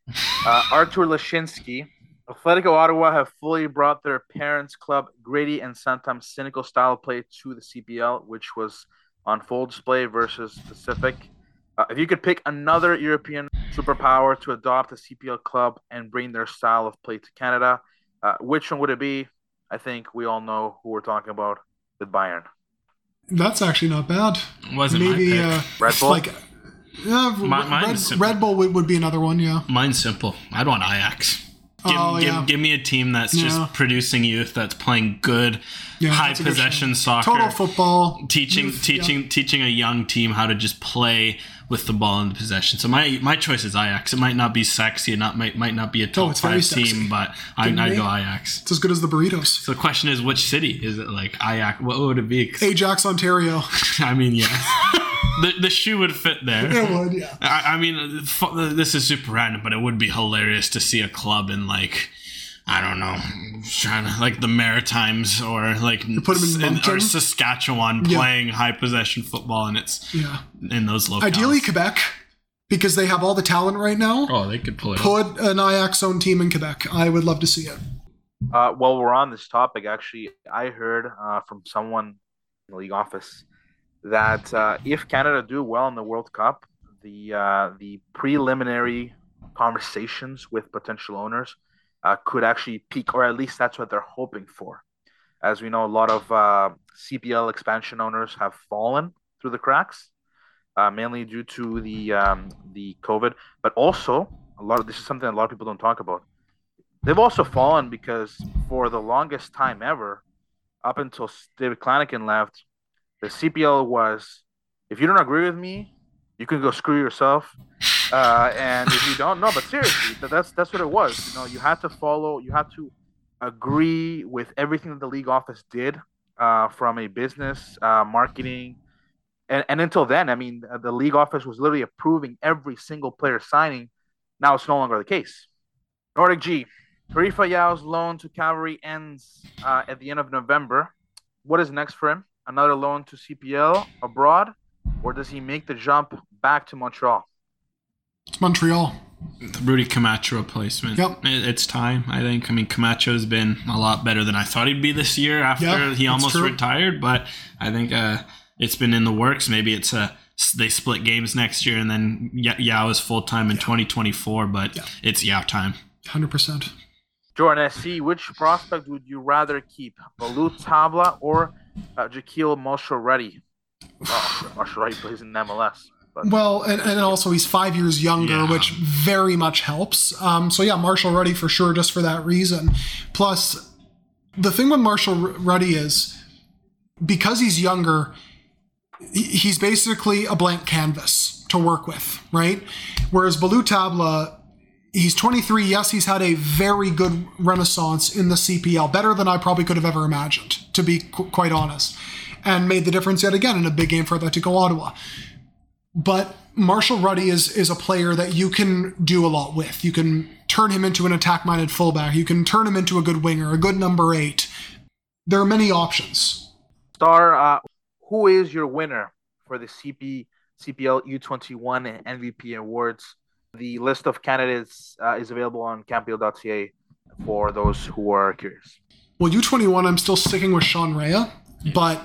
Uh, 0.43 0.63
Artur 0.71 1.05
Lashinsky, 1.05 1.87
Atletico 2.27 2.71
Ottawa 2.71 3.11
have 3.11 3.29
fully 3.39 3.67
brought 3.67 4.01
their 4.03 4.19
parents' 4.19 4.75
club 4.75 5.05
gritty 5.21 5.61
and 5.61 5.77
sometimes 5.77 6.27
cynical 6.27 6.63
style 6.63 6.93
of 6.93 7.03
play 7.03 7.23
to 7.43 7.53
the 7.53 7.61
CPL, 7.61 8.25
which 8.25 8.55
was 8.57 8.87
on 9.25 9.41
full 9.41 9.65
display 9.65 10.05
versus 10.05 10.59
Pacific. 10.67 11.15
Uh, 11.77 11.85
if 11.89 11.97
you 11.97 12.05
could 12.07 12.21
pick 12.21 12.41
another 12.45 12.95
European 12.95 13.47
superpower 13.73 14.39
to 14.41 14.51
adopt 14.51 14.91
a 14.91 14.95
CPL 14.95 15.41
club 15.43 15.79
and 15.89 16.11
bring 16.11 16.31
their 16.31 16.45
style 16.47 16.85
of 16.87 17.01
play 17.03 17.17
to 17.17 17.29
Canada, 17.35 17.81
uh, 18.23 18.35
which 18.41 18.69
one 18.71 18.79
would 18.81 18.89
it 18.89 18.99
be? 18.99 19.27
I 19.69 19.77
think 19.77 20.13
we 20.13 20.25
all 20.25 20.41
know 20.41 20.79
who 20.83 20.89
we're 20.89 21.01
talking 21.01 21.31
about 21.31 21.59
with 21.99 22.11
Bayern. 22.11 22.43
That's 23.29 23.61
actually 23.61 23.89
not 23.89 24.07
bad. 24.07 24.37
Wasn't 24.73 25.01
Maybe 25.01 25.29
my 25.29 25.35
pick. 25.37 25.45
uh, 25.59 25.61
Red 25.79 25.93
Bull? 25.99 26.09
like 26.09 26.33
yeah, 27.05 27.35
Mi- 27.39 27.47
mine 27.47 27.95
Red. 27.95 28.19
Red 28.19 28.39
Bull 28.41 28.55
would, 28.55 28.73
would 28.75 28.87
be 28.87 28.97
another 28.97 29.19
one. 29.19 29.39
Yeah. 29.39 29.61
Mine's 29.69 30.01
simple. 30.01 30.35
I'd 30.51 30.67
want 30.67 30.83
Ajax. 30.83 31.49
Give, 31.85 31.95
Oh, 31.97 32.15
give, 32.19 32.27
yeah. 32.27 32.43
give 32.45 32.59
me 32.59 32.73
a 32.73 32.77
team 32.77 33.11
that's 33.11 33.33
Yeah. 33.33 33.43
just 33.43 33.73
producing 33.73 34.23
youth, 34.23 34.53
that's 34.53 34.73
playing 34.75 35.19
good, 35.21 35.59
Yeah, 35.99 36.11
high 36.11 36.27
that's 36.27 36.39
a 36.39 36.43
good 36.43 36.49
possession 36.51 36.93
soccer, 36.95 37.31
Total 37.31 37.49
football. 37.49 38.25
teaching 38.27 38.65
youth, 38.65 38.83
teaching 38.83 39.27
teaching 39.29 39.61
a 39.63 39.67
young 39.67 40.05
team 40.05 40.31
how 40.33 40.45
to 40.47 40.53
just 40.55 40.79
play 40.79 41.39
with 41.71 41.87
the 41.87 41.93
ball 41.93 42.19
in 42.21 42.29
the 42.29 42.35
possession. 42.35 42.77
So 42.77 42.89
my 42.89 43.17
my 43.21 43.37
choice 43.37 43.63
is 43.63 43.75
Ajax. 43.75 44.11
It 44.11 44.19
might 44.19 44.35
not 44.35 44.53
be 44.53 44.63
sexy, 44.63 45.13
it 45.13 45.17
not 45.17 45.37
might 45.37 45.57
might 45.57 45.73
not 45.73 45.93
be 45.93 46.03
a 46.03 46.05
oh, 46.05 46.11
top 46.11 46.27
Oh, 46.27 46.29
it's 46.31 46.41
very 46.41 46.61
five 46.61 46.69
team, 46.69 47.09
but 47.09 47.33
I 47.55 47.69
I 47.69 47.95
go 47.95 48.03
Ajax. 48.03 48.61
It's 48.61 48.71
as 48.71 48.79
good 48.79 48.91
as 48.91 48.99
the 48.99 49.07
burritos. 49.07 49.47
So 49.47 49.71
the 49.71 49.79
question 49.79 50.09
is, 50.09 50.21
which 50.21 50.49
city 50.49 50.71
is 50.71 50.99
it? 50.99 51.09
Like 51.09 51.35
Ajax? 51.35 51.81
What 51.81 51.97
would 51.97 52.17
it 52.17 52.27
be? 52.27 52.53
Ajax, 52.61 53.05
Ontario. 53.05 53.61
I 53.99 54.13
mean, 54.13 54.35
yeah, 54.35 54.47
the 55.41 55.53
the 55.61 55.69
shoe 55.69 55.97
would 55.97 56.13
fit 56.13 56.45
there. 56.45 56.69
it 56.69 56.89
would. 56.91 57.13
Yeah. 57.13 57.37
I, 57.41 57.75
I 57.75 57.77
mean, 57.77 58.25
this 58.75 58.93
is 58.93 59.07
super 59.07 59.31
random, 59.31 59.61
but 59.63 59.71
it 59.71 59.79
would 59.79 59.97
be 59.97 60.09
hilarious 60.09 60.67
to 60.69 60.81
see 60.81 61.01
a 61.01 61.09
club 61.09 61.49
in 61.49 61.67
like. 61.67 62.09
I 62.67 62.79
don't 62.79 62.99
know, 62.99 63.17
trying 63.69 64.05
to 64.05 64.21
like 64.21 64.39
the 64.39 64.47
Maritimes 64.47 65.41
or 65.41 65.75
like 65.75 66.01
put 66.23 66.37
'em 66.37 66.61
in 66.61 66.67
or 66.67 66.71
Moncton? 66.73 67.01
Saskatchewan 67.01 68.05
Yeah. 68.05 68.17
playing 68.17 68.49
high 68.49 68.71
possession 68.71 69.23
football, 69.23 69.67
and 69.67 69.77
it's 69.77 70.13
Yeah. 70.13 70.39
in 70.69 70.85
those 70.85 71.09
locales. 71.09 71.23
Ideally, 71.23 71.59
Quebec. 71.61 71.99
because 72.69 72.95
they 72.95 73.05
have 73.07 73.21
all 73.21 73.33
the 73.35 73.41
talent 73.41 73.77
right 73.77 73.97
now. 73.97 74.25
Oh, 74.29 74.47
they 74.47 74.57
could 74.57 74.77
pull 74.77 74.93
it. 74.93 74.99
Put 74.99 75.37
an 75.39 75.59
Ajax 75.59 76.01
own 76.03 76.19
team 76.19 76.39
in 76.39 76.49
Quebec. 76.49 76.87
I 76.93 77.09
would 77.09 77.25
love 77.25 77.41
to 77.41 77.47
see 77.47 77.63
it. 77.67 77.77
Uh, 78.53 78.71
while 78.71 78.97
we're 78.97 79.13
on 79.13 79.29
this 79.29 79.47
topic, 79.49 79.85
actually, 79.85 80.29
I 80.51 80.67
heard 80.67 81.11
uh, 81.21 81.41
from 81.49 81.63
someone 81.65 82.05
in 82.07 82.15
the 82.69 82.75
league 82.77 82.93
office 82.93 83.43
that 84.05 84.53
uh, 84.53 84.77
if 84.85 85.05
Canada 85.09 85.45
do 85.45 85.61
well 85.63 85.87
in 85.89 85.95
the 85.95 86.03
World 86.03 86.31
Cup, 86.31 86.65
the 87.03 87.33
uh, 87.33 87.71
the 87.77 87.99
preliminary 88.13 89.13
conversations 89.53 90.49
with 90.51 90.71
potential 90.71 91.17
owners 91.17 91.55
uh, 92.03 92.15
could 92.25 92.43
actually 92.43 92.79
peak, 92.89 93.13
or 93.13 93.23
at 93.23 93.35
least 93.35 93.57
that's 93.57 93.77
what 93.77 93.89
they're 93.89 94.01
hoping 94.01 94.45
for. 94.45 94.83
As 95.43 95.61
we 95.61 95.69
know, 95.69 95.85
a 95.85 95.87
lot 95.87 96.09
of 96.09 96.31
uh, 96.31 96.69
CPL 96.95 97.49
expansion 97.49 97.99
owners 97.99 98.35
have 98.39 98.53
fallen 98.69 99.13
through 99.41 99.51
the 99.51 99.57
cracks, 99.57 100.09
uh, 100.77 100.91
mainly 100.91 101.25
due 101.25 101.43
to 101.43 101.81
the 101.81 102.13
um, 102.13 102.49
the 102.73 102.95
COVID, 103.01 103.33
but 103.63 103.73
also 103.73 104.29
a 104.59 104.63
lot 104.63 104.79
of 104.79 104.87
this 104.87 104.97
is 104.97 105.05
something 105.05 105.27
a 105.27 105.31
lot 105.31 105.45
of 105.45 105.49
people 105.49 105.65
don't 105.65 105.79
talk 105.79 105.99
about. 105.99 106.23
They've 107.03 107.17
also 107.17 107.43
fallen 107.43 107.89
because 107.89 108.37
for 108.69 108.89
the 108.89 109.01
longest 109.01 109.53
time 109.53 109.81
ever, 109.81 110.23
up 110.83 110.99
until 110.99 111.29
David 111.57 111.79
Clanachan 111.79 112.27
left, 112.27 112.63
the 113.21 113.27
CPL 113.27 113.87
was, 113.87 114.43
if 114.89 114.99
you 114.99 115.07
don't 115.07 115.19
agree 115.19 115.45
with 115.45 115.57
me, 115.57 115.95
you 116.37 116.45
can 116.45 116.61
go 116.61 116.71
screw 116.71 116.99
yourself. 116.99 117.55
Uh, 118.11 118.53
and 118.57 118.89
if 118.89 119.07
you 119.07 119.15
don't, 119.15 119.39
know, 119.39 119.51
but 119.53 119.63
seriously, 119.63 120.15
that's 120.27 120.51
that's 120.51 120.73
what 120.73 120.81
it 120.81 120.89
was. 120.89 121.29
You 121.29 121.39
know, 121.39 121.45
you 121.45 121.59
had 121.59 121.75
to 121.81 121.89
follow, 121.89 122.39
you 122.39 122.51
had 122.51 122.67
to 122.75 122.91
agree 123.39 124.23
with 124.25 124.51
everything 124.57 124.91
that 124.91 124.99
the 124.99 125.07
league 125.07 125.27
office 125.27 125.63
did 125.71 125.99
uh, 126.37 126.67
from 126.67 126.99
a 126.99 127.07
business, 127.07 127.77
uh, 127.81 128.03
marketing, 128.03 128.75
and, 129.51 129.65
and 129.67 129.81
until 129.81 130.05
then, 130.05 130.29
I 130.29 130.35
mean, 130.35 130.63
the 130.81 130.91
league 130.93 131.13
office 131.13 131.45
was 131.45 131.59
literally 131.59 131.81
approving 131.81 132.37
every 132.41 132.77
single 132.77 133.11
player 133.11 133.39
signing. 133.39 133.89
Now 134.39 134.55
it's 134.55 134.67
no 134.67 134.77
longer 134.77 134.97
the 134.97 135.03
case. 135.03 135.47
Nordic 136.15 136.39
G, 136.39 136.65
Karifa 137.13 137.49
Yao's 137.49 137.83
loan 137.83 138.17
to 138.19 138.29
Cavalry 138.29 138.79
ends 138.81 139.45
uh, 139.63 139.83
at 139.89 139.99
the 139.99 140.09
end 140.09 140.21
of 140.21 140.31
November. 140.31 140.93
What 141.43 141.59
is 141.59 141.69
next 141.69 141.95
for 141.95 142.09
him? 142.09 142.23
Another 142.47 142.75
loan 142.75 143.03
to 143.05 143.17
CPL 143.17 143.85
abroad, 144.01 144.53
or 145.03 145.11
does 145.11 145.27
he 145.27 145.41
make 145.41 145.67
the 145.67 145.73
jump 145.73 146.17
back 146.41 146.65
to 146.67 146.77
Montreal? 146.77 147.27
It's 148.27 148.41
Montreal. 148.41 148.95
Rudy 149.63 149.85
Camacho 149.85 150.37
replacement. 150.37 150.97
Yep. 150.97 151.19
It's 151.23 151.67
time, 151.67 152.03
I 152.07 152.21
think. 152.21 152.49
I 152.49 152.53
mean, 152.53 152.65
Camacho's 152.65 153.25
been 153.25 153.57
a 153.69 153.77
lot 153.77 154.03
better 154.03 154.23
than 154.23 154.35
I 154.35 154.43
thought 154.43 154.67
he'd 154.67 154.81
be 154.81 154.91
this 154.91 155.17
year 155.17 155.41
after 155.43 155.65
Yeah, 155.65 155.93
he 155.93 156.07
almost 156.07 156.35
retired, 156.35 156.99
but 156.99 157.27
I 157.59 157.71
think 157.71 157.91
uh, 157.91 158.23
it's 158.57 158.75
been 158.75 158.93
in 158.93 159.03
the 159.03 159.11
works. 159.11 159.47
Maybe 159.47 159.73
it's 159.73 159.93
a 159.93 160.17
they 160.57 160.69
split 160.69 161.03
games 161.03 161.35
next 161.35 161.67
year 161.67 161.77
and 161.77 161.89
then 161.91 162.31
Ya- 162.33 162.55
Yao 162.57 162.89
is 162.89 162.99
full 162.99 163.21
time 163.21 163.51
in 163.51 163.57
2024, 163.57 164.47
but 164.47 164.75
Yeah. 164.75 164.85
it's 165.03 165.23
Yao 165.23 165.41
time. 165.41 165.75
100%. 166.07 166.71
Jordan 167.35 167.69
SC, 167.69 167.99
which 168.01 168.23
prospect 168.35 168.87
would 168.87 169.03
you 169.05 169.19
rather 169.19 169.61
keep, 169.61 169.95
Ballou 170.17 170.49
Tabla 170.49 171.17
or 171.21 171.53
uh, 171.95 172.07
Jahkeele 172.07 172.57
Marshall-Rutty? 172.57 173.41
Oh, 174.07 174.51
Marshall-Rutty 174.55 174.95
plays 174.95 175.21
in 175.21 175.31
MLS. 175.31 175.89
But 176.13 176.27
Well, 176.29 176.61
and, 176.63 176.81
and 176.81 176.99
also 176.99 177.31
he's 177.31 177.45
five 177.45 177.75
years 177.75 178.03
younger, 178.03 178.33
Yeah. 178.33 178.49
which 178.51 178.71
very 178.71 179.35
much 179.37 179.61
helps. 179.61 180.19
Um, 180.21 180.51
so 180.51 180.61
yeah, 180.63 180.75
Marshall 180.75 181.11
Rutty 181.11 181.33
for 181.33 181.47
sure, 181.49 181.73
just 181.73 181.91
for 181.91 182.01
that 182.01 182.25
reason. 182.25 182.71
Plus, 183.13 183.69
the 184.37 184.51
thing 184.51 184.69
with 184.69 184.79
Marshall 184.81 185.15
Rutty 185.15 185.75
is 185.75 186.17
because 187.03 187.39
he's 187.39 187.61
younger, 187.61 188.13
he's 189.13 189.57
basically 189.57 190.25
a 190.25 190.35
blank 190.35 190.65
canvas 190.65 191.45
to 191.49 191.57
work 191.57 191.87
with, 191.87 192.19
right? 192.31 192.61
Whereas 193.09 193.35
Ballou 193.37 193.63
Tabla, 193.63 194.35
he's 194.93 195.15
23. 195.15 195.63
Yes, 195.65 195.91
he's 195.91 196.05
had 196.05 196.21
a 196.21 196.33
very 196.35 196.91
good 196.91 197.25
renaissance 197.39 198.13
in 198.15 198.29
the 198.29 198.35
CPL, 198.35 198.91
better 198.91 199.13
than 199.13 199.27
I 199.27 199.37
probably 199.37 199.63
could 199.63 199.75
have 199.77 199.85
ever 199.85 200.05
imagined, 200.05 200.51
to 200.73 200.83
be 200.83 200.99
qu- 200.99 201.29
quite 201.31 201.51
honest, 201.51 201.97
and 202.45 202.67
made 202.67 202.85
the 202.85 202.91
difference 202.91 203.23
yet 203.23 203.33
again 203.33 203.57
in 203.57 203.65
a 203.65 203.71
big 203.71 203.89
game 203.89 204.05
for 204.05 204.17
Atletico 204.17 204.55
Ottawa 204.57 204.91
but 205.93 206.35
Marshall 206.55 206.97
Rutty 206.99 207.29
is 207.29 207.55
is 207.55 207.69
a 207.69 207.75
player 207.75 208.15
that 208.15 208.33
you 208.33 208.49
can 208.49 208.95
do 209.03 209.25
a 209.25 209.27
lot 209.27 209.55
with. 209.55 209.83
You 209.83 209.91
can 209.91 210.29
turn 210.47 210.71
him 210.71 210.83
into 210.83 211.05
an 211.05 211.13
attack-minded 211.13 211.71
fullback. 211.71 212.15
You 212.15 212.25
can 212.25 212.43
turn 212.43 212.67
him 212.67 212.75
into 212.75 212.97
a 212.97 213.01
good 213.01 213.23
winger, 213.23 213.51
a 213.53 213.57
good 213.57 213.77
number 213.77 214.13
eight. 214.13 214.49
There 215.27 215.39
are 215.39 215.45
many 215.45 215.71
options. 215.71 216.51
Star, 216.95 217.35
uh, 217.35 217.59
who 218.09 218.27
is 218.27 218.53
your 218.53 218.67
winner 218.67 219.13
for 219.47 219.57
the 219.57 219.67
CP 219.67 220.27
CPL 220.61 221.01
U21 221.07 222.03
MVP 222.03 222.57
awards? 222.57 223.15
The 223.53 223.79
list 223.79 224.07
of 224.07 224.21
candidates 224.21 224.95
uh, 225.03 225.17
is 225.17 225.31
available 225.31 225.61
on 225.61 225.83
canpl.ca 225.83 226.71
for 227.25 227.51
those 227.51 227.85
who 227.85 228.11
are 228.11 228.33
curious. 228.33 228.79
Well, 229.19 229.31
U21, 229.31 229.85
I'm 229.85 229.97
still 229.97 230.15
sticking 230.15 230.53
with 230.53 230.63
Sean 230.63 230.95
Rea, 230.95 231.25
but 231.73 232.01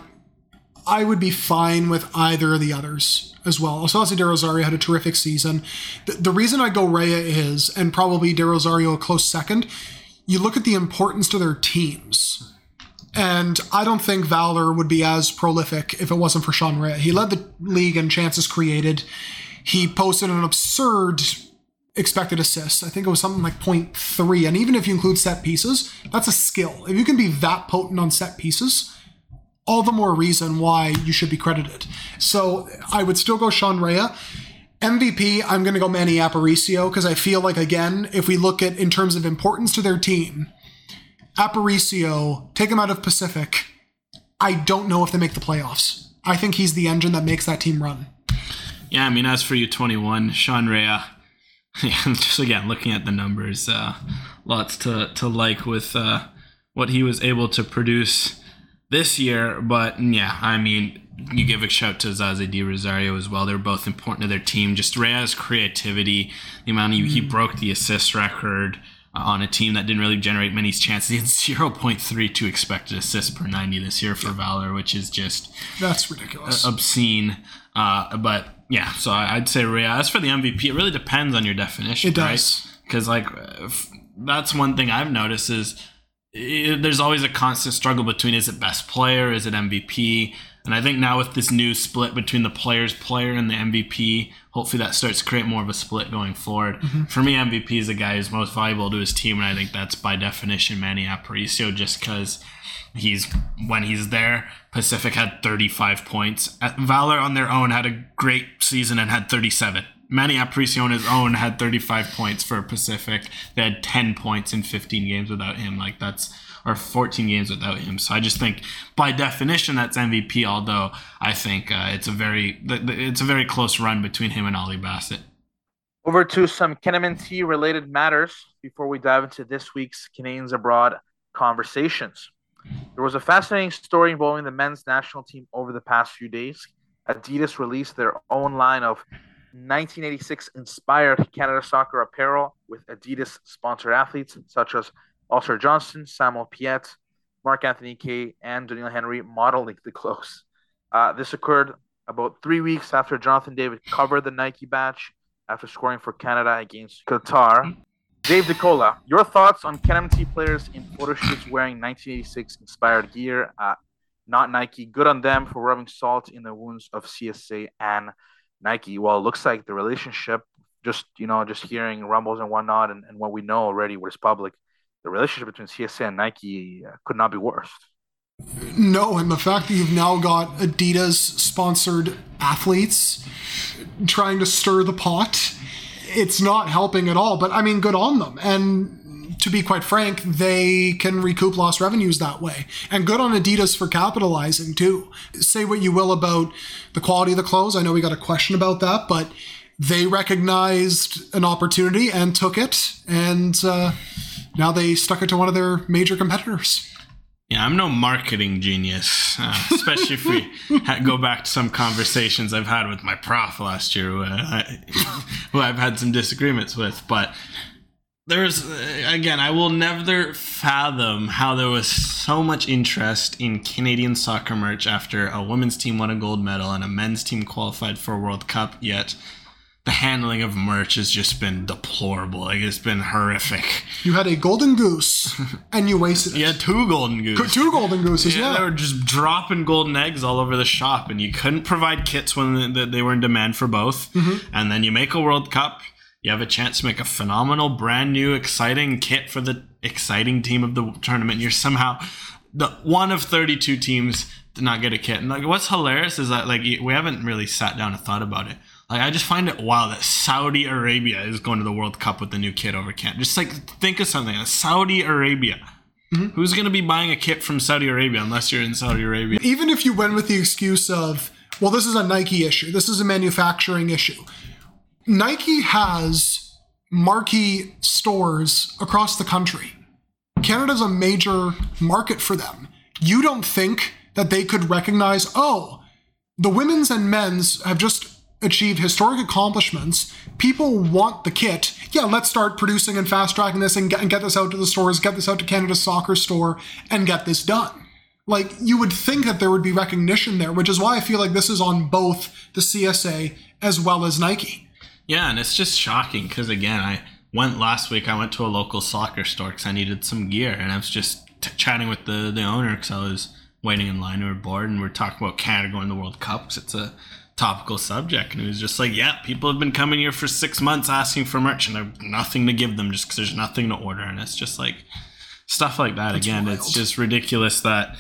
I 0.87 1.05
would 1.05 1.21
be 1.21 1.31
fine 1.31 1.89
with 1.89 2.09
either 2.15 2.55
of 2.55 2.61
the 2.61 2.73
others 2.73 3.35
as 3.45 3.61
well. 3.61 3.85
Osaze 3.85 4.17
De 4.17 4.25
Rosario 4.25 4.65
had 4.65 4.75
a 4.75 4.79
terrific 4.79 5.17
season. 5.17 5.63
The, 6.07 6.13
the 6.13 6.31
reason 6.31 6.61
I 6.61 6.69
go 6.69 6.85
Rea 6.87 7.13
is, 7.13 7.71
and 7.77 7.93
probably 7.93 8.33
De 8.33 8.45
Rosario 8.45 8.93
a 8.93 8.99
close 8.99 9.25
second, 9.25 9.67
you 10.27 10.41
look 10.41 10.57
at 10.57 10.65
the 10.65 10.75
importance 10.75 11.29
to 11.29 11.39
their 11.39 11.55
teams. 11.55 12.53
And 13.15 13.59
I 13.73 13.85
don't 13.85 14.03
think 14.03 14.27
Valor 14.27 14.73
would 14.73 14.89
be 14.89 15.03
as 15.03 15.31
prolific 15.31 15.95
if 15.95 16.11
it 16.11 16.17
wasn't 16.17 16.45
for 16.45 16.53
Sean 16.53 16.79
Rea. 16.79 16.95
He 16.95 17.13
led 17.13 17.31
the 17.31 17.49
league 17.61 17.97
in 17.97 18.09
chances 18.09 18.47
created. 18.47 19.05
He 19.65 19.89
posted 19.89 20.29
an 20.29 20.45
absurd 20.45 21.23
expected 21.95 22.39
assists. 22.39 22.83
I 22.83 22.91
think 22.91 23.07
it 23.07 23.11
was 23.11 23.21
something 23.21 23.43
like 23.43 23.59
0.3. 23.59 24.47
And 24.47 24.57
even 24.57 24.75
if 24.75 24.87
you 24.87 24.95
include 24.95 25.19
set 25.19 25.43
pieces, 25.43 25.93
that's 26.13 26.29
a 26.29 26.33
skill. 26.33 26.85
If 26.87 26.97
you 26.97 27.05
can 27.05 27.17
be 27.17 27.29
that 27.29 27.69
potent 27.69 27.99
on 27.99 28.11
set 28.11 28.37
pieces, 28.37 28.96
all 29.67 29.83
the 29.83 29.93
more 29.93 30.15
reason 30.15 30.59
why 30.59 30.89
you 31.05 31.13
should 31.13 31.31
be 31.31 31.37
credited. 31.37 31.87
So 32.19 32.69
I 32.93 33.03
would 33.03 33.19
still 33.19 33.37
go 33.37 33.51
Sean 33.51 33.81
Rea. 33.81 34.09
MVP, 34.81 35.43
I'm 35.47 35.63
going 35.65 35.75
to 35.75 35.81
go 35.81 35.89
Manny 35.89 36.17
Aparicio 36.17 36.89
because 36.91 37.07
I 37.07 37.15
feel 37.15 37.41
like, 37.41 37.57
again, 37.57 38.09
if 38.13 38.29
we 38.29 38.37
look 38.37 38.63
at 38.63 38.79
in 38.79 38.91
terms 38.91 39.17
of 39.17 39.25
importance 39.25 39.75
to 39.75 39.83
their 39.83 39.99
team, 39.99 40.49
Aparicio, 41.37 42.55
take 42.55 42.71
him 42.71 42.79
out 42.79 42.91
of 42.91 43.03
Pacific. 43.03 43.67
I 44.41 44.55
don't 44.55 44.89
know 44.89 45.03
if 45.03 45.13
they 45.13 45.19
make 45.19 45.35
the 45.35 45.41
playoffs. 45.41 46.09
I 46.25 46.37
think 46.37 46.57
he's 46.57 46.75
the 46.75 46.89
engine 46.89 47.13
that 47.13 47.25
makes 47.25 47.47
that 47.47 47.61
team 47.61 47.83
run. 47.83 48.07
Yeah, 48.91 49.07
I 49.07 49.11
mean, 49.11 49.27
as 49.27 49.43
for 49.43 49.55
you, 49.55 49.69
21, 49.69 50.31
Sean 50.31 50.67
Rea, 50.67 50.99
yeah, 51.83 52.03
just 52.05 52.39
again, 52.39 52.69
looking 52.69 52.93
at 52.93 53.05
the 53.05 53.11
numbers, 53.11 53.69
uh, 53.69 53.95
lots 54.45 54.77
to, 54.79 55.11
to 55.15 55.27
like 55.27 55.67
with 55.67 55.97
uh, 55.97 56.29
what 56.75 56.91
he 56.91 57.03
was 57.03 57.23
able 57.25 57.49
to 57.49 57.65
produce 57.65 58.41
this 58.97 59.19
year. 59.19 59.61
But 59.61 60.01
yeah, 60.01 60.39
I 60.41 60.57
mean, 60.59 61.03
you 61.33 61.45
give 61.45 61.63
a 61.63 61.69
shout 61.69 62.01
to 62.01 62.09
Zaze 62.09 62.51
De 62.51 62.63
Rosario 62.63 63.17
as 63.17 63.29
well. 63.29 63.47
They're 63.47 63.59
both 63.59 63.87
important 63.87 64.23
to 64.23 64.29
their 64.29 64.39
team. 64.39 64.75
Just 64.75 64.97
Rea's 64.97 65.35
creativity, 65.35 66.33
the 66.65 66.73
amount 66.73 66.95
he, 66.95 67.07
he 67.07 67.21
broke 67.21 67.57
the 67.59 67.71
assist 67.71 68.15
record 68.15 68.79
uh, 69.15 69.21
on 69.21 69.43
a 69.43 69.47
team 69.47 69.75
that 69.75 69.87
didn't 69.87 70.01
really 70.01 70.17
generate 70.17 70.53
many 70.53 70.73
chances. 70.73 71.11
He 71.11 71.17
had 71.17 71.27
0.32 71.27 72.49
expected 72.49 72.99
assists 72.99 73.31
per 73.31 73.47
90 73.47 73.79
this 73.81 74.03
year 74.03 74.15
for 74.15 74.31
Valor, 74.31 74.73
which 74.73 74.95
is 74.95 75.11
just 75.11 75.53
That's 75.81 76.11
ridiculous. 76.11 76.65
obscene. 76.65 77.39
Uh, 77.75 78.17
but 78.17 78.49
yeah, 78.69 78.93
so 78.95 79.11
I'd 79.13 79.49
say 79.49 79.65
Rea. 79.65 79.85
As 79.85 80.09
for 80.09 80.19
the 80.21 80.29
MVP, 80.29 80.65
it 80.65 80.73
really 80.73 80.91
depends 80.91 81.35
on 81.35 81.45
your 81.45 81.55
definition. 81.55 82.09
It 82.11 82.15
does. 82.15 82.67
Because 82.85 83.09
like 83.09 83.27
if, 83.61 83.91
that's 84.17 84.55
one 84.55 84.77
thing 84.77 84.91
I've 84.91 85.11
noticed 85.11 85.51
is 85.51 85.83
i 86.37 86.79
there's 86.81 87.01
always 87.01 87.23
a 87.23 87.29
constant 87.29 87.75
struggle 87.75 88.05
between 88.05 88.35
is 88.35 88.49
it 88.49 88.61
best 88.61 88.89
player, 88.89 89.33
is 89.33 89.47
it 89.47 89.55
MVP, 89.55 90.35
and 90.67 90.75
I 90.75 90.83
think 90.83 90.99
now 90.99 91.17
with 91.17 91.35
this 91.35 91.51
new 91.51 91.75
split 91.75 92.15
between 92.15 92.43
the 92.43 92.51
players 92.51 92.93
player 92.93 93.33
and 93.33 93.49
the 93.49 93.55
MVP, 93.55 94.33
hopefully 94.51 94.83
that 94.83 94.95
starts 94.97 95.21
to 95.21 95.25
create 95.25 95.47
more 95.47 95.63
of 95.63 95.69
a 95.69 95.75
split 95.75 96.11
going 96.11 96.35
forward. 96.35 96.81
Mm-hmm. 96.81 97.05
For 97.05 97.23
me, 97.23 97.35
MVP 97.35 97.79
is 97.79 97.87
the 97.87 97.95
guy 97.95 98.17
who's 98.17 98.33
most 98.33 98.53
valuable 98.53 98.91
to 98.91 98.97
his 98.97 99.13
team, 99.13 99.37
and 99.37 99.47
I 99.47 99.55
think 99.55 99.73
that's 99.73 99.95
by 99.95 100.17
definition 100.17 100.81
Manny 100.81 101.07
Aparicio, 101.07 101.75
just 101.75 102.01
because 102.01 102.45
he's 102.95 103.33
when 103.67 103.85
he's 103.85 104.09
there. 104.09 104.51
Pacific 104.73 105.15
had 105.15 105.43
35 105.43 106.05
points. 106.05 106.59
Uh, 106.61 106.73
Valor 106.79 107.19
on 107.19 107.35
their 107.35 107.51
own 107.51 107.71
had 107.71 107.87
a 107.87 108.05
great 108.17 108.47
season 108.61 108.99
and 108.99 109.11
had 109.11 109.31
37. 109.31 109.85
Manny 110.09 110.35
Aparicio 110.35 110.83
on 110.85 110.91
his 110.91 111.07
own 111.09 111.35
had 111.35 111.59
35 111.59 112.13
points 112.13 112.45
for 112.45 112.61
Pacific. 112.63 113.29
They 113.55 113.63
had 113.63 113.83
10 113.83 114.15
points 114.15 114.53
in 114.53 114.63
15 114.63 115.09
games 115.09 115.31
without 115.31 115.57
him. 115.57 115.79
Like 115.79 115.99
that's 115.99 116.33
or 116.67 116.75
14 116.75 117.29
games 117.29 117.49
without 117.49 117.79
him. 117.79 117.99
So 117.99 118.13
I 118.13 118.21
just 118.21 118.39
think 118.39 118.61
by 118.97 119.13
definition 119.13 119.77
that's 119.77 119.97
MVP. 119.97 120.45
Although 120.45 120.91
I 121.21 121.33
think 121.33 121.71
uh, 121.71 121.91
it's 121.91 122.09
a 122.09 122.13
very 122.13 122.61
it's 122.65 123.21
a 123.21 123.25
very 123.25 123.45
close 123.45 123.79
run 123.79 124.03
between 124.03 124.31
him 124.31 124.47
and 124.47 124.57
Ollie 124.57 124.77
Bassett. 124.77 125.21
Over 126.05 126.25
to 126.25 126.47
some 126.47 126.77
CanMNT 126.77 127.47
related 127.47 127.91
matters 127.91 128.35
before 128.63 128.89
we 128.89 128.99
dive 128.99 129.25
into 129.25 129.45
this 129.45 129.75
week's 129.75 130.09
Canadians 130.09 130.53
Abroad 130.53 130.97
conversations. 131.33 132.31
There 132.95 133.05
was 133.05 133.15
a 133.15 133.21
fascinating 133.21 133.71
story 133.71 134.13
involving 134.13 134.45
the 134.45 134.51
men's 134.51 134.87
national 134.87 135.23
team 135.23 135.47
over 135.53 135.73
the 135.73 135.81
past 135.81 136.13
few 136.13 136.29
days. 136.29 136.67
Adidas 137.09 137.59
released 137.59 137.97
their 137.97 138.15
own 138.31 138.55
line 138.55 138.83
of 138.83 139.05
1986 139.57 140.51
inspired 140.55 141.33
Canada 141.33 141.63
Soccer 141.63 142.03
apparel 142.03 142.55
with 142.69 142.87
Adidas 142.89 143.39
sponsored 143.45 143.95
athletes 143.95 144.37
such 144.47 144.75
as 144.75 144.93
Alistair 145.33 145.57
Johnston, 145.57 146.07
Samuel 146.07 146.45
Piette, 146.45 146.95
Mark 147.45 147.65
Anthony 147.65 147.95
Kaye, 147.95 148.35
and 148.43 148.69
Doneil 148.69 148.93
Henry 148.93 149.23
modeling 149.23 149.77
the 149.85 149.93
clothes. 149.93 150.45
Uh, 150.93 151.13
this 151.13 151.33
occurred 151.33 151.73
about 152.07 152.37
three 152.43 152.61
weeks 152.61 152.93
after 152.93 153.17
Jonathan 153.17 153.55
David 153.55 153.85
covered 153.85 154.25
the 154.25 154.31
Nike 154.31 154.67
batch 154.67 155.13
after 155.49 155.67
scoring 155.67 156.01
for 156.01 156.13
Canada 156.13 156.59
against 156.59 157.07
Qatar. 157.07 157.77
Dave 158.23 158.45
DeCola, 158.45 158.99
your 159.07 159.25
thoughts 159.25 159.65
on 159.65 159.79
CanMNT 159.79 160.33
players 160.35 160.69
in 160.75 160.85
photo 160.99 161.15
shoots 161.15 161.47
wearing 161.49 161.81
1986 161.81 162.59
inspired 162.61 163.13
gear? 163.13 163.53
Uh, 163.59 163.75
not 164.27 164.51
Nike. 164.51 164.85
Good 164.85 165.07
on 165.07 165.21
them 165.21 165.47
for 165.47 165.63
rubbing 165.63 165.87
salt 165.87 166.29
in 166.31 166.43
the 166.43 166.53
wounds 166.53 166.91
of 166.93 167.07
CSA 167.07 167.69
and 167.79 168.11
Nike. 168.61 168.99
Well, 168.99 169.19
it 169.19 169.21
looks 169.21 169.45
like 169.45 169.67
the 169.67 169.75
relationship, 169.75 170.43
just 170.85 171.07
you 171.19 171.27
know, 171.27 171.45
just 171.45 171.65
hearing 171.65 172.05
rumbles 172.05 172.41
and 172.41 172.51
whatnot, 172.51 172.91
and, 172.91 173.05
and 173.09 173.19
what 173.19 173.33
we 173.33 173.43
know 173.43 173.65
already, 173.65 173.97
what 173.97 174.13
is 174.13 174.17
public, 174.17 174.55
the 175.05 175.11
relationship 175.11 175.47
between 175.47 175.69
CSA 175.69 176.09
and 176.09 176.17
Nike 176.17 176.83
uh, 176.87 176.97
could 177.05 177.17
not 177.17 177.31
be 177.31 177.39
worse. 177.39 177.71
No, 178.77 179.17
and 179.17 179.31
the 179.31 179.37
fact 179.37 179.69
that 179.69 179.75
you've 179.75 179.93
now 179.93 180.19
got 180.19 180.59
Adidas 180.59 181.15
sponsored 181.15 182.17
athletes 182.41 183.27
trying 184.07 184.39
to 184.41 184.47
stir 184.47 184.83
the 184.83 184.93
pot, 184.93 185.55
it's 186.09 186.41
not 186.41 186.69
helping 186.69 187.09
at 187.09 187.17
all. 187.17 187.39
But 187.39 187.53
I 187.53 187.63
mean, 187.63 187.81
good 187.81 187.95
on 187.95 188.19
them. 188.19 188.39
And 188.43 189.01
to 189.39 189.51
be 189.51 189.63
quite 189.63 189.85
frank, 189.85 190.23
they 190.23 190.93
can 190.93 191.23
recoup 191.23 191.57
lost 191.57 191.81
revenues 191.81 192.19
that 192.19 192.41
way. 192.41 192.67
And 192.91 193.07
good 193.07 193.21
on 193.21 193.33
Adidas 193.33 193.77
for 193.77 193.89
capitalizing 193.89 194.75
too. 194.75 195.11
Say 195.35 195.65
what 195.65 195.83
you 195.83 195.93
will 195.93 196.13
about 196.13 196.53
the 196.95 197.01
quality 197.01 197.33
of 197.33 197.37
the 197.37 197.43
clothes. 197.43 197.77
I 197.77 197.83
know 197.83 197.93
we 197.93 198.01
got 198.01 198.13
a 198.13 198.17
question 198.17 198.57
about 198.57 198.81
that, 198.81 199.07
but 199.09 199.31
they 199.79 200.07
recognized 200.07 201.35
an 201.35 201.45
opportunity 201.45 202.11
and 202.11 202.35
took 202.35 202.57
it. 202.57 202.95
And 203.07 203.59
uh, 203.65 203.93
now 204.57 204.73
they 204.73 204.95
stuck 204.95 205.23
it 205.23 205.29
to 205.29 205.37
one 205.37 205.49
of 205.49 205.55
their 205.55 205.85
major 205.89 206.17
competitors. 206.17 206.91
Yeah, 207.49 207.65
I'm 207.65 207.77
no 207.77 207.89
marketing 207.89 208.61
genius, 208.61 209.37
uh, 209.39 209.55
especially 209.71 210.15
if 210.15 210.25
we 210.25 210.51
ha- 210.81 210.99
go 211.05 211.17
back 211.17 211.45
to 211.45 211.51
some 211.51 211.71
conversations 211.71 212.53
I've 212.53 212.67
had 212.67 212.89
with 212.89 213.05
my 213.05 213.15
prof 213.15 213.61
last 213.61 213.95
year, 213.95 214.11
who, 214.11 214.23
uh, 214.23 214.27
I, 214.31 214.83
who 215.53 215.61
I've 215.61 215.79
had 215.79 215.97
some 216.01 216.11
disagreements 216.11 216.77
with. 216.77 217.03
But 217.09 217.33
there's, 218.27 218.65
again, 219.07 219.39
I 219.39 219.51
will 219.51 219.71
never 219.71 220.35
fathom 220.35 221.29
how 221.29 221.55
there 221.55 221.69
was 221.69 221.87
so 221.87 222.43
much 222.43 222.69
interest 222.69 223.41
in 223.41 223.61
Canadian 223.61 224.17
soccer 224.17 224.57
merch 224.57 224.87
after 224.87 225.29
a 225.29 225.43
women's 225.43 225.77
team 225.77 225.99
won 225.99 226.11
a 226.11 226.17
gold 226.17 226.43
medal 226.43 226.73
and 226.73 226.83
a 226.83 226.89
men's 226.89 227.23
team 227.23 227.45
qualified 227.45 227.99
for 227.99 228.15
a 228.15 228.19
World 228.19 228.49
Cup, 228.49 228.75
yet 228.81 229.15
the 229.85 229.93
handling 229.93 230.43
of 230.43 230.57
merch 230.57 230.97
has 230.97 231.13
just 231.13 231.41
been 231.41 231.65
deplorable. 231.65 232.41
Like 232.41 232.59
it's 232.59 232.81
been 232.81 232.99
horrific. 232.99 233.85
You 234.03 234.15
had 234.15 234.27
a 234.27 234.35
golden 234.35 234.75
goose 234.75 235.41
and 235.73 235.89
you 235.89 235.97
wasted 235.97 236.35
it. 236.35 236.39
You 236.41 236.47
had 236.47 236.59
two 236.59 236.89
golden 236.89 237.23
goose. 237.23 237.55
Two 237.55 237.71
golden 237.71 238.03
gooses, 238.03 238.37
yeah. 238.37 238.55
They 238.55 238.65
were 238.65 238.73
just 238.73 239.07
dropping 239.07 239.65
golden 239.65 239.95
eggs 239.95 240.25
all 240.25 240.41
over 240.41 240.57
the 240.57 240.65
shop, 240.65 241.09
and 241.09 241.21
you 241.21 241.33
couldn't 241.33 241.63
provide 241.63 242.05
kits 242.05 242.35
when 242.35 242.73
they 242.73 243.03
were 243.03 243.13
in 243.13 243.21
demand 243.21 243.55
for 243.55 243.69
both. 243.69 244.13
Mm-hmm. 244.13 244.49
And 244.53 244.73
then 244.73 244.83
you 244.83 244.91
make 244.91 245.15
a 245.15 245.21
World 245.21 245.53
Cup, 245.53 245.81
you 246.27 246.33
have 246.33 246.41
a 246.41 246.47
chance 246.47 246.81
to 246.81 246.87
make 246.87 246.99
a 246.99 247.05
phenomenal, 247.05 247.69
brand 247.69 248.13
new, 248.13 248.35
exciting 248.35 248.99
kit 248.99 249.31
for 249.31 249.41
the 249.41 249.63
exciting 249.81 250.43
team 250.43 250.65
of 250.65 250.75
the 250.75 250.93
tournament. 251.01 251.39
You're 251.39 251.53
somehow 251.53 252.01
the 252.53 252.67
one 252.83 253.13
of 253.13 253.23
32 253.23 253.77
teams 253.77 254.27
to 254.57 254.65
not 254.65 254.83
get 254.83 254.93
a 254.93 254.99
kit. 254.99 255.19
And 255.19 255.29
like, 255.29 255.47
what's 255.47 255.69
hilarious 255.69 256.19
is 256.19 256.29
that 256.31 256.49
like 256.49 256.63
we 256.63 256.93
haven't 256.93 257.25
really 257.25 257.47
sat 257.47 257.79
down 257.79 257.93
and 257.93 258.01
thought 258.01 258.23
about 258.23 258.51
it. 258.51 258.57
Like 258.91 259.03
I 259.03 259.11
just 259.13 259.25
find 259.25 259.49
it 259.49 259.61
wild 259.61 259.93
that 259.93 260.03
Saudi 260.03 260.65
Arabia 260.65 261.23
is 261.23 261.39
going 261.39 261.59
to 261.59 261.65
the 261.65 261.73
World 261.73 262.01
Cup 262.01 262.21
with 262.21 262.33
the 262.33 262.39
new 262.39 262.53
kit 262.53 262.75
over 262.75 262.91
Canada. 262.91 263.21
Just 263.21 263.37
like 263.37 263.53
think 263.79 264.01
of 264.01 264.09
something. 264.09 264.35
Saudi 264.47 265.03
Arabia. 265.03 265.61
Mm-hmm. 266.13 266.31
Who's 266.31 266.55
going 266.55 266.65
to 266.65 266.73
be 266.73 266.81
buying 266.81 267.13
a 267.13 267.17
kit 267.17 267.45
from 267.45 267.61
Saudi 267.61 267.87
Arabia 267.87 268.21
unless 268.21 268.51
you're 268.51 268.63
in 268.63 268.75
Saudi 268.75 269.05
Arabia? 269.05 269.39
Even 269.43 269.69
if 269.69 269.85
you 269.85 269.95
went 269.95 270.15
with 270.15 270.27
the 270.27 270.39
excuse 270.41 270.91
of, 270.91 271.31
well, 271.61 271.71
this 271.71 271.87
is 271.87 271.95
a 271.95 272.03
Nike 272.03 272.45
issue, 272.45 272.73
this 272.73 272.89
is 272.89 273.01
a 273.01 273.05
manufacturing 273.05 273.91
issue. 273.91 274.25
Nike 275.07 275.61
has 275.63 276.59
marquee 276.91 277.77
stores 277.81 278.77
across 278.81 279.17
the 279.17 279.25
country. 279.25 279.73
Canada's 280.43 280.81
a 280.81 280.89
major 280.89 281.51
market 281.81 282.21
for 282.21 282.35
them. 282.35 282.69
You 283.01 283.23
don't 283.23 283.45
think 283.45 283.93
that 284.15 284.31
they 284.31 284.45
could 284.45 284.69
recognize, 284.69 285.31
oh, 285.37 285.85
the 286.39 286.49
women's 286.49 286.91
and 286.91 287.09
men's 287.09 287.63
have 287.63 287.79
just 287.79 288.19
achieved 288.43 288.81
historic 288.81 289.21
accomplishments. 289.21 290.13
People 290.39 290.79
want 290.79 291.23
the 291.23 291.31
kit. 291.31 291.79
Yeah, 291.93 292.05
let's 292.05 292.29
start 292.29 292.59
producing 292.59 292.99
and 292.99 293.09
fast 293.09 293.37
tracking 293.37 293.61
this 293.61 293.77
and 293.77 293.89
get, 293.89 294.01
and 294.01 294.11
get 294.11 294.23
this 294.23 294.37
out 294.37 294.51
to 294.51 294.57
the 294.57 294.67
stores, 294.67 294.99
get 294.99 295.15
this 295.15 295.29
out 295.29 295.39
to 295.39 295.45
Canada's 295.45 295.83
soccer 295.83 296.17
store, 296.17 296.59
and 296.91 297.07
get 297.07 297.27
this 297.27 297.45
done. 297.45 297.87
Like, 298.27 298.51
you 298.61 298.77
would 298.79 298.93
think 298.93 299.25
that 299.25 299.39
there 299.39 299.53
would 299.53 299.63
be 299.63 299.73
recognition 299.73 300.39
there, 300.39 300.53
which 300.53 300.69
is 300.69 300.81
why 300.81 300.97
I 300.97 301.01
feel 301.01 301.21
like 301.21 301.33
this 301.33 301.49
is 301.49 301.61
on 301.61 301.89
both 301.89 302.35
the 302.55 302.61
CSA 302.61 303.37
as 303.63 303.81
well 303.81 304.05
as 304.05 304.19
Nike. 304.19 304.66
Yeah, 305.07 305.31
and 305.31 305.39
it's 305.39 305.55
just 305.55 305.79
shocking 305.79 306.27
because, 306.27 306.49
again, 306.49 306.81
I 306.81 307.03
went 307.33 307.59
last 307.59 307.91
week, 307.91 308.09
I 308.09 308.19
went 308.19 308.33
to 308.33 308.45
a 308.45 308.49
local 308.49 308.81
soccer 308.81 309.25
store 309.25 309.51
because 309.51 309.67
I 309.67 309.73
needed 309.73 310.05
some 310.05 310.29
gear, 310.31 310.53
and 310.53 310.73
I 310.73 310.77
was 310.77 310.91
just 310.91 311.27
t- 311.41 311.51
chatting 311.57 311.89
with 311.89 312.05
the, 312.07 312.33
the 312.35 312.43
owner 312.43 312.75
because 312.75 312.91
I 312.91 313.03
was 313.03 313.37
waiting 313.63 313.87
in 313.87 314.01
line, 314.01 314.21
we 314.21 314.27
were 314.27 314.35
bored, 314.35 314.69
and 314.69 314.81
we 314.81 314.87
are 314.87 314.91
talking 314.91 315.25
about 315.27 315.39
Canada 315.39 315.73
going 315.73 315.89
to 315.89 315.95
the 315.95 316.01
World 316.01 316.21
Cup 316.21 316.43
because 316.43 316.57
it's 316.57 316.75
a 316.75 316.93
topical 317.37 317.79
subject. 317.79 318.33
And 318.33 318.41
he 318.41 318.49
was 318.49 318.59
just 318.61 318.79
like, 318.79 318.95
yeah, 318.95 319.17
people 319.25 319.51
have 319.51 319.61
been 319.61 319.73
coming 319.73 319.99
here 319.99 320.13
for 320.13 320.27
six 320.27 320.61
months 320.61 320.89
asking 320.89 321.27
for 321.27 321.41
merch 321.41 321.69
and 321.69 321.77
there's 321.77 322.01
nothing 322.01 322.47
to 322.47 322.53
give 322.53 322.77
them 322.77 322.91
just 322.91 323.05
because 323.05 323.17
there's 323.17 323.37
nothing 323.37 323.69
to 323.69 323.75
order. 323.75 324.03
And 324.03 324.19
it's 324.19 324.35
just 324.35 324.59
like 324.59 324.77
stuff 325.47 325.79
like 325.79 325.97
that. 325.97 326.13
That's 326.13 326.27
Again, 326.27 326.47
wild. 326.47 326.59
it's 326.59 326.73
just 326.73 326.97
ridiculous 326.99 327.61
that. 327.61 327.97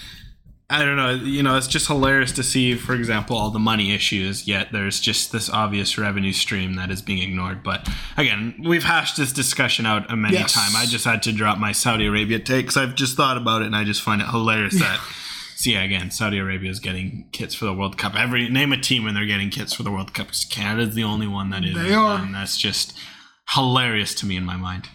I 0.68 0.84
don't 0.84 0.96
know. 0.96 1.10
You 1.10 1.44
know, 1.44 1.56
it's 1.56 1.68
just 1.68 1.86
hilarious 1.86 2.32
to 2.32 2.42
see, 2.42 2.74
for 2.74 2.94
example, 2.94 3.36
all 3.36 3.50
the 3.50 3.58
money 3.60 3.92
issues. 3.94 4.48
Yet 4.48 4.72
there's 4.72 4.98
just 4.98 5.30
this 5.30 5.48
obvious 5.48 5.96
revenue 5.96 6.32
stream 6.32 6.74
that 6.74 6.90
is 6.90 7.02
being 7.02 7.22
ignored. 7.22 7.62
But 7.62 7.88
again, 8.16 8.60
we've 8.64 8.82
hashed 8.82 9.16
this 9.16 9.32
discussion 9.32 9.86
out 9.86 10.10
a 10.10 10.16
many 10.16 10.34
Yes. 10.38 10.52
time. 10.52 10.74
I 10.74 10.86
just 10.86 11.04
had 11.04 11.22
to 11.24 11.32
drop 11.32 11.58
my 11.58 11.70
Saudi 11.70 12.06
Arabia 12.06 12.40
take 12.40 12.64
because 12.66 12.76
I've 12.76 12.96
just 12.96 13.16
thought 13.16 13.36
about 13.36 13.62
it 13.62 13.66
and 13.66 13.76
I 13.76 13.84
just 13.84 14.02
find 14.02 14.20
it 14.20 14.26
hilarious 14.28 14.76
that 14.80 14.98
so 15.56 15.70
yeah, 15.70 15.82
again, 15.84 16.10
Saudi 16.10 16.38
Arabia 16.38 16.68
is 16.70 16.80
getting 16.80 17.28
kits 17.30 17.54
for 17.54 17.66
the 17.66 17.72
World 17.72 17.96
Cup. 17.96 18.16
Every 18.16 18.48
name 18.48 18.72
a 18.72 18.76
team 18.76 19.04
when 19.04 19.14
they're 19.14 19.24
getting 19.24 19.50
kits 19.50 19.72
for 19.72 19.84
the 19.84 19.92
World 19.92 20.14
Cup. 20.14 20.26
'cause 20.28 20.44
Canada's 20.50 20.96
the 20.96 21.04
only 21.04 21.28
one 21.28 21.50
that 21.50 21.64
is. 21.64 21.76
They 21.76 21.94
are. 21.94 22.18
and 22.18 22.34
that's 22.34 22.56
just 22.58 22.98
hilarious 23.50 24.14
to 24.16 24.26
me 24.26 24.36
in 24.36 24.44
my 24.44 24.56
mind. 24.56 24.88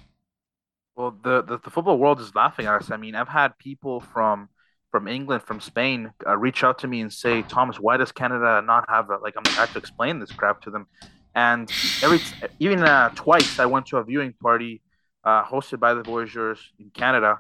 Well, 0.98 1.16
the, 1.24 1.42
the, 1.42 1.58
the 1.60 1.70
football 1.70 1.98
world 1.98 2.20
is 2.20 2.36
laughing 2.36 2.66
at 2.66 2.74
us. 2.82 2.92
I 2.92 2.98
mean, 2.98 3.16
I've 3.16 3.30
had 3.30 3.58
people 3.58 4.02
from 4.02 4.50
from 4.92 5.08
England, 5.08 5.44
from 5.44 5.60
Spain, 5.60 6.12
uh, 6.28 6.38
reach 6.38 6.64
out 6.64 6.78
to 6.80 6.88
me 6.88 7.02
and 7.02 7.12
say, 7.12 7.42
Thomas, 7.44 7.78
why 7.80 7.98
does 7.98 8.12
Canada 8.12 8.62
not 8.66 8.86
have 8.90 9.10
a 9.10 9.18
like? 9.18 9.36
I'm 9.38 9.44
I 9.48 9.62
have 9.62 9.74
to 9.74 9.80
explain 9.80 10.20
this 10.20 10.32
crap 10.32 10.62
to 10.64 10.70
them, 10.70 10.88
and 11.34 11.72
every 12.04 12.20
even 12.60 12.84
uh, 12.84 13.10
twice 13.16 13.58
I 13.60 13.66
went 13.66 13.86
to 13.88 13.98
a 13.98 14.04
viewing 14.04 14.34
party 14.34 14.82
uh, 15.24 15.44
hosted 15.44 15.80
by 15.80 15.94
the 15.94 16.04
Voyageurs 16.04 16.60
in 16.78 16.90
Canada, 16.92 17.40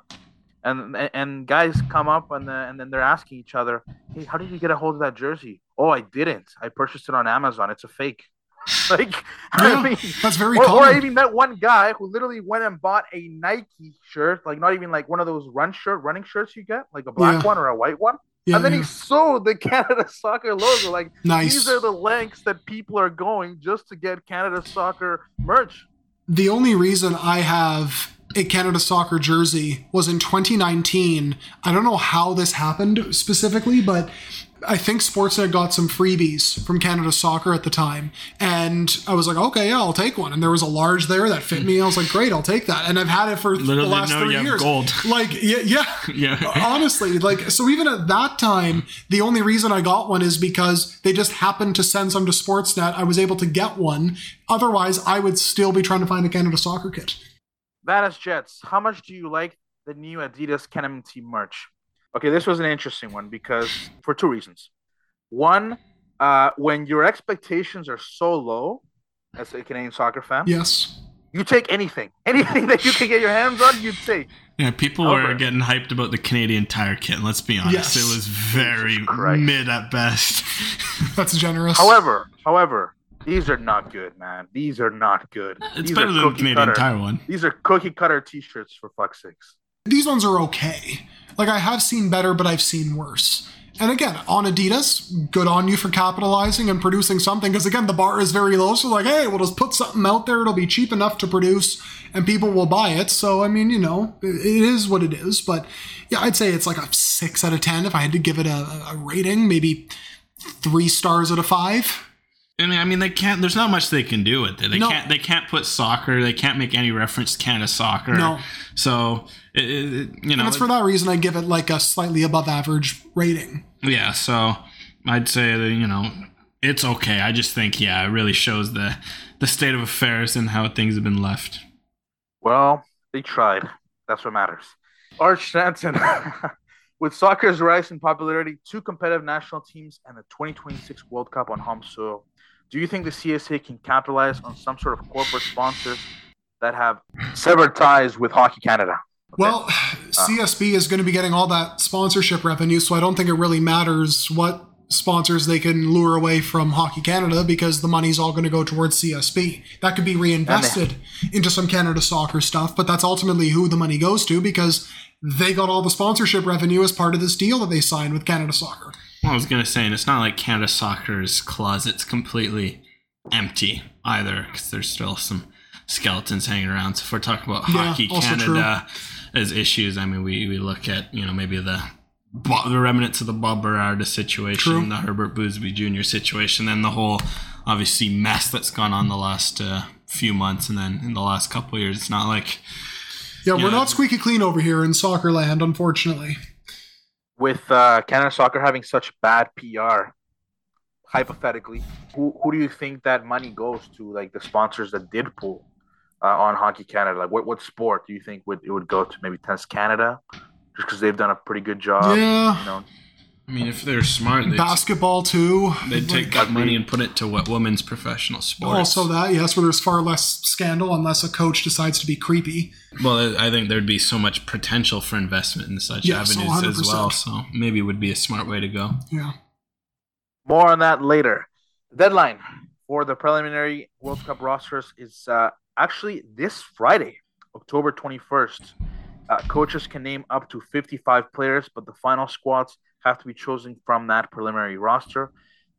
and 0.63 0.95
and 1.13 1.45
guys 1.45 1.79
come 1.89 2.07
up 2.07 2.31
and 2.31 2.49
uh, 2.49 2.67
and 2.69 2.79
then 2.79 2.89
they're 2.89 3.01
asking 3.01 3.39
each 3.39 3.53
other, 3.53 3.83
hey, 4.15 4.23
how 4.23 4.37
did 4.37 4.49
you 4.49 4.59
get 4.59 4.71
a 4.71 4.75
hold 4.75 4.95
of 4.95 5.01
that 5.01 5.15
jersey? 5.15 5.61
Oh, 5.77 5.89
I 5.89 6.01
didn't. 6.01 6.49
I 6.61 6.69
purchased 6.69 7.09
it 7.09 7.15
on 7.15 7.27
Amazon. 7.27 7.69
It's 7.69 7.83
a 7.83 7.89
fake. 7.89 8.23
like, 8.89 9.13
I 9.51 9.69
Yeah, 9.69 9.83
mean, 9.83 9.97
that's 10.21 10.35
very 10.37 10.57
or, 10.57 10.69
or 10.69 10.83
I 10.83 10.97
even 10.97 11.13
met 11.13 11.31
one 11.33 11.55
guy 11.55 11.93
who 11.93 12.07
literally 12.07 12.41
went 12.41 12.63
and 12.63 12.79
bought 12.81 13.05
a 13.13 13.27
Nike 13.27 13.93
shirt, 14.05 14.45
like 14.45 14.59
not 14.59 14.73
even 14.73 14.91
like 14.91 15.09
one 15.09 15.19
of 15.19 15.25
those 15.25 15.47
run 15.53 15.73
shirt 15.73 16.01
running 16.03 16.23
shirts 16.23 16.55
you 16.55 16.63
get, 16.63 16.83
like 16.93 17.05
a 17.07 17.11
black 17.11 17.35
Yeah. 17.35 17.47
one 17.47 17.57
or 17.57 17.67
a 17.67 17.75
white 17.75 17.99
one. 17.99 18.17
Yeah, 18.45 18.55
and 18.55 18.65
then 18.65 18.73
he 18.73 18.83
sold 18.83 19.45
the 19.45 19.55
Canada 19.69 20.07
Soccer 20.09 20.55
logo. 20.55 20.89
Like 20.91 21.11
nice. 21.23 21.53
these 21.53 21.67
are 21.69 21.79
the 21.79 21.91
lengths 21.91 22.41
that 22.43 22.65
people 22.65 22.97
are 22.97 23.09
going 23.09 23.57
just 23.59 23.87
to 23.89 23.95
get 23.95 24.25
Canada 24.25 24.63
Soccer 24.65 25.21
merch. 25.39 25.85
The 26.27 26.49
only 26.49 26.73
reason 26.75 27.13
I 27.15 27.39
have 27.39 28.15
a 28.35 28.43
Canada 28.45 28.79
soccer 28.79 29.19
jersey 29.19 29.87
was 29.91 30.07
in 30.07 30.17
2019. 30.17 31.35
I 31.63 31.71
don't 31.73 31.83
know 31.83 31.97
how 31.97 32.33
this 32.33 32.53
happened 32.53 33.13
specifically, 33.13 33.81
but 33.81 34.09
I 34.67 34.77
think 34.77 35.01
Sportsnet 35.01 35.51
got 35.51 35.73
some 35.73 35.87
freebies 35.87 36.63
from 36.65 36.79
Canada 36.79 37.11
Soccer 37.11 37.53
at 37.53 37.63
the 37.63 37.69
time. 37.69 38.11
And 38.39 38.95
I 39.07 39.13
was 39.13 39.27
like, 39.27 39.37
okay, 39.37 39.69
yeah, 39.69 39.77
I'll 39.77 39.93
take 39.93 40.17
one. 40.17 40.33
And 40.33 40.41
there 40.41 40.51
was 40.51 40.61
a 40.61 40.67
large 40.67 41.07
there 41.07 41.27
that 41.29 41.43
fit 41.43 41.63
me. 41.63 41.81
I 41.81 41.85
was 41.85 41.97
like, 41.97 42.09
great, 42.09 42.31
I'll 42.31 42.43
take 42.43 42.67
that. 42.67 42.87
And 42.89 42.99
I've 42.99 43.07
had 43.07 43.31
it 43.31 43.37
for 43.37 43.55
Little 43.55 43.75
the 43.75 43.81
did 43.83 43.87
last 43.89 44.09
know 44.11 44.19
three 44.21 44.31
you 44.31 44.37
have 44.37 44.45
years. 44.45 44.61
gold. 44.61 44.93
Like, 45.05 45.41
yeah, 45.41 45.59
yeah. 45.63 45.85
Yeah. 46.13 46.51
Honestly, 46.55 47.17
like, 47.19 47.49
so 47.51 47.67
even 47.69 47.87
at 47.87 48.07
that 48.07 48.37
time, 48.37 48.83
the 49.09 49.21
only 49.21 49.41
reason 49.41 49.71
I 49.71 49.81
got 49.81 50.09
one 50.09 50.21
is 50.21 50.37
because 50.37 50.99
they 51.01 51.13
just 51.13 51.33
happened 51.33 51.75
to 51.77 51.83
send 51.83 52.11
some 52.11 52.25
to 52.25 52.31
Sportsnet. 52.31 52.93
I 52.93 53.03
was 53.03 53.17
able 53.17 53.35
to 53.37 53.45
get 53.45 53.77
one. 53.77 54.17
Otherwise, 54.49 54.99
I 55.05 55.19
would 55.19 55.39
still 55.39 55.71
be 55.71 55.81
trying 55.81 56.01
to 56.01 56.05
find 56.05 56.25
a 56.25 56.29
Canada 56.29 56.57
soccer 56.57 56.89
kit. 56.89 57.17
Vanis 57.87 58.19
Jets, 58.19 58.59
how 58.63 58.79
much 58.79 59.01
do 59.01 59.13
you 59.13 59.29
like 59.29 59.57
the 59.85 59.93
new 59.93 60.19
Adidas 60.19 60.67
CanMNT 60.69 61.23
merch? 61.23 61.67
Okay, 62.15 62.29
this 62.29 62.45
was 62.45 62.59
an 62.59 62.65
interesting 62.65 63.11
one 63.11 63.29
because 63.29 63.89
for 64.01 64.13
two 64.13 64.27
reasons. 64.27 64.69
One, 65.29 65.77
uh, 66.19 66.51
when 66.57 66.85
your 66.85 67.03
expectations 67.03 67.87
are 67.87 67.97
so 67.97 68.35
low, 68.35 68.81
as 69.37 69.53
a 69.53 69.63
Canadian 69.63 69.91
soccer 69.93 70.21
fan. 70.21 70.43
Yes. 70.45 70.99
You 71.33 71.45
take 71.45 71.71
anything, 71.71 72.11
anything 72.25 72.67
that 72.67 72.83
you 72.83 72.91
can 72.91 73.07
get 73.07 73.21
your 73.21 73.29
hands 73.29 73.61
on, 73.61 73.81
you 73.81 73.93
take. 73.93 74.27
Yeah, 74.57 74.71
people 74.71 75.05
were 75.05 75.33
getting 75.33 75.61
hyped 75.61 75.91
about 75.93 76.11
the 76.11 76.17
Canadian 76.17 76.65
Tire 76.65 76.97
kit. 76.97 77.15
and 77.15 77.23
Let's 77.23 77.39
be 77.39 77.57
honest, 77.57 77.73
Yes. 77.73 77.95
it 77.95 78.13
was 78.13 78.27
very 78.27 78.97
mid 79.37 79.69
at 79.69 79.89
best. 79.89 80.43
That's 81.15 81.37
generous. 81.37 81.77
However, 81.77 82.29
however, 82.45 82.95
these 83.25 83.49
are 83.49 83.55
not 83.57 83.93
good, 83.93 84.19
man. 84.19 84.47
These 84.51 84.81
are 84.81 84.89
not 84.89 85.31
good. 85.31 85.57
it's 85.77 85.87
These 85.87 85.91
better 85.95 86.07
are 86.09 86.11
than 86.11 86.23
the 86.23 86.31
Canadian 86.31 86.55
cutter. 86.57 86.73
Tire 86.73 86.97
one. 86.97 87.21
These 87.27 87.45
are 87.45 87.51
cookie 87.63 87.91
cutter 87.91 88.19
T-shirts 88.19 88.75
for 88.79 88.89
fuck's 88.97 89.21
sakes. 89.21 89.55
These 89.85 90.05
ones 90.05 90.23
are 90.23 90.39
okay. 90.41 91.07
Like 91.37 91.49
I 91.49 91.59
have 91.59 91.81
seen 91.81 92.09
better, 92.09 92.33
but 92.33 92.47
I've 92.47 92.61
seen 92.61 92.95
worse. 92.95 93.47
And 93.79 93.89
again, 93.89 94.19
on 94.27 94.45
Adidas, 94.45 95.31
good 95.31 95.47
on 95.47 95.67
you 95.67 95.75
for 95.75 95.89
capitalizing 95.89 96.69
and 96.69 96.79
producing 96.79 97.17
something. 97.17 97.51
Because 97.51 97.65
again, 97.65 97.87
the 97.87 97.93
bar 97.93 98.19
is 98.19 98.31
very 98.31 98.55
low. 98.57 98.75
So 98.75 98.89
like, 98.89 99.05
hey, 99.05 99.25
we'll 99.25 99.39
just 99.39 99.57
put 99.57 99.73
something 99.73 100.05
out 100.05 100.27
there. 100.27 100.41
It'll 100.41 100.53
be 100.53 100.67
cheap 100.67 100.91
enough 100.91 101.17
to 101.19 101.27
produce, 101.27 101.81
and 102.13 102.25
people 102.25 102.51
will 102.51 102.67
buy 102.67 102.89
it. 102.89 103.09
So 103.09 103.43
I 103.43 103.47
mean, 103.47 103.71
you 103.71 103.79
know, 103.79 104.15
it 104.21 104.45
is 104.45 104.87
what 104.87 105.01
it 105.01 105.13
is. 105.13 105.41
But 105.41 105.65
yeah, 106.09 106.19
I'd 106.19 106.35
say 106.35 106.49
it's 106.49 106.67
like 106.67 106.77
a 106.77 106.93
six 106.93 107.43
out 107.43 107.53
of 107.53 107.61
ten 107.61 107.85
if 107.85 107.95
I 107.95 108.01
had 108.01 108.11
to 108.11 108.19
give 108.19 108.37
it 108.37 108.45
a, 108.45 108.83
a 108.89 108.95
rating. 108.97 109.47
Maybe 109.47 109.87
three 110.37 110.87
stars 110.87 111.31
out 111.31 111.39
of 111.39 111.47
five. 111.47 112.10
I 112.63 112.67
mean, 112.67 112.79
I 112.79 112.83
mean, 112.85 112.99
they 112.99 113.09
can't. 113.09 113.41
There's 113.41 113.55
not 113.55 113.69
much 113.69 113.89
they 113.89 114.03
can 114.03 114.23
do 114.23 114.41
with 114.41 114.61
it. 114.61 114.69
They 114.71 114.79
No. 114.79 114.89
can't. 114.89 115.09
They 115.09 115.17
can't 115.17 115.47
put 115.49 115.65
soccer. 115.65 116.21
They 116.21 116.33
can't 116.33 116.57
make 116.57 116.73
any 116.73 116.91
reference 116.91 117.35
to 117.35 117.43
Canada 117.43 117.67
soccer. 117.67 118.13
No. 118.13 118.39
So 118.75 119.27
it, 119.53 119.63
it, 119.63 119.93
it- 119.93 120.09
you 120.23 120.35
know, 120.35 120.43
And 120.43 120.47
it's 120.47 120.57
for 120.57 120.67
that 120.67 120.83
reason 120.83 121.09
I 121.09 121.15
give 121.17 121.35
it 121.35 121.41
like 121.41 121.69
a 121.69 121.79
slightly 121.79 122.23
above 122.23 122.47
average 122.47 123.01
rating. 123.15 123.65
yeah. 123.83 124.11
So 124.13 124.55
I'd 125.07 125.27
say 125.27 125.57
that 125.57 125.69
you 125.69 125.87
know 125.87 126.09
it's 126.61 126.85
okay. 126.85 127.19
I 127.21 127.31
just 127.31 127.53
think 127.53 127.79
yeah, 127.81 128.03
it 128.05 128.09
really 128.09 128.33
shows 128.33 128.73
the 128.73 128.97
the 129.39 129.47
state 129.47 129.73
of 129.75 129.81
affairs 129.81 130.35
and 130.35 130.49
how 130.49 130.69
things 130.69 130.95
have 130.95 131.03
been 131.03 131.21
left. 131.21 131.59
Well, 132.41 132.83
they 133.13 133.21
tried. 133.21 133.67
That's 134.07 134.23
what 134.23 134.33
matters. 134.33 134.65
Arch 135.19 135.49
Stanton. 135.49 135.95
With 136.99 137.15
soccer's 137.15 137.59
rise 137.59 137.89
in 137.89 137.99
popularity, 137.99 138.57
two 138.63 138.79
competitive 138.79 139.23
national 139.23 139.61
teams, 139.61 139.99
and 140.05 140.15
the 140.15 140.21
2026 140.29 141.09
World 141.09 141.31
Cup 141.31 141.49
on 141.49 141.57
home 141.57 141.81
soil, 141.81 142.25
do 142.71 142.79
you 142.79 142.87
think 142.87 143.03
the 143.03 143.11
CSA 143.11 143.63
can 143.63 143.77
capitalize 143.79 144.39
on 144.41 144.55
some 144.55 144.79
sort 144.79 144.97
of 144.97 145.09
corporate 145.09 145.43
sponsors 145.43 145.99
that 146.61 146.73
have 146.73 147.01
severed 147.33 147.75
ties 147.75 148.17
with 148.17 148.31
Hockey 148.31 148.61
Canada? 148.61 148.97
Okay. 149.33 149.43
Well, 149.43 149.65
uh. 149.67 149.95
CSB 150.11 150.73
is 150.73 150.87
going 150.87 150.99
to 150.99 151.03
be 151.03 151.11
getting 151.11 151.33
all 151.33 151.47
that 151.47 151.81
sponsorship 151.81 152.43
revenue, 152.43 152.79
so 152.79 152.95
I 152.95 152.99
don't 152.99 153.15
think 153.15 153.29
it 153.29 153.33
really 153.33 153.59
matters 153.59 154.31
what 154.31 154.65
sponsors 154.87 155.45
they 155.45 155.59
can 155.59 155.93
lure 155.93 156.15
away 156.17 156.41
from 156.41 156.71
Hockey 156.71 157.01
Canada 157.01 157.43
because 157.43 157.81
the 157.81 157.87
money's 157.87 158.19
all 158.19 158.31
going 158.31 158.43
to 158.43 158.49
go 158.49 158.63
towards 158.63 159.01
CSB. 159.01 159.63
That 159.81 159.95
could 159.95 160.03
be 160.03 160.17
reinvested 160.17 160.95
into 161.31 161.49
some 161.49 161.67
Canada 161.67 162.01
soccer 162.01 162.41
stuff, 162.41 162.75
but 162.75 162.87
that's 162.87 163.03
ultimately 163.03 163.49
who 163.49 163.69
the 163.69 163.77
money 163.77 163.97
goes 163.97 164.25
to 164.25 164.41
because 164.41 164.89
they 165.21 165.53
got 165.53 165.69
all 165.69 165.81
the 165.81 165.89
sponsorship 165.89 166.45
revenue 166.45 166.83
as 166.83 166.91
part 166.91 167.13
of 167.13 167.21
this 167.21 167.35
deal 167.35 167.59
that 167.59 167.69
they 167.69 167.79
signed 167.79 168.11
with 168.11 168.25
Canada 168.25 168.51
Soccer. 168.51 168.91
I 169.23 169.33
was 169.33 169.45
gonna 169.45 169.65
say, 169.65 169.85
and 169.85 169.93
it's 169.93 170.07
not 170.07 170.19
like 170.19 170.37
Canada 170.37 170.67
Soccer's 170.67 171.41
closet's 171.41 172.03
completely 172.03 172.81
empty 173.31 173.83
either, 174.03 174.47
because 174.51 174.71
there's 174.71 174.89
still 174.89 175.15
some 175.15 175.47
skeletons 175.85 176.47
hanging 176.47 176.69
around. 176.69 176.95
So 176.95 177.03
if 177.03 177.11
we're 177.11 177.19
talking 177.19 177.53
about 177.53 177.69
Yeah, 177.69 177.85
Hockey 177.93 178.07
Canada 178.07 178.87
as 179.33 179.51
issues, 179.51 179.97
I 179.97 180.05
mean, 180.05 180.23
we, 180.23 180.47
we 180.47 180.57
look 180.57 180.87
at 180.89 181.13
you 181.13 181.25
know 181.25 181.33
maybe 181.33 181.57
the 181.57 181.81
the 182.33 182.79
remnants 182.79 183.19
of 183.21 183.27
the 183.27 183.33
Bob 183.33 183.61
Birarda 183.63 184.05
situation, 184.05 184.71
True. 184.71 184.85
the 184.89 185.01
Hubert 185.01 185.35
Busby 185.35 185.71
Jr. 185.71 186.01
situation, 186.01 186.65
then 186.65 186.81
the 186.81 186.91
whole 186.91 187.19
obviously 187.67 188.09
mess 188.09 188.49
that's 188.49 188.71
gone 188.71 188.93
on 188.93 189.07
the 189.09 189.17
last 189.17 189.59
uh, 189.61 189.83
few 190.07 190.33
months, 190.33 190.67
and 190.69 190.77
then 190.77 190.99
in 191.03 191.13
the 191.13 191.21
last 191.21 191.51
couple 191.51 191.75
of 191.77 191.81
years, 191.81 191.97
it's 191.97 192.09
not 192.09 192.27
like 192.27 192.59
Yeah, 193.45 193.55
Yeah. 193.57 193.63
we're 193.65 193.71
not 193.71 193.89
squeaky 193.89 194.17
clean 194.17 194.41
over 194.41 194.61
here 194.61 194.83
in 194.83 194.93
soccer 194.93 195.31
land, 195.31 195.61
unfortunately. 195.61 196.37
With 197.41 197.71
uh, 197.71 198.03
Canada 198.03 198.29
Soccer 198.29 198.61
having 198.61 198.83
such 198.83 199.11
bad 199.21 199.49
PR, 199.55 200.13
hypothetically, 201.05 201.81
who, 202.15 202.37
who 202.41 202.51
do 202.51 202.59
you 202.59 202.69
think 202.69 203.01
that 203.03 203.25
money 203.25 203.49
goes 203.49 203.81
to? 203.97 204.13
Like 204.13 204.31
the 204.31 204.39
sponsors 204.39 204.91
that 204.91 205.09
did 205.09 205.35
pull 205.35 205.65
uh, 206.21 206.27
on 206.27 206.55
Hockey 206.55 206.83
Canada? 206.83 207.17
Like 207.17 207.31
what, 207.31 207.47
what 207.47 207.59
sport 207.61 208.05
do 208.05 208.13
you 208.13 208.21
think 208.21 208.43
would 208.45 208.59
it 208.63 208.69
would 208.71 208.87
go 208.87 209.03
to? 209.05 209.17
Maybe 209.23 209.37
Tennis 209.39 209.65
Canada, 209.65 210.19
just 210.31 210.87
because 210.87 210.99
they've 210.99 211.17
done 211.17 211.31
a 211.31 211.35
pretty 211.35 211.61
good 211.61 211.79
job. 211.79 212.15
yeah, 212.15 212.59
You 212.59 212.65
know, 212.65 212.83
I 213.47 213.53
mean, 213.53 213.67
if 213.67 213.81
they're 213.83 214.03
smart, 214.03 214.49
they'd, 214.49 214.55
basketball 214.55 215.23
too. 215.23 215.73
they'd 215.89 216.07
take 216.07 216.27
Like, 216.27 216.33
that 216.35 216.51
money 216.51 216.73
and 216.75 216.87
put 216.87 217.01
it 217.01 217.15
to 217.17 217.27
what 217.27 217.49
women's 217.49 217.81
professional 217.81 218.39
sports. 218.41 218.77
also 218.97 219.11
that 219.11 219.33
yes, 219.33 219.57
where 219.57 219.63
there's 219.63 219.79
far 219.79 220.01
less 220.01 220.39
scandal 220.43 220.93
unless 220.95 221.21
a 221.23 221.29
coach 221.29 221.63
decides 221.63 221.99
to 221.99 222.07
be 222.07 222.15
creepy. 222.15 222.71
Well, 223.03 223.35
I 223.37 223.49
think 223.49 223.67
there'd 223.67 223.85
be 223.85 223.99
so 223.99 224.17
much 224.17 224.45
potential 224.45 225.01
for 225.01 225.17
investment 225.17 225.69
in 225.69 225.79
such 225.81 226.05
Yes, 226.05 226.37
avenues 226.37 226.79
as 226.79 226.87
well. 226.87 227.09
So 227.09 227.41
maybe 227.53 227.79
it 227.79 227.81
would 227.81 227.99
be 227.99 228.11
a 228.11 228.15
smart 228.15 228.47
way 228.47 228.59
to 228.61 228.69
go. 228.69 228.91
Yeah. 229.11 229.33
more 230.45 230.71
on 230.71 230.79
that 230.79 231.01
later. 231.03 231.47
Deadline 231.95 232.39
for 232.87 233.03
the 233.03 233.15
preliminary 233.15 233.89
World 233.99 234.23
Cup 234.25 234.41
rosters 234.41 234.93
is 234.97 235.27
uh, 235.27 235.49
actually 235.77 236.23
this 236.35 236.61
Friday, 236.61 237.17
October 237.53 237.91
21st. 237.91 238.73
Uh, 239.29 239.37
coaches 239.49 239.87
can 239.87 240.03
name 240.03 240.23
up 240.29 240.49
to 240.49 240.61
55 240.71 241.31
players, 241.33 241.69
but 241.75 241.85
the 241.85 241.93
final 241.93 242.27
squads 242.27 242.77
have 243.03 243.17
to 243.19 243.25
be 243.25 243.33
chosen 243.33 243.75
from 243.85 244.07
that 244.07 244.31
preliminary 244.31 244.77
roster. 244.77 245.31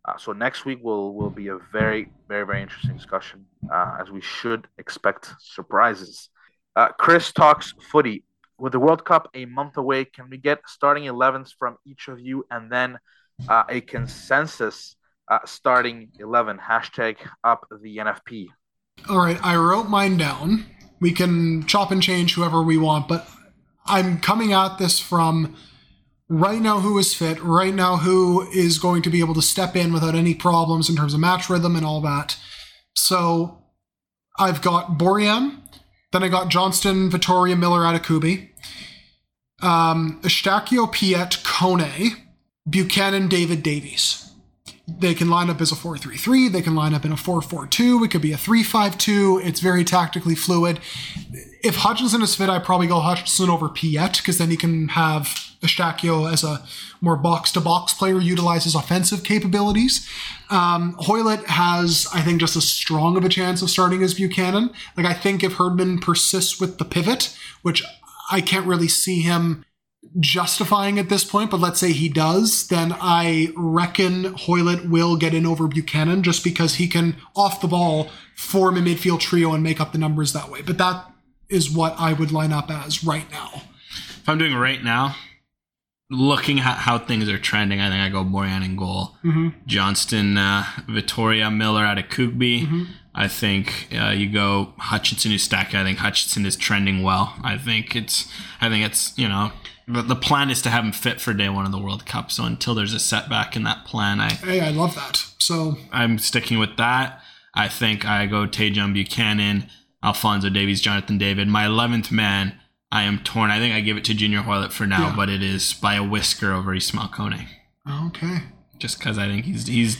Uh, 0.05 0.17
so 0.17 0.33
next 0.33 0.65
week 0.65 0.81
will 0.83 1.15
will 1.15 1.31
be 1.31 1.49
a 1.49 1.59
very 1.73 2.11
very 2.29 2.45
very 2.45 2.63
interesting 2.63 2.97
discussion, 2.97 3.47
uh, 3.73 3.99
as 4.01 4.11
we 4.11 4.21
should 4.21 4.67
expect 4.79 5.33
surprises. 5.41 6.29
Uh, 6.75 6.89
Chris 6.89 7.33
talks 7.33 7.75
footy. 7.91 8.25
With 8.59 8.73
the 8.73 8.79
World 8.79 9.05
Cup 9.05 9.29
a 9.35 9.45
month 9.45 9.77
away, 9.77 10.05
can 10.05 10.31
we 10.31 10.37
get 10.37 10.61
starting 10.67 11.05
11s 11.05 11.53
from 11.59 11.79
each 11.85 12.07
of 12.07 12.21
you, 12.21 12.47
and 12.51 12.71
then 12.71 12.99
uh, 13.49 13.65
a 13.69 13.81
consensus 13.81 14.95
uh, 15.29 15.41
starting 15.45 16.11
11 16.21 16.59
hashtag 16.59 17.17
up 17.43 17.67
the 17.83 17.97
NFP? 17.97 18.49
All 19.09 19.19
right, 19.19 19.39
I 19.43 19.57
wrote 19.57 19.89
mine 19.89 20.17
down. 20.17 20.67
We 21.01 21.13
can 21.13 21.67
chop 21.67 21.91
and 21.91 22.03
change 22.03 22.35
whoever 22.35 22.63
we 22.63 22.79
want, 22.79 23.09
but 23.09 23.29
I'm 23.87 24.21
coming 24.21 24.53
at 24.53 24.79
this 24.79 25.01
from 25.01 25.57
right 26.33 26.63
now 26.63 26.81
who 26.81 26.99
is 26.99 27.15
fit, 27.15 27.43
right 27.43 27.75
now 27.75 27.99
who 27.99 28.49
is 28.53 28.79
going 28.79 29.03
to 29.03 29.11
be 29.11 29.21
able 29.21 29.35
to 29.35 29.43
step 29.43 29.77
in 29.77 29.93
without 29.93 30.15
any 30.15 30.35
problems 30.35 30.89
in 30.89 30.97
terms 30.97 31.13
of 31.13 31.21
match 31.21 31.51
rhythm 31.51 31.77
and 31.77 31.85
all 31.85 32.01
that. 32.01 32.39
So 32.95 33.63
I've 34.39 34.63
got 34.63 34.99
Borjan, 34.99 35.59
then 36.11 36.23
I 36.23 36.29
got 36.29 36.49
Johnston, 36.49 37.11
Vitória, 37.11 37.59
Miller, 37.59 37.81
Adekugbe, 37.81 38.49
um, 39.61 40.21
Eustáquio, 40.23 40.91
Piette, 40.91 41.43
Kone, 41.45 42.17
Buchanan, 42.69 43.29
David, 43.29 43.63
Davies. 43.63 44.31
They 44.89 45.15
can 45.15 45.29
line 45.29 45.51
up 45.51 45.61
as 45.61 45.71
a 45.71 45.75
4-3-3, 45.75 46.51
they 46.51 46.63
can 46.63 46.75
line 46.75 46.95
up 46.95 47.05
in 47.05 47.13
a 47.13 47.17
4-4-2, 47.17 48.07
it 48.07 48.11
could 48.11 48.23
be 48.23 48.33
a 48.33 48.37
3-5-2, 48.37 49.45
it's 49.45 49.61
very 49.61 49.85
tactically 49.85 50.35
fluid. 50.35 50.81
If 51.63 51.77
Hutchinson 51.77 52.23
is 52.23 52.35
fit, 52.35 52.49
I'd 52.49 52.65
probably 52.65 52.87
go 52.87 53.01
Hutchinson 53.01 53.51
over 53.51 53.69
Piette, 53.69 54.17
because 54.17 54.39
then 54.39 54.51
he 54.51 54.57
can 54.57 54.89
have 54.89 55.52
Eustáquio 55.63 56.31
as 56.31 56.45
a 56.45 56.63
more 57.01 57.17
box-to-box 57.17 57.95
player, 57.95 58.19
utilizes 58.19 58.75
offensive 58.75 59.25
capabilities. 59.25 60.09
Um, 60.51 60.95
Hoylett 61.01 61.45
has, 61.47 62.09
I 62.13 62.21
think, 62.21 62.41
just 62.41 62.57
as 62.57 62.69
strong 62.69 63.17
of 63.17 63.25
a 63.25 63.29
chance 63.29 63.63
of 63.63 63.71
starting 63.71 64.03
as 64.03 64.15
Buchanan. 64.15 64.71
Like, 64.97 65.07
I 65.07 65.15
think 65.15 65.43
if 65.43 65.55
Herdman 65.55 65.99
persists 65.99 66.61
with 66.61 66.79
the 66.79 66.85
pivot, 66.85 67.37
which 67.63 67.83
I 68.31 68.41
can't 68.41 68.67
really 68.67 68.89
see 68.89 69.23
him 69.23 69.65
justifying 70.19 70.99
at 70.99 71.09
this 71.09 71.25
point, 71.25 71.51
but 71.51 71.61
let's 71.61 71.81
say 71.81 71.93
he 71.93 72.09
does, 72.09 72.67
then 72.69 72.95
I 73.01 73.53
reckon 73.57 74.35
Hoylett 74.35 74.91
will 74.91 75.17
get 75.17 75.33
in 75.33 75.47
over 75.47 75.69
Buchanan 75.69 76.23
just 76.23 76.43
because 76.45 76.75
he 76.75 76.89
can, 76.89 77.17
off 77.37 77.61
the 77.61 77.69
ball, 77.69 78.11
form 78.37 78.77
a 78.77 78.81
midfield 78.81 79.21
trio 79.21 79.53
and 79.55 79.63
make 79.63 79.81
up 79.81 79.93
the 79.93 79.99
numbers 79.99 80.33
that 80.33 80.51
way. 80.51 80.61
But 80.61 80.79
that 80.79 81.11
is 81.49 81.71
what 81.71 81.95
I 81.99 82.13
would 82.13 82.33
line 82.33 82.53
up 82.53 82.71
as 82.71 83.05
right 83.05 83.31
now. 83.31 83.51
If 83.55 84.29
I'm 84.29 84.39
doing 84.39 84.55
right 84.55 84.83
now, 84.83 85.17
looking 86.13 86.61
at 86.61 86.77
how 86.79 86.99
things 86.99 87.29
are 87.29 87.39
trending, 87.39 87.81
I 87.81 87.89
think 87.89 88.01
I 88.01 88.09
go 88.09 88.23
Borjan 88.25 88.65
in 88.65 88.77
goal. 88.77 89.17
Johnston, 89.67 90.37
uh, 90.39 90.63
Vitória, 90.89 91.55
Miller 91.55 91.85
Adekugbe. 91.85 92.87
I 93.15 93.29
think 93.29 93.89
uh, 93.93 94.11
you 94.11 94.31
go 94.31 94.73
Hutchinson, 94.79 95.33
Eustáquio. 95.33 95.75
I 95.81 95.85
think 95.85 95.99
Hutchinson 95.99 96.47
is 96.47 96.57
trending 96.57 97.03
well. 97.03 97.35
I 97.43 97.59
think 97.59 97.97
it's. 97.97 98.31
I 98.61 98.69
think 98.69 98.87
it's 98.87 99.17
you 99.19 99.29
know. 99.29 99.53
The, 99.89 100.03
the 100.03 100.17
plan 100.17 100.49
is 100.49 100.63
to 100.63 100.71
have 100.71 100.85
him 100.85 100.93
fit 100.93 101.21
for 101.21 101.35
day 101.35 101.49
one 101.49 101.67
of 101.67 101.73
the 101.73 101.79
World 101.79 102.07
Cup. 102.07 102.31
So 102.31 102.45
until 102.45 102.75
there's 102.75 102.95
a 102.95 103.01
setback 103.01 103.57
in 103.57 103.65
that 103.65 103.85
plan, 103.85 104.21
I 104.21 104.33
Hey, 104.35 104.61
I 104.61 104.71
love 104.71 104.95
that. 104.95 105.25
So, 105.39 105.77
I'm 105.91 106.19
sticking 106.19 106.59
with 106.61 106.77
that. 106.77 107.21
I 107.53 107.67
think 107.69 108.07
I 108.07 108.27
go 108.27 108.47
Tajon 108.47 108.95
Buchanan, 108.95 109.67
Alfonso 110.03 110.49
Davies, 110.49 110.81
Jonathan 110.81 111.19
David. 111.19 111.49
My 111.49 111.65
11th 111.65 112.13
man, 112.13 112.55
I 112.95 113.03
am 113.05 113.19
torn. 113.21 113.51
I 113.51 113.59
think 113.59 113.75
I 113.75 113.81
give 113.81 113.97
it 113.97 114.05
to 114.05 114.15
Junior 114.15 114.43
Hoylett 114.43 114.71
for 114.71 114.87
now, 114.87 115.09
Yeah. 115.09 115.17
but 115.17 115.29
it 115.31 115.43
is 115.43 115.73
by 115.73 115.95
a 115.95 116.05
whisker 116.05 116.53
over 116.53 116.75
Ismail 116.75 117.09
Kone. 117.09 117.47
okay. 118.09 118.43
just 118.79 118.99
because 118.99 119.17
I 119.17 119.29
think 119.29 119.45
he's 119.47 119.67
he's 119.69 119.97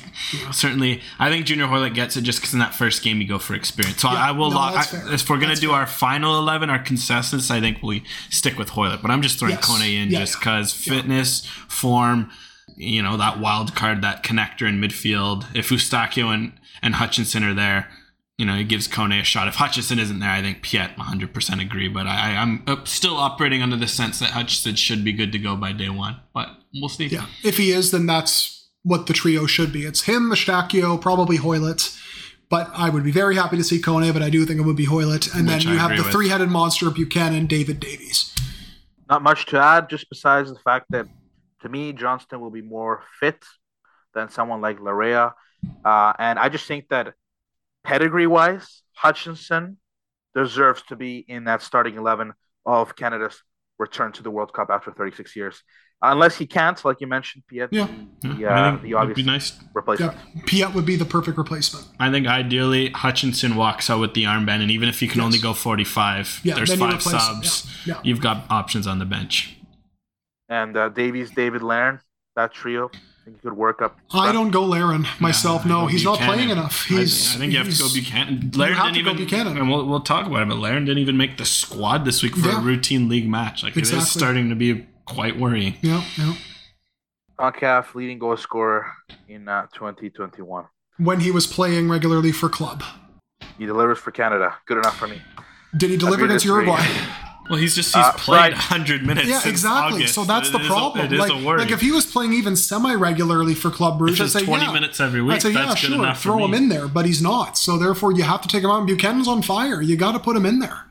certainly. 0.51 1.01
I 1.19 1.31
think 1.31 1.47
Junior 1.47 1.67
Hoylett 1.67 1.95
gets 1.95 2.17
it 2.17 2.23
just 2.23 2.41
because 2.41 2.53
in 2.53 2.59
that 2.59 2.75
first 2.75 3.03
game 3.03 3.21
you 3.21 3.29
go 3.29 3.39
for 3.39 3.55
experience. 3.55 4.01
So 4.03 4.09
I, 4.09 4.29
I 4.29 4.31
will 4.33 4.51
no, 4.51 4.57
lock. 4.57 4.93
I, 4.93 5.15
if 5.15 5.31
we're 5.31 5.37
gonna 5.37 5.49
That's 5.49 5.61
do 5.61 5.69
fair. 5.69 5.77
our 5.77 5.87
final 5.87 6.37
eleven, 6.39 6.69
our 6.69 6.81
consensus, 6.81 7.51
I 7.51 7.61
think 7.61 7.81
we 7.83 8.03
stick 8.29 8.59
with 8.59 8.71
Hoylett. 8.71 9.01
But 9.01 9.11
I'm 9.13 9.23
just 9.23 9.39
throwing 9.39 9.55
Yes. 9.55 9.65
Kone 9.71 10.03
in 10.03 10.11
Yeah, 10.11 10.19
just 10.21 10.39
because 10.41 10.87
Yeah. 10.87 10.95
fitness, 10.97 11.47
form, 11.69 12.31
you 12.77 13.03
know, 13.03 13.17
that 13.17 13.39
wild 13.39 13.75
card, 13.77 14.03
that 14.03 14.23
connector 14.25 14.69
in 14.69 14.81
midfield. 14.81 15.47
If 15.55 15.69
Eustáquio 15.71 16.35
and 16.35 16.53
and 16.83 16.97
Hutchinson 16.97 17.45
are 17.45 17.55
there. 17.55 17.89
You 18.43 18.47
know, 18.47 18.57
it 18.57 18.67
gives 18.67 18.89
Kone 18.89 19.21
a 19.21 19.23
shot. 19.23 19.47
If 19.47 19.55
Hutchinson 19.55 20.01
isn't 20.01 20.19
there, 20.19 20.29
I 20.29 20.43
think 20.43 20.63
Piet 20.63 20.97
100% 20.97 21.63
agree. 21.63 21.87
But 21.87 22.09
I, 22.09 22.35
I'm 22.35 22.65
uh, 22.67 22.83
still 22.83 23.17
operating 23.17 23.63
under 23.63 23.77
the 23.77 23.87
sense 23.87 24.19
that 24.19 24.31
Hutchinson 24.31 24.75
should 24.75 25.05
be 25.05 25.13
good 25.13 25.31
to 25.31 25.39
go 25.39 25.55
by 25.55 25.71
day 25.71 25.91
one. 25.91 26.17
But 26.35 26.49
we'll 26.75 26.89
see. 26.89 27.07
Yeah. 27.07 27.27
If 27.45 27.57
he 27.57 27.71
is, 27.71 27.93
then 27.93 28.07
that's 28.07 28.69
what 28.83 29.07
the 29.07 29.13
trio 29.13 29.47
should 29.47 29.73
be. 29.73 29.85
It's 29.85 30.03
him, 30.03 30.31
Eustáquio, 30.31 31.01
probably 31.01 31.37
Hoilett. 31.37 31.97
But 32.49 32.69
I 32.75 32.91
would 32.91 33.05
be 33.05 33.13
very 33.13 33.37
happy 33.37 33.57
to 33.59 33.63
see 33.63 33.81
Kone, 33.81 34.13
but 34.13 34.23
I 34.23 34.29
do 34.29 34.45
think 34.45 34.59
it 34.59 34.65
would 34.65 34.75
be 34.75 34.87
Hoilett. 34.87 35.33
And 35.37 35.47
Which 35.47 35.63
then 35.63 35.75
you 35.75 35.79
have 35.79 35.97
the 35.97 36.03
three 36.03 36.29
headed 36.29 36.49
monster 36.49 36.91
Buchanan, 36.91 37.47
David 37.47 37.79
Davies. 37.79 38.35
Not 39.09 39.23
much 39.23 39.47
to 39.47 39.61
add, 39.61 39.89
just 39.89 40.09
besides 40.09 40.53
the 40.53 40.59
fact 40.59 40.87
that 40.91 41.07
to 41.61 41.69
me, 41.69 41.93
Johnston 41.93 42.41
will 42.41 42.51
be 42.51 42.61
more 42.61 43.05
fit 43.21 43.45
than 44.15 44.31
someone 44.31 44.61
like 44.61 44.81
Laryea. 44.81 45.33
Uh, 45.85 46.13
and 46.19 46.41
I 46.41 46.49
just 46.49 46.67
think 46.67 46.89
that 46.89 47.15
pedigree 47.85 48.27
wise, 48.27 48.83
Hutchinson 48.95 49.79
deserves 50.35 50.83
to 50.89 50.97
be 50.97 51.19
in 51.29 51.45
that 51.45 51.63
starting 51.63 51.97
11 51.97 52.33
of 52.65 52.97
Canada's 52.97 53.43
return 53.79 54.13
to 54.13 54.23
the 54.23 54.31
World 54.31 54.53
Cup 54.53 54.71
after 54.71 54.93
36 54.93 55.35
years. 55.37 55.63
Unless 56.05 56.37
he 56.37 56.47
can't, 56.47 56.85
like 56.85 57.01
you 57.01 57.07
mentioned, 57.07 57.45
Piet, 57.47 57.69
Yeah. 57.73 57.87
Yeah, 58.23 58.31
the, 58.39 58.47
I 58.47 58.69
uh, 58.69 58.71
the 58.77 58.83
it'd 58.85 58.95
obvious 58.95 59.17
be 59.17 59.23
nice. 59.23 59.53
replacement. 59.73 60.17
Yeah. 60.35 60.43
Piet 60.47 60.75
would 60.75 60.85
be 60.87 60.97
the 60.97 61.05
perfect 61.05 61.39
replacement. 61.39 61.87
I 62.01 62.11
think 62.11 62.27
ideally 62.27 62.91
Hutchinson 62.91 63.55
walks 63.55 63.89
out 63.89 64.01
with 64.01 64.15
the 64.15 64.25
armband, 64.25 64.63
and 64.63 64.71
even 64.71 64.89
if 64.89 65.01
you 65.01 65.07
can 65.09 65.19
Yes. 65.21 65.27
only 65.27 65.39
go 65.39 65.55
45, 65.55 66.41
Yeah, 66.43 66.55
there's 66.55 66.75
five 66.75 66.95
replace 66.95 67.05
subs. 67.25 67.87
Yeah, 67.87 67.95
yeah. 67.95 68.01
You've 68.05 68.21
got 68.21 68.45
options 68.51 68.87
on 68.89 68.99
the 68.99 69.05
bench. 69.05 69.57
And 70.49 70.77
uh, 70.77 70.89
Davies, 70.89 71.31
David 71.31 71.63
Larin, 71.63 72.01
that 72.37 72.53
trio, 72.53 72.91
I 73.23 73.25
think 73.27 73.41
could 73.41 73.57
work 73.57 73.81
up. 73.81 73.99
I 74.13 74.33
don't 74.33 74.51
go 74.51 74.65
Larin 74.65 75.07
myself. 75.21 75.65
I 75.65 75.69
no, 75.69 75.81
go 75.83 75.87
he's 75.87 76.03
not 76.05 76.19
playing 76.19 76.51
enough. 76.51 76.87
He's. 76.87 77.29
think, 77.29 77.37
I 77.37 77.39
think 77.39 77.53
you 77.53 77.59
have 77.59 77.69
to 77.73 77.79
go 77.79 77.89
he's- 77.89 77.95
Buchanan. 77.95 78.51
Larin 78.55 78.75
have 78.75 78.87
didn't 78.87 78.95
to 78.97 79.03
go 79.05 79.11
even. 79.13 79.25
Buchanan. 79.25 79.59
And 79.59 79.71
we'll, 79.71 79.87
we'll 79.87 80.01
talk 80.01 80.27
about 80.27 80.43
it, 80.43 80.49
but 80.49 80.59
Larin 80.59 80.85
didn't 80.85 80.99
even 81.03 81.17
make 81.17 81.37
the 81.39 81.45
squad 81.45 82.05
this 82.05 82.23
week 82.23 82.35
for 82.37 82.49
Yeah. 82.49 82.59
a 82.59 82.61
routine 82.61 83.09
league 83.09 83.29
match. 83.29 83.63
Like 83.63 83.77
it 83.77 83.81
Exactly. 83.81 84.03
is 84.03 84.11
starting 84.11 84.49
to 84.49 84.57
be 84.57 84.87
quite 85.05 85.39
worrying. 85.39 85.75
Yeah, 85.83 86.03
yeah. 86.19 86.35
CONCACAF 87.39 87.95
leading 87.95 88.19
goal 88.19 88.37
scorer 88.37 88.93
in 89.29 89.49
uh, 89.49 89.67
2021. 89.73 90.65
When 90.99 91.21
he 91.21 91.31
was 91.31 91.47
playing 91.47 91.89
regularly 91.89 92.33
for 92.33 92.49
club. 92.49 92.83
He 93.59 93.67
delivers 93.67 93.99
for 93.99 94.11
Canada. 94.11 94.55
Good 94.67 94.79
enough 94.79 94.97
for 94.99 95.07
me. 95.09 95.21
Did 95.77 95.91
he 95.91 95.97
deliver 95.97 96.25
against 96.25 96.45
disagree. 96.45 96.67
Uruguay? 96.67 96.87
Well, 97.51 97.59
he's 97.59 97.75
just 97.75 97.95
he's 97.95 98.05
Uh, 98.05 98.13
played 98.13 98.39
right. 98.39 98.53
100 98.53 99.05
minutes. 99.05 99.29
Yeah, 99.29 99.41
since 99.41 99.51
exactly. 99.51 99.99
August. 100.01 100.15
So 100.15 100.25
that's 100.25 100.49
It 100.49 100.53
the 100.53 100.61
is 100.61 100.67
a- 100.67 100.69
problem. 100.69 101.05
it 101.07 101.13
is 101.13 101.19
like, 101.19 101.33
a 101.33 101.45
worry. 101.45 101.59
like 101.61 101.71
if 101.73 101.81
he 101.81 101.91
was 101.91 102.07
playing 102.07 102.33
even 102.33 102.55
semi-regularly 102.57 103.55
for 103.55 103.71
Club 103.71 103.99
Brugge, 103.99 104.13
If 104.13 104.21
I'd 104.21 104.31
say 104.31 104.45
20 104.45 104.65
yeah. 104.67 104.73
minutes 104.73 105.01
every 105.01 105.21
week, 105.23 105.35
I'd 105.37 105.43
say 105.43 105.53
that's 105.53 105.83
yeah, 105.83 105.89
good 105.89 105.97
sure, 106.05 106.15
throw 106.15 106.45
him 106.45 106.55
in 106.55 106.69
there, 106.69 106.87
but 106.89 107.05
he's 107.05 107.21
not. 107.21 107.59
So 107.59 107.77
therefore, 107.79 108.13
you 108.13 108.23
have 108.23 108.41
to 108.43 108.49
take 108.49 108.63
him 108.63 108.71
out. 108.71 108.87
Buchanan's 108.87 109.29
on 109.29 109.43
fire. 109.43 109.83
You 109.83 109.97
got 109.97 110.13
to 110.13 110.19
put 110.21 110.37
him 110.37 110.47
in 110.47 110.61
there. 110.61 110.87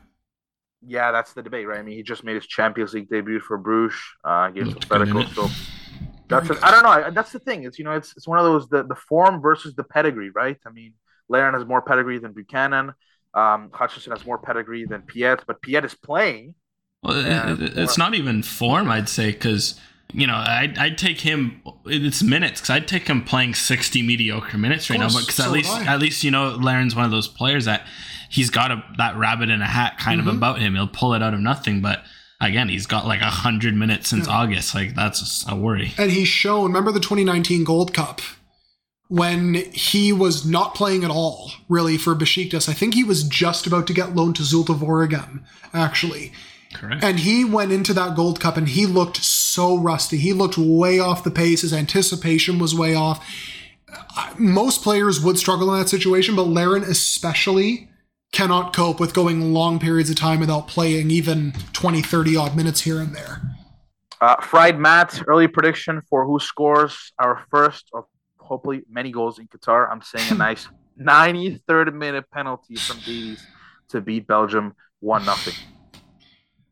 Yeah, 0.86 1.12
that's 1.12 1.32
the 1.32 1.42
debate, 1.42 1.66
right? 1.66 1.78
I 1.78 1.82
mean, 1.82 1.96
he 1.96 2.02
just 2.02 2.24
made 2.24 2.34
his 2.34 2.46
Champions 2.46 2.92
League 2.92 3.08
debut 3.08 3.40
for 3.40 3.56
Bruges 3.56 3.96
uh, 4.24 4.48
against 4.50 4.72
Looked 4.74 4.88
good 4.88 5.08
in 5.08 5.26
So 5.28 5.48
that's 6.28 6.48
Very 6.48 6.60
a, 6.60 6.64
I 6.64 6.70
don't 6.70 6.82
know. 6.82 7.10
That's 7.12 7.30
the 7.32 7.38
thing. 7.38 7.64
It's 7.64 7.78
you 7.78 7.84
know, 7.84 7.92
it's 7.92 8.14
it's 8.16 8.26
one 8.26 8.38
of 8.38 8.44
those 8.44 8.68
the, 8.68 8.82
the 8.82 8.96
form 8.96 9.40
versus 9.40 9.74
the 9.74 9.84
pedigree, 9.84 10.30
right? 10.30 10.58
I 10.66 10.70
mean, 10.70 10.94
Larin 11.28 11.54
has 11.54 11.64
more 11.64 11.82
pedigree 11.82 12.18
than 12.18 12.32
Buchanan. 12.32 12.92
Um, 13.34 13.70
Hutchinson 13.72 14.12
has 14.12 14.24
more 14.26 14.38
pedigree 14.38 14.84
than 14.84 15.02
Piet, 15.02 15.44
but 15.46 15.62
Piet 15.62 15.84
is 15.84 15.94
playing. 15.94 16.54
Well, 17.02 17.16
it- 17.16 17.60
it- 17.62 17.78
it's 17.78 17.98
not 17.98 18.14
even 18.14 18.42
form, 18.42 18.90
I'd 18.90 19.08
say, 19.08 19.32
because 19.32 19.74
you 20.12 20.26
know 20.26 20.34
I'd, 20.36 20.76
I'd 20.78 20.98
take 20.98 21.20
him. 21.22 21.60
It's 21.86 22.22
minutes 22.22 22.60
because 22.60 22.70
I'd 22.70 22.86
take 22.88 23.08
him 23.08 23.22
playing 23.24 23.54
sixty 23.54 24.02
mediocre 24.02 24.58
minutes 24.58 24.90
right 24.90 24.98
now. 25.00 25.06
course, 25.08 25.14
But 25.14 25.20
because 25.26 25.36
so 25.36 25.44
at 25.44 25.50
least 25.50 25.72
at 25.88 25.98
least 26.00 26.22
you 26.24 26.30
know 26.30 26.50
Larin's 26.50 26.94
one 26.94 27.04
of 27.06 27.10
those 27.10 27.28
players 27.28 27.64
that 27.64 27.86
he's 28.28 28.50
got 28.50 28.70
a 28.70 28.84
that 28.98 29.16
rabbit 29.16 29.48
in 29.50 29.62
a 29.62 29.66
hat 29.66 29.98
kind 29.98 30.20
Mm-hmm. 30.20 30.28
of 30.28 30.36
about 30.36 30.58
him. 30.60 30.74
He'll 30.74 30.86
pull 30.86 31.14
it 31.14 31.22
out 31.22 31.32
of 31.34 31.40
nothing. 31.40 31.80
But 31.80 32.04
again, 32.40 32.68
he's 32.68 32.86
got 32.86 33.06
like 33.06 33.22
a 33.22 33.30
hundred 33.30 33.74
minutes 33.74 34.08
since 34.10 34.28
August. 34.28 34.74
Like 34.74 34.94
that's 34.94 35.44
a 35.48 35.56
worry. 35.56 35.94
And 35.98 36.10
he's 36.10 36.28
shown. 36.28 36.64
Remember 36.64 36.92
the 36.92 37.00
2019 37.00 37.64
Gold 37.64 37.94
Cup 37.94 38.20
when 39.08 39.54
he 39.72 40.12
was 40.12 40.46
not 40.46 40.74
playing 40.74 41.04
at 41.04 41.10
all, 41.10 41.52
really 41.68 41.98
for 41.98 42.14
Besiktas. 42.14 42.68
I 42.68 42.72
think 42.72 42.94
he 42.94 43.04
was 43.04 43.24
just 43.24 43.66
about 43.66 43.86
to 43.88 43.92
get 43.92 44.14
loaned 44.14 44.36
to 44.36 44.42
Zulte 44.42 44.78
Waregem, 44.78 45.42
actually. 45.74 46.32
Correct. 46.72 47.04
And 47.04 47.20
he 47.20 47.44
went 47.44 47.72
into 47.72 47.92
that 47.94 48.16
Gold 48.16 48.40
Cup 48.40 48.56
and 48.56 48.68
he 48.68 48.86
looked 48.86 49.18
so 49.18 49.76
rusty. 49.76 50.16
He 50.16 50.32
looked 50.32 50.56
way 50.56 50.98
off 50.98 51.24
the 51.24 51.30
pace. 51.30 51.60
His 51.60 51.72
anticipation 51.72 52.58
was 52.58 52.74
way 52.74 52.94
off. 52.94 53.26
Most 54.38 54.82
players 54.82 55.22
would 55.22 55.38
struggle 55.38 55.72
in 55.72 55.80
that 55.80 55.88
situation, 55.88 56.34
but 56.34 56.44
Larin 56.44 56.82
especially 56.82 57.90
cannot 58.32 58.74
cope 58.74 58.98
with 58.98 59.12
going 59.12 59.52
long 59.52 59.78
periods 59.78 60.08
of 60.08 60.16
time 60.16 60.40
without 60.40 60.66
playing 60.66 61.10
even 61.10 61.52
20, 61.74 62.00
30 62.00 62.36
odd 62.36 62.56
minutes 62.56 62.80
here 62.80 62.98
and 62.98 63.14
there. 63.14 63.42
Uh, 64.22 64.40
Fried 64.40 64.78
Matt, 64.78 65.22
early 65.26 65.48
prediction 65.48 66.00
for 66.08 66.24
who 66.24 66.38
scores 66.38 67.12
our 67.18 67.44
first 67.50 67.90
of 67.92 68.04
hopefully 68.52 68.82
many 68.90 69.10
goals 69.10 69.38
in 69.38 69.48
Qatar. 69.48 69.90
I'm 69.90 70.02
saying 70.02 70.30
a 70.32 70.34
nice 70.34 70.68
93rd 71.00 71.94
minute 71.94 72.30
penalty 72.30 72.76
from 72.76 72.98
Davies 72.98 73.42
to 73.88 74.00
beat 74.02 74.26
Belgium 74.26 74.74
1 75.00 75.24
0. 75.24 75.36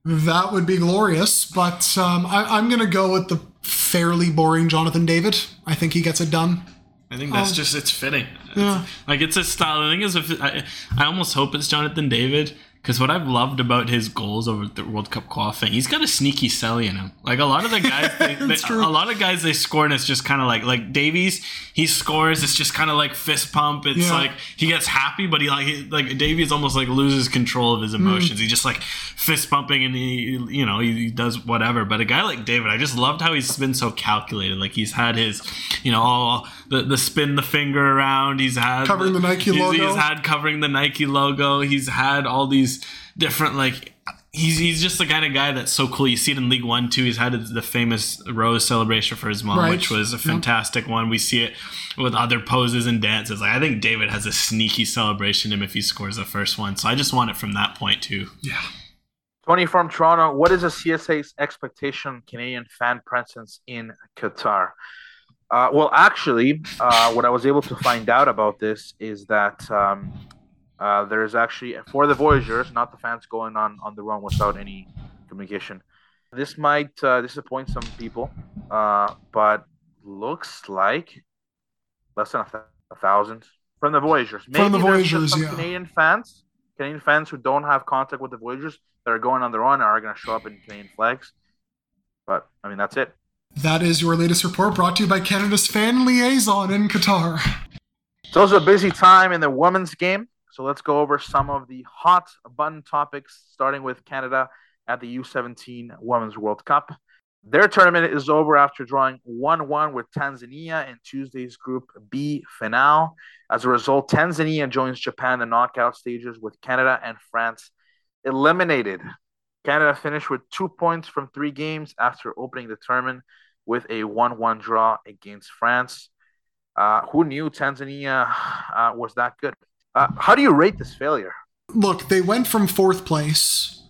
That 0.04 0.52
would 0.52 0.66
be 0.66 0.76
glorious, 0.78 1.44
but 1.44 1.96
um, 1.98 2.26
I, 2.26 2.44
I'm 2.56 2.68
going 2.68 2.80
to 2.80 2.86
go 2.86 3.12
with 3.12 3.28
the 3.28 3.40
fairly 3.62 4.30
boring 4.30 4.68
Jonathan 4.68 5.04
David. 5.06 5.36
I 5.66 5.74
think 5.74 5.92
he 5.94 6.00
gets 6.02 6.20
it 6.20 6.30
done. 6.30 6.62
I 7.10 7.16
think 7.18 7.32
that's 7.32 7.50
Um, 7.50 7.54
just 7.56 7.74
it's 7.74 7.90
fitting. 7.90 8.26
yeah. 8.56 8.84
Like 9.08 9.20
it's 9.20 9.36
a 9.36 9.44
style. 9.44 9.82
The 9.82 9.90
thing 9.92 10.02
is, 10.02 10.16
if 10.16 10.30
it, 10.30 10.40
I, 10.40 10.64
I 10.98 11.04
almost 11.06 11.34
hope 11.34 11.54
it's 11.54 11.66
Jonathan 11.68 12.08
David 12.08 12.56
because 12.82 12.98
what 12.98 13.10
I've 13.10 13.28
loved 13.28 13.60
about 13.60 13.90
his 13.90 14.08
goals 14.08 14.48
over 14.48 14.66
the 14.66 14.84
World 14.84 15.10
Cup 15.10 15.28
qualifying, 15.28 15.72
he's 15.74 15.86
got 15.86 16.02
a 16.02 16.06
sneaky 16.08 16.48
celly 16.48 16.88
in 16.88 16.96
him. 16.96 17.12
Like 17.22 17.38
a 17.38 17.44
lot 17.44 17.64
of 17.66 17.70
the 17.70 17.80
guys, 17.80 18.10
they, 18.18 18.34
they, 18.46 18.54
a 18.74 18.88
lot 18.88 19.10
of 19.12 19.18
guys 19.18 19.42
they 19.42 19.52
score 19.52 19.84
and 19.84 19.92
it's 19.92 20.06
just 20.06 20.24
kind 20.24 20.40
of 20.40 20.46
like 20.46 20.62
like 20.62 20.92
Davies. 20.92 21.44
He 21.74 21.86
scores, 21.86 22.42
it's 22.42 22.54
just 22.54 22.72
kind 22.74 22.90
of 22.90 22.96
like 22.96 23.14
fist 23.14 23.52
pump. 23.52 23.84
It's 23.86 23.98
Yeah. 24.08 24.14
like 24.14 24.30
he 24.56 24.66
gets 24.68 24.86
happy, 24.86 25.26
but 25.26 25.40
he 25.42 25.50
like 25.50 25.66
he, 25.66 25.84
like 25.90 26.16
Davies 26.16 26.50
almost 26.52 26.74
like 26.74 26.88
loses 26.88 27.28
control 27.28 27.74
of 27.74 27.82
his 27.82 27.92
Mm. 27.92 27.96
emotions. 27.96 28.40
He 28.40 28.46
just 28.46 28.64
like 28.64 28.80
fist 28.82 29.50
pumping 29.50 29.84
and 29.84 29.94
he 29.94 30.38
you 30.48 30.64
know 30.64 30.78
he, 30.78 30.92
he 30.94 31.10
does 31.10 31.44
whatever. 31.44 31.84
But 31.84 32.00
a 32.00 32.06
guy 32.06 32.22
like 32.22 32.46
David, 32.46 32.68
I 32.70 32.78
just 32.78 32.96
loved 32.96 33.20
how 33.20 33.34
he's 33.34 33.54
been 33.58 33.74
so 33.74 33.90
calculated. 33.90 34.56
Like 34.56 34.72
he's 34.72 34.92
had 34.92 35.16
his 35.16 35.42
you 35.82 35.92
know 35.92 36.00
all 36.00 36.48
the 36.68 36.82
the 36.82 36.96
spin 36.96 37.34
the 37.34 37.42
finger 37.42 37.84
around. 37.92 38.40
He's 38.40 38.56
had 38.56 38.86
Covering 38.86 39.12
the 39.12 39.20
Nike 39.20 39.50
he's, 39.52 39.60
logo. 39.60 39.86
He's 39.86 39.96
had 39.96 40.22
covering 40.24 40.60
the 40.60 40.68
Nike 40.68 41.04
logo. 41.04 41.60
He's 41.60 41.88
had 41.88 42.26
all 42.26 42.46
these 42.46 42.69
different 43.16 43.54
like. 43.56 43.92
He's, 44.32 44.58
he's 44.58 44.80
just 44.80 44.96
the 44.98 45.06
kind 45.06 45.24
of 45.24 45.34
guy 45.34 45.50
that's 45.50 45.72
so 45.72 45.88
cool. 45.88 46.06
You 46.06 46.16
see 46.16 46.30
it 46.30 46.38
in 46.38 46.48
Ligue 46.48 46.62
1 46.62 46.90
too. 46.90 47.02
He's 47.02 47.16
had 47.16 47.32
the 47.32 47.60
famous 47.62 48.22
rose 48.32 48.64
celebration 48.64 49.16
for 49.16 49.28
his 49.28 49.42
mom, 49.42 49.58
Right. 49.58 49.70
which 49.70 49.90
was 49.90 50.12
a 50.12 50.18
Yep. 50.18 50.22
fantastic 50.24 50.86
one. 50.86 51.08
We 51.08 51.18
see 51.18 51.42
it 51.42 51.54
with 51.98 52.14
other 52.14 52.38
poses 52.38 52.86
and 52.86 53.02
dances. 53.02 53.40
Like 53.40 53.50
I 53.50 53.58
think 53.58 53.80
David 53.82 54.08
has 54.10 54.26
a 54.26 54.32
sneaky 54.32 54.84
celebration 54.84 55.50
in 55.52 55.58
him 55.58 55.64
if 55.64 55.72
he 55.72 55.82
scores 55.82 56.14
the 56.14 56.24
first 56.24 56.58
one. 56.58 56.76
So 56.76 56.88
I 56.88 56.94
just 56.94 57.12
want 57.12 57.30
it 57.30 57.36
from 57.36 57.54
that 57.54 57.74
point 57.74 58.02
too. 58.02 58.28
Yeah. 58.40 58.60
Tony 59.48 59.66
from 59.66 59.88
Toronto, 59.88 60.32
what 60.36 60.52
is 60.52 60.62
a 60.62 60.68
CSA's 60.70 61.34
expectation 61.36 62.22
Canadian 62.28 62.66
fan 62.78 63.00
presence 63.04 63.58
in 63.66 63.92
Qatar? 64.16 64.68
Uh, 65.50 65.70
well, 65.72 65.90
actually, 65.92 66.62
uh, 66.78 67.12
what 67.14 67.24
I 67.24 67.30
was 67.30 67.46
able 67.46 67.62
to 67.62 67.74
find 67.78 68.08
out 68.08 68.28
about 68.28 68.60
this 68.60 68.94
is 69.00 69.26
that 69.26 69.68
um, 69.72 70.12
uh, 70.80 71.04
there's 71.04 71.34
actually 71.34 71.76
for 71.90 72.06
the 72.06 72.14
Voyageurs, 72.14 72.72
not 72.72 72.90
the 72.90 72.98
fans 72.98 73.26
going 73.26 73.56
on 73.56 73.78
on 73.82 73.94
the 73.94 74.02
run 74.02 74.22
without 74.22 74.56
any 74.56 74.88
communication. 75.28 75.82
This 76.32 76.56
might 76.56 77.02
uh, 77.04 77.20
disappoint 77.20 77.68
some 77.68 77.82
people, 77.98 78.30
uh, 78.70 79.14
but 79.32 79.64
looks 80.02 80.68
like 80.68 81.22
less 82.16 82.32
than 82.32 82.42
a, 82.42 82.50
th- 82.50 82.64
a 82.90 82.96
thousand 82.96 83.44
from 83.78 83.92
the 83.92 84.00
Voyageurs. 84.00 84.44
From 84.52 84.72
the 84.72 84.78
Voyageurs, 84.78 85.32
some 85.32 85.42
yeah. 85.42 85.50
Canadian 85.50 85.86
fans, 85.86 86.44
Canadian 86.76 87.00
fans 87.00 87.28
who 87.28 87.36
don't 87.36 87.64
have 87.64 87.84
contact 87.84 88.22
with 88.22 88.30
the 88.30 88.38
Voyageurs 88.38 88.78
that 89.04 89.10
are 89.10 89.18
going 89.18 89.42
on 89.42 89.52
their 89.52 89.64
own 89.64 89.80
are 89.80 90.00
going 90.00 90.14
to 90.14 90.20
show 90.20 90.34
up 90.34 90.46
in 90.46 90.58
Canadian 90.64 90.88
flags. 90.96 91.32
But 92.26 92.48
I 92.64 92.68
mean, 92.68 92.78
that's 92.78 92.96
it. 92.96 93.12
That 93.56 93.82
is 93.82 94.00
your 94.00 94.14
latest 94.14 94.44
report 94.44 94.76
brought 94.76 94.96
to 94.96 95.02
you 95.02 95.08
by 95.08 95.20
Canada's 95.20 95.66
fan 95.66 96.06
liaison 96.06 96.72
in 96.72 96.88
Qatar. 96.88 97.40
It's 98.24 98.36
also 98.36 98.58
a 98.58 98.60
busy 98.60 98.90
time 98.90 99.32
in 99.32 99.40
the 99.40 99.50
women's 99.50 99.94
game. 99.96 100.28
So 100.52 100.64
let's 100.64 100.82
go 100.82 101.00
over 101.00 101.18
some 101.18 101.50
of 101.50 101.68
the 101.68 101.86
hot 101.88 102.28
button 102.56 102.82
topics, 102.82 103.44
starting 103.52 103.82
with 103.82 104.04
Canada 104.04 104.48
at 104.88 105.00
the 105.00 105.18
U17 105.18 105.90
Women's 106.00 106.36
World 106.36 106.64
Cup. 106.64 106.92
Their 107.42 107.68
tournament 107.68 108.12
is 108.12 108.28
over 108.28 108.56
after 108.56 108.84
drawing 108.84 109.18
1 109.22 109.68
1 109.68 109.94
with 109.94 110.10
Tanzania 110.10 110.88
in 110.90 110.98
Tuesday's 111.04 111.56
Group 111.56 111.90
B 112.10 112.44
finale. 112.58 113.08
As 113.50 113.64
a 113.64 113.68
result, 113.68 114.10
Tanzania 114.10 114.68
joins 114.68 115.00
Japan 115.00 115.34
in 115.34 115.38
the 115.40 115.46
knockout 115.46 115.96
stages 115.96 116.38
with 116.38 116.60
Canada 116.60 117.00
and 117.02 117.16
France 117.30 117.70
eliminated. 118.24 119.00
Canada 119.64 119.94
finished 119.94 120.28
with 120.28 120.48
two 120.50 120.68
points 120.68 121.08
from 121.08 121.28
three 121.28 121.50
games 121.50 121.94
after 121.98 122.38
opening 122.38 122.68
the 122.68 122.76
tournament 122.76 123.22
with 123.64 123.86
a 123.88 124.04
1 124.04 124.38
1 124.38 124.58
draw 124.58 124.98
against 125.06 125.50
France. 125.50 126.10
Uh, 126.76 127.06
who 127.06 127.24
knew 127.24 127.48
Tanzania 127.48 128.28
uh, 128.74 128.92
was 128.94 129.14
that 129.14 129.34
good? 129.40 129.54
Uh, 129.94 130.08
how 130.18 130.34
do 130.34 130.42
you 130.42 130.52
rate 130.52 130.78
this 130.78 130.94
failure? 130.94 131.32
Look, 131.74 132.08
they 132.08 132.20
went 132.20 132.46
from 132.46 132.66
fourth 132.66 133.04
place 133.04 133.82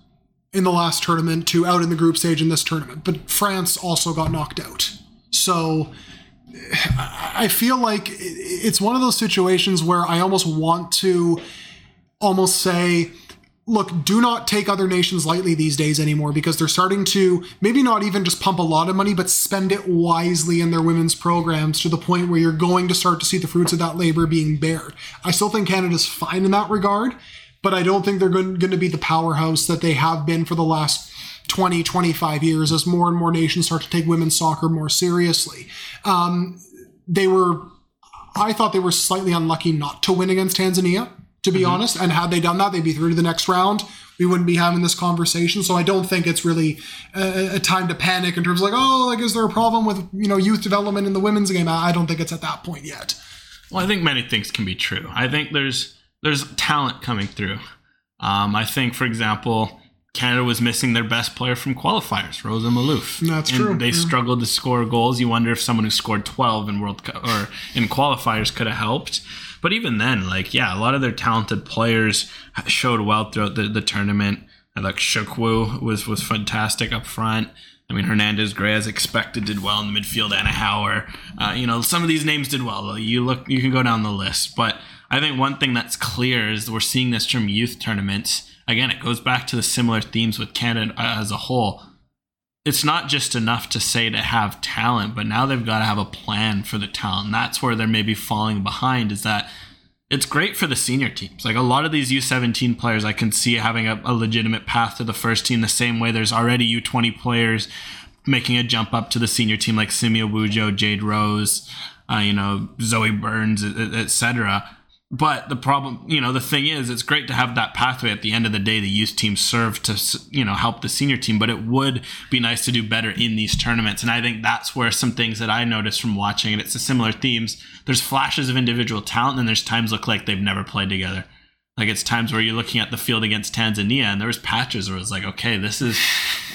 in 0.53 0.65
the 0.65 0.73
last 0.73 1.03
tournament 1.03 1.47
to 1.49 1.65
out 1.67 1.83
in 1.83 1.91
the 1.91 1.97
group 1.97 2.17
stage 2.17 2.43
in 2.43 2.49
this 2.49 2.65
tournament, 2.65 3.05
but 3.05 3.31
France 3.31 3.77
also 3.77 4.13
got 4.13 4.33
knocked 4.33 4.61
out. 4.61 4.93
So 5.31 5.93
I 6.99 7.49
feel 7.49 7.79
like 7.79 8.09
it's 8.11 8.81
one 8.81 8.97
of 8.97 9.01
those 9.01 9.17
situations 9.17 9.83
where 9.83 10.05
I 10.07 10.21
almost 10.21 10.47
want 10.47 10.93
to 10.93 11.39
almost 12.21 12.57
say, 12.57 13.13
look, 13.71 14.05
do 14.05 14.21
not 14.21 14.49
take 14.49 14.69
other 14.69 14.89
nations 14.89 15.25
lightly 15.25 15.55
these 15.55 15.77
days 15.77 16.01
anymore 16.01 16.33
because 16.33 16.59
they're 16.59 16.67
starting 16.67 17.05
to 17.05 17.45
maybe 17.61 17.85
not 17.85 18.03
even 18.03 18.25
just 18.25 18.41
pump 18.41 18.59
a 18.59 18.63
lot 18.63 18.89
of 18.89 18.97
money, 18.97 19.15
but 19.15 19.31
spend 19.31 19.71
it 19.71 19.87
wisely 19.87 20.61
in 20.61 20.73
their 20.73 20.83
women's 20.83 21.15
programs 21.15 21.81
to 21.81 21.89
the 21.89 21.97
point 21.97 22.29
where 22.29 22.41
you're 22.41 22.51
going 22.51 22.89
to 22.89 22.95
start 22.95 23.21
to 23.21 23.27
see 23.27 23.39
the 23.39 23.47
fruits 23.47 23.73
of 23.73 23.79
that 23.79 23.97
labor 23.97 24.27
being 24.27 24.57
bared. 24.57 24.93
I 25.25 25.31
still 25.31 25.51
think 25.51 25.69
Canada's 25.69 26.05
fine 26.05 26.45
in 26.45 26.51
that 26.51 26.69
regard, 26.69 27.15
but 27.63 27.73
I 27.73 27.85
don't 27.85 28.05
think 28.05 28.19
they're 28.19 28.29
going 28.29 28.59
to 28.59 28.77
be 28.77 28.89
the 28.89 28.99
powerhouse 28.99 29.69
that 29.69 29.83
they 29.83 29.93
have 29.93 30.27
been 30.27 30.45
for 30.45 30.57
the 30.57 30.65
last 30.65 31.13
20, 31.47 31.85
25 31.85 32.43
years 32.43 32.73
as 32.73 32.87
more 32.87 33.07
and 33.07 33.17
more 33.17 33.31
nations 33.31 33.67
start 33.67 33.83
to 33.83 33.91
take 33.91 34.05
women's 34.05 34.37
soccer 34.37 34.69
more 34.69 34.89
seriously. 34.89 35.69
Um, 36.05 36.61
they 37.07 37.29
were, 37.29 37.63
I 38.35 38.53
thought 38.53 38.73
they 38.73 38.81
were 38.81 38.91
slightly 38.91 39.31
unlucky 39.31 39.71
not 39.71 40.03
to 40.05 40.13
win 40.13 40.29
against 40.29 40.57
Tanzania, 40.57 41.11
to 41.43 41.51
be 41.51 41.61
mm-hmm. 41.61 41.71
honest. 41.71 42.01
And 42.01 42.13
had 42.13 42.31
they 42.31 42.41
done 42.41 42.59
that, 42.59 42.73
they'd 42.73 42.85
be 42.85 42.93
through 42.93 43.11
to 43.11 43.15
the 43.15 43.23
next 43.23 43.49
round. 43.49 43.83
We 44.19 44.27
wouldn't 44.27 44.47
be 44.47 44.57
having 44.57 44.83
this 44.83 44.95
conversation. 44.95 45.63
So 45.63 45.75
I 45.75 45.83
don't 45.83 46.05
think 46.05 46.27
it's 46.27 46.45
really 46.45 46.79
a, 47.15 47.57
a 47.57 47.59
time 47.59 47.89
to 47.89 47.95
panic 47.95 48.37
in 48.37 48.45
terms 48.45 48.61
of 48.61 48.71
like, 48.71 48.75
oh, 48.77 49.07
like, 49.07 49.21
is 49.21 49.35
there 49.35 49.45
a 49.45 49.51
problem 49.51 49.87
with, 49.87 50.09
you 50.13 50.29
know, 50.29 50.37
youth 50.37 50.63
development 50.63 51.07
in 51.07 51.15
the 51.15 51.21
women's 51.21 51.51
game? 51.51 51.69
I 51.69 51.93
don't 51.93 52.07
think 52.07 52.21
it's 52.21 52.33
at 52.33 52.43
that 52.43 52.63
point 52.63 52.85
yet. 52.85 53.15
Well, 53.71 53.83
I 53.83 53.87
think 53.87 54.03
many 54.03 54.23
things 54.23 54.51
can 54.51 54.65
be 54.65 54.75
true. 54.75 55.09
I 55.11 55.29
think 55.29 55.53
there's, 55.53 55.97
there's 56.23 56.51
talent 56.57 57.03
coming 57.03 57.27
through. 57.27 57.59
Um, 58.19 58.55
I 58.55 58.67
think, 58.67 58.95
for 58.95 59.07
example, 59.07 59.81
Canada 60.13 60.43
was 60.43 60.61
missing 60.61 60.93
their 60.93 61.05
best 61.05 61.37
player 61.37 61.55
from 61.55 61.75
qualifiers, 61.75 62.45
Rosa 62.45 62.69
Malouf. 62.69 63.21
That's 63.21 63.51
and 63.51 63.59
true. 63.59 63.79
They 63.79 63.87
yeah. 63.87 63.93
struggled 63.93 64.41
to 64.41 64.47
score 64.47 64.85
goals. 64.85 65.21
You 65.21 65.29
wonder 65.29 65.53
if 65.53 65.61
someone 65.61 65.85
who 65.85 65.91
scored 65.91 66.27
12 66.27 66.69
in 66.69 66.81
World 66.81 67.05
Cup 67.05 67.25
or 67.25 67.49
in 67.75 67.85
qualifiers 67.85 68.55
could 68.55 68.67
have 68.67 68.77
helped. 68.77 69.23
But 69.63 69.73
even 69.73 69.99
then, 69.99 70.29
like, 70.29 70.55
yeah, 70.55 70.75
a 70.75 70.79
lot 70.79 70.95
of 70.95 71.01
their 71.01 71.13
talented 71.13 71.65
players 71.65 72.31
showed 72.67 73.01
well 73.01 73.31
throughout 73.31 73.55
the, 73.55 73.65
the 73.65 73.81
tournament. 73.81 74.41
I 74.77 74.81
like 74.81 74.97
Chukwu 74.97 75.83
was 75.83 76.07
was 76.07 76.23
fantastic 76.23 76.93
up 76.93 77.07
front. 77.07 77.49
I 77.89 77.93
mean, 77.93 78.05
Hernandez 78.05 78.53
Gray, 78.53 78.75
as 78.75 78.87
expected, 78.87 79.45
did 79.45 79.65
well 79.65 79.81
in 79.81 79.93
the 79.93 80.01
midfield. 80.01 80.33
Anna 80.33 80.51
Hauer, 80.51 81.13
uh, 81.39 81.55
you 81.57 81.67
know, 81.67 81.83
some 81.83 82.03
of 82.03 82.09
these 82.09 82.25
names 82.25 82.47
did 82.47 82.63
well. 82.63 82.97
You 82.97 83.25
look, 83.25 83.49
you 83.49 83.61
can 83.61 83.73
go 83.73 83.83
down 83.83 84.05
the 84.05 84.13
list, 84.13 84.55
but 84.55 84.77
I 85.11 85.19
think 85.19 85.39
one 85.39 85.59
thing 85.59 85.75
that's 85.75 85.97
clear 85.97 86.49
is 86.49 86.71
we're 86.71 86.79
seeing 86.79 87.11
this 87.11 87.27
from 87.27 87.49
youth 87.49 87.81
tournaments. 87.81 88.49
Again, 88.69 88.93
it 88.93 89.01
goes 89.01 89.19
back 89.21 89.49
to 89.49 89.57
the 89.57 89.63
similar 89.63 90.01
themes 90.01 90.39
with 90.39 90.55
Canada 90.55 90.95
as 90.97 91.33
a 91.33 91.37
whole. 91.37 91.83
It's 92.65 92.85
not 92.85 93.09
just 93.09 93.35
enough 93.35 93.71
to 93.71 93.81
say 93.81 94.11
to 94.11 94.19
have 94.19 94.61
talent, 94.61 95.15
but 95.15 95.27
now 95.27 95.47
they've 95.47 95.65
got 95.65 95.79
to 95.79 95.85
have 95.87 95.99
a 95.99 96.05
plan 96.05 96.63
for 96.63 96.77
the 96.77 96.87
talent. 96.87 97.33
That's 97.33 97.63
where 97.63 97.75
they're 97.75 97.87
maybe 97.87 98.15
falling 98.15 98.63
behind. 98.63 99.13
Is 99.13 99.23
that 99.23 99.51
it's 100.11 100.27
great 100.27 100.57
for 100.57 100.67
the 100.67 100.77
senior 100.77 101.09
teams. 101.09 101.45
Like 101.45 101.57
a 101.57 101.63
lot 101.63 101.85
of 101.85 101.93
these 101.93 102.11
U17 102.11 102.77
players, 102.79 103.05
I 103.05 103.13
can 103.13 103.31
see 103.33 103.55
having 103.55 103.87
a, 103.87 104.03
a, 104.05 104.13
legitimate 104.13 104.67
path 104.67 104.97
to 104.97 105.05
the 105.05 105.15
first 105.15 105.47
team 105.47 105.61
the 105.61 105.69
same 105.69 106.01
way 106.01 106.11
there's 106.11 106.33
already 106.33 106.81
U20 106.81 107.17
players 107.17 107.69
making 108.27 108.59
a 108.59 108.63
jump 108.63 108.93
up 108.93 109.09
to 109.11 109.19
the 109.19 109.29
senior 109.29 109.57
team 109.57 109.77
like 109.77 109.91
Simi 109.91 110.21
Awujo, 110.21 110.75
Jade 110.75 111.03
Rose, 111.03 111.71
uh, 112.13 112.19
you 112.19 112.33
know, 112.33 112.69
Zoe 112.81 113.11
Burns, 113.11 113.65
etc. 113.65 114.77
But 115.13 115.49
the 115.49 115.57
problem, 115.57 116.05
you 116.07 116.21
know, 116.21 116.33
the 116.33 116.41
thing 116.41 116.69
is, 116.69 116.89
it's 116.89 117.03
great 117.03 117.27
to 117.27 117.35
have 117.35 117.57
that 117.57 117.75
pathway. 117.75 118.11
At 118.13 118.23
the 118.23 118.31
end 118.31 118.47
of 118.47 118.53
the 118.53 118.61
day, 118.61 118.79
the 118.79 118.89
youth 118.89 119.17
team 119.17 119.35
serve 119.35 119.83
to, 119.83 120.01
you 120.31 120.45
know, 120.45 120.55
help 120.55 120.83
the 120.83 120.89
senior 120.89 121.17
team. 121.17 121.37
But 121.37 121.51
it 121.51 121.67
would 121.67 122.03
be 122.31 122.39
nice 122.39 122.65
to 122.67 122.73
do 122.73 122.89
better 122.89 123.11
in 123.11 123.35
these 123.35 123.57
tournaments. 123.57 124.03
And 124.03 124.11
I 124.11 124.23
think 124.23 124.41
that's 124.41 124.77
where 124.77 124.93
some 124.93 125.11
things 125.11 125.41
that 125.41 125.51
I 125.51 125.65
noticed 125.65 126.01
from 126.01 126.15
watching, 126.15 126.53
and 126.53 126.63
it's 126.63 126.77
a 126.77 126.79
similar 126.79 127.11
themes. 127.11 127.61
There's 127.87 128.01
flashes 128.01 128.49
of 128.49 128.57
individual 128.57 129.03
talent, 129.03 129.41
and 129.41 129.49
there's 129.49 129.65
times 129.65 129.91
look 129.91 130.07
like 130.07 130.27
they've 130.27 130.39
never 130.39 130.63
played 130.63 130.91
together. 130.91 131.25
Like 131.77 131.89
it's 131.89 132.05
times 132.05 132.33
where 132.33 132.41
you're 132.41 132.55
looking 132.55 132.81
at 132.81 132.93
the 132.93 132.97
field 132.97 133.25
against 133.25 133.53
Tanzania, 133.53 134.05
and 134.05 134.21
there 134.21 134.29
was 134.29 134.39
patches 134.39 134.89
where 134.89 134.99
it's 134.99 135.11
like, 135.11 135.25
okay, 135.25 135.57
this 135.57 135.83
is, 135.83 135.99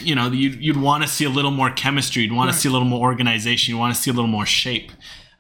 you 0.02 0.16
know, 0.16 0.32
you'd, 0.32 0.64
you'd 0.64 0.78
want 0.78 1.04
to 1.04 1.10
see 1.10 1.26
a 1.26 1.30
little 1.30 1.52
more 1.52 1.72
chemistry, 1.72 2.24
you'd 2.24 2.32
want 2.32 2.48
right. 2.48 2.54
to 2.54 2.60
see 2.60 2.70
a 2.70 2.72
little 2.72 2.88
more 2.88 3.02
organization, 3.02 3.74
you 3.74 3.78
want 3.78 3.94
to 3.94 4.02
see 4.02 4.12
a 4.12 4.14
little 4.14 4.30
more 4.30 4.46
shape 4.46 4.92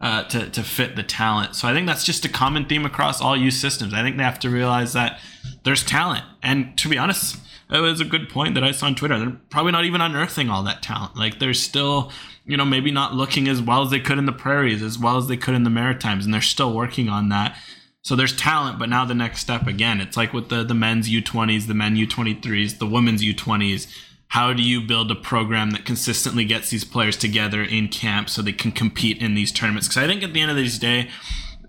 uh, 0.05 0.23
to, 0.25 0.47
to 0.51 0.61
fit 0.61 0.95
the 0.95 1.01
talent. 1.01 1.55
So 1.55 1.67
I 1.67 1.73
think 1.73 1.87
that's 1.87 2.03
just 2.03 2.25
a 2.25 2.29
common 2.29 2.65
theme 2.65 2.85
across 2.85 3.19
all 3.19 3.35
youth 3.35 3.55
systems. 3.55 3.91
I 3.91 4.03
think 4.03 4.17
they 4.17 4.23
have 4.23 4.37
to 4.41 4.51
realize 4.51 4.93
that 4.93 5.19
there's 5.63 5.83
talent. 5.83 6.23
And 6.43 6.77
to 6.77 6.87
be 6.87 6.95
honest, 6.95 7.37
it 7.71 7.79
was 7.79 8.01
a 8.01 8.05
good 8.05 8.29
point 8.29 8.53
that 8.53 8.63
I 8.63 8.69
saw 8.69 8.85
on 8.85 8.93
Twitter. 8.93 9.17
They're 9.17 9.35
probably 9.49 9.71
not 9.71 9.83
even 9.83 10.01
unearthing 10.01 10.47
all 10.47 10.61
that 10.61 10.83
talent. 10.83 11.17
Like 11.17 11.39
they're 11.39 11.55
still, 11.55 12.11
you 12.45 12.55
know, 12.55 12.65
maybe 12.65 12.91
not 12.91 13.15
looking 13.15 13.47
as 13.47 13.63
well 13.63 13.81
as 13.81 13.89
they 13.89 13.99
could 13.99 14.19
in 14.19 14.27
the 14.27 14.31
prairies, 14.31 14.83
as 14.83 14.99
well 14.99 15.17
as 15.17 15.27
they 15.27 15.37
could 15.37 15.55
in 15.55 15.63
the 15.63 15.71
Maritimes, 15.71 16.23
and 16.23 16.31
they're 16.31 16.39
still 16.39 16.71
working 16.71 17.09
on 17.09 17.29
that. 17.29 17.57
So 18.03 18.15
there's 18.15 18.35
talent, 18.35 18.77
but 18.77 18.89
now 18.89 19.05
the 19.05 19.15
next 19.15 19.39
step 19.39 19.65
again, 19.65 19.99
it's 20.01 20.15
like 20.15 20.33
with 20.33 20.49
the 20.49 20.63
the 20.63 20.75
men's 20.75 21.09
U20s, 21.09 21.65
the 21.65 21.73
men 21.73 21.95
U23s, 21.95 22.77
the 22.77 22.85
women's 22.85 23.23
U20s 23.23 23.91
how 24.29 24.53
do 24.53 24.61
you 24.61 24.81
build 24.81 25.11
a 25.11 25.15
program 25.15 25.71
that 25.71 25.85
consistently 25.85 26.45
gets 26.45 26.69
these 26.69 26.83
players 26.83 27.15
together 27.15 27.63
in 27.63 27.87
camp 27.87 28.29
so 28.29 28.41
they 28.41 28.51
can 28.51 28.71
compete 28.71 29.21
in 29.21 29.33
these 29.33 29.51
tournaments? 29.51 29.87
Because 29.87 30.03
I 30.03 30.07
think 30.07 30.23
at 30.23 30.33
the 30.33 30.41
end 30.41 30.51
of 30.51 30.57
this 30.57 30.77
day, 30.77 31.09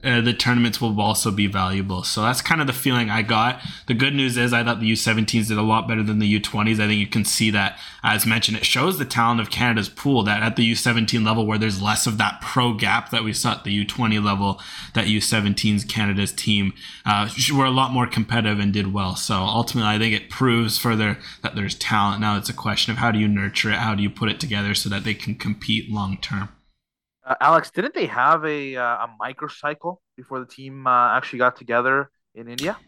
uh, 0.07 0.21
the 0.21 0.33
tournaments 0.33 0.81
will 0.81 0.99
also 1.01 1.33
be 1.33 1.49
valuable. 1.49 2.05
So 2.05 2.23
that's 2.23 2.41
kind 2.41 2.61
of 2.61 2.69
the 2.69 2.73
feeling 2.73 3.11
I 3.11 3.23
got. 3.23 3.61
The 3.87 3.95
good 3.95 4.15
news 4.15 4.37
is 4.37 4.53
I 4.53 4.63
thought 4.63 4.79
the 4.79 4.93
U17s 4.93 5.49
did 5.49 5.59
a 5.59 5.63
lot 5.63 5.89
better 5.89 6.03
than 6.03 6.21
the 6.21 6.41
U20s. 6.41 6.75
I 6.75 6.87
think 6.87 7.01
you 7.01 7.09
can 7.09 7.25
see 7.25 7.51
that, 7.51 7.79
as 8.05 8.25
mentioned, 8.25 8.57
it 8.57 8.65
shows 8.65 8.99
the 8.99 9.05
talent 9.05 9.41
of 9.41 9.51
Canada's 9.51 9.89
pool 9.89 10.23
that 10.23 10.43
at 10.43 10.55
the 10.55 10.73
U17 10.73 11.25
level, 11.27 11.45
where 11.45 11.59
there's 11.59 11.83
less 11.83 12.07
of 12.07 12.19
that 12.19 12.41
pro 12.41 12.73
gap 12.73 13.11
that 13.11 13.25
we 13.25 13.33
saw 13.33 13.53
at 13.53 13.65
the 13.65 13.85
U20 13.85 14.23
level, 14.25 14.61
that 14.95 15.07
U17's 15.07 15.85
Canada's 15.85 16.33
team 16.33 16.73
uh, 17.05 17.29
were 17.53 17.65
a 17.65 17.71
lot 17.71 17.91
more 17.91 18.07
competitive 18.07 18.61
and 18.61 18.73
did 18.73 18.93
well. 18.93 19.17
So 19.17 19.35
ultimately, 19.35 19.91
I 19.91 19.99
think 19.99 20.15
it 20.15 20.31
proves 20.31 20.79
further 20.79 21.19
that 21.43 21.57
there's 21.57 21.75
talent. 21.75 22.21
Now 22.21 22.37
it's 22.39 22.49
a 22.49 22.55
question 22.55 22.93
of 22.93 22.99
how 22.99 23.11
do 23.11 23.19
you 23.19 23.27
nurture 23.27 23.73
it, 23.73 23.79
how 23.79 23.97
do 23.97 24.03
you 24.05 24.11
put 24.11 24.29
it 24.29 24.39
together 24.39 24.75
so 24.75 24.89
that 24.89 25.03
they 25.03 25.15
can 25.15 25.35
compete 25.35 25.91
long 25.91 26.17
term. 26.19 26.51
Uh, 27.27 27.35
Alex, 27.41 27.71
didn't 27.73 27.95
they 27.95 28.07
have 28.07 28.45
a 28.45 28.77
uh, 28.77 29.07
a 29.07 29.11
microcycle 29.21 29.97
before 30.17 30.39
the 30.39 30.47
team 30.47 30.87
uh, 30.87 31.17
actually 31.17 31.41
got 31.41 31.57
together 31.57 32.11
in 32.35 32.49
India? 32.49 32.79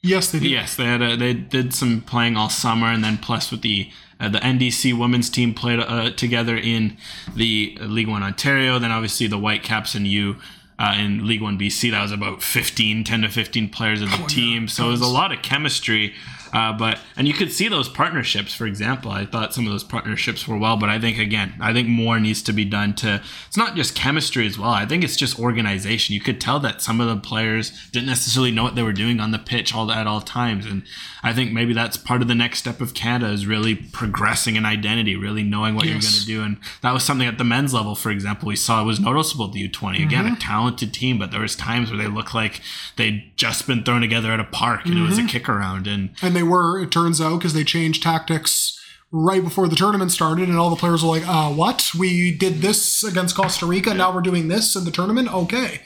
Yes, 0.00 0.30
they 0.30 0.38
did. 0.38 0.50
Yes, 0.50 0.76
they 0.76 0.84
had 0.84 1.02
a, 1.02 1.16
they 1.16 1.32
did 1.34 1.74
some 1.74 2.02
playing 2.02 2.36
all 2.36 2.50
summer, 2.50 2.86
and 2.86 3.02
then 3.02 3.18
plus 3.18 3.50
with 3.50 3.62
the 3.62 3.90
uh, 4.20 4.28
the 4.28 4.38
NDC 4.38 4.96
women's 4.96 5.28
team 5.28 5.54
played 5.54 5.80
uh, 5.80 6.10
together 6.10 6.56
in 6.56 6.96
the 7.34 7.76
League 7.80 8.08
One 8.08 8.22
Ontario. 8.22 8.78
Then 8.78 8.92
obviously 8.92 9.26
the 9.26 9.38
Whitecaps 9.38 9.94
and 9.94 10.06
you 10.06 10.36
uh, 10.78 10.94
in 10.96 11.26
League 11.26 11.42
One 11.42 11.58
BC. 11.58 11.90
That 11.90 12.02
was 12.02 12.12
about 12.12 12.42
15, 12.42 13.02
10 13.02 13.22
to 13.22 13.28
15 13.28 13.70
players 13.70 14.02
of 14.02 14.10
the 14.10 14.22
oh, 14.22 14.26
team. 14.26 14.68
So 14.68 14.88
it 14.88 14.90
was 14.90 15.00
a 15.00 15.06
lot 15.06 15.32
of 15.32 15.42
chemistry 15.42 16.14
uh, 16.54 16.72
but 16.72 17.00
and 17.16 17.26
you 17.26 17.34
could 17.34 17.50
see 17.50 17.68
those 17.68 17.88
partnerships. 17.88 18.54
For 18.54 18.64
example, 18.64 19.10
I 19.10 19.26
thought 19.26 19.52
some 19.52 19.66
of 19.66 19.72
those 19.72 19.82
partnerships 19.82 20.46
were 20.46 20.56
well, 20.56 20.76
but 20.76 20.88
I 20.88 21.00
think 21.00 21.18
again, 21.18 21.54
I 21.60 21.72
think 21.72 21.88
more 21.88 22.20
needs 22.20 22.42
to 22.42 22.52
be 22.52 22.64
done 22.64 22.94
to. 22.96 23.20
It's 23.48 23.56
not 23.56 23.74
just 23.74 23.96
chemistry 23.96 24.46
as 24.46 24.56
well. 24.56 24.70
I 24.70 24.86
think 24.86 25.02
it's 25.02 25.16
just 25.16 25.38
organization. 25.38 26.14
You 26.14 26.20
could 26.20 26.40
tell 26.40 26.60
that 26.60 26.80
some 26.80 27.00
of 27.00 27.08
the 27.08 27.16
players 27.16 27.72
didn't 27.90 28.06
necessarily 28.06 28.52
know 28.52 28.62
what 28.62 28.76
they 28.76 28.84
were 28.84 28.92
doing 28.92 29.18
on 29.18 29.32
the 29.32 29.38
pitch 29.38 29.74
all 29.74 29.90
at 29.90 30.06
all 30.06 30.20
times, 30.20 30.64
and 30.64 30.84
I 31.24 31.32
think 31.32 31.52
maybe 31.52 31.74
that's 31.74 31.96
part 31.96 32.22
of 32.22 32.28
the 32.28 32.34
next 32.34 32.60
step 32.60 32.80
of 32.80 32.94
Canada 32.94 33.32
is 33.32 33.46
really 33.46 33.74
progressing 33.74 34.56
an 34.56 34.64
identity, 34.64 35.16
really 35.16 35.42
knowing 35.42 35.74
what 35.74 35.86
yes. 35.86 35.92
you're 35.92 36.00
going 36.02 36.20
to 36.20 36.26
do. 36.26 36.42
And 36.42 36.56
that 36.82 36.92
was 36.92 37.02
something 37.02 37.26
at 37.26 37.38
the 37.38 37.44
men's 37.44 37.74
level, 37.74 37.96
for 37.96 38.10
example, 38.10 38.46
we 38.46 38.56
saw 38.56 38.80
it 38.80 38.84
was 38.84 39.00
noticeable. 39.00 39.48
The 39.48 39.68
U20 39.68 40.04
again, 40.04 40.24
mm-hmm. 40.24 40.34
a 40.34 40.38
talented 40.38 40.94
team, 40.94 41.18
but 41.18 41.32
there 41.32 41.40
was 41.40 41.56
times 41.56 41.90
where 41.90 41.98
they 41.98 42.06
looked 42.06 42.34
like 42.34 42.60
they'd 42.96 43.32
just 43.36 43.66
been 43.66 43.82
thrown 43.82 44.02
together 44.02 44.30
at 44.30 44.38
a 44.38 44.44
park 44.44 44.84
and 44.84 44.94
mm-hmm. 44.94 45.04
it 45.04 45.08
was 45.08 45.18
a 45.18 45.22
mm-hmm. 45.22 45.28
kick 45.28 45.48
around 45.48 45.86
and 45.86 46.10
and 46.22 46.36
they 46.36 46.43
were, 46.44 46.80
it 46.80 46.92
turns 46.92 47.20
out, 47.20 47.38
because 47.38 47.52
they 47.54 47.64
changed 47.64 48.02
tactics 48.02 48.80
right 49.10 49.42
before 49.42 49.68
the 49.68 49.76
tournament 49.76 50.10
started, 50.12 50.48
and 50.48 50.56
all 50.58 50.70
the 50.70 50.76
players 50.76 51.02
were 51.02 51.08
like, 51.08 51.26
uh, 51.26 51.50
what? 51.50 51.90
We 51.98 52.32
did 52.36 52.54
this 52.62 53.02
against 53.04 53.36
Costa 53.36 53.66
Rica, 53.66 53.92
now 53.94 54.14
we're 54.14 54.20
doing 54.22 54.48
this 54.48 54.76
in 54.76 54.84
the 54.84 54.90
tournament? 54.92 55.32
Okay. 55.34 55.80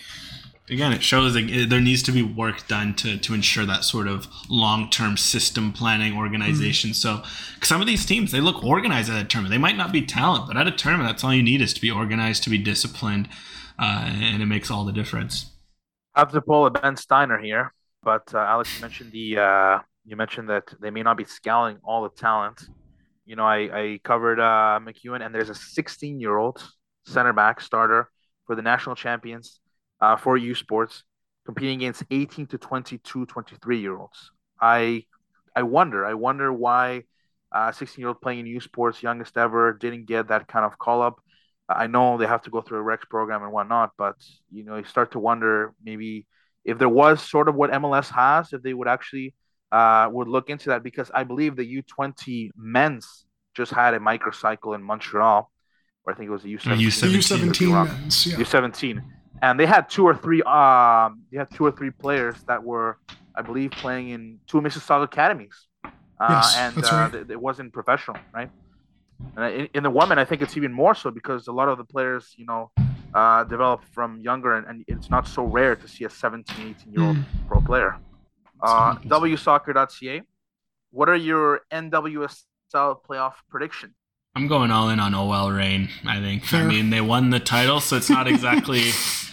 again, 0.71 0.93
it 0.93 1.03
shows 1.03 1.35
like 1.35 1.49
it- 1.49 1.71
there 1.71 1.81
needs 1.81 2.03
to 2.03 2.13
be 2.13 2.23
work 2.23 2.69
done 2.69 2.93
to 2.95 3.17
to 3.17 3.33
ensure 3.33 3.65
that 3.65 3.85
sort 3.85 4.07
of 4.07 4.29
long 4.51 4.91
term 4.91 5.17
system 5.17 5.73
planning 5.73 6.15
organization. 6.15 6.93
So 6.93 7.23
'cause 7.59 7.69
some 7.69 7.81
of 7.81 7.87
these 7.87 8.05
teams 8.05 8.33
they 8.33 8.41
look 8.43 8.63
organized 8.63 9.11
at 9.11 9.19
a 9.19 9.25
tournament. 9.25 9.51
They 9.53 9.59
might 9.67 9.79
not 9.79 9.93
be 9.93 10.03
talent, 10.03 10.47
but 10.47 10.59
at 10.59 10.67
a 10.67 10.71
tournament, 10.71 11.09
that's 11.09 11.25
all 11.25 11.33
you 11.33 11.43
need 11.43 11.63
is 11.63 11.73
to 11.73 11.81
be 11.81 11.91
organized, 11.91 12.43
to 12.43 12.51
be 12.51 12.59
disciplined, 12.59 13.31
uh, 13.79 14.05
and 14.09 14.43
it 14.43 14.47
makes 14.47 14.71
all 14.71 14.85
the 14.85 14.93
difference. 14.93 15.47
I 16.15 16.21
have 16.21 16.33
to 16.33 16.43
pull 16.43 16.67
a 16.67 16.71
Ben 16.71 16.97
Steiner 16.97 17.39
here, 17.39 17.73
but 18.03 18.35
uh, 18.35 18.39
Alex 18.39 18.75
you 18.75 18.83
mentioned 18.83 19.13
the 19.13 19.39
uh, 19.39 19.79
you 20.09 20.17
mentioned 20.17 20.49
that 20.49 20.73
they 20.81 20.91
may 20.91 21.03
not 21.03 21.17
be 21.17 21.25
scouting 21.25 21.79
all 21.85 22.03
the 22.03 22.09
talent. 22.09 22.63
You 23.27 23.37
know, 23.37 23.45
I, 23.45 23.59
I 23.73 24.01
covered 24.03 24.41
uh, 24.41 24.81
McEwen, 24.83 25.25
and 25.25 25.35
there's 25.35 25.51
a 25.51 25.55
16 25.55 26.19
year 26.19 26.37
old 26.37 26.63
center 27.05 27.33
back 27.35 27.61
starter 27.61 28.11
for 28.47 28.57
the 28.57 28.63
national 28.63 28.97
champions 28.97 29.61
uh, 30.01 30.17
for 30.17 30.37
U 30.37 30.55
Sports, 30.55 31.05
competing 31.45 31.81
against 31.81 32.05
18 32.11 32.47
to 32.49 32.59
22, 32.59 33.27
23 33.27 33.79
year 33.79 33.99
olds. 33.99 34.31
I 34.61 35.05
I 35.55 35.63
wonder, 35.63 36.07
I 36.07 36.15
wonder 36.15 36.53
why 36.53 37.03
a 37.53 37.73
16 37.73 38.01
year 38.01 38.09
old 38.09 38.21
playing 38.23 38.41
in 38.41 38.47
U 38.47 38.61
Sports, 38.61 39.03
youngest 39.03 39.37
ever, 39.37 39.75
didn't 39.75 40.07
get 40.07 40.29
that 40.29 40.49
kind 40.49 40.65
of 40.65 40.79
call 40.79 41.03
up. 41.03 41.21
I 41.69 41.87
know 41.87 42.17
they 42.17 42.27
have 42.27 42.43
to 42.43 42.51
go 42.51 42.63
through 42.63 42.79
a 42.79 42.83
Rex 42.83 43.05
program 43.05 43.43
and 43.43 43.53
whatnot, 43.53 43.91
but 43.99 44.17
you 44.51 44.65
know, 44.65 44.77
you 44.77 44.85
start 44.85 45.13
to 45.13 45.19
wonder 45.19 45.75
maybe 45.85 46.27
if 46.65 46.79
there 46.79 46.89
was 46.89 47.21
sort 47.21 47.49
of 47.49 47.55
what 47.55 47.71
MLS 47.73 48.09
has, 48.11 48.55
if 48.55 48.63
they 48.63 48.73
would 48.73 48.89
actually 48.89 49.35
uh, 49.73 50.09
would 50.11 50.29
look 50.29 50.49
into 50.51 50.71
that 50.71 50.83
because 50.83 51.11
I 51.15 51.25
believe 51.25 51.57
the 51.57 51.83
U20 51.83 52.51
men's 52.57 53.25
just 53.55 53.73
had 53.73 53.95
a 53.95 53.99
microcycle 53.99 54.75
in 54.75 54.83
Montreal, 54.83 55.51
or 56.05 56.13
I 56.13 56.17
think 56.17 56.29
it 56.29 56.33
was 56.33 56.43
the 56.43 56.55
U17. 56.57 56.65
The 56.79 56.87
U17. 56.87 57.53
U17 57.53 57.85
men's, 57.87 58.27
yeah. 58.27 58.37
U17, 58.37 59.03
and 59.43 59.59
they 59.61 59.67
had 59.67 59.89
two 59.91 60.05
or 60.05 60.15
three. 60.15 60.43
Um, 60.43 61.23
they 61.31 61.39
had 61.39 61.51
two 61.55 61.65
or 61.67 61.73
three 61.73 61.91
players 61.91 62.37
that 62.47 62.63
were, 62.63 62.99
I 63.35 63.43
believe, 63.43 63.71
playing 63.73 64.11
in 64.11 64.39
two 64.47 64.61
Mississauga 64.61 65.05
academies, 65.05 65.67
uh, 65.85 65.91
Yes, 66.31 66.57
and 66.57 66.75
that's 66.77 66.93
uh, 66.93 66.97
right. 66.97 67.13
th- 67.13 67.27
it 67.31 67.41
wasn't 67.41 67.73
professional, 67.73 68.17
right? 68.35 68.51
And 69.37 69.53
in, 69.55 69.69
in 69.75 69.83
the 69.83 69.91
women, 69.91 70.19
I 70.19 70.25
think 70.25 70.43
it's 70.43 70.57
even 70.57 70.73
more 70.73 70.95
so 70.95 71.11
because 71.11 71.49
a 71.49 71.53
lot 71.53 71.69
of 71.69 71.77
the 71.77 71.85
players, 71.85 72.35
you 72.37 72.47
know, 72.47 72.71
uh, 73.13 73.43
develop 73.45 73.83
from 73.93 74.21
younger, 74.21 74.55
and, 74.57 74.67
and 74.67 74.85
it's 74.87 75.11
not 75.11 75.27
so 75.27 75.43
rare 75.43 75.75
to 75.75 75.89
see 75.89 76.05
a 76.05 76.11
17, 76.11 76.77
18 76.81 76.93
year 76.93 77.03
old 77.03 77.17
Mm. 77.17 77.25
pro 77.49 77.61
player. 77.61 77.97
Uh, 78.63 78.95
Something. 78.95 79.11
WSoccer.ca. 79.11 80.23
What 80.91 81.09
are 81.09 81.17
your 81.17 81.61
NWSL 81.73 82.37
playoff 82.73 83.35
predictions? 83.49 83.95
I'm 84.35 84.47
going 84.47 84.71
all 84.71 84.89
in 84.91 85.01
on 85.01 85.15
OL 85.15 85.51
Reign. 85.51 85.89
I 86.07 86.21
think. 86.21 86.53
I 86.55 86.63
mean, 86.65 86.91
they 86.91 87.01
won 87.01 87.31
the 87.31 87.41
title, 87.41 87.81
so 87.81 87.97
it's 87.97 88.11
not 88.11 88.29
exactly 88.35 88.91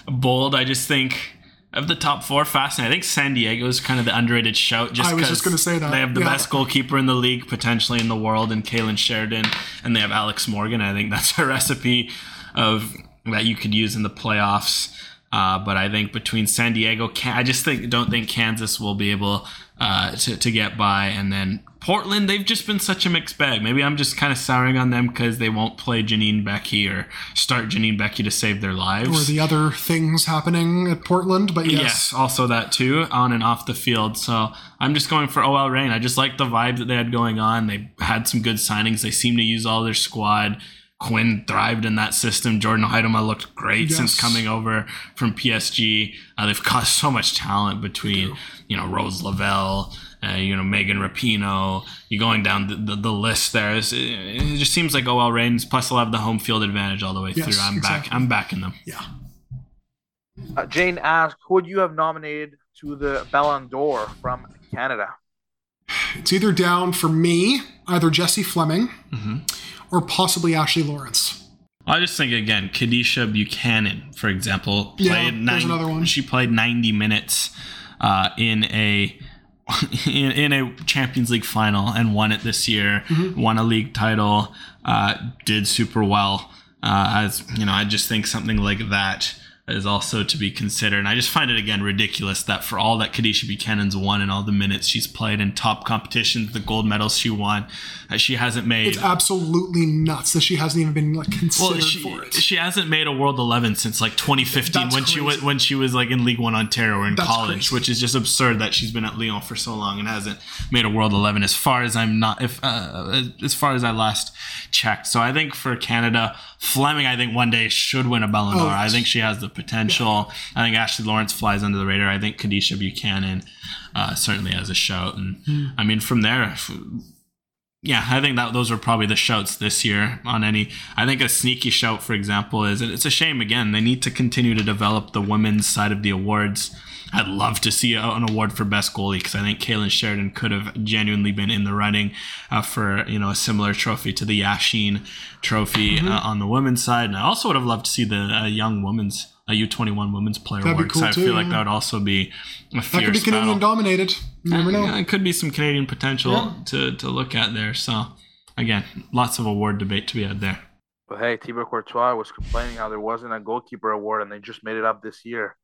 bold. 0.07 0.55
I 0.55 0.63
just 0.63 0.87
think 0.87 1.33
of 1.73 1.87
the 1.87 1.95
top 1.95 2.23
four, 2.23 2.43
fascinating. 2.45 2.91
I 2.91 2.95
think 2.95 3.03
San 3.03 3.33
Diego 3.33 3.67
is 3.67 3.79
kind 3.79 3.99
of 3.99 4.05
the 4.05 4.17
underrated 4.17 4.55
shout. 4.57 4.93
Just 4.93 5.09
I 5.09 5.13
was 5.13 5.27
just 5.27 5.43
'cause 5.43 5.51
gonna 5.51 5.57
say 5.59 5.77
that, 5.77 5.91
they 5.91 5.99
have 5.99 6.15
the 6.15 6.21
yeah. 6.21 6.27
best 6.29 6.49
goalkeeper 6.49 6.97
in 6.97 7.05
the 7.05 7.13
league, 7.13 7.47
potentially 7.47 7.99
in 7.99 8.07
the 8.07 8.15
world, 8.15 8.51
and 8.51 8.63
Kailen 8.63 8.97
Sheridan, 8.97 9.45
and 9.83 9.95
they 9.95 9.99
have 9.99 10.11
Alex 10.11 10.47
Morgan. 10.47 10.81
I 10.81 10.93
think 10.93 11.11
that's 11.11 11.37
a 11.37 11.45
recipe 11.45 12.09
of 12.55 12.95
that 13.25 13.45
you 13.45 13.55
could 13.55 13.73
use 13.75 13.95
in 13.95 14.03
the 14.03 14.09
playoffs. 14.09 14.91
Uh, 15.35 15.59
but 15.59 15.75
I 15.75 15.89
think 15.89 16.13
between 16.13 16.47
San 16.47 16.71
Diego, 16.71 17.11
I 17.25 17.43
just 17.43 17.65
think 17.65 17.89
don't 17.89 18.09
think 18.09 18.29
Kansas 18.29 18.79
will 18.79 18.95
be 18.95 19.11
able 19.11 19.45
uh, 19.81 20.15
to 20.15 20.37
to 20.37 20.49
get 20.49 20.77
by, 20.77 21.07
and 21.07 21.29
then 21.29 21.61
Portland. 21.81 22.29
They've 22.29 22.45
just 22.45 22.65
been 22.65 22.79
such 22.79 23.05
a 23.05 23.09
mixed 23.09 23.37
bag. 23.37 23.61
Maybe 23.61 23.83
I'm 23.83 23.97
just 23.97 24.15
kind 24.15 24.31
of 24.31 24.37
souring 24.37 24.77
on 24.77 24.91
them 24.91 25.07
because 25.07 25.37
they 25.37 25.49
won't 25.49 25.77
play 25.77 26.01
Janine 26.03 26.45
Beckie 26.45 26.89
or 26.89 27.09
start 27.33 27.65
Janine 27.65 27.99
Beckie 27.99 28.23
to 28.23 28.31
save 28.31 28.61
their 28.61 28.71
lives. 28.71 29.09
Or 29.09 29.29
the 29.29 29.41
other 29.41 29.71
things 29.71 30.23
happening 30.23 30.87
at 30.89 31.03
Portland, 31.03 31.53
but 31.53 31.65
yes. 31.65 31.81
Yes, 31.81 32.13
also 32.13 32.47
that 32.47 32.71
too, 32.71 33.05
on 33.11 33.33
and 33.33 33.43
off 33.43 33.65
the 33.65 33.73
field. 33.73 34.17
So 34.17 34.53
I'm 34.79 34.93
just 34.93 35.09
going 35.09 35.27
for 35.27 35.43
OL 35.43 35.69
Reign. 35.69 35.91
I 35.91 35.99
just 35.99 36.17
like 36.17 36.37
the 36.37 36.45
vibe 36.45 36.77
that 36.77 36.85
they 36.85 36.95
had 36.95 37.11
going 37.11 37.39
on. 37.39 37.67
They 37.67 37.91
had 37.99 38.25
some 38.25 38.41
good 38.41 38.55
signings. 38.55 39.01
They 39.01 39.11
seem 39.11 39.35
to 39.35 39.43
use 39.43 39.65
all 39.65 39.83
their 39.83 39.93
squad. 39.93 40.61
Quinn 40.99 41.43
thrived 41.47 41.85
in 41.85 41.95
that 41.95 42.13
system. 42.13 42.59
Jordyn 42.59 42.85
Huitema 42.85 43.25
looked 43.25 43.53
great 43.53 43.89
Yes. 43.89 43.97
since 43.97 44.19
coming 44.19 44.47
over 44.47 44.85
from 45.15 45.33
PSG. 45.33 46.13
Uh, 46.37 46.45
they've 46.45 46.63
got 46.73 46.87
so 46.87 47.11
much 47.11 47.35
talent 47.35 47.81
between, 47.81 48.35
you 48.67 48.77
know, 48.77 48.87
Rose 48.87 49.21
Lavelle, 49.21 49.93
uh, 50.23 50.35
you 50.35 50.55
know, 50.55 50.63
Megan 50.63 50.97
Rapinoe. 50.97 51.85
You're 52.09 52.19
going 52.19 52.43
down 52.43 52.67
the, 52.67 52.75
the, 52.75 52.95
the 52.95 53.11
list 53.11 53.51
there. 53.53 53.71
It's- 53.71 53.91
It, 53.91 53.99
it 53.99 54.57
just 54.57 54.73
seems 54.73 54.93
like 54.93 55.05
OL 55.05 55.31
Reigns. 55.33 55.65
Plus, 55.65 55.89
they'll 55.89 55.99
have 55.99 56.11
the 56.13 56.19
home 56.19 56.39
field 56.39 56.63
advantage 56.63 57.03
all 57.03 57.13
the 57.13 57.21
way 57.21 57.33
Yes, 57.35 57.45
through. 57.45 57.61
I'm 57.61 57.79
back. 57.81 58.07
I'm 58.11 58.27
backing 58.27 58.61
them. 58.61 58.73
Yeah. 58.85 59.01
Uh, 60.57 60.65
Jane 60.65 60.97
asked, 60.97 61.37
"Who 61.47 61.53
would 61.55 61.65
you 61.67 61.79
have 61.79 61.93
nominated 61.95 62.55
to 62.81 62.95
the 62.95 63.25
Ballon 63.31 63.67
d'Or 63.67 64.07
from 64.21 64.47
Canada?" 64.71 65.07
It's 66.15 66.33
either 66.33 66.51
down 66.51 66.91
for 66.93 67.07
me, 67.09 67.61
either 67.87 68.09
Jessie 68.09 68.43
Fleming 68.43 68.89
Mm-hmm. 69.13 69.37
Or 69.91 70.01
possibly 70.01 70.55
Ashley 70.55 70.83
Lawrence. 70.83 71.43
I 71.87 71.99
just 71.99 72.17
think 72.17 72.33
again, 72.33 72.69
Kadisha 72.69 73.31
Buchanan, 73.31 74.11
for 74.15 74.27
example, 74.27 74.95
Yeah, 74.97 75.29
played 75.29 75.33
another 75.63 75.87
one. 75.87 76.05
She 76.05 76.21
played 76.21 76.51
ninety 76.51 76.91
minutes 76.91 77.55
uh, 78.01 78.29
in 78.37 78.65
a 78.65 79.17
in, 80.07 80.31
in 80.31 80.53
a 80.53 80.75
Champions 80.85 81.29
League 81.29 81.45
final 81.45 81.89
and 81.89 82.13
won 82.13 82.31
it 82.31 82.41
this 82.41 82.67
year. 82.67 83.03
Mm-hmm. 83.07 83.39
Won 83.39 83.57
a 83.57 83.63
league 83.63 83.93
title. 83.93 84.53
Uh, 84.83 85.15
did 85.45 85.67
super 85.67 86.03
well. 86.03 86.51
Uh, 86.81 87.13
as 87.25 87.43
you 87.57 87.65
know, 87.65 87.71
I 87.71 87.83
just 87.83 88.07
think 88.07 88.27
something 88.27 88.57
like 88.57 88.89
that 88.89 89.35
is 89.67 89.83
also 89.83 90.23
to 90.23 90.37
be 90.37 90.51
considered. 90.51 90.99
And 90.99 91.07
I 91.07 91.15
just 91.15 91.29
find 91.29 91.49
it 91.49 91.57
again 91.57 91.81
ridiculous 91.81 92.43
that 92.43 92.63
for 92.63 92.77
all 92.77 92.99
that 92.99 93.13
Kadisha 93.13 93.47
Buchanan's 93.47 93.97
won 93.97 94.21
and 94.21 94.29
all 94.29 94.43
the 94.43 94.51
minutes 94.51 94.85
she's 94.85 95.07
played 95.07 95.41
in 95.41 95.53
top 95.53 95.85
competitions, 95.85 96.53
the 96.53 96.59
gold 96.59 96.85
medals 96.85 97.17
she 97.17 97.31
won, 97.31 97.65
uh, 98.11 98.17
she 98.17 98.35
hasn't 98.35 98.67
made 98.67 98.89
It's 98.89 98.99
absolutely 98.99 99.87
nuts 99.87 100.33
that 100.33 100.41
she 100.41 100.57
hasn't 100.57 100.81
even 100.81 100.93
been 100.93 101.13
like 101.15 101.31
considered 101.31 101.77
well, 101.77 101.81
she, 101.81 101.99
for 101.99 102.23
it. 102.23 102.33
she 102.35 102.57
hasn't 102.57 102.89
made 102.89 103.07
a 103.07 103.11
World 103.11 103.39
11 103.39 103.75
since 103.75 103.99
like 103.99 104.15
2015 104.15 104.83
That's 104.83 104.93
when 104.95 105.05
she 105.05 105.19
was 105.19 105.41
when 105.41 105.57
she 105.57 105.73
was 105.73 105.95
like 105.95 106.11
in 106.11 106.23
League 106.23 106.39
One 106.39 106.53
Ontario 106.53 106.97
or 106.97 107.07
in 107.07 107.15
That's 107.15 107.27
college, 107.27 107.69
crazy. 107.69 107.73
which 107.75 107.89
is 107.89 107.99
just 107.99 108.13
absurd 108.13 108.59
that 108.59 108.75
she's 108.75 108.91
been 108.91 109.03
at 109.03 109.17
Lyon 109.17 109.41
for 109.41 109.55
so 109.55 109.73
long 109.73 109.97
and 109.97 110.07
hasn't 110.07 110.37
made 110.71 110.85
a 110.85 110.89
World 110.89 111.11
11 111.11 111.41
as 111.41 111.55
far 111.55 111.81
as 111.81 111.95
I'm 111.95 112.19
not 112.19 112.39
if 112.39 112.59
uh, 112.61 113.23
as 113.43 113.55
far 113.55 113.73
as 113.73 113.83
I 113.83 113.89
last 113.89 114.31
checked. 114.69 115.07
So 115.07 115.21
I 115.21 115.33
think 115.33 115.55
for 115.55 115.75
Canada, 115.75 116.35
Fleming 116.73 117.05
I 117.05 117.15
think 117.15 117.35
one 117.35 117.51
day 117.51 117.67
should 117.69 118.07
win 118.07 118.23
a 118.23 118.27
Ballon 118.27 118.57
d'Or. 118.57 118.67
Oh, 118.67 118.69
I 118.69 118.89
think 118.89 119.05
she 119.05 119.19
has 119.19 119.39
the 119.39 119.49
potential. 119.49 120.31
I 120.55 120.63
think 120.65 120.75
Ashley 120.75 121.05
Lawrence 121.05 121.31
flies 121.31 121.63
under 121.63 121.77
the 121.77 121.85
radar. 121.85 122.09
I 122.09 122.19
think 122.19 122.37
Kadisha 122.37 122.77
Buchanan 122.77 123.43
uh, 123.93 124.15
certainly 124.15 124.51
has 124.51 124.69
a 124.69 124.73
shout, 124.73 125.15
and 125.15 125.37
Hmm. 125.45 125.67
I 125.77 125.83
mean 125.83 125.99
from 125.99 126.21
there. 126.21 126.43
if- 126.53 126.71
yeah, 127.81 128.03
I 128.09 128.19
think 128.19 128.35
that 128.35 128.51
those 128.51 128.71
are 128.71 128.77
probably 128.77 129.05
the 129.05 129.15
shouts 129.15 129.55
this 129.57 129.85
year 129.85 130.19
on 130.25 130.43
any. 130.43 130.69
I 130.97 131.05
think 131.05 131.21
a 131.21 131.29
sneaky 131.29 131.69
shout, 131.69 132.01
for 132.01 132.13
example, 132.13 132.65
is 132.65 132.81
and 132.81 132.91
it's 132.91 133.05
a 133.05 133.11
shame 133.11 133.41
again. 133.41 133.73
They 133.73 133.81
need 133.81 134.01
to 134.03 134.09
continue 134.11 134.55
to 134.55 134.63
develop 134.63 135.13
the 135.13 135.21
women's 135.21 135.67
side 135.67 135.91
of 135.91 136.01
the 136.01 136.09
awards. 136.09 136.75
I'd 137.13 137.27
love 137.27 137.61
to 137.61 137.71
see 137.71 137.93
a- 137.93 138.01
an 138.01 138.29
award 138.29 138.53
for 138.53 138.65
best 138.65 138.93
goalie 138.93 139.19
because 139.19 139.35
I 139.35 139.41
think 139.41 139.59
Kailen 139.59 139.89
Sheridan 139.91 140.31
could 140.31 140.51
have 140.51 140.83
genuinely 140.83 141.31
been 141.31 141.49
in 141.51 141.63
the 141.63 141.73
running 141.73 142.11
uh, 142.51 142.61
for 142.61 143.07
you 143.07 143.19
know 143.19 143.29
a 143.29 143.35
similar 143.35 143.73
trophy 143.73 144.11
to 144.13 144.25
the 144.25 144.41
Yashin 144.41 145.05
Trophy 145.41 145.97
Mm-hmm. 145.97 146.07
uh, 146.07 146.19
on 146.21 146.39
the 146.39 146.47
women's 146.47 146.83
side. 146.83 147.05
And 147.09 147.17
I 147.17 147.21
also 147.21 147.49
would 147.49 147.55
have 147.55 147.65
loved 147.65 147.85
to 147.85 147.91
see 147.91 148.03
the 148.05 148.15
uh, 148.17 148.45
young 148.47 148.81
women's 148.83 149.31
a 149.47 149.53
U 149.53 149.67
twenty 149.67 149.91
one 149.91 150.11
women's 150.11 150.39
player 150.39 150.63
That'd 150.63 150.77
be 150.77 150.81
award 150.83 150.91
'cause 150.91 151.01
cool 151.01 151.09
I 151.09 151.11
too, 151.11 151.25
feel 151.25 151.33
like 151.35 151.49
that 151.49 151.59
would 151.59 151.67
also 151.67 151.99
be 151.99 152.31
a 152.73 152.81
fierce 152.81 152.91
that 152.91 153.03
could 153.05 153.13
be 153.13 153.19
Canadian 153.19 153.59
battle. 153.59 153.59
dominated. 153.75 154.15
You 154.43 154.51
never 154.51 154.71
know. 154.71 154.85
Yeah, 154.85 154.97
it 154.97 155.07
could 155.07 155.23
be 155.23 155.31
some 155.31 155.51
Canadian 155.51 155.85
potential 155.85 156.31
Yeah. 156.33 156.53
to, 156.65 156.91
to 156.95 157.09
look 157.09 157.35
at 157.35 157.53
there. 157.53 157.75
So, 157.75 158.07
again, 158.57 158.83
lots 159.13 159.37
of 159.37 159.45
award 159.45 159.77
debate 159.77 160.07
to 160.07 160.15
be 160.15 160.23
had 160.23 160.39
there. 160.39 160.59
But 161.07 161.19
hey, 161.19 161.37
Thibaut 161.37 161.69
Courtois 161.69 162.15
was 162.15 162.31
complaining 162.31 162.77
how 162.77 162.89
there 162.89 162.99
wasn't 162.99 163.33
a 163.33 163.39
goalkeeper 163.39 163.91
award, 163.91 164.23
and 164.23 164.31
they 164.31 164.39
just 164.39 164.63
made 164.63 164.77
it 164.77 164.83
up 164.85 165.03
this 165.03 165.23
year. 165.23 165.55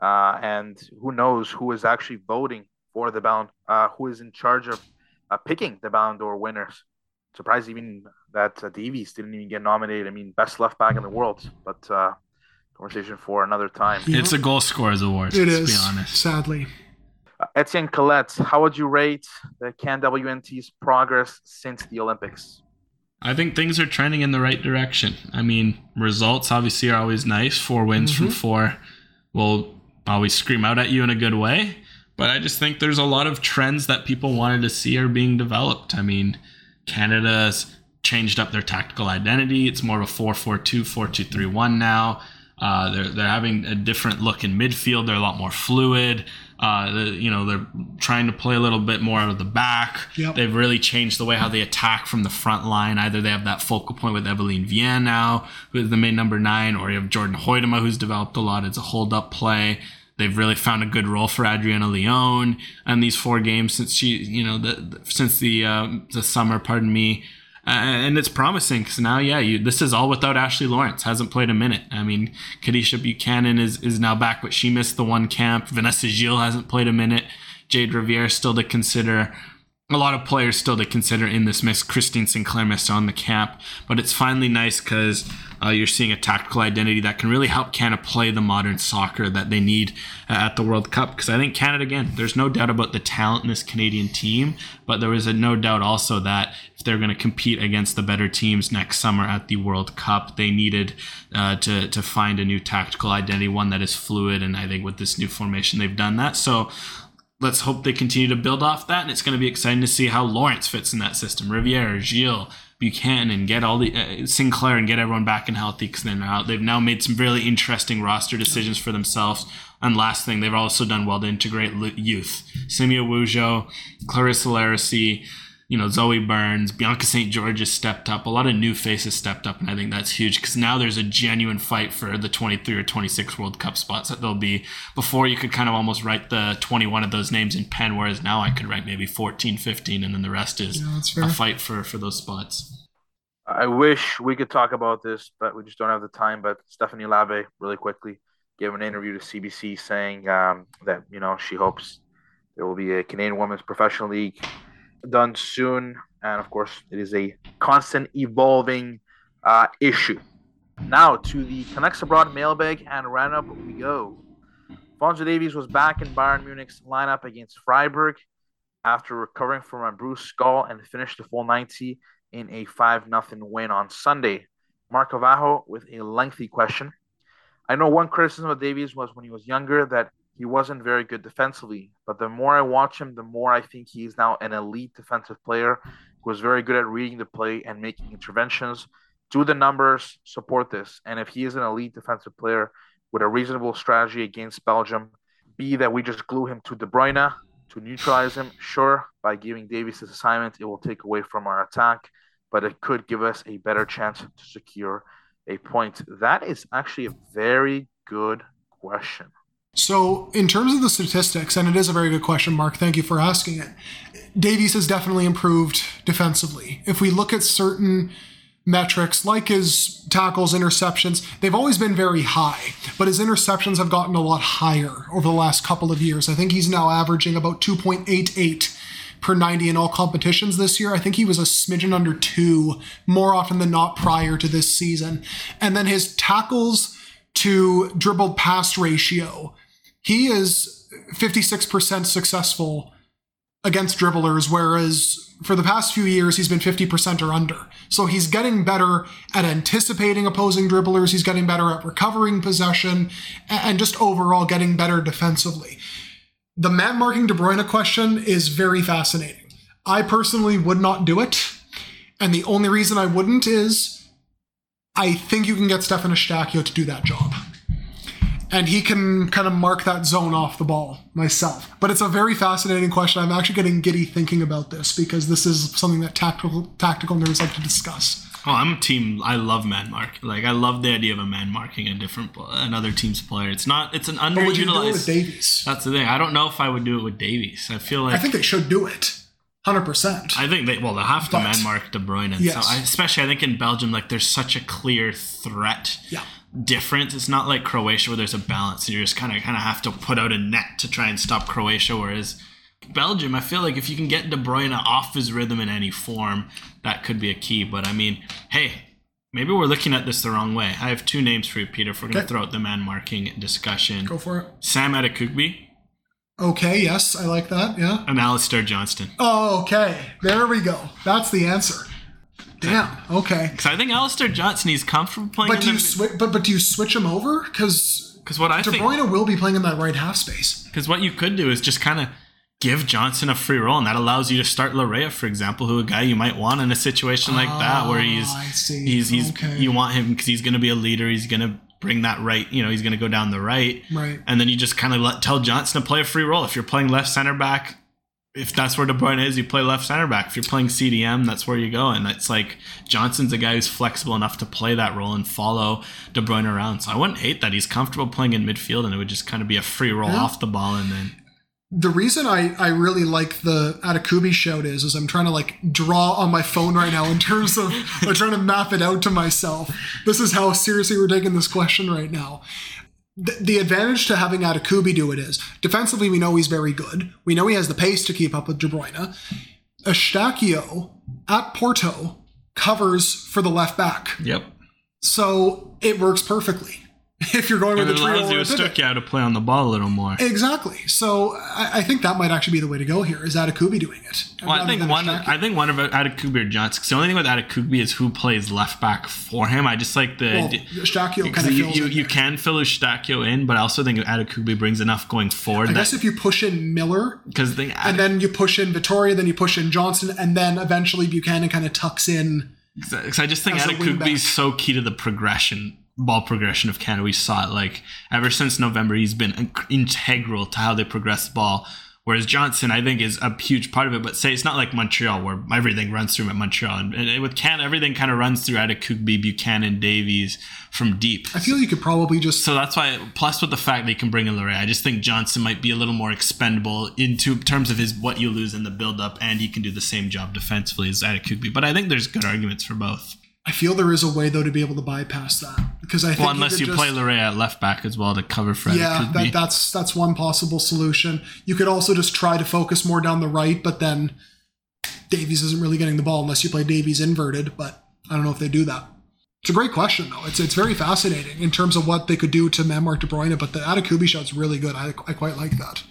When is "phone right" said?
366.42-366.92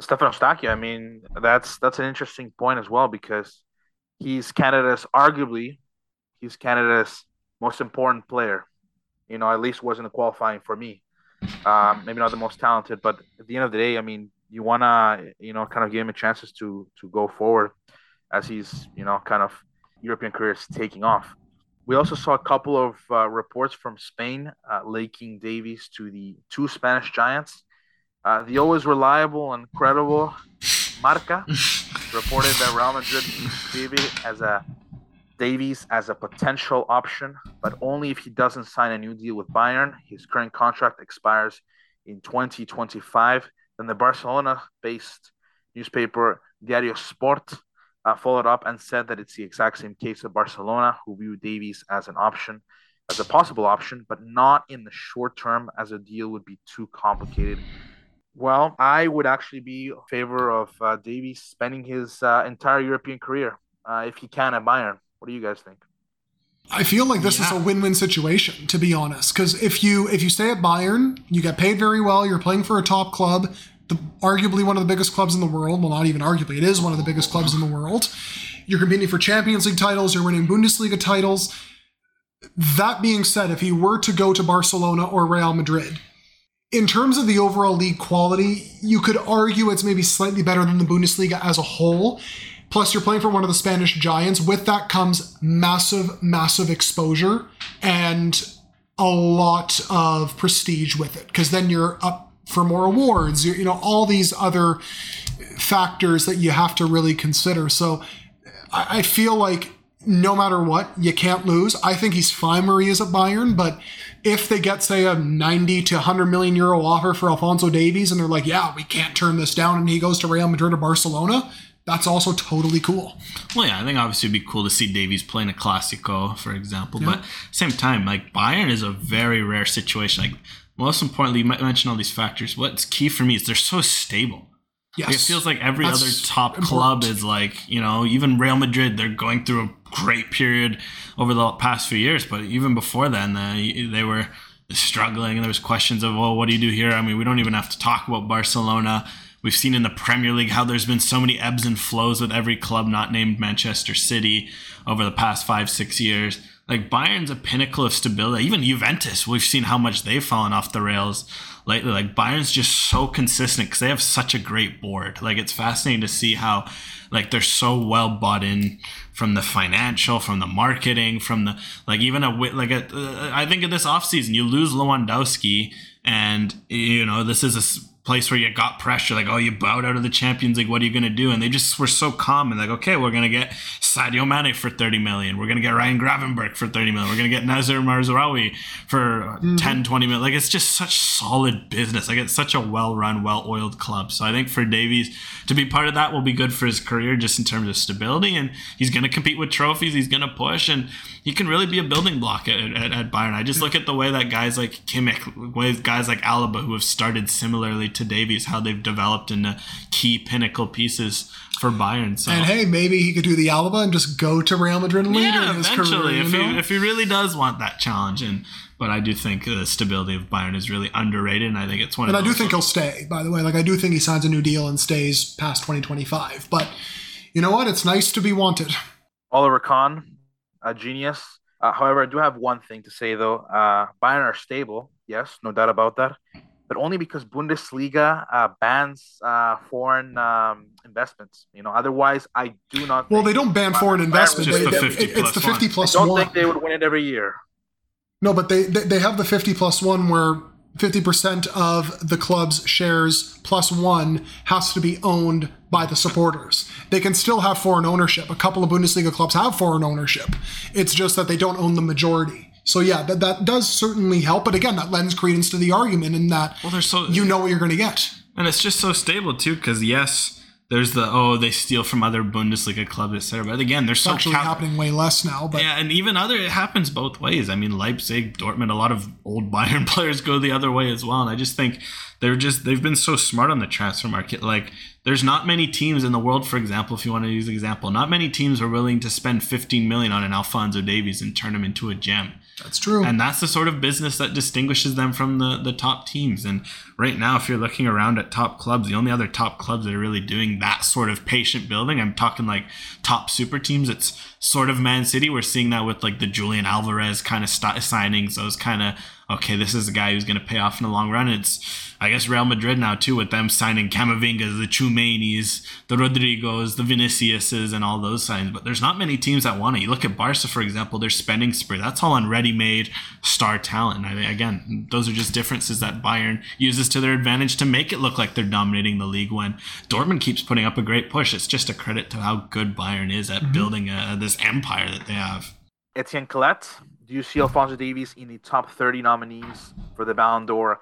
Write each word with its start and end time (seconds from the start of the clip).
Stephen 0.00 0.26
Eustáquio, 0.32 0.70
I 0.70 0.74
mean, 0.74 1.20
that's 1.42 1.76
that's 1.76 1.98
an 1.98 2.06
interesting 2.06 2.50
point 2.58 2.78
as 2.78 2.88
well 2.88 3.08
because 3.08 3.60
he's 4.18 4.52
Canada's 4.52 5.04
arguably 5.14 5.80
he's 6.40 6.56
Canada's 6.56 7.24
most 7.60 7.80
important 7.80 8.26
player. 8.28 8.64
You 9.28 9.38
know, 9.38 9.50
at 9.50 9.60
least 9.60 9.82
wasn't 9.82 10.12
qualifying 10.12 10.60
for 10.64 10.76
me. 10.76 11.02
Um, 11.64 12.02
maybe 12.04 12.18
not 12.18 12.30
the 12.30 12.36
most 12.36 12.58
talented, 12.58 13.00
but 13.02 13.20
at 13.38 13.46
the 13.46 13.56
end 13.56 13.64
of 13.64 13.72
the 13.72 13.78
day, 13.78 13.98
I 13.98 14.00
mean, 14.00 14.30
you 14.50 14.62
wanna 14.62 15.24
you 15.38 15.52
know 15.52 15.66
kind 15.66 15.84
of 15.84 15.92
give 15.92 16.00
him 16.00 16.08
a 16.08 16.12
chances 16.12 16.52
to 16.52 16.86
to 17.00 17.08
go 17.10 17.28
forward 17.28 17.72
as 18.32 18.48
he's 18.48 18.88
you 18.96 19.04
know 19.04 19.20
kind 19.24 19.42
of 19.42 19.52
European 20.00 20.32
career 20.32 20.52
is 20.52 20.66
taking 20.72 21.04
off. 21.04 21.34
We 21.86 21.96
also 21.96 22.14
saw 22.14 22.34
a 22.34 22.38
couple 22.38 22.76
of 22.76 22.96
uh, 23.10 23.28
reports 23.28 23.74
from 23.74 23.96
Spain 23.98 24.52
uh, 24.70 24.80
linking 24.84 25.38
Davies 25.38 25.88
to 25.96 26.10
the 26.10 26.36
two 26.50 26.68
Spanish 26.68 27.12
giants. 27.12 27.64
Uh, 28.24 28.42
the 28.42 28.58
always 28.58 28.84
reliable 28.84 29.54
and 29.54 29.70
credible 29.72 30.34
Marca 31.02 31.46
reported 32.14 32.52
that 32.60 32.74
Real 32.76 32.92
Madrid 32.92 33.24
Davies 33.72 34.10
as 34.24 34.40
a 34.40 34.64
Davies 35.38 35.86
as 35.90 36.08
a 36.08 36.14
potential 36.14 36.84
option, 36.88 37.36
but 37.62 37.74
only 37.80 38.10
if 38.10 38.18
he 38.18 38.30
doesn't 38.30 38.64
sign 38.64 38.92
a 38.92 38.98
new 38.98 39.14
deal 39.14 39.36
with 39.36 39.48
Bayern. 39.48 39.94
His 40.06 40.26
current 40.26 40.52
contract 40.52 41.00
expires 41.00 41.60
in 42.06 42.20
2025. 42.20 43.48
Then 43.78 43.86
the 43.86 43.94
Barcelona-based 43.94 45.32
newspaper 45.74 46.40
Diario 46.64 46.94
Sport 46.94 47.54
uh, 48.04 48.16
followed 48.16 48.46
up 48.46 48.64
and 48.66 48.80
said 48.80 49.08
that 49.08 49.20
it's 49.20 49.36
the 49.36 49.44
exact 49.44 49.78
same 49.78 49.94
case 49.94 50.24
of 50.24 50.34
Barcelona, 50.34 50.98
who 51.06 51.16
view 51.16 51.36
Davies 51.36 51.84
as 51.90 52.08
an 52.08 52.16
option, 52.16 52.62
as 53.10 53.20
a 53.20 53.24
possible 53.24 53.64
option, 53.64 54.04
but 54.08 54.18
not 54.22 54.64
in 54.68 54.84
the 54.84 54.90
short 54.90 55.36
term, 55.36 55.70
as 55.78 55.92
a 55.92 55.98
deal 55.98 56.28
would 56.28 56.44
be 56.44 56.58
too 56.66 56.88
complicated. 56.92 57.58
Well, 58.34 58.76
I 58.78 59.08
would 59.08 59.26
actually 59.26 59.60
be 59.60 59.86
in 59.86 60.00
favor 60.08 60.50
of 60.50 60.70
uh, 60.80 60.96
Davies 60.96 61.42
spending 61.42 61.84
his 61.84 62.22
uh, 62.22 62.44
entire 62.46 62.80
European 62.80 63.18
career, 63.18 63.58
uh, 63.84 64.04
if 64.06 64.16
he 64.16 64.28
can, 64.28 64.54
at 64.54 64.64
Bayern. 64.64 64.98
What 65.18 65.26
do 65.26 65.32
you 65.32 65.40
guys 65.40 65.60
think? 65.60 65.78
I 66.70 66.84
feel 66.84 67.06
like 67.06 67.22
this 67.22 67.40
is 67.40 67.50
a 67.50 67.58
win-win 67.58 67.94
situation, 67.94 68.66
to 68.66 68.78
be 68.78 68.92
honest. 68.92 69.32
Because 69.32 69.60
if 69.62 69.82
you 69.82 70.06
if 70.08 70.22
you 70.22 70.28
stay 70.28 70.50
at 70.50 70.58
Bayern, 70.58 71.22
you 71.30 71.40
get 71.40 71.56
paid 71.56 71.78
very 71.78 72.00
well. 72.00 72.26
You're 72.26 72.38
playing 72.38 72.64
for 72.64 72.78
a 72.78 72.82
top 72.82 73.12
club, 73.12 73.54
the, 73.88 73.94
arguably 74.22 74.64
one 74.64 74.76
of 74.76 74.86
the 74.86 74.92
biggest 74.92 75.14
clubs 75.14 75.34
in 75.34 75.40
the 75.40 75.46
world. 75.46 75.80
Well, 75.80 75.90
not 75.90 76.06
even 76.06 76.20
arguably, 76.20 76.58
it 76.58 76.64
is 76.64 76.80
one 76.80 76.92
of 76.92 76.98
the 76.98 77.04
biggest 77.04 77.30
clubs 77.30 77.54
in 77.54 77.60
the 77.60 77.66
world. 77.66 78.14
You're 78.66 78.78
competing 78.78 79.08
for 79.08 79.16
Champions 79.16 79.64
League 79.64 79.78
titles. 79.78 80.14
You're 80.14 80.24
winning 80.24 80.46
Bundesliga 80.46 81.00
titles. 81.00 81.54
That 82.56 83.00
being 83.00 83.24
said, 83.24 83.50
if 83.50 83.60
he 83.60 83.72
were 83.72 83.98
to 84.00 84.12
go 84.12 84.34
to 84.34 84.42
Barcelona 84.42 85.06
or 85.06 85.26
Real 85.26 85.54
Madrid, 85.54 85.98
in 86.70 86.86
terms 86.86 87.16
of 87.16 87.26
the 87.26 87.38
overall 87.38 87.74
league 87.74 87.98
quality, 87.98 88.70
you 88.82 89.00
could 89.00 89.16
argue 89.16 89.70
it's 89.70 89.82
maybe 89.82 90.02
slightly 90.02 90.42
better 90.42 90.64
than 90.66 90.76
the 90.76 90.84
Bundesliga 90.84 91.42
as 91.42 91.56
a 91.56 91.62
whole. 91.62 92.20
Plus, 92.70 92.92
you're 92.92 93.02
playing 93.02 93.22
for 93.22 93.28
one 93.28 93.42
of 93.42 93.48
the 93.48 93.54
Spanish 93.54 93.94
giants. 93.94 94.40
With 94.40 94.66
that 94.66 94.88
comes 94.88 95.36
massive, 95.40 96.22
massive 96.22 96.70
exposure 96.70 97.46
and 97.82 98.54
a 98.98 99.06
lot 99.06 99.80
of 99.90 100.36
prestige 100.36 100.96
with 100.96 101.16
it. 101.16 101.28
Because 101.28 101.50
then 101.50 101.70
you're 101.70 101.98
up 102.02 102.32
for 102.46 102.64
more 102.64 102.84
awards. 102.84 103.44
You, 103.46 103.54
you 103.54 103.64
know, 103.64 103.78
all 103.82 104.06
these 104.06 104.34
other 104.38 104.76
factors 105.56 106.26
that 106.26 106.36
you 106.36 106.50
have 106.50 106.74
to 106.76 106.86
really 106.86 107.14
consider. 107.14 107.68
So, 107.68 108.02
I, 108.72 108.98
I 108.98 109.02
feel 109.02 109.34
like 109.34 109.72
no 110.06 110.34
matter 110.34 110.62
what, 110.62 110.90
you 110.96 111.12
can't 111.12 111.44
lose. 111.44 111.76
I 111.82 111.94
think 111.94 112.14
he's 112.14 112.30
fine 112.30 112.66
where 112.66 112.80
he 112.80 112.88
is 112.88 113.00
at 113.00 113.08
Bayern, 113.08 113.56
but 113.56 113.78
if 114.24 114.48
they 114.48 114.58
get, 114.58 114.82
say, 114.82 115.04
a 115.04 115.14
90 115.14 115.82
to 115.82 115.94
100 115.96 116.26
million 116.26 116.56
euro 116.56 116.80
offer 116.82 117.14
for 117.14 117.28
Alfonso 117.28 117.68
Davies 117.68 118.10
and 118.10 118.20
they're 118.20 118.28
like, 118.28 118.46
yeah, 118.46 118.74
we 118.74 118.84
can't 118.84 119.16
turn 119.16 119.36
this 119.36 119.54
down, 119.54 119.78
and 119.78 119.88
he 119.88 119.98
goes 119.98 120.18
to 120.20 120.26
Real 120.26 120.48
Madrid 120.48 120.72
or 120.72 120.76
Barcelona, 120.76 121.50
that's 121.88 122.06
also 122.06 122.32
totally 122.34 122.80
cool. 122.80 123.16
Well, 123.56 123.66
yeah, 123.66 123.80
I 123.80 123.84
think 123.84 123.98
obviously 123.98 124.28
it'd 124.28 124.40
be 124.40 124.46
cool 124.46 124.62
to 124.64 124.70
see 124.70 124.92
Davies 124.92 125.22
playing 125.22 125.48
a 125.48 125.54
Classico, 125.54 126.36
for 126.36 126.52
example. 126.52 127.00
But 127.00 127.24
same 127.50 127.70
time, 127.70 128.04
like 128.04 128.32
Bayern 128.34 128.70
is 128.70 128.82
a 128.82 128.90
very 128.90 129.42
rare 129.42 129.64
situation. 129.64 130.24
Like 130.24 130.34
most 130.76 131.00
importantly, 131.00 131.40
you 131.40 131.46
might 131.46 131.62
mention 131.62 131.90
all 131.90 131.96
these 131.96 132.10
factors. 132.10 132.58
What's 132.58 132.84
key 132.84 133.08
for 133.08 133.24
me 133.24 133.36
is 133.36 133.46
they're 133.46 133.54
so 133.54 133.80
stable. 133.80 134.48
Yes. 134.98 135.08
Like, 135.08 135.16
it 135.16 135.20
feels 135.20 135.46
like 135.46 135.60
every 135.60 135.86
That's 135.86 136.02
other 136.02 136.10
top 136.26 136.58
important. 136.58 136.68
club 136.68 137.04
is 137.04 137.24
like, 137.24 137.68
you 137.68 137.80
know, 137.80 138.04
even 138.04 138.38
Real 138.38 138.56
Madrid, 138.56 138.96
they're 138.96 139.08
going 139.08 139.44
through 139.44 139.62
a 139.64 139.70
great 139.84 140.30
period 140.30 140.78
over 141.16 141.32
the 141.32 141.52
past 141.52 141.88
few 141.88 141.98
years. 141.98 142.26
But 142.26 142.42
even 142.42 142.74
before 142.74 143.08
then, 143.08 143.36
uh, 143.36 143.54
they, 143.54 143.86
they 143.90 144.02
were 144.02 144.28
struggling 144.72 145.36
and 145.38 145.44
there 145.44 145.48
was 145.48 145.58
questions 145.58 146.02
of, 146.02 146.14
well, 146.14 146.36
what 146.36 146.48
do 146.48 146.54
you 146.54 146.60
do 146.60 146.74
here? 146.74 146.90
I 146.90 147.00
mean, 147.00 147.16
we 147.16 147.24
don't 147.24 147.38
even 147.38 147.54
have 147.54 147.70
to 147.70 147.78
talk 147.78 148.08
about 148.08 148.28
Barcelona. 148.28 149.08
We've 149.42 149.54
seen 149.54 149.74
in 149.74 149.84
the 149.84 149.90
Premier 149.90 150.32
League 150.32 150.50
how 150.50 150.64
there's 150.64 150.86
been 150.86 151.00
so 151.00 151.20
many 151.20 151.38
ebbs 151.38 151.64
and 151.64 151.78
flows 151.78 152.20
with 152.20 152.32
every 152.32 152.56
club 152.56 152.86
not 152.86 153.12
named 153.12 153.38
Manchester 153.38 153.94
City 153.94 154.48
over 154.86 155.04
the 155.04 155.12
past 155.12 155.46
five, 155.46 155.70
six 155.70 156.00
years. 156.00 156.40
like 156.68 156.90
Bayern's 156.90 157.30
a 157.30 157.36
pinnacle 157.36 157.86
of 157.86 157.92
stability. 157.92 158.44
Even 158.44 158.62
Juventus, 158.62 159.26
we've 159.26 159.42
seen 159.42 159.64
how 159.64 159.78
much 159.78 160.02
they've 160.02 160.24
fallen 160.24 160.52
off 160.52 160.72
the 160.72 160.82
rails 160.82 161.24
lately. 161.66 161.92
Like 161.92 162.14
Bayern's 162.14 162.50
just 162.50 162.90
so 162.90 163.06
consistent 163.06 163.68
because 163.68 163.80
they 163.80 163.88
have 163.88 164.02
such 164.02 164.34
a 164.34 164.38
great 164.38 164.80
board. 164.80 165.22
Like 165.22 165.38
it's 165.38 165.52
fascinating 165.52 166.00
to 166.00 166.08
see 166.08 166.34
how 166.34 166.68
like 167.10 167.30
they're 167.30 167.40
so 167.40 167.80
well 167.80 168.08
bought 168.08 168.42
in 168.42 168.78
from 169.12 169.34
the 169.34 169.42
financial, 169.42 170.18
from 170.18 170.40
the 170.40 170.46
marketing, 170.46 171.20
from 171.20 171.44
the 171.44 171.58
like 171.86 172.00
even 172.00 172.24
a 172.24 172.30
like 172.30 172.70
a, 172.70 172.86
uh, 172.92 173.30
I 173.32 173.46
think 173.46 173.62
in 173.62 173.70
this 173.70 173.86
offseason 173.86 174.34
you 174.34 174.44
lose 174.44 174.72
Lewandowski 174.72 175.72
and 176.04 176.54
you 176.68 177.06
know 177.06 177.22
this 177.22 177.44
is 177.44 177.56
a 177.56 177.87
place 178.08 178.30
where 178.30 178.40
you 178.40 178.50
got 178.50 178.78
pressure, 178.78 179.14
like, 179.14 179.26
oh, 179.28 179.36
you 179.36 179.52
bowed 179.52 179.84
out 179.84 179.94
of 179.94 180.02
the 180.02 180.08
Champions 180.08 180.56
League. 180.56 180.70
What 180.70 180.80
are 180.80 180.84
you 180.86 180.90
going 180.90 181.02
to 181.02 181.10
do? 181.10 181.30
And 181.30 181.42
they 181.42 181.50
just 181.50 181.78
were 181.78 181.86
so 181.86 182.10
calm 182.10 182.50
and 182.50 182.58
like, 182.58 182.70
okay, 182.70 182.96
we're 182.96 183.10
going 183.10 183.22
to 183.22 183.28
get 183.28 183.50
Sadio 183.80 184.26
Mane 184.26 184.54
for 184.54 184.70
30 184.70 184.98
million. 184.98 185.36
We're 185.36 185.44
going 185.44 185.58
to 185.58 185.62
get 185.62 185.74
Ryan 185.74 186.00
Gravenberch 186.00 186.56
for 186.56 186.66
30 186.66 186.90
million. 186.90 187.10
We're 187.10 187.18
going 187.18 187.30
to 187.30 187.36
get 187.36 187.44
Noussair 187.44 187.82
Mazraoui 187.84 188.56
for 188.86 189.36
mm-hmm. 189.42 189.56
10, 189.56 189.84
20 189.84 190.06
million. 190.06 190.22
Like, 190.22 190.32
it's 190.32 190.48
just 190.48 190.70
such 190.70 190.98
solid 190.98 191.68
business. 191.68 192.08
Like, 192.08 192.16
it's 192.16 192.32
such 192.32 192.54
a 192.54 192.60
well 192.60 192.96
run, 192.96 193.22
well 193.22 193.44
oiled 193.46 193.78
club. 193.78 194.10
So 194.10 194.24
I 194.24 194.32
think 194.32 194.48
for 194.48 194.64
Davies 194.64 195.14
to 195.46 195.54
be 195.54 195.66
part 195.66 195.86
of 195.86 195.92
that 195.92 196.10
will 196.10 196.22
be 196.22 196.32
good 196.32 196.54
for 196.54 196.64
his 196.64 196.80
career 196.80 197.14
just 197.14 197.38
in 197.38 197.44
terms 197.44 197.68
of 197.68 197.76
stability. 197.76 198.34
And 198.36 198.52
he's 198.78 198.88
going 198.88 199.02
to 199.02 199.10
compete 199.10 199.38
with 199.38 199.50
trophies. 199.50 199.92
He's 199.92 200.08
going 200.08 200.22
to 200.22 200.28
push. 200.28 200.70
And 200.70 200.88
he 201.22 201.34
can 201.34 201.46
really 201.46 201.66
be 201.66 201.78
a 201.78 201.84
building 201.84 202.20
block 202.20 202.48
at, 202.48 202.58
at, 202.58 202.90
at 202.90 203.12
Bayern. 203.12 203.34
I 203.34 203.42
just 203.42 203.60
look 203.60 203.74
at 203.74 203.84
the 203.84 203.92
way 203.92 204.10
that 204.10 204.30
guys 204.30 204.56
like 204.56 204.72
Kimmich, 204.86 205.82
guys 205.82 206.08
like 206.08 206.22
Alaba, 206.22 206.64
who 206.64 206.72
have 206.72 206.82
started 206.82 207.28
similarly 207.28 207.90
to 207.98 208.04
Davies, 208.04 208.46
how 208.46 208.60
they've 208.60 208.82
developed 208.82 209.30
into 209.30 209.58
key 209.90 210.18
pinnacle 210.18 210.66
pieces 210.66 211.32
for 211.60 211.70
Bayern. 211.70 212.18
So. 212.18 212.30
And 212.30 212.44
hey, 212.44 212.64
maybe 212.64 213.02
he 213.02 213.12
could 213.12 213.24
do 213.24 213.36
the 213.36 213.48
Alaba 213.48 213.82
and 213.82 213.92
just 213.92 214.18
go 214.18 214.40
to 214.42 214.56
Real 214.56 214.80
Madrid 214.80 215.06
later 215.06 215.20
yeah, 215.20 215.50
in 215.50 215.56
his 215.56 215.70
eventually, 215.70 216.14
career. 216.14 216.22
if, 216.22 216.32
you 216.32 216.38
know? 216.38 216.48
he, 216.52 216.58
if 216.58 216.68
he 216.68 216.78
really 216.78 217.04
does 217.04 217.36
want 217.36 217.58
that 217.58 217.78
challenge. 217.78 218.22
And 218.22 218.44
but 218.78 218.90
I 218.90 219.00
do 219.00 219.12
think 219.12 219.44
the 219.44 219.66
stability 219.66 220.14
of 220.14 220.22
Bayern 220.22 220.56
is 220.56 220.70
really 220.70 220.90
underrated, 220.94 221.48
and 221.48 221.58
I 221.58 221.66
think 221.66 221.82
it's 221.82 221.98
one. 221.98 222.08
And 222.08 222.16
of 222.16 222.24
I 222.24 222.26
do 222.26 222.32
think 222.32 222.50
he'll 222.50 222.62
stay. 222.62 223.06
By 223.10 223.22
the 223.22 223.30
way, 223.30 223.42
like 223.42 223.54
I 223.54 223.62
do 223.62 223.76
think 223.76 223.92
he 223.92 224.00
signs 224.00 224.24
a 224.24 224.28
new 224.28 224.42
deal 224.42 224.68
and 224.68 224.78
stays 224.78 225.34
past 225.34 225.62
2025. 225.62 226.48
But 226.50 226.68
you 227.34 227.42
know 227.42 227.50
what? 227.50 227.66
It's 227.66 227.84
nice 227.84 228.12
to 228.12 228.20
be 228.20 228.32
wanted. 228.32 228.72
Oliver 229.30 229.60
Kahn, 229.60 230.18
a 230.62 230.74
genius. 230.74 231.22
Uh, 231.60 231.72
however, 231.72 232.02
I 232.02 232.06
do 232.06 232.18
have 232.18 232.36
one 232.36 232.60
thing 232.60 232.82
to 232.84 232.90
say 232.90 233.14
though. 233.14 233.36
Uh, 233.36 233.86
Bayern 234.02 234.22
are 234.22 234.34
stable, 234.34 234.92
yes, 235.06 235.38
no 235.42 235.50
doubt 235.52 235.68
about 235.68 235.96
that, 235.96 236.16
but 236.68 236.76
only 236.76 236.96
because 236.98 237.24
Bundesliga 237.24 238.26
uh, 238.32 238.48
bans 238.60 239.18
uh, 239.22 239.56
foreign 239.70 240.16
um, 240.18 240.66
investments. 240.84 241.46
You 241.52 241.62
know, 241.62 241.70
otherwise, 241.70 242.26
I 242.34 242.54
do 242.70 242.86
not. 242.86 243.10
Well, 243.10 243.22
they 243.22 243.32
don't 243.32 243.52
ban 243.52 243.74
foreign 243.74 244.00
investment. 244.00 244.46
Just 244.48 244.58
They- 244.58 244.64
the 244.66 244.70
they- 244.70 244.90
50 244.90 245.04
it's 245.20 245.32
the 245.32 245.40
plus 245.40 245.44
50 245.58 245.66
one. 245.66 245.74
plus 245.74 245.96
I 245.96 245.98
don't 246.00 246.08
one. 246.08 246.20
think 246.22 246.34
they 246.34 246.44
would 246.44 246.62
win 246.62 246.72
it 246.72 246.82
every 246.82 247.02
year. 247.02 247.34
No, 248.20 248.34
but 248.34 248.48
they, 248.48 248.64
they 248.64 248.82
they 248.84 248.98
have 248.98 249.16
the 249.16 249.24
50 249.24 249.54
plus 249.54 249.80
one 249.80 250.08
where 250.08 250.40
50% 250.76 251.46
of 251.48 252.08
the 252.08 252.16
club's 252.16 252.66
shares 252.68 253.38
plus 253.42 253.72
one 253.72 254.24
has 254.44 254.72
to 254.74 254.80
be 254.80 254.98
owned 255.02 255.50
by 255.70 255.86
the 255.86 255.96
supporters. 255.96 256.68
They 256.90 257.00
can 257.00 257.14
still 257.14 257.40
have 257.40 257.58
foreign 257.58 257.84
ownership. 257.84 258.30
A 258.30 258.34
couple 258.34 258.62
of 258.64 258.70
Bundesliga 258.70 259.12
clubs 259.12 259.34
have 259.34 259.56
foreign 259.56 259.82
ownership. 259.84 260.30
It's 260.74 260.94
just 260.94 261.16
that 261.16 261.28
they 261.28 261.36
don't 261.36 261.58
own 261.58 261.74
the 261.74 261.82
majority. 261.82 262.47
So 262.68 262.80
yeah, 262.80 263.02
that, 263.04 263.20
that 263.20 263.46
does 263.46 263.66
certainly 263.66 264.20
help. 264.20 264.44
But 264.44 264.54
again, 264.54 264.76
that 264.76 264.90
lends 264.90 265.14
credence 265.14 265.48
to 265.50 265.56
the 265.56 265.72
argument 265.72 266.14
in 266.14 266.28
that 266.28 266.58
Well, 266.62 266.82
so 266.82 267.06
you 267.06 267.24
know 267.24 267.38
what 267.38 267.46
you're 267.46 267.58
going 267.58 267.70
to 267.70 267.78
get. 267.78 268.10
And 268.36 268.46
it's 268.46 268.62
just 268.62 268.78
so 268.78 268.92
stable 268.92 269.34
too, 269.34 269.56
because 269.56 269.82
yes, 269.82 270.44
there's 270.68 270.92
the 270.92 271.08
oh 271.10 271.38
they 271.38 271.50
steal 271.50 271.82
from 271.82 272.02
other 272.02 272.22
Bundesliga 272.22 272.86
clubs, 272.86 273.14
etc. 273.14 273.52
But 273.52 273.60
again, 273.60 273.86
they're 273.86 273.94
It's 273.94 274.02
so 274.02 274.12
actually 274.12 274.34
cap- 274.34 274.44
happening 274.44 274.76
way 274.76 274.90
less 274.90 275.24
now. 275.24 275.48
But 275.48 275.62
Yeah, 275.62 275.78
and 275.78 275.90
even 275.90 276.18
other 276.18 276.36
it 276.36 276.50
happens 276.50 276.90
both 276.90 277.22
ways. 277.22 277.48
I 277.48 277.54
mean, 277.54 277.78
Leipzig, 277.78 278.36
Dortmund, 278.36 278.70
a 278.70 278.74
lot 278.74 278.92
of 278.92 279.08
old 279.24 279.50
Bayern 279.52 279.86
players 279.86 280.20
go 280.20 280.38
the 280.38 280.52
other 280.52 280.70
way 280.70 280.92
as 280.92 281.02
well. 281.02 281.22
And 281.22 281.30
I 281.30 281.36
just 281.36 281.56
think 281.56 281.80
they're 282.20 282.36
just 282.36 282.66
they've 282.66 282.82
been 282.82 282.96
so 282.96 283.16
smart 283.16 283.50
on 283.50 283.60
the 283.60 283.66
transfer 283.66 284.08
market. 284.08 284.42
Like 284.42 284.72
there's 285.04 285.24
not 285.24 285.46
many 285.46 285.66
teams 285.66 286.04
in 286.04 286.12
the 286.12 286.18
world, 286.18 286.46
for 286.46 286.58
example, 286.58 286.98
if 286.98 287.06
you 287.06 287.12
want 287.12 287.24
to 287.24 287.30
use 287.30 287.48
an 287.48 287.54
example, 287.54 287.90
not 287.90 288.10
many 288.10 288.28
teams 288.28 288.60
are 288.60 288.68
willing 288.68 289.00
to 289.00 289.08
spend 289.08 289.42
15 289.42 289.88
million 289.88 290.12
on 290.12 290.22
an 290.22 290.34
Alfonso 290.34 290.82
Davies 290.82 291.22
and 291.22 291.34
turn 291.34 291.54
him 291.54 291.64
into 291.64 291.88
a 291.88 291.94
gem. 291.94 292.34
That's 292.62 292.78
true. 292.78 293.04
And 293.04 293.20
that's 293.20 293.40
the 293.40 293.46
sort 293.46 293.68
of 293.68 293.80
business 293.80 294.18
that 294.18 294.34
distinguishes 294.34 294.94
them 294.94 295.12
from 295.12 295.38
the, 295.38 295.58
the 295.62 295.72
top 295.72 296.06
teams. 296.06 296.44
And 296.44 296.62
right 296.96 297.18
now, 297.18 297.36
if 297.36 297.48
you're 297.48 297.58
looking 297.58 297.86
around 297.86 298.18
at 298.18 298.30
top 298.30 298.58
clubs, 298.58 298.88
the 298.88 298.94
only 298.94 299.10
other 299.10 299.26
top 299.26 299.58
clubs 299.58 299.84
that 299.84 299.94
are 299.94 299.98
really 299.98 300.20
doing 300.20 300.58
that 300.58 300.84
sort 300.84 301.10
of 301.10 301.24
patient 301.24 301.68
building, 301.68 302.00
I'm 302.00 302.14
talking 302.14 302.46
like 302.46 302.64
top 303.02 303.30
super 303.30 303.58
teams, 303.58 303.88
it's 303.88 304.20
sort 304.38 304.70
of 304.70 304.78
Man 304.78 305.04
City. 305.04 305.30
We're 305.30 305.42
seeing 305.42 305.70
that 305.70 305.84
with 305.84 306.02
like 306.02 306.18
the 306.18 306.26
Julian 306.26 306.66
Alvarez 306.66 307.22
kind 307.22 307.44
of 307.44 307.50
st- 307.50 307.76
signings, 307.76 308.34
those 308.34 308.56
kind 308.56 308.82
of, 308.82 308.94
okay, 309.30 309.56
this 309.56 309.74
is 309.74 309.88
a 309.88 309.92
guy 309.92 310.12
who's 310.12 310.24
going 310.24 310.38
to 310.38 310.44
pay 310.44 310.58
off 310.58 310.80
in 310.80 310.86
the 310.86 310.92
long 310.92 311.10
run. 311.10 311.28
It's, 311.28 311.60
I 312.00 312.08
guess, 312.08 312.28
Real 312.28 312.46
Madrid 312.46 312.78
now 312.78 312.94
too, 312.94 313.14
with 313.14 313.30
them 313.30 313.50
signing 313.50 313.90
Camavingas, 313.90 314.58
the 314.58 314.66
Tchouaménis, 314.66 315.66
the 315.88 315.96
Rodrigos, 315.96 316.76
the 316.76 316.82
Viniciuses, 316.82 317.74
and 317.74 317.84
all 317.84 317.98
those 317.98 318.24
signs. 318.24 318.52
But 318.52 318.64
there's 318.64 318.80
not 318.80 318.96
many 318.96 319.18
teams 319.18 319.44
that 319.44 319.58
want 319.58 319.76
it. 319.76 319.82
You 319.82 319.90
look 319.90 320.04
at 320.04 320.16
Barca, 320.16 320.48
for 320.48 320.62
example, 320.62 320.98
their 320.98 321.10
spending 321.10 321.52
spree. 321.52 321.78
That's 321.78 322.02
all 322.02 322.12
on 322.12 322.28
ready-made 322.28 322.90
star 323.20 323.58
talent. 323.58 324.06
I 324.06 324.14
mean, 324.14 324.30
again, 324.30 324.88
those 324.90 325.08
are 325.08 325.12
just 325.12 325.34
differences 325.34 325.80
that 325.80 326.02
Bayern 326.02 326.42
uses 326.56 326.88
to 326.90 327.00
their 327.00 327.12
advantage 327.12 327.56
to 327.58 327.66
make 327.66 327.92
it 327.92 327.98
look 327.98 328.16
like 328.16 328.34
they're 328.34 328.44
dominating 328.44 328.98
the 328.98 329.04
league. 329.04 329.32
When 329.32 329.58
Dortmund 329.88 330.22
keeps 330.22 330.42
putting 330.42 330.64
up 330.64 330.78
a 330.78 330.82
great 330.82 331.10
push, 331.10 331.34
it's 331.34 331.46
just 331.46 331.68
a 331.68 331.74
credit 331.74 332.08
to 332.10 332.16
how 332.18 332.48
good 332.50 332.74
Bayern 332.74 333.12
is 333.12 333.30
at 333.30 333.42
mm-hmm. 333.42 333.52
building 333.52 333.88
a, 333.90 334.16
this 334.18 334.38
empire 334.40 334.88
that 334.90 335.06
they 335.06 335.12
have. 335.12 335.54
Etienne 335.94 336.26
Collette, 336.26 336.78
do 337.08 337.14
you 337.14 337.22
see 337.22 337.40
Alfonso 337.40 337.74
Davies 337.74 338.14
in 338.18 338.28
the 338.28 338.38
top 338.38 338.70
30 338.70 339.00
nominees 339.02 339.72
for 339.96 340.04
the 340.04 340.14
Ballon 340.14 340.44
d'Or 340.46 340.78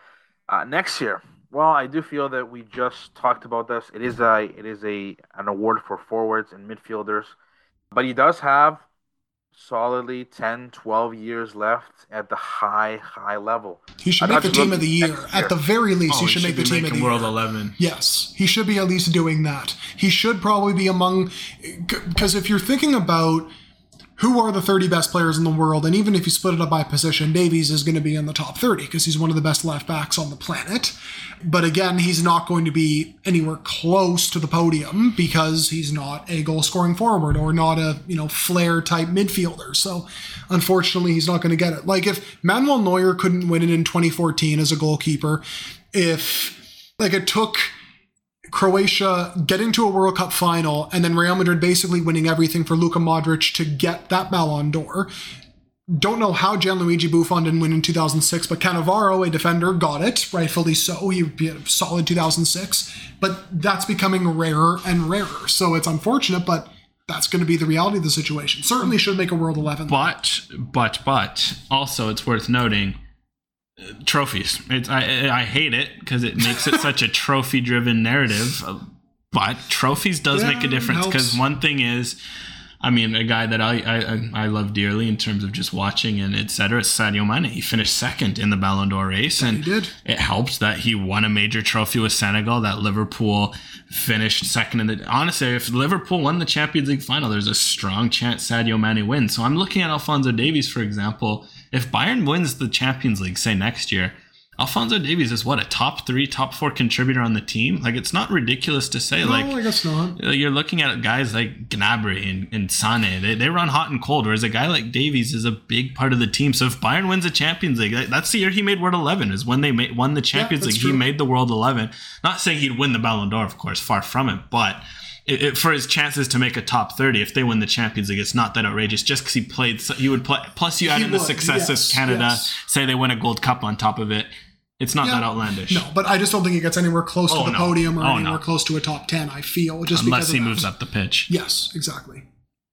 uh, 0.49 0.65
next 0.65 1.01
year? 1.01 1.23
Well, 1.53 1.71
I 1.71 1.87
do 1.87 2.03
feel 2.03 2.29
that 2.31 2.51
we 2.51 2.63
just 2.63 3.15
talked 3.15 3.45
about 3.45 3.69
this. 3.69 3.85
It 3.95 4.03
is 4.03 4.19
a 4.21 4.51
it 4.59 4.67
is 4.67 4.85
a 4.85 5.17
an 5.35 5.47
award 5.49 5.79
for 5.87 5.97
forwards 5.97 6.53
and 6.53 6.69
midfielders, 6.69 7.25
but 7.93 8.05
he 8.05 8.13
does 8.13 8.41
have 8.41 8.79
solidly 9.59 10.23
10, 10.25 10.71
12 10.71 11.15
years 11.15 11.55
left 11.55 12.07
at 12.11 12.29
the 12.29 12.37
high 12.37 12.99
high 13.03 13.37
level. 13.39 13.81
he 14.01 14.11
should 14.11 14.29
I'd 14.31 14.35
make 14.35 14.43
the 14.43 14.51
team 14.51 14.73
of 14.73 14.81
the 14.81 14.89
year. 14.89 15.09
next 15.09 15.35
At 15.35 15.49
the 15.49 15.55
very 15.55 15.95
least, 15.95 16.15
Oh, 16.17 16.21
he 16.23 16.27
should 16.27 16.43
make 16.43 16.57
the 16.57 16.63
be 16.63 16.69
team 16.69 16.77
of 16.79 16.83
making 16.83 16.99
the 16.99 17.05
World 17.05 17.23
year. 17.23 17.31
11. 17.31 17.75
Yes, 17.79 18.35
he 18.37 18.47
should 18.47 18.67
be 18.67 18.79
at 18.79 18.87
least 18.89 19.13
doing 19.13 19.45
that. 19.45 19.75
He 19.97 20.11
should 20.11 20.43
probably 20.43 20.75
be 20.75 20.89
among, 20.89 21.31
because 22.09 22.35
if 22.35 22.51
you're 22.51 22.59
thinking 22.59 22.95
about 22.95 23.49
who 24.17 24.41
are 24.41 24.51
the 24.51 24.63
30 24.63 24.89
best 24.89 25.11
players 25.11 25.37
in 25.37 25.45
the 25.45 25.51
world, 25.51 25.85
and 25.85 25.95
even 25.95 26.15
if 26.15 26.25
you 26.25 26.31
split 26.31 26.55
it 26.55 26.61
up 26.61 26.71
by 26.71 26.83
position, 26.83 27.33
Davies 27.33 27.71
is 27.71 27.83
going 27.83 27.95
to 27.97 28.01
be 28.01 28.15
in 28.15 28.27
the 28.27 28.33
top 28.33 28.57
30 28.57 28.87
because 28.87 29.05
he's 29.05 29.19
one 29.19 29.29
of 29.29 29.37
the 29.37 29.43
best 29.43 29.65
left 29.65 29.87
backs 29.87 30.19
on 30.19 30.31
the 30.31 30.37
planet. 30.37 30.97
But 31.45 31.65
again, 31.65 31.99
he's 31.99 32.23
not 32.23 32.49
going 32.49 32.65
to 32.65 32.71
be 32.71 33.15
anywhere 33.27 33.57
close 33.57 34.31
to 34.31 34.39
the 34.39 34.47
podium 34.47 35.13
because 35.15 35.69
he's 35.69 35.93
not 35.93 36.29
a 36.31 36.43
goal 36.43 36.63
scoring 36.63 36.95
forward 36.95 37.37
or 37.37 37.53
not 37.53 37.79
a, 37.79 37.99
you 38.07 38.17
know, 38.17 38.29
flair 38.29 38.81
type 38.81 39.09
midfielder. 39.09 39.77
So 39.77 40.09
unfortunately, 40.49 41.13
he's 41.13 41.29
not 41.29 41.43
going 41.43 41.51
to 41.51 41.57
get 41.57 41.75
it. 41.75 41.87
Like 41.87 42.07
if 42.07 42.43
Manuel 42.43 42.79
Neuer 42.79 43.15
couldn't 43.15 43.49
win 43.49 43.63
it 43.63 43.71
in 43.71 43.85
2014 43.85 44.59
as 44.59 44.73
a 44.73 44.77
goalkeeper, 44.77 45.43
if 45.93 46.93
like 46.99 47.13
it 47.13 47.27
took 47.27 47.59
Croatia 48.51 49.33
getting 49.47 49.73
to 49.73 49.87
a 49.87 49.91
World 49.91 50.17
Cup 50.17 50.33
final 50.33 50.89
and 50.93 51.05
then 51.05 51.17
Real 51.17 51.35
Madrid 51.35 51.61
basically 51.61 52.01
winning 52.01 52.29
everything 52.29 52.65
for 52.65 52.75
Luka 52.75 52.99
Modric 52.99 53.55
to 53.55 53.65
get 53.65 54.09
that 54.09 54.31
Ballon 54.31 54.71
d'Or. 54.71 55.09
Don't 55.99 56.19
know 56.19 56.33
how 56.33 56.57
Gianluigi 56.57 57.11
Buffon 57.11 57.45
didn't 57.45 57.61
win 57.61 57.73
in 57.73 57.81
2006, 57.81 58.49
but 58.49 58.59
Cannavaro, 58.59 59.25
a 59.25 59.31
defender, 59.31 59.73
got 59.73 60.03
it, 60.03 60.33
rightfully 60.33 60.75
so. 60.75 61.11
He 61.11 61.23
would 61.23 61.37
be 61.37 61.47
a 61.47 61.65
solid 61.67 62.09
2006, 62.09 62.93
but 63.21 63.45
that's 63.53 63.85
becoming 63.85 64.27
rarer 64.29 64.79
and 64.85 65.09
rarer. 65.09 65.47
So 65.47 65.75
it's 65.75 65.87
unfortunate, 65.87 66.45
but 66.45 66.69
that's 67.07 67.29
going 67.29 67.41
to 67.41 67.47
be 67.47 67.57
the 67.57 67.67
reality 67.67 67.99
of 67.99 68.03
the 68.03 68.11
situation. 68.11 68.65
Certainly 68.65 68.99
should 68.99 69.17
make 69.17 69.31
a 69.31 69.37
World 69.37 69.57
11. 69.57 69.87
But, 69.87 70.41
but, 70.59 70.99
but, 71.05 71.57
also 71.71 72.09
it's 72.09 72.27
worth 72.27 72.49
noting 72.49 72.97
trophies. 74.05 74.61
It's, 74.71 74.89
I, 74.89 75.29
I 75.29 75.43
hate 75.45 75.75
it 75.75 75.91
because 76.01 76.23
it 76.25 76.37
makes 76.37 76.67
it 76.67 76.81
such 76.81 77.03
a 77.03 77.09
trophy 77.09 77.61
driven 77.61 78.03
narrative. 78.03 78.63
But 79.33 79.59
trophies 79.69 80.21
does 80.21 80.43
Yeah, 80.43 80.55
make 80.55 80.65
a 80.65 80.69
difference 80.69 81.05
because 81.07 81.37
one 81.37 81.61
thing 81.61 81.81
is, 81.81 82.21
I 82.81 82.91
mean, 82.91 83.15
a 83.15 83.25
guy 83.25 83.47
that 83.47 83.61
I, 83.61 83.79
I 84.35 84.45
I- 84.45 84.47
love 84.47 84.73
dearly 84.73 85.09
in 85.09 85.17
terms 85.17 85.43
of 85.45 85.53
just 85.53 85.73
watching 85.73 86.21
and 86.21 86.35
etc. 86.37 86.83
Sadio 86.83 87.27
Mane. 87.27 87.45
He 87.51 87.61
finished 87.61 87.97
second 87.97 88.39
in 88.39 88.51
the 88.51 88.57
Ballon 88.57 88.91
d'Or 88.91 89.09
race, 89.09 89.43
and 89.43 89.59
he 89.59 89.63
did. 89.63 89.89
it 90.05 90.19
helped 90.21 90.61
that 90.61 90.79
he 90.81 90.95
won 90.95 91.25
a 91.25 91.29
major 91.29 91.63
trophy 91.63 91.99
with 91.99 92.13
Senegal. 92.13 92.61
That 92.61 92.79
Liverpool 92.79 93.55
finished 93.89 94.45
second 94.45 94.81
in 94.81 94.87
the. 94.87 95.05
Honestly, 95.07 95.49
if 95.55 95.71
Liverpool 95.71 96.21
won 96.21 96.39
the 96.39 96.45
Champions 96.45 96.89
League 96.89 97.03
final, 97.03 97.29
there's 97.29 97.49
a 97.49 97.55
strong 97.55 98.09
chance 98.09 98.49
Sadio 98.49 98.79
Mane 98.79 99.07
wins. 99.07 99.35
So 99.35 99.43
I'm 99.43 99.57
looking 99.57 99.83
at 99.83 99.91
Alfonso 99.91 100.31
Davies, 100.31 100.71
for 100.71 100.81
example. 100.81 101.47
If 101.77 101.91
Bayern 101.93 102.27
wins 102.29 102.59
the 102.59 102.69
Champions 102.69 103.21
League, 103.21 103.39
say 103.39 103.55
next 103.55 103.93
year, 103.93 104.13
Alfonso 104.59 104.99
Davies 104.99 105.33
is 105.33 105.45
what 105.45 105.61
a 105.61 105.67
top 105.69 106.07
three, 106.07 106.27
top 106.27 106.55
four 106.55 106.71
contributor 106.71 107.21
on 107.21 107.35
the 107.35 107.43
team. 107.43 107.83
Like 107.83 107.95
it's 107.95 108.15
not 108.15 108.31
ridiculous 108.31 108.89
to 108.89 109.01
say. 109.01 109.23
No, 109.23 109.31
like 109.31 109.45
I 109.45 109.61
guess 109.61 109.85
not. 109.85 110.25
uh, 110.25 110.31
you're 110.31 110.51
looking 110.51 110.81
at 110.81 111.03
guys 111.03 111.35
like 111.35 111.69
Gnabry 111.69 112.27
and, 112.31 112.49
and 112.53 112.73
Sane. 112.73 113.21
They, 113.21 113.35
they 113.35 113.51
run 113.51 113.69
hot 113.69 113.91
and 113.91 114.01
cold, 114.03 114.25
whereas 114.25 114.43
a 114.43 114.49
guy 114.49 114.67
like 114.67 114.91
Davies 114.91 115.35
is 115.35 115.45
a 115.45 115.51
big 115.51 115.95
part 115.95 116.15
of 116.15 116.21
the 116.21 116.27
team. 116.27 116.55
So 116.55 116.65
if 116.65 116.81
Bayern 116.81 117.07
wins 117.07 117.25
the 117.25 117.31
Champions 117.31 117.79
League, 117.79 117.93
that- 117.93 118.09
that's 118.09 118.33
the 118.33 118.39
year 118.39 118.49
he 118.49 118.63
made 118.63 118.81
World 118.81 118.95
11, 118.95 119.31
is 119.31 119.45
when 119.45 119.61
they 119.61 119.73
made, 119.73 119.95
won 119.95 120.15
the 120.15 120.23
Champions 120.23 120.65
that's 120.65 120.77
League. 120.77 120.81
true. 120.81 120.93
He 120.93 120.97
made 120.97 121.19
the 121.19 121.27
World 121.27 121.51
11. 121.51 121.91
Not 122.25 122.41
saying 122.41 122.59
he'd 122.61 122.79
win 122.79 122.95
the 122.95 122.99
Ballon 122.99 123.29
d'Or, 123.29 123.45
of 123.45 123.59
course, 123.59 123.79
far 123.79 124.01
from 124.01 124.31
it, 124.31 124.41
but 124.51 124.83
it, 125.27 125.43
it- 125.43 125.59
for 125.59 125.73
his 125.73 125.87
chances 125.87 126.29
to 126.29 126.39
make 126.39 126.57
a 126.57 126.63
top 126.63 126.97
30, 126.97 127.21
if 127.23 127.35
they 127.35 127.43
win 127.45 127.59
the 127.61 127.67
Champions 127.67 128.09
League, 128.09 128.19
it's 128.19 128.35
not 128.35 128.55
that 128.55 128.65
outrageous 128.65 129.03
just 129.03 129.23
because 129.23 129.35
he 129.35 129.43
played, 129.43 129.81
so- 129.81 129.95
he 129.95 130.09
would 130.09 130.25
play. 130.25 130.39
Plus, 130.55 130.81
you 130.81 130.89
add 130.91 130.99
He 130.99 131.05
in 131.05 131.11
the 131.11 131.19
would, 131.19 131.27
success 131.27 131.69
yes, 131.69 131.91
of 131.91 131.95
Canada, 131.95 132.19
yes. 132.31 132.55
say 132.67 132.87
they 132.87 132.95
win 132.95 133.11
a 133.11 133.17
Gold 133.17 133.43
Cup 133.43 133.65
on 133.65 133.77
top 133.77 133.99
of 133.99 134.11
it. 134.11 134.27
It's 134.79 134.95
not 134.95 135.07
Yeah. 135.07 135.15
that 135.15 135.23
outlandish. 135.23 135.73
No, 135.75 135.83
but 135.95 136.05
I 136.07 136.19
just 136.19 136.33
don't 136.33 136.43
think 136.43 136.55
he 136.55 136.61
gets 136.61 136.77
anywhere 136.77 137.03
close 137.03 137.33
Oh, 137.33 137.39
to 137.41 137.45
the 137.47 137.53
no. 137.53 137.59
podium 137.59 137.99
or 137.99 138.03
Oh, 138.05 138.17
anywhere 138.17 138.33
no. 138.33 138.39
close 138.39 138.63
to 138.65 138.77
a 138.77 138.81
top 138.81 139.09
ten. 139.09 139.31
I 139.31 139.41
feel 139.41 139.83
just 139.85 140.05
Unless 140.05 140.25
because 140.27 140.33
he 140.35 140.41
moves 140.41 140.65
up 140.67 140.81
the 140.81 140.87
pitch. 140.87 141.29
Yes, 141.31 141.73
exactly. 141.75 142.25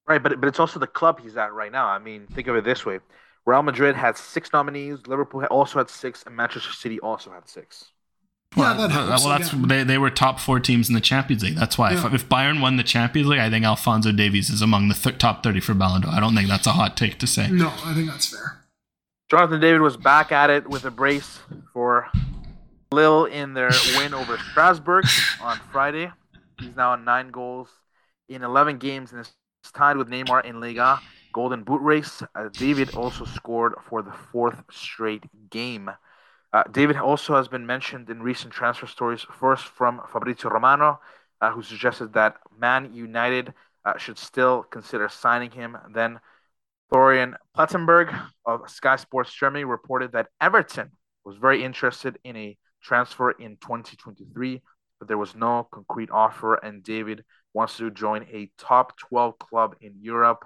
Right, 0.06 0.22
but 0.22 0.38
but 0.38 0.46
it's 0.48 0.60
also 0.60 0.78
the 0.78 0.86
club 0.86 1.20
he's 1.22 1.36
at 1.38 1.54
right 1.54 1.72
now. 1.72 1.86
I 1.86 1.98
mean, 1.98 2.26
think 2.26 2.46
of 2.46 2.56
it 2.56 2.64
this 2.64 2.84
way: 2.84 2.98
Real 3.46 3.62
Madrid 3.62 3.96
had 3.96 4.18
six 4.18 4.52
nominees, 4.52 4.98
Liverpool 5.06 5.44
also 5.44 5.78
had 5.78 5.88
six, 5.88 6.22
and 6.26 6.36
Manchester 6.36 6.72
City 6.74 7.00
also 7.00 7.30
had 7.32 7.48
six. 7.48 7.86
Yeah, 8.56 8.74
that 8.74 8.78
well, 8.78 8.88
helps. 9.08 9.24
well, 9.24 9.38
that's 9.38 9.52
again. 9.52 9.68
they, 9.68 9.82
they 9.84 9.98
were 9.98 10.10
top 10.10 10.38
four 10.40 10.60
teams 10.60 10.88
in 10.88 10.94
the 10.94 11.00
Champions 11.00 11.42
League. 11.42 11.56
That's 11.56 11.76
why 11.76 11.92
Yeah. 11.92 12.06
if, 12.06 12.14
if 12.14 12.28
Bayern 12.28 12.60
won 12.60 12.76
the 12.76 12.82
Champions 12.82 13.28
League, 13.28 13.40
I 13.40 13.50
think 13.50 13.64
Alfonso 13.64 14.12
Davies 14.12 14.50
is 14.50 14.62
among 14.62 14.88
the 14.88 14.94
th- 14.94 15.18
top 15.18 15.42
thirty 15.42 15.60
for 15.60 15.74
Ballon 15.74 16.02
d'Or. 16.02 16.10
I 16.10 16.20
don't 16.20 16.34
think 16.34 16.48
that's 16.48 16.66
a 16.66 16.72
hot 16.72 16.96
take 16.96 17.18
to 17.18 17.26
say. 17.26 17.48
no, 17.50 17.68
I 17.84 17.94
think 17.94 18.08
that's 18.10 18.26
fair. 18.30 18.60
Jonathan 19.30 19.60
David 19.60 19.80
was 19.80 19.96
back 19.96 20.30
at 20.32 20.50
it 20.50 20.68
with 20.68 20.84
a 20.84 20.90
brace 20.90 21.40
for 21.72 22.08
Lille 22.92 23.24
in 23.24 23.54
their 23.54 23.70
win 23.96 24.14
over 24.14 24.38
Strasbourg 24.50 25.04
on 25.40 25.58
Friday. 25.72 26.10
He's 26.60 26.76
now 26.76 26.92
on 26.92 27.04
nine 27.04 27.30
goals 27.30 27.68
in 28.28 28.42
11 28.42 28.78
games 28.78 29.10
and 29.12 29.20
is 29.20 29.32
tied 29.72 29.96
with 29.96 30.08
Neymar 30.08 30.44
in 30.44 30.60
Liga 30.60 31.00
Golden 31.32 31.64
Boot 31.64 31.80
race. 31.82 32.22
Uh, 32.34 32.48
David 32.52 32.94
also 32.94 33.24
scored 33.24 33.74
for 33.88 34.02
the 34.02 34.12
fourth 34.30 34.62
straight 34.70 35.24
game. 35.50 35.90
Uh, 36.54 36.62
David 36.70 36.96
also 36.96 37.34
has 37.34 37.48
been 37.48 37.66
mentioned 37.66 38.08
in 38.08 38.22
recent 38.22 38.52
transfer 38.52 38.86
stories, 38.86 39.26
first 39.40 39.64
from 39.64 40.00
Fabrizio 40.08 40.50
Romano, 40.50 41.00
uh, 41.40 41.50
who 41.50 41.64
suggested 41.64 42.12
that 42.12 42.36
Man 42.56 42.94
United 42.94 43.52
uh, 43.84 43.98
should 43.98 44.16
still 44.16 44.62
consider 44.62 45.08
signing 45.08 45.50
him. 45.50 45.76
Then 45.92 46.20
Florian 46.90 47.34
Plettenberg 47.56 48.14
of 48.46 48.70
Sky 48.70 48.94
Sports 48.94 49.34
Germany 49.34 49.64
reported 49.64 50.12
that 50.12 50.28
Everton 50.40 50.92
was 51.24 51.36
very 51.38 51.64
interested 51.64 52.20
in 52.22 52.36
a 52.36 52.56
transfer 52.80 53.32
in 53.32 53.56
2023, 53.56 54.62
but 55.00 55.08
there 55.08 55.18
was 55.18 55.34
no 55.34 55.66
concrete 55.72 56.10
offer, 56.12 56.54
and 56.54 56.84
David 56.84 57.24
wants 57.52 57.78
to 57.78 57.90
join 57.90 58.26
a 58.32 58.48
top 58.58 58.96
12 58.98 59.40
club 59.40 59.74
in 59.80 59.94
Europe. 60.00 60.44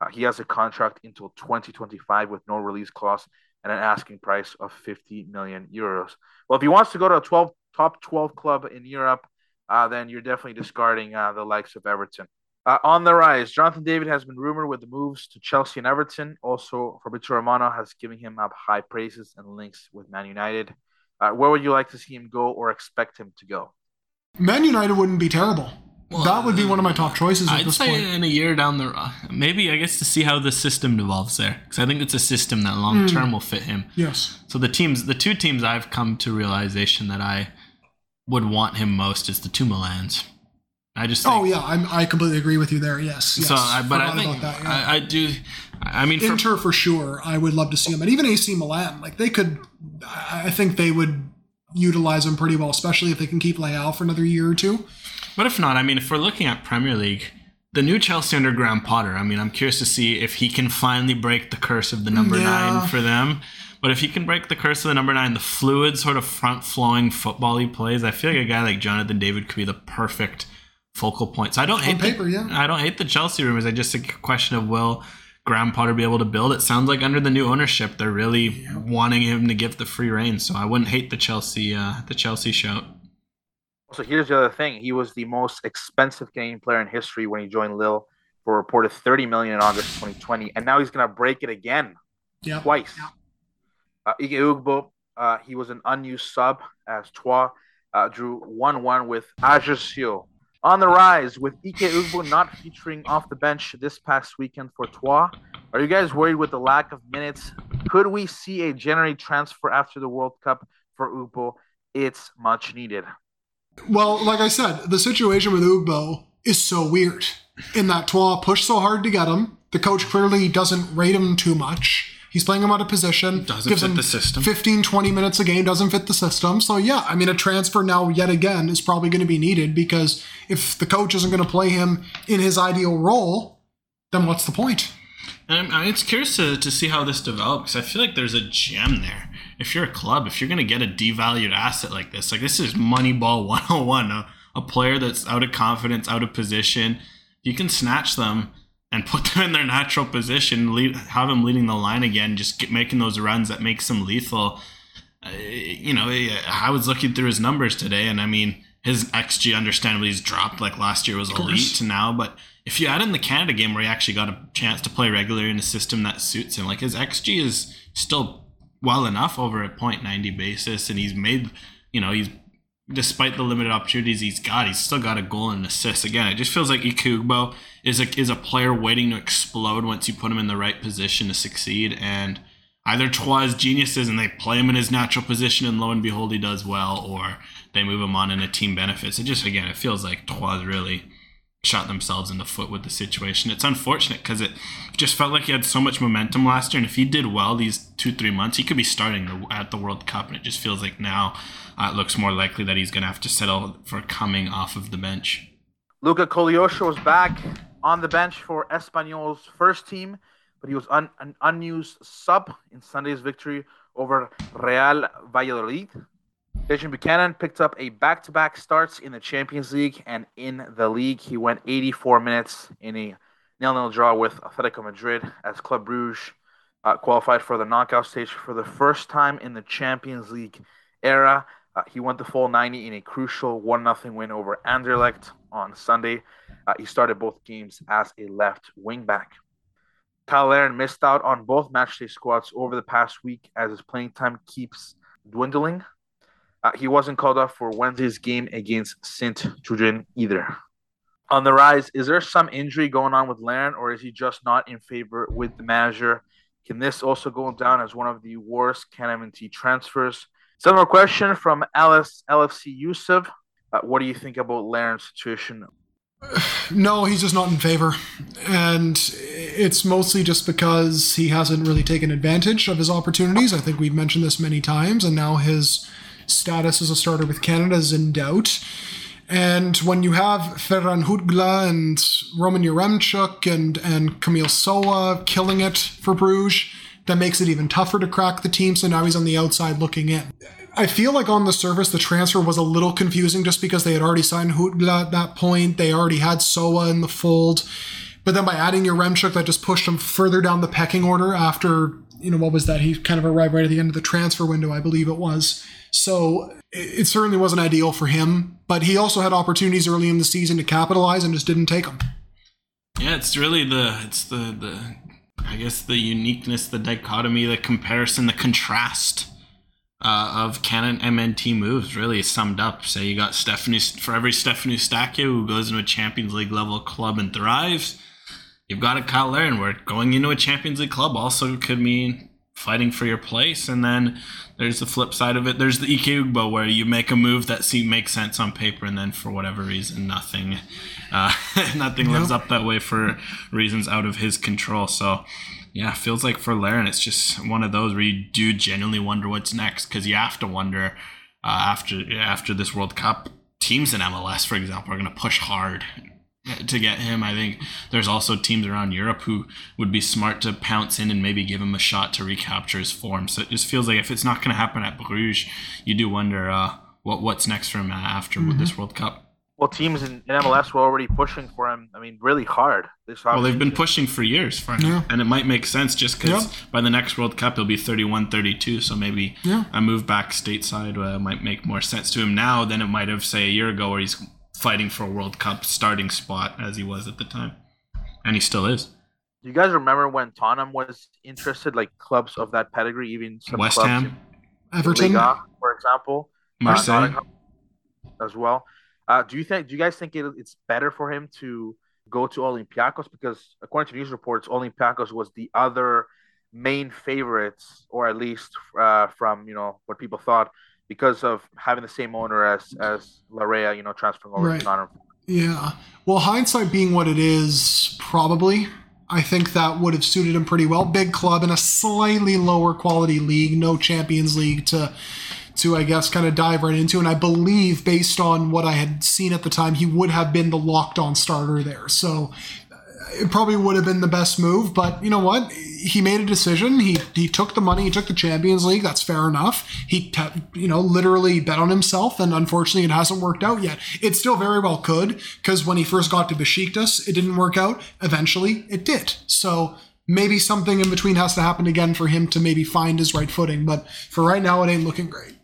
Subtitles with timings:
[0.00, 3.24] Uh, he has a contract until 2025 with no release clause
[3.64, 6.12] and an asking price of 50 million euros.
[6.48, 9.26] Well, if he wants to go to a 12 top 12 club in Europe,
[9.68, 12.26] uh, then you're definitely discarding uh, the likes of Everton.
[12.66, 15.86] Uh, on the rise, Jonathan David has been rumored with the moves to Chelsea and
[15.86, 16.36] Everton.
[16.42, 20.74] Also, Fabrizio Romano has given him up high praises and links with Man United.
[21.20, 23.72] Uh, where would you like to see him go or expect him to go?
[24.38, 25.70] Man United wouldn't be terrible.
[26.10, 28.02] That would be one of my top choices at I'd this say point.
[28.02, 31.36] in a year down the road, maybe I guess to see how the system evolves
[31.36, 33.10] there, because I think it's a system that long mm.
[33.10, 33.84] term will fit him.
[33.96, 34.40] Yes.
[34.46, 37.48] So the teams, the two teams I've come to realization that I
[38.26, 40.24] would want him most is the two Milans.
[40.96, 43.00] I just oh, think, Oh yeah, I'm, I completely agree with you there.
[43.00, 43.36] Yes.
[43.36, 43.48] yes.
[43.48, 44.84] So, I, but I think that, yeah.
[44.86, 45.30] I, I do.
[45.82, 47.20] I mean, Inter for sure.
[47.24, 49.00] I would love to see him, and even AC Milan.
[49.00, 49.58] Like they could,
[50.06, 51.28] I think they would
[51.74, 54.86] utilize him pretty well, especially if they can keep Leao for another year or two.
[55.36, 57.24] But if not, I mean, if we're looking at Premier League,
[57.72, 60.68] the new Chelsea under Graham Potter, I mean, I'm curious to see if he can
[60.68, 62.44] finally break the curse of the number Yeah.
[62.44, 63.40] nine for them.
[63.82, 66.24] But if he can break the curse of the number nine, the fluid sort of
[66.24, 69.64] front flowing football he plays, I feel like a guy like Jonathan David could be
[69.64, 70.46] the perfect
[70.94, 71.54] focal point.
[71.54, 72.48] So I don't hate paper, the, yeah.
[72.52, 73.66] I don't hate the Chelsea rumors.
[73.66, 75.02] I just think a question of will
[75.44, 76.52] Graham Potter be able to build.
[76.52, 80.08] It sounds like under the new ownership, they're really wanting him to give the free
[80.10, 80.38] reign.
[80.38, 82.84] So I wouldn't hate the Chelsea uh, the Chelsea shout.
[83.94, 87.40] So here's the other thing: he was the most expensive Canadian player in history when
[87.40, 88.06] he joined Lille
[88.44, 91.48] for a reported 30 million in August 2020, and now he's going to break it
[91.48, 91.94] again
[92.42, 92.60] Yeah.
[92.60, 92.94] twice.
[94.04, 97.50] Uh, Ike Ugbo, uh, he was an unused sub as Troyes
[97.94, 100.26] uh, drew 1-1 with Ajaccio.
[100.62, 104.86] On the rise, with Ike Ugbo not featuring off the bench this past weekend for
[104.86, 105.30] Troyes,
[105.72, 107.52] are you guys worried with the lack of minutes?
[107.88, 110.66] Could we see a January transfer after the World Cup
[110.96, 111.54] for Ugbo?
[111.94, 113.04] It's much needed.
[113.88, 117.26] Well, like I said, the situation with Ugbo is so weird.
[117.74, 121.36] In that Troyes pushed so hard to get him, the coach clearly doesn't rate him
[121.36, 122.10] too much.
[122.30, 123.44] He's playing him out of position.
[123.44, 124.42] Doesn't gives fit him the system.
[124.42, 126.60] 15, 20 minutes a game, doesn't fit the system.
[126.60, 129.72] So, yeah, I mean, a transfer now, yet again, is probably going to be needed
[129.72, 133.60] because if the coach isn't going to play him in his ideal role,
[134.10, 134.92] then what's the point?
[135.48, 137.76] And I'm, it's curious to, to see how this develops.
[137.76, 139.30] I feel like there's a gem there.
[139.58, 142.40] If you're a club, if you're going to get a devalued asset like this, like
[142.40, 146.98] this is Moneyball 101, a, a player that's out of confidence, out of position,
[147.42, 148.50] you can snatch them
[148.90, 152.58] and put them in their natural position, lead, have them leading the line again, just
[152.58, 154.60] get, making those runs that makes them lethal.
[155.22, 156.06] Uh, you know,
[156.48, 160.60] I was looking through his numbers today, and I mean, his XG understandably has dropped.
[160.60, 163.74] Like last year was elite to now, but if you add in the Canada game
[163.74, 166.66] where he actually got a chance to play regularly in a system that suits him,
[166.66, 168.43] like his XG is still
[168.84, 171.50] well enough over a .90 basis, and he's made,
[171.92, 172.28] you know, he's
[172.92, 176.04] despite the limited opportunities he's got, he's still got a goal and an assist.
[176.04, 179.84] Again, it just feels like Ike Ugbo is a is a player waiting to explode
[179.84, 181.96] once you put him in the right position to succeed.
[182.00, 182.40] And
[182.84, 186.32] either Troyes geniuses and they play him in his natural position, and lo and behold,
[186.32, 187.38] he does well, or
[187.72, 189.18] they move him on in a team benefits.
[189.18, 191.04] It just again, it feels like Troyes really
[191.66, 193.50] shot themselves in the foot with the situation.
[193.50, 194.52] It's unfortunate because it
[194.96, 197.54] just felt like he had so much momentum last year, and if he did well
[197.54, 200.42] these two three months, he could be starting the, at the World Cup, and it
[200.42, 201.34] just feels like now
[201.78, 204.76] uh, it looks more likely that he's going to have to settle for coming off
[204.76, 205.50] of the bench.
[206.02, 207.38] Luca Koleosho was back
[207.82, 210.18] on the bench for Espanyol's first team,
[210.60, 213.64] but he was un- an unused sub in Sunday's victory
[213.96, 215.88] over Real Valladolid.
[216.66, 221.20] Tajon Buchanan picked up a back-to-back starts in the Champions League and in the league.
[221.20, 223.14] He went 84 minutes in a
[223.60, 226.30] nil-nil draw with Atletico Madrid as Club Brugge
[226.82, 230.58] uh, qualified for the knockout stage for the first time in the Champions League
[231.02, 231.44] era.
[231.76, 236.22] Uh, he went the full 90 in a crucial 1-0 win over Anderlecht on Sunday.
[236.66, 239.26] Uh, he started both games as a left wingback.
[240.30, 244.12] Cyle Larin missed out on both matchday squads over the past week as his playing
[244.12, 244.94] time keeps
[245.28, 245.84] dwindling.
[246.64, 250.56] Uh, he wasn't called up for Wednesday's game against Saint Truiden either.
[251.30, 254.44] On the rise, is there some injury going on with Larin, or is he just
[254.46, 256.22] not in favor with the manager?
[256.66, 260.26] Can this also go down as one of the worst CanMNT transfers?
[260.58, 263.28] Similar question from Alice LFC Yusuf.
[263.70, 265.66] Uh, what do you think about Larin's situation?
[266.70, 267.92] No, he's just not in favor.
[268.48, 273.52] And it's mostly just because he hasn't really taken advantage of his opportunities.
[273.52, 275.86] I think we've mentioned this many times, and now his
[276.26, 278.64] status as a starter with Canada is in doubt.
[279.28, 282.02] And when you have Ferran Jutgla and
[282.38, 286.66] Roman Yaremchuk and, and Kamal Sowah killing it for Bruges,
[287.06, 288.76] that makes it even tougher to crack the team.
[288.76, 290.24] So now he's on the outside looking in.
[290.76, 293.92] I feel like on the surface, the transfer was a little confusing just because they
[293.92, 295.76] had already signed Jutgla at that point.
[295.76, 297.68] They already had Soa in the fold.
[298.24, 301.92] But then by adding Yaremchuk, that just pushed him further down the pecking order after,
[302.18, 302.80] you know, what was that?
[302.80, 305.18] He kind of arrived right at the end of the transfer window, I believe it
[305.18, 305.64] was.
[305.94, 310.24] So it certainly wasn't ideal for him, but he also had opportunities early in the
[310.24, 311.98] season to capitalize and just didn't take them.
[312.98, 314.96] Yeah, it's really the it's the the
[315.46, 319.28] I guess the uniqueness, the dichotomy, the comparison, the contrast
[320.02, 322.84] uh, of CanMNT moves really summed up.
[322.84, 326.80] Say you got Stephanie for every Stephanie Eustáquio who goes into a Champions League level
[326.80, 328.00] club and thrives.
[328.68, 332.30] You've got a Cyle Larin where going into a Champions League club also could mean
[332.54, 333.68] fighting for your place.
[333.68, 334.20] And then
[334.58, 335.58] there's the flip side of it.
[335.58, 338.86] There's the Ike Ugbo where you make a move that seems makes sense on paper,
[338.86, 340.58] and then for whatever reason, nothing,
[341.12, 341.32] uh,
[341.76, 343.18] nothing lives up that way for
[343.52, 344.86] reasons out of his control.
[344.86, 345.24] So.
[345.76, 349.28] Yeah, feels like for Larin, it's just one of those where you do genuinely wonder
[349.28, 350.96] what's next because you have to wonder
[351.42, 353.28] uh, after after this World Cup.
[353.58, 355.84] Teams in MLS, for example, are going to push hard
[356.66, 357.22] to get him.
[357.22, 357.58] I think
[357.90, 359.46] there's also teams around Europe who
[359.78, 362.92] would be smart to pounce in and maybe give him a shot to recapture his
[362.92, 363.28] form.
[363.28, 365.46] So it just feels like if it's not going to happen at Bruges,
[365.84, 368.58] you do wonder uh, what what's next for him after mm-hmm.
[368.58, 369.22] this World Cup.
[369.56, 371.88] Well, teams in, in, MLS were already pushing for him.
[371.94, 372.86] I mean, really hard.
[373.06, 374.80] This well, they've been pushing for years for him.
[374.80, 375.02] Yeah.
[375.08, 376.52] And it might make sense just because yeah.
[376.72, 378.80] by the next World Cup, he'll be 31, 32.
[378.80, 379.64] So maybe yeah.
[379.72, 383.06] a move back stateside uh, might make more sense to him now than it might
[383.06, 384.20] have, say, a year ago where he's
[384.56, 387.52] fighting for a World Cup starting spot as he was at the time,
[388.24, 388.86] and he still is.
[389.42, 393.60] Do you guys remember when Tottenham was interested, like clubs of that pedigree, even some
[393.60, 394.16] West Ham,
[394.72, 398.64] Everton, Liga, for example, Marseille, uh, as well.
[399.06, 399.68] Uh, do you think?
[399.68, 401.76] Do you guys think it, it's better for him to
[402.08, 406.06] go to Olympiacos because, according to news reports, Olympiacos was the other
[406.52, 408.50] main favorites, or at least
[408.80, 410.50] uh, from you know what people thought
[410.88, 414.60] because of having the same owner as as Laryea, you know, transferring over right.
[414.60, 415.00] to Nottingham.
[415.26, 415.72] Yeah.
[416.06, 418.68] Well, hindsight being what it is, probably.
[419.08, 420.84] I think that would have suited him pretty well.
[420.84, 424.92] Big club in a slightly lower quality league, no Champions League to
[425.56, 426.98] to I guess kind of dive right into.
[426.98, 430.32] And I believe, based on what I had seen at the time, he would have
[430.32, 431.88] been the locked on starter there.
[431.88, 432.32] So
[433.14, 435.52] it probably would have been the best move, but you know what?
[435.52, 436.80] He made a decision.
[436.80, 437.84] He he took the money.
[437.84, 438.82] He took the Champions League.
[438.82, 439.68] That's fair enough.
[439.88, 443.78] He te- you know literally bet on himself, and unfortunately, it hasn't worked out yet.
[444.02, 447.56] It still very well could, because when he first got to Besiktas, it didn't work
[447.56, 447.82] out.
[448.02, 449.14] Eventually, it did.
[449.26, 449.76] So
[450.06, 453.30] maybe something in between has to happen again for him to maybe find his right
[453.30, 453.64] footing.
[453.64, 455.34] But for right now, it ain't looking great.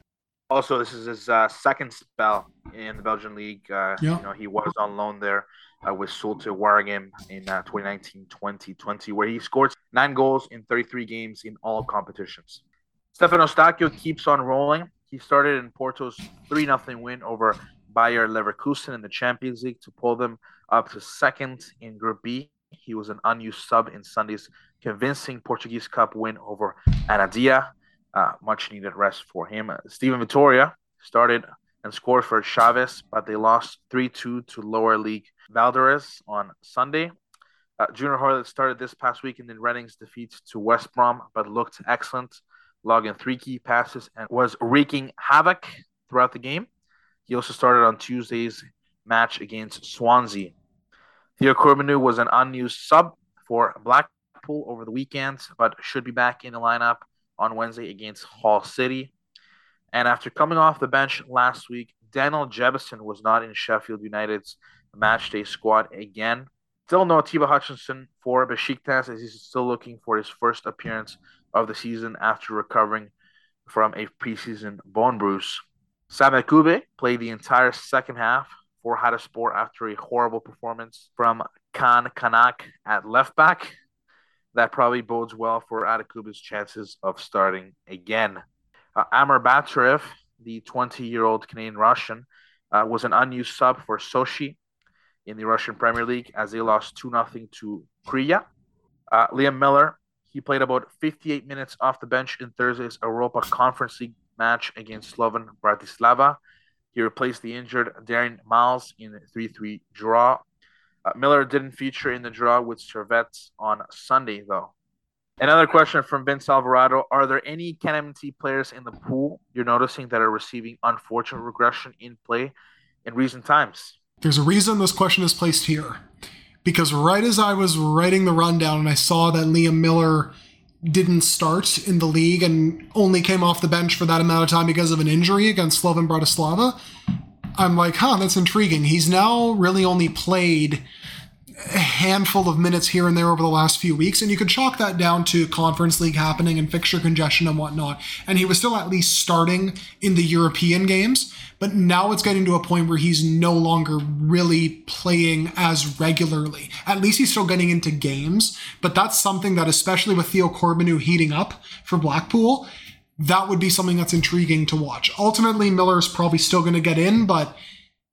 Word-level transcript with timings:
Also, 0.49 0.79
this 0.79 0.93
is 0.93 1.07
his 1.07 1.29
uh, 1.29 1.49
second 1.49 1.93
spell 1.93 2.51
in 2.75 2.97
the 2.97 3.03
Belgian 3.03 3.35
league. 3.35 3.71
Uh, 3.71 3.97
yeah. 4.03 4.17
You 4.17 4.23
know, 4.23 4.33
he 4.33 4.47
was 4.47 4.73
on 4.79 4.97
loan 4.97 5.21
there 5.21 5.47
uh, 5.87 6.07
sold 6.07 6.41
to 6.43 6.55
Waregem 6.55 7.11
in 7.29 7.45
2019-2020, 7.45 9.11
uh, 9.11 9.15
where 9.15 9.29
he 9.29 9.39
scored 9.39 9.73
nine 9.93 10.15
goals 10.15 10.49
in 10.51 10.63
33 10.65 11.05
games 11.05 11.43
in 11.45 11.57
all 11.63 11.83
competitions. 11.83 12.63
Stefan 13.13 13.41
Eustáquio 13.41 13.95
keeps 13.97 14.27
on 14.27 14.41
rolling. 14.41 14.89
He 15.07 15.19
started 15.19 15.59
in 15.59 15.71
Porto's 15.71 16.17
3-0 16.49 17.01
win 17.01 17.23
over 17.23 17.57
Bayer 17.95 18.29
Leverkusen 18.29 18.95
in 18.95 19.03
the 19.03 19.09
Champions 19.09 19.63
League 19.63 19.81
to 19.83 19.91
pull 19.91 20.17
them 20.17 20.39
up 20.71 20.91
to 20.93 21.01
second 21.01 21.65
in 21.81 21.99
Group 21.99 22.23
B. 22.23 22.51
He 22.71 22.95
was 22.95 23.09
an 23.09 23.19
unused 23.25 23.67
sub 23.67 23.89
in 23.89 24.05
Sunday's 24.05 24.49
convincing 24.81 25.41
Portuguese 25.41 25.89
Cup 25.89 26.15
win 26.15 26.39
over 26.39 26.77
Anadia. 27.09 27.71
Uh, 28.15 28.33
much 28.43 28.71
needed 28.71 28.95
rest 28.95 29.25
for 29.33 29.47
him. 29.47 29.71
Uh, 29.71 29.77
Steven 29.89 30.21
Vitória 30.21 30.73
started 31.01 31.45
and 31.85 31.93
scored 31.93 32.25
for 32.25 32.43
Chaves, 32.43 33.03
but 33.11 33.27
they 33.27 33.37
lost 33.37 33.79
3 33.91 34.09
2 34.09 34.43
to 34.43 34.61
lower 34.61 34.99
league 34.99 35.27
Valderes 35.53 36.23
on 36.27 36.51
Sunday. 36.63 37.11
Uh, 37.79 37.87
Junior 37.93 38.17
Hoilett 38.17 38.47
started 38.47 38.79
this 38.79 38.95
past 38.95 39.23
week 39.23 39.39
in 39.39 39.47
the 39.47 39.59
Reading's 39.59 39.97
defeat 39.97 40.35
to 40.51 40.59
West 40.59 40.93
Brom, 40.93 41.23
but 41.35 41.49
looked 41.49 41.81
excellent, 41.87 42.35
logging 42.85 43.15
three 43.15 43.39
key 43.39 43.59
passes 43.59 44.11
and 44.17 44.27
was 44.31 44.55
wreaking 44.61 45.13
havoc 45.19 45.67
throughout 46.09 46.33
the 46.33 46.39
game. 46.39 46.67
He 47.25 47.35
also 47.35 47.53
started 47.53 47.87
on 47.87 47.97
Tuesday's 47.97 48.63
match 49.07 49.41
against 49.41 49.87
Swansea. 49.87 50.51
Theo 51.39 51.55
Corbeanu 51.55 51.99
was 51.99 52.19
an 52.19 52.29
unused 52.31 52.79
sub 52.81 53.15
for 53.49 53.75
Blackpool 53.83 54.67
over 54.69 54.85
the 54.85 54.91
weekend, 54.91 55.39
but 55.57 55.75
should 55.81 56.05
be 56.05 56.11
back 56.11 56.45
in 56.45 56.53
the 56.53 56.61
lineup 56.61 56.99
on 57.39 57.57
Wednesday 57.57 57.91
against 57.91 58.25
Hull 58.25 58.63
City. 58.63 59.15
And 59.93 60.07
after 60.07 60.29
coming 60.29 60.59
off 60.59 60.81
the 60.81 60.87
bench 60.87 61.23
last 61.29 61.71
week, 61.71 61.95
Daniel 62.13 62.47
Jebbison 62.47 63.01
was 63.01 63.23
not 63.23 63.43
in 63.43 63.55
Sheffield 63.55 64.03
United's 64.03 64.57
matchday 64.97 65.47
squad 65.47 65.93
again. 65.93 66.47
Still 66.87 67.05
no 67.05 67.19
Atiba 67.19 67.47
Hutchinson 67.47 68.09
for 68.23 68.47
Besiktas 68.47 69.09
as 69.09 69.21
he's 69.21 69.41
still 69.43 69.67
looking 69.67 69.99
for 70.05 70.17
his 70.17 70.29
first 70.29 70.67
appearance 70.67 71.17
of 71.55 71.69
the 71.69 71.75
season 71.75 72.17
after 72.21 72.55
recovering 72.55 73.11
from 73.69 73.95
a 73.95 74.07
preseason 74.21 74.79
bone 74.85 75.19
bruise. 75.19 75.61
Sam 76.09 76.33
Adekugbe 76.33 76.83
played 76.99 77.21
the 77.21 77.31
entire 77.31 77.71
second 77.71 78.17
half 78.17 78.49
for 78.83 78.97
Hatayspor 78.97 79.55
after 79.55 79.89
a 79.89 79.95
horrible 79.95 80.41
performance 80.41 81.11
from 81.17 81.43
Kaan 81.73 82.13
Kanak 82.15 82.63
at 82.85 83.09
left 83.09 83.37
back. 83.37 83.73
That 84.55 84.73
probably 84.73 85.03
bodes 85.03 85.35
well 85.35 85.63
for 85.69 85.83
Adekugbe's 85.83 86.41
chances 86.41 86.97
of 87.03 87.21
starting 87.21 87.75
again. 87.87 88.43
Uh, 88.97 89.05
Amir 89.13 89.39
Batyrev, 89.39 90.03
the 90.43 90.61
20 90.63 91.07
year 91.07 91.25
old 91.25 91.47
Canadian 91.47 91.79
Russian, 91.79 92.27
uh, 92.73 92.85
was 92.89 93.05
an 93.05 93.13
unused 93.13 93.55
sub 93.55 93.85
for 93.87 93.99
Sochi 93.99 94.57
in 95.31 95.37
the 95.37 95.47
Russian 95.47 95.75
Premier 95.75 96.05
League 96.05 96.31
as 96.35 96.51
they 96.51 96.61
lost 96.61 96.97
2 96.97 97.11
0 97.11 97.27
to 97.53 97.85
Kriya. 98.07 98.45
Uh, 99.11 99.27
Liam 99.29 99.59
Millar, 99.59 99.99
he 100.29 100.41
played 100.41 100.63
about 100.63 100.89
58 101.01 101.47
minutes 101.47 101.77
off 101.81 102.01
the 102.01 102.07
bench 102.07 102.39
in 102.41 102.51
Thursday's 102.51 102.99
Europa 103.03 103.41
Conference 103.41 104.01
League 104.01 104.15
match 104.39 104.73
against 104.77 105.17
Slovan 105.17 105.49
Bratislava. 105.63 106.37
He 106.93 107.01
replaced 107.01 107.43
the 107.43 107.55
injured 107.55 107.93
Darian 108.05 108.41
Males 108.49 108.95
in 108.99 109.15
a 109.15 109.21
3 109.33 109.49
3 109.49 109.81
draw. 109.93 110.39
Uh, 111.05 111.13
Millar 111.17 111.45
didn't 111.45 111.73
feature 111.73 112.13
in 112.13 112.23
the 112.23 112.31
draw 112.31 112.61
with 112.61 112.79
Servette 112.79 113.51
on 113.59 113.83
Sunday, 113.91 114.43
though. 114.47 114.75
Another 115.41 115.67
question 115.67 116.03
from 116.03 116.27
Vince 116.27 116.51
Alvarado 116.51 117.05
Are 117.11 117.27
there 117.27 117.41
any 117.47 117.73
CanMNT 117.73 118.37
players 118.39 118.73
in 118.73 118.85
the 118.85 118.93
pool 118.93 119.41
you're 119.55 119.65
noticing 119.65 120.09
that 120.09 120.21
are 120.21 120.31
receiving 120.31 120.77
unfortunate 120.83 121.41
regression 121.41 121.95
in 121.99 122.19
play 122.27 122.53
in 123.07 123.15
recent 123.15 123.47
times? 123.47 124.00
There's 124.21 124.39
a 124.39 124.43
reason 124.43 124.79
this 124.79 124.93
question 124.93 125.25
is 125.25 125.35
placed 125.35 125.67
here. 125.67 125.97
Because 126.63 126.93
right 126.93 127.25
as 127.25 127.39
I 127.39 127.55
was 127.55 127.79
writing 127.79 128.27
the 128.27 128.33
rundown 128.33 128.81
and 128.81 128.89
I 128.89 128.95
saw 128.95 129.31
that 129.31 129.47
Liam 129.47 129.77
Millar 129.77 130.33
didn't 130.85 131.23
start 131.23 131.87
in 131.87 131.99
the 131.99 132.07
league 132.07 132.43
and 132.43 132.91
only 132.95 133.23
came 133.23 133.43
off 133.43 133.61
the 133.61 133.69
bench 133.69 133.97
for 133.97 134.05
that 134.07 134.21
amount 134.21 134.45
of 134.45 134.51
time 134.51 134.67
because 134.67 134.91
of 134.91 135.01
an 135.01 135.09
injury 135.09 135.49
against 135.49 135.83
Slovan 135.83 136.09
Bratislava, 136.09 136.79
I'm 137.57 137.77
like, 137.77 137.97
huh, 137.97 138.17
that's 138.17 138.37
intriguing. 138.37 138.85
He's 138.85 139.09
now 139.09 139.51
really 139.51 139.85
only 139.85 140.09
played 140.09 140.83
a 141.67 141.79
handful 141.79 142.49
of 142.49 142.59
minutes 142.59 142.89
here 142.89 143.07
and 143.07 143.17
there 143.17 143.29
over 143.29 143.43
the 143.43 143.49
last 143.49 143.79
few 143.79 143.95
weeks, 143.95 144.23
and 144.23 144.31
you 144.31 144.37
could 144.37 144.49
chalk 144.49 144.79
that 144.79 144.97
down 144.97 145.25
to 145.25 145.47
conference 145.47 146.01
league 146.01 146.17
happening 146.17 146.59
and 146.59 146.71
fixture 146.71 146.99
congestion 146.99 147.47
and 147.47 147.59
whatnot. 147.59 148.01
And 148.27 148.39
he 148.39 148.45
was 148.45 148.59
still 148.59 148.77
at 148.77 148.89
least 148.89 149.19
starting 149.19 149.75
in 150.01 150.15
the 150.15 150.23
European 150.23 150.87
games, 150.87 151.35
but 151.59 151.75
now 151.75 152.13
it's 152.13 152.23
getting 152.23 152.45
to 152.47 152.55
a 152.55 152.63
point 152.63 152.89
where 152.89 152.99
he's 152.99 153.23
no 153.23 153.53
longer 153.53 153.99
really 153.99 154.83
playing 154.87 155.53
as 155.57 156.01
regularly. 156.01 156.71
At 156.87 157.01
least 157.01 157.19
he's 157.19 157.31
still 157.31 157.47
getting 157.47 157.71
into 157.71 157.91
games, 157.91 158.59
but 158.81 158.95
that's 158.95 159.21
something 159.21 159.55
that, 159.57 159.69
especially 159.69 160.15
with 160.15 160.29
Theo 160.29 160.49
Corbeanu 160.49 161.01
heating 161.01 161.33
up 161.33 161.63
for 161.85 161.99
Blackpool, 161.99 162.67
that 163.19 163.49
would 163.49 163.61
be 163.61 163.69
something 163.69 163.99
that's 163.99 164.15
intriguing 164.15 164.65
to 164.67 164.77
watch. 164.77 165.11
Ultimately, 165.19 165.69
Millar 165.69 165.99
is 165.99 166.09
probably 166.09 166.39
still 166.39 166.63
going 166.63 166.73
to 166.73 166.81
get 166.81 166.97
in, 166.97 167.27
but 167.27 167.55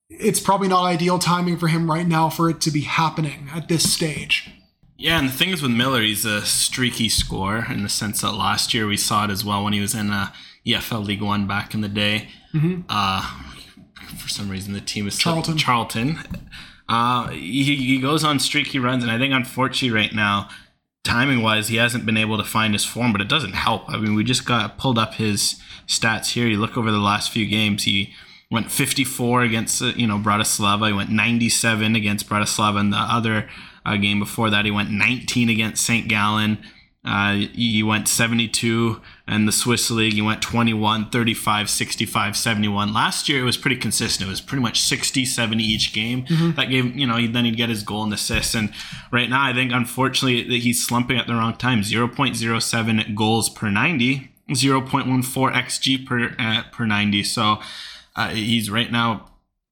it's 0.09 0.39
probably 0.39 0.67
not 0.67 0.83
ideal 0.83 1.19
timing 1.19 1.57
for 1.57 1.67
him 1.67 1.89
right 1.89 2.07
now 2.07 2.29
for 2.29 2.49
it 2.49 2.61
to 2.61 2.71
be 2.71 2.81
happening 2.81 3.49
at 3.53 3.67
this 3.67 3.91
stage. 3.91 4.51
Yeah, 4.97 5.19
and 5.19 5.29
the 5.29 5.33
thing 5.33 5.49
is 5.49 5.61
with 5.61 5.71
Millar, 5.71 6.01
he's 6.01 6.25
a 6.25 6.43
streaky 6.43 7.07
scorer 7.07 7.67
in 7.69 7.83
the 7.83 7.89
sense 7.89 8.21
that 8.21 8.31
last 8.31 8.73
year 8.73 8.87
we 8.87 8.97
saw 8.97 9.25
it 9.25 9.31
as 9.31 9.45
well 9.45 9.63
when 9.63 9.73
he 9.73 9.79
was 9.79 9.93
in 9.93 10.09
uh, 10.09 10.31
EFL 10.65 11.05
League 11.05 11.21
One 11.21 11.45
back 11.45 11.75
in 11.75 11.81
the 11.81 11.89
day. 11.89 12.29
Mm-hmm. 12.53 12.81
Uh, 12.89 13.21
for 14.17 14.27
some 14.27 14.49
reason, 14.49 14.73
the 14.73 14.81
team 14.81 15.07
is 15.07 15.17
Charlton. 15.17 15.57
Charlton. 15.57 16.17
Uh, 16.89 17.29
he, 17.29 17.75
he 17.75 17.99
goes 17.99 18.23
on 18.23 18.39
streaky 18.39 18.79
runs, 18.79 19.03
and 19.03 19.11
I 19.11 19.19
think 19.19 19.33
unfortunately 19.33 19.95
right 19.95 20.13
now, 20.13 20.49
timing 21.03 21.43
wise, 21.43 21.67
he 21.67 21.75
hasn't 21.75 22.05
been 22.05 22.17
able 22.17 22.37
to 22.37 22.43
find 22.43 22.73
his 22.73 22.85
form, 22.85 23.11
but 23.11 23.21
it 23.21 23.29
doesn't 23.29 23.53
help. 23.53 23.89
I 23.89 23.97
mean, 23.97 24.15
we 24.15 24.23
just 24.23 24.45
got 24.45 24.79
pulled 24.79 24.97
up 24.97 25.15
his 25.15 25.61
stats 25.85 26.31
here. 26.31 26.47
You 26.47 26.59
look 26.59 26.75
over 26.75 26.91
the 26.91 26.97
last 26.97 27.31
few 27.31 27.45
games, 27.45 27.83
he 27.83 28.13
went 28.49 28.71
54 28.71 29.41
against 29.43 29.81
uh, 29.81 29.87
you 29.95 30.07
know 30.07 30.17
Bratislava. 30.17 30.87
He 30.87 30.93
went 30.93 31.11
97 31.11 31.95
against 31.95 32.29
Bratislava, 32.29 32.79
and 32.79 32.93
the 32.93 32.97
other 32.97 33.49
uh, 33.85 33.97
game 33.97 34.19
before 34.19 34.49
that, 34.49 34.65
he 34.65 34.71
went 34.71 34.91
19 34.91 35.49
against 35.49 35.85
St. 35.85 36.07
Gallen. 36.07 36.59
Uh, 37.05 37.47
he 37.53 37.81
went 37.83 38.05
72 38.05 39.01
and 39.27 39.47
the 39.47 39.53
Swiss 39.53 39.89
League. 39.89 40.13
He 40.13 40.21
went 40.21 40.41
21, 40.41 41.09
35, 41.09 41.69
65, 41.69 42.35
71. 42.35 42.93
Last 42.93 43.29
year, 43.29 43.39
it 43.39 43.45
was 43.45 43.55
pretty 43.55 43.77
consistent. 43.77 44.27
It 44.27 44.29
was 44.29 44.41
pretty 44.41 44.61
much 44.61 44.81
60, 44.81 45.23
70 45.23 45.63
each 45.63 45.93
game. 45.93 46.25
Mm-hmm. 46.25 46.55
That 46.55 46.65
gave, 46.65 46.97
you 46.97 47.07
know, 47.07 47.25
then 47.25 47.45
he'd 47.45 47.55
get 47.55 47.69
his 47.69 47.81
goal 47.81 48.03
and 48.03 48.11
assist. 48.11 48.55
And 48.55 48.73
right 49.09 49.29
now, 49.29 49.41
I 49.41 49.53
think, 49.53 49.71
unfortunately, 49.71 50.59
he's 50.59 50.85
slumping 50.85 51.17
at 51.17 51.27
the 51.27 51.33
wrong 51.35 51.55
time 51.55 51.81
0.07 51.81 53.15
goals 53.15 53.49
per 53.49 53.69
90, 53.69 54.29
0.14 54.49 55.53
XG 55.53 56.05
per, 56.05 56.35
uh, 56.37 56.63
per 56.73 56.85
90. 56.85 57.23
So, 57.23 57.61
uh, 58.17 58.29
he's 58.29 58.69
right 58.69 58.91
now 58.91 59.31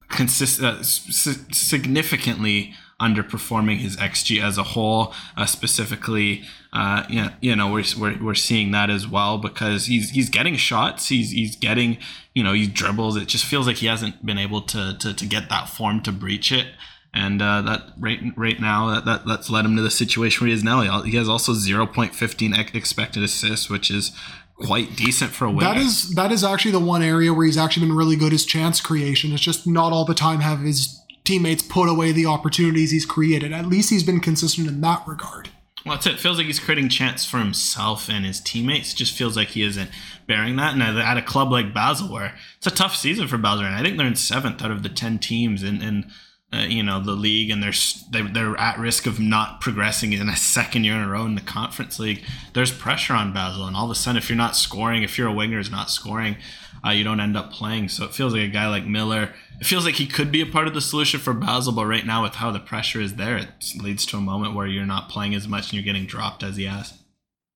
consist 0.10 0.62
uh, 0.62 0.82
significantly 0.84 2.74
underperforming 3.02 3.78
his 3.78 3.98
xG 3.98 4.42
as 4.42 4.58
a 4.58 4.64
whole. 4.64 5.14
Uh, 5.36 5.46
specifically, 5.46 6.44
uh, 6.72 7.04
you, 7.10 7.22
know, 7.22 7.30
you 7.42 7.56
know, 7.56 7.72
we're, 7.72 7.84
we're, 8.00 8.24
we're 8.24 8.36
seeing 8.36 8.72
that 8.72 8.90
as 8.90 9.08
well 9.08 9.38
because 9.38 9.88
he's 9.88 10.12
he's 10.12 10.30
getting 10.30 10.56
shots. 10.56 11.10
He's 11.10 11.32
he's 11.32 11.56
getting 11.56 11.98
you 12.34 12.44
know 12.44 12.54
he 12.54 12.68
dribbles. 12.68 13.18
It 13.18 13.28
just 13.28 13.46
feels 13.46 13.68
like 13.68 13.78
he 13.78 13.88
hasn't 13.88 14.26
been 14.26 14.38
able 14.38 14.62
to 14.62 14.98
to, 14.98 15.14
to 15.14 15.26
get 15.26 15.50
that 15.50 15.70
form 15.70 16.02
to 16.04 16.12
breach 16.12 16.52
it. 16.52 16.68
And 17.14 17.42
uh, 17.42 17.62
that 17.62 17.94
right 17.98 18.20
right 18.36 18.60
now 18.60 18.94
that, 18.94 19.06
that 19.06 19.26
that's 19.26 19.50
led 19.50 19.66
him 19.66 19.78
to 19.78 19.82
the 19.82 19.92
situation 19.92 20.44
where 20.44 20.50
he 20.50 20.54
is 20.54 20.64
now. 20.64 21.02
He 21.02 21.16
has 21.16 21.30
also 21.30 21.54
0.15 21.54 22.76
expected 22.76 23.24
assists, 23.24 23.70
which 23.70 23.90
is 23.90 24.12
quite 24.56 24.96
decent 24.96 25.32
for 25.32 25.46
a 25.46 25.52
winger. 25.52 25.74
That 25.74 25.78
is 25.78 26.16
that 26.16 26.32
is 26.32 26.44
actually 26.44 26.72
the 26.72 26.80
one 26.80 27.04
area 27.04 27.34
where 27.34 27.46
he's 27.46 27.58
actually 27.58 27.88
been 27.88 27.96
really 27.96 28.16
good 28.16 28.34
is 28.34 28.46
chance 28.46 28.82
creation. 28.82 29.34
It's 29.34 29.42
just 29.42 29.68
not 29.68 29.92
all 29.92 30.06
the 30.06 30.14
time 30.14 30.40
have 30.40 30.62
his 30.62 31.02
teammates 31.24 31.64
put 31.64 31.90
away 31.90 32.12
the 32.12 32.26
opportunities 32.26 32.92
he's 32.92 33.06
created. 33.06 33.52
At 33.52 33.66
least 33.66 33.90
he's 33.90 34.04
been 34.04 34.20
consistent 34.20 34.68
in 34.68 34.82
that 34.82 35.04
regard. 35.08 35.50
Well, 35.86 35.96
that's 35.96 36.08
it. 36.08 36.14
it 36.14 36.20
feels 36.20 36.38
like 36.38 36.48
he's 36.48 36.60
creating 36.60 36.90
chance 36.90 37.26
for 37.26 37.38
himself 37.38 38.10
and 38.10 38.26
his 38.26 38.42
teammates. 38.42 38.94
It 38.94 38.96
just 38.96 39.16
feels 39.16 39.38
like 39.38 39.50
he 39.50 39.62
isn't 39.62 39.92
bearing 40.26 40.56
that. 40.56 40.74
And 40.74 40.82
at 40.82 41.18
a 41.18 41.22
club 41.22 41.52
like 41.52 41.74
Basel, 41.74 42.12
where 42.12 42.34
it's 42.58 42.66
a 42.66 42.72
tough 42.72 42.96
season 42.96 43.28
for 43.28 43.38
Basel, 43.38 43.66
and 43.66 43.76
I 43.76 43.84
think 43.84 43.98
they're 43.98 44.08
in 44.08 44.16
seventh 44.16 44.64
out 44.64 44.72
of 44.72 44.82
the 44.82 44.90
ten 44.90 45.20
teams 45.20 45.62
and 45.62 45.84
in 45.84 46.12
uh, 46.56 46.66
you 46.68 46.84
know 46.84 47.00
the 47.00 47.12
league, 47.12 47.50
and 47.50 47.62
they're 47.62 48.24
they're 48.30 48.58
at 48.58 48.80
risk 48.80 49.06
of 49.06 49.20
not 49.20 49.62
progressing 49.62 50.14
in 50.14 50.30
a 50.30 50.36
second 50.36 50.84
year 50.84 50.96
in 50.96 51.02
a 51.02 51.10
row 51.10 51.26
in 51.26 51.36
the 51.36 51.42
conference 51.42 52.00
league. 52.00 52.24
There's 52.54 52.72
pressure 52.72 53.14
on 53.14 53.34
Basel, 53.34 53.66
and 53.66 53.76
all 53.76 53.86
of 53.86 53.92
a 53.92 53.96
sudden, 53.96 54.18
if 54.18 54.30
you're 54.30 54.38
not 54.38 54.56
scoring, 54.56 55.04
if 55.04 55.18
you're 55.18 55.28
a 55.28 55.34
winger 55.34 55.60
is 55.60 55.72
not 55.72 55.90
scoring, 55.90 56.38
uh, 56.86 56.92
you 56.92 57.04
don't 57.04 57.20
end 57.20 57.36
up 57.36 57.52
playing. 57.52 57.90
So 57.90 58.06
it 58.06 58.14
feels 58.14 58.34
like 58.34 58.44
a 58.44 58.48
guy 58.48 58.68
like 58.68 58.86
Millar. 58.86 59.34
It 59.60 59.66
feels 59.66 59.86
like 59.86 59.96
he 59.96 60.08
could 60.08 60.32
be 60.32 60.42
a 60.42 60.46
part 60.46 60.68
of 60.68 60.74
the 60.74 60.82
solution 60.82 61.20
for 61.20 61.34
Basel, 61.34 61.74
but 61.74 61.86
right 61.86 62.06
now 62.06 62.24
with 62.24 62.36
how 62.36 62.52
the 62.52 62.60
pressure 62.60 63.02
is 63.02 63.16
there, 63.16 63.38
it 63.38 63.50
leads 63.82 64.06
to 64.08 64.18
a 64.18 64.22
moment 64.22 64.54
where 64.54 64.68
you're 64.68 64.86
not 64.86 65.10
playing 65.10 65.34
as 65.34 65.48
much 65.48 65.66
and 65.66 65.74
you're 65.74 65.84
getting 65.84 66.06
dropped 66.06 66.44
as 66.44 66.58
he 66.58 66.66
has. 66.66 66.94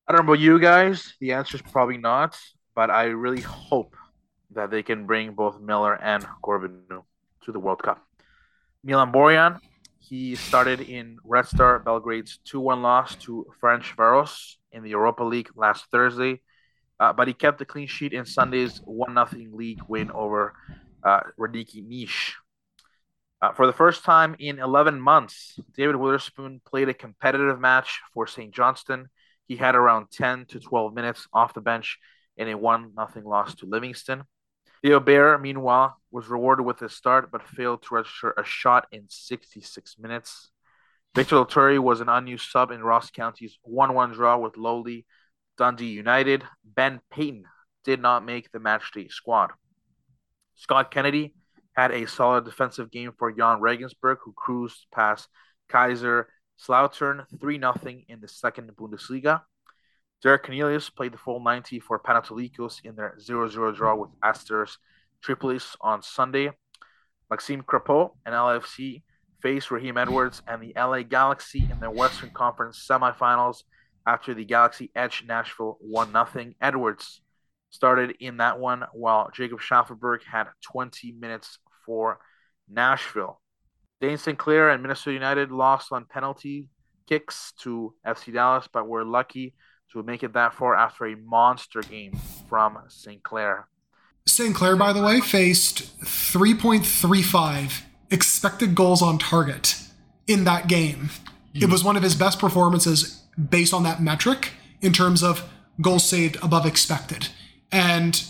I 0.08 0.14
don't 0.14 0.26
know 0.26 0.34
about 0.34 0.42
you 0.42 0.60
guys. 0.60 1.14
The 1.20 1.34
answer 1.34 1.58
is 1.58 1.62
probably 1.62 1.98
not, 1.98 2.40
but 2.74 2.90
I 2.90 3.06
really 3.06 3.42
hope 3.42 3.96
that 4.52 4.72
they 4.72 4.82
can 4.82 5.06
bring 5.06 5.34
both 5.34 5.60
Millar 5.60 5.96
and 6.02 6.26
Corbin 6.42 6.82
to 7.44 7.52
the 7.52 7.60
World 7.60 7.84
Cup. 7.84 8.09
Milan 8.82 9.12
Borjan, 9.12 9.60
he 10.00 10.36
started 10.36 10.80
in 10.80 11.18
Red 11.26 11.48
Star 11.48 11.80
Belgrade's 11.80 12.40
2 12.46 12.62
1 12.62 12.82
loss 12.82 13.16
to 13.16 13.46
Ferencvaros 13.62 14.56
in 14.72 14.84
the 14.84 14.92
Europa 14.92 15.24
League 15.24 15.50
last 15.56 15.86
Thursday, 15.92 16.42
uh, 16.98 17.12
but 17.12 17.28
he 17.28 17.34
kept 17.34 17.60
the 17.60 17.66
clean 17.66 17.88
sheet 17.88 18.14
in 18.14 18.26
Sunday's 18.26 18.80
1 18.86 19.14
0 19.14 19.28
league 19.52 19.82
win 19.90 20.10
over 20.12 20.54
uh, 21.04 21.20
Radnički 21.38 21.86
Niš. 21.86 22.36
Uh, 23.42 23.52
for 23.52 23.68
the 23.68 23.74
first 23.74 24.06
time 24.06 24.38
in 24.40 24.60
11 24.60 25.00
months, 25.00 25.60
David 25.76 25.98
Wotherspoon 25.98 26.62
played 26.66 26.88
a 26.88 26.94
competitive 26.94 27.60
match 27.60 28.00
for 28.14 28.28
St. 28.28 28.54
Johnstone. 28.54 29.10
He 29.46 29.58
had 29.58 29.76
around 29.76 30.10
10 30.12 30.46
to 30.48 30.60
12 30.60 30.94
minutes 30.94 31.28
off 31.34 31.54
the 31.54 31.62
bench 31.62 31.98
in 32.38 32.48
a 32.48 32.58
1 32.58 32.94
0 32.96 33.28
loss 33.28 33.56
to 33.56 33.66
Livingston. 33.66 34.24
Theo 34.82 35.00
Bair, 35.00 35.38
meanwhile, 35.38 35.98
was 36.12 36.28
rewarded 36.28 36.66
with 36.66 36.82
a 36.82 36.90
start 36.90 37.32
but 37.32 37.48
failed 37.48 37.84
to 37.84 37.96
register 37.96 38.34
a 38.38 38.46
shot 38.46 38.88
in 38.92 39.06
66 39.10 39.98
minutes. 40.00 40.52
Victor 41.16 41.36
Loturi 41.36 41.80
was 41.80 42.02
an 42.02 42.10
unused 42.10 42.50
sub 42.50 42.72
in 42.72 42.82
Ross 42.82 43.12
County's 43.12 43.58
1 43.64 43.94
1 43.94 44.14
draw 44.14 44.38
with 44.38 44.58
lowly 44.58 45.06
Dundee 45.58 45.88
United. 45.88 46.44
Ben 46.64 47.02
Paton 47.12 47.44
did 47.84 48.02
not 48.02 48.24
make 48.24 48.52
the 48.52 48.60
matchday 48.60 49.12
squad. 49.12 49.52
Scott 50.56 50.92
Kennedy 50.92 51.34
had 51.74 51.92
a 51.92 52.08
solid 52.08 52.46
defensive 52.46 52.92
game 52.92 53.12
for 53.18 53.32
Jahn 53.32 53.60
Regensburg, 53.60 54.20
who 54.24 54.34
cruised 54.34 54.86
past 54.94 55.28
Kaiser 55.68 56.30
Slautern 56.60 57.26
3 57.40 57.60
0 57.60 57.74
in 58.08 58.20
the 58.22 58.28
second 58.28 58.72
Bundesliga. 58.76 59.42
Derek 60.22 60.44
Cornelius 60.44 60.90
played 60.90 61.14
the 61.14 61.18
full 61.18 61.40
90 61.40 61.80
for 61.80 62.00
Panetolikos 62.00 62.84
in 62.84 62.96
their 62.96 63.18
0 63.20 63.48
0 63.48 63.72
draw 63.72 63.96
with 63.96 64.10
Asteras 64.22 64.78
Tripolis 65.24 65.76
on 65.82 66.02
Sunday. 66.02 66.52
Maxime 67.30 67.64
Crépeau 67.64 68.12
and 68.26 68.34
LAFC 68.34 69.04
faced 69.42 69.72
Raheem 69.72 69.98
Edwards 69.98 70.42
and 70.48 70.62
the 70.62 70.74
LA 70.76 71.04
Galaxy 71.04 71.68
in 71.72 71.80
their 71.80 71.92
Western 71.92 72.32
Conference 72.32 72.86
semifinals 72.90 73.64
after 74.06 74.34
the 74.34 74.44
Galaxy 74.44 74.92
edged 74.96 75.28
Nashville 75.28 75.78
1 75.80 76.12
0. 76.12 76.54
Edwards 76.60 77.22
started 77.70 78.16
in 78.20 78.38
that 78.38 78.60
one 78.60 78.84
while 78.94 79.30
Jacob 79.34 79.60
Shaffelburg 79.60 80.24
had 80.24 80.48
20 80.64 81.14
minutes 81.14 81.60
for 81.86 82.20
Nashville. 82.68 83.40
Dayne 84.02 84.18
St. 84.18 84.38
Clair 84.38 84.70
and 84.70 84.82
Minnesota 84.82 85.14
United 85.14 85.52
lost 85.52 85.92
on 85.92 86.06
penalty 86.06 86.68
kicks 87.08 87.54
to 87.62 87.94
FC 88.06 88.34
Dallas, 88.34 88.68
but 88.72 88.88
were 88.88 89.04
lucky 89.04 89.54
to 89.94 90.04
make 90.04 90.24
it 90.24 90.34
that 90.34 90.54
far 90.54 90.76
after 90.76 91.06
a 91.06 91.16
monster 91.16 91.82
game 91.82 92.20
from 92.48 92.78
St. 92.88 93.24
Clair. 93.24 93.68
St. 94.26 94.56
Clair, 94.56 94.76
by 94.76 94.94
the 94.94 95.02
way, 95.02 95.20
faced 95.20 96.00
3.35 96.02 97.82
expected 98.12 98.76
goals 98.76 99.02
on 99.02 99.18
target 99.18 99.76
in 100.28 100.44
that 100.44 100.68
game. 100.68 101.10
Mm. 101.56 101.64
It 101.64 101.70
was 101.70 101.84
one 101.84 101.98
of 101.98 102.04
his 102.04 102.16
best 102.16 102.40
performances 102.40 103.24
based 103.50 103.74
on 103.74 103.84
that 103.84 104.02
metric 104.02 104.52
in 104.82 104.94
terms 104.94 105.24
of 105.24 105.50
goals 105.82 106.08
saved 106.08 106.38
above 106.42 106.66
expected. 106.66 107.30
And 107.72 108.24